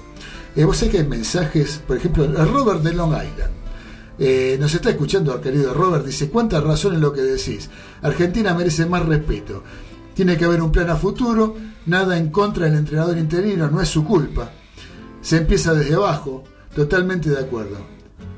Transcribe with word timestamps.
Vos 0.56 0.78
sabés 0.78 0.92
que 0.92 0.98
hay 1.02 1.08
mensajes, 1.08 1.80
por 1.86 1.98
ejemplo, 1.98 2.26
Robert 2.46 2.82
de 2.82 2.92
Long 2.92 3.12
Island. 3.12 4.60
Nos 4.60 4.74
está 4.74 4.90
escuchando, 4.90 5.40
querido 5.40 5.72
Robert, 5.72 6.04
dice, 6.04 6.32
¿cuánta 6.32 6.60
razón 6.60 6.96
en 6.96 7.02
lo 7.02 7.14
que 7.14 7.22
decís? 7.22 7.70
Argentina 8.02 8.56
merece 8.56 8.88
más 8.88 9.06
respeto. 9.06 9.62
Tiene 10.18 10.36
que 10.36 10.46
haber 10.46 10.64
un 10.64 10.72
plan 10.72 10.90
a 10.90 10.96
futuro, 10.96 11.56
nada 11.86 12.18
en 12.18 12.32
contra 12.32 12.66
del 12.66 12.74
entrenador 12.74 13.20
interino, 13.20 13.70
no 13.70 13.80
es 13.80 13.88
su 13.88 14.04
culpa. 14.04 14.50
Se 15.22 15.38
empieza 15.38 15.76
desde 15.76 15.94
abajo, 15.94 16.44
totalmente 16.74 17.30
de 17.30 17.38
acuerdo. 17.38 17.78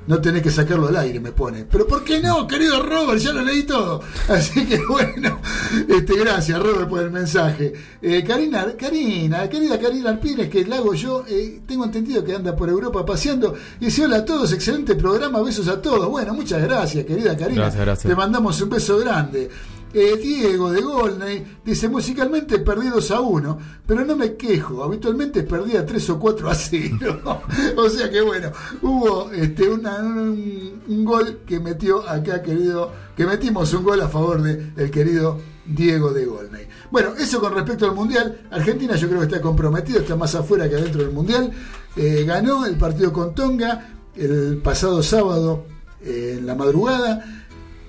No 0.05 0.19
tenés 0.19 0.41
que 0.41 0.51
sacarlo 0.51 0.89
al 0.89 0.97
aire, 0.97 1.21
me 1.21 1.31
pone. 1.31 1.63
Pero 1.63 1.87
¿por 1.87 2.03
qué 2.03 2.19
no, 2.19 2.45
querido 2.45 2.83
Robert? 2.83 3.21
Ya 3.21 3.31
lo 3.31 3.43
leí 3.43 3.63
todo. 3.63 4.01
Así 4.27 4.65
que 4.65 4.77
bueno, 4.89 5.39
este, 5.87 6.17
gracias 6.19 6.61
Robert 6.61 6.89
por 6.89 7.01
el 7.01 7.11
mensaje. 7.11 7.71
Eh, 8.01 8.25
Karina, 8.27 8.75
Karina, 8.77 9.47
querida 9.47 9.79
Karina 9.79 10.09
Alpines, 10.09 10.49
que 10.49 10.65
la 10.65 10.79
hago 10.79 10.93
yo, 10.93 11.23
eh, 11.29 11.61
tengo 11.65 11.85
entendido 11.85 12.25
que 12.25 12.35
anda 12.35 12.57
por 12.57 12.67
Europa 12.67 13.05
paseando. 13.05 13.55
Y 13.79 13.85
dice, 13.85 14.03
hola 14.03 14.17
a 14.17 14.25
todos, 14.25 14.51
excelente 14.51 14.95
programa, 14.95 15.41
besos 15.41 15.69
a 15.69 15.81
todos. 15.81 16.09
Bueno, 16.09 16.33
muchas 16.33 16.61
gracias, 16.61 17.05
querida 17.05 17.37
Karina. 17.37 17.61
Gracias, 17.61 17.85
gracias. 17.85 18.09
Te 18.09 18.15
mandamos 18.17 18.59
un 18.59 18.69
beso 18.69 18.97
grande. 18.97 19.49
Eh, 19.91 20.17
Diego 20.17 20.71
de 20.71 20.81
Golney 20.81 21.59
dice 21.65 21.89
musicalmente 21.89 22.59
perdí 22.59 22.89
2 22.89 23.11
a 23.11 23.21
1, 23.21 23.59
pero 23.87 24.05
no 24.05 24.15
me 24.15 24.35
quejo, 24.35 24.83
habitualmente 24.83 25.41
perdía 25.41 25.83
3 25.83 26.11
o 26.11 26.19
4 26.19 26.49
a 26.49 26.53
0. 26.53 27.41
o 27.77 27.89
sea 27.89 28.09
que 28.11 28.21
bueno, 28.21 28.51
hubo 28.83 29.31
este, 29.31 29.67
un, 29.67 31.03
gol 31.03 31.39
que 31.45 31.59
metió 31.59 32.07
acá, 32.07 32.43
querido, 32.43 32.91
que 33.15 33.25
metimos 33.25 33.73
un 33.73 33.83
gol 33.83 34.01
a 34.01 34.09
favor 34.09 34.43
de 34.43 34.73
el 34.77 34.91
querido 34.91 35.39
Diego 35.65 36.11
de 36.11 36.25
Golney. 36.25 36.67
Bueno, 36.91 37.13
eso 37.17 37.39
con 37.39 37.55
respecto 37.55 37.85
al 37.87 37.95
Mundial, 37.95 38.41
Argentina 38.51 38.95
yo 38.95 39.07
creo 39.07 39.21
que 39.21 39.25
está 39.25 39.41
comprometido, 39.41 40.01
está 40.01 40.15
más 40.15 40.35
afuera 40.35 40.69
que 40.69 40.75
adentro 40.75 41.01
del 41.01 41.11
Mundial. 41.11 41.51
Eh, 41.95 42.25
ganó 42.27 42.65
el 42.67 42.77
partido 42.77 43.11
con 43.11 43.33
Tonga 43.33 43.95
el 44.15 44.57
pasado 44.57 45.01
sábado 45.01 45.65
eh, 46.01 46.35
en 46.37 46.45
la 46.45 46.53
madrugada 46.53 47.38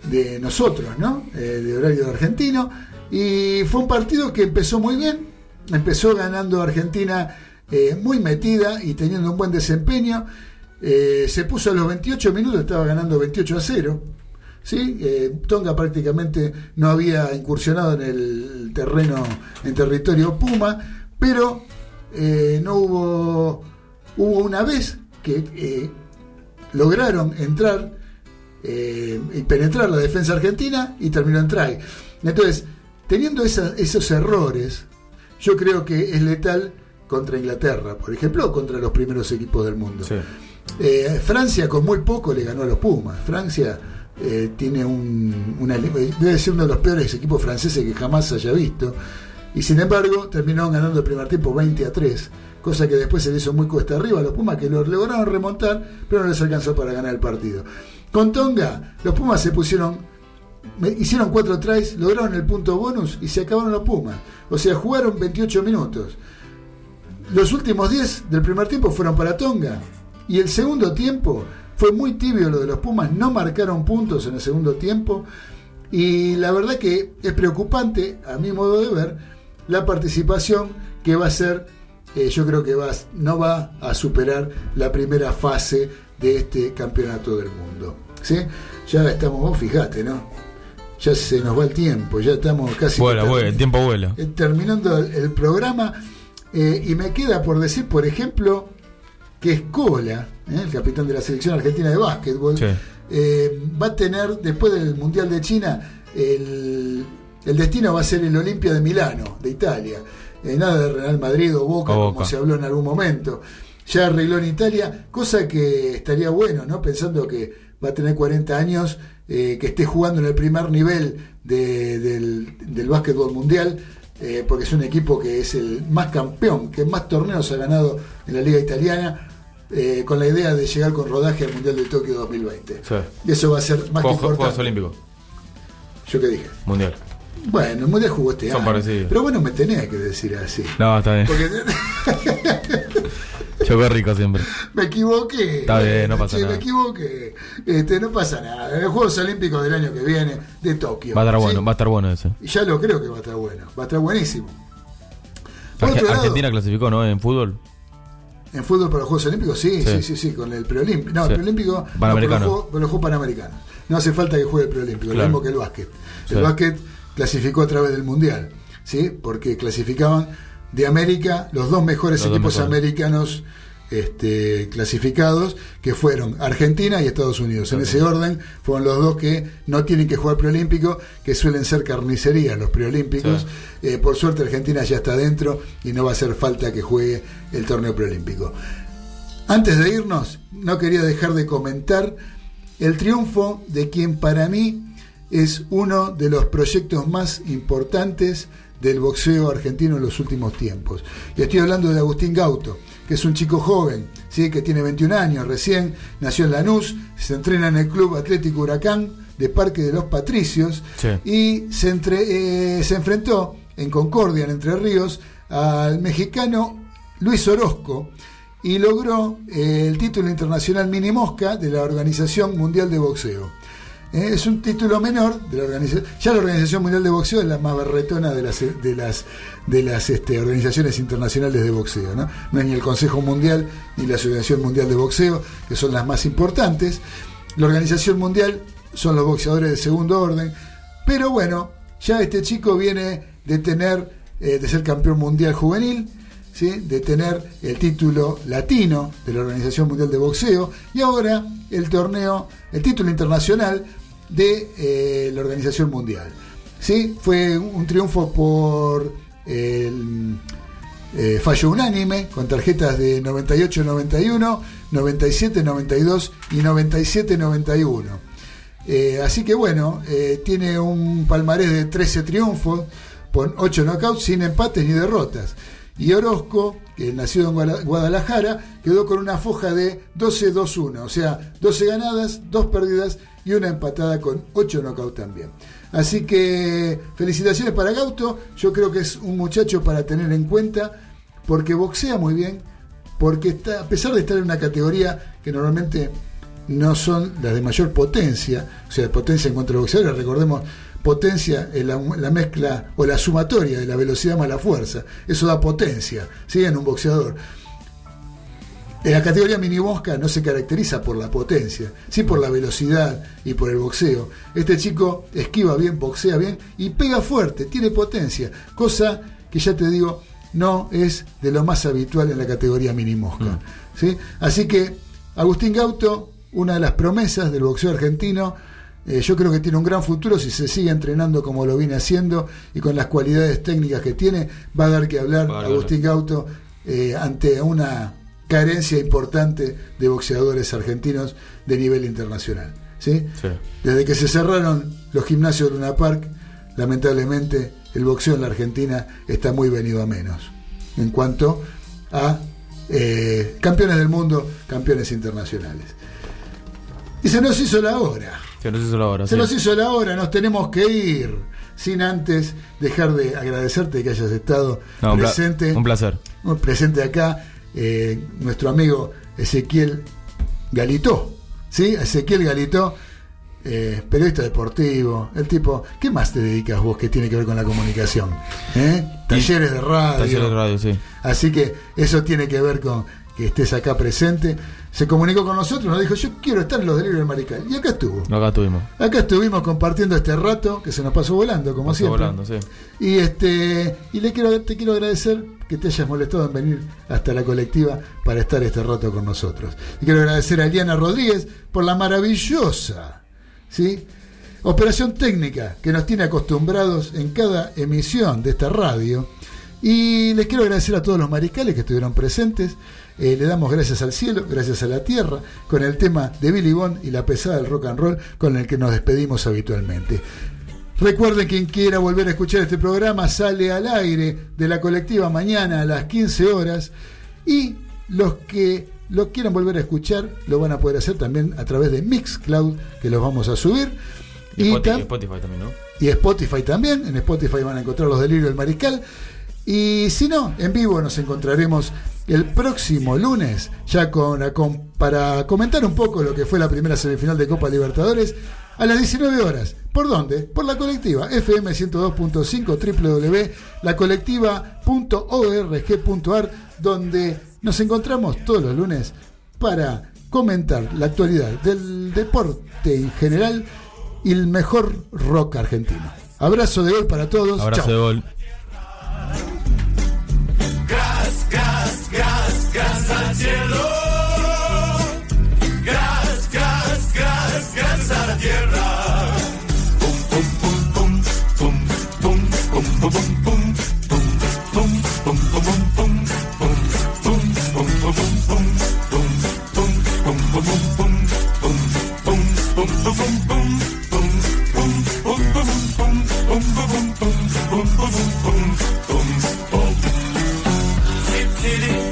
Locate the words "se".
11.29-11.45, 53.25-53.31, 59.41-59.53, 63.29-63.43, 91.15-91.41, 112.27-112.37, 207.17-207.35, 211.73-211.89, 212.85-212.95, 310.29-310.43, 330.51-330.69, 344.17-344.27, 357.29-357.41, 358.61-358.73, 359.29-359.37, 384.93-385.07, 390.93-391.03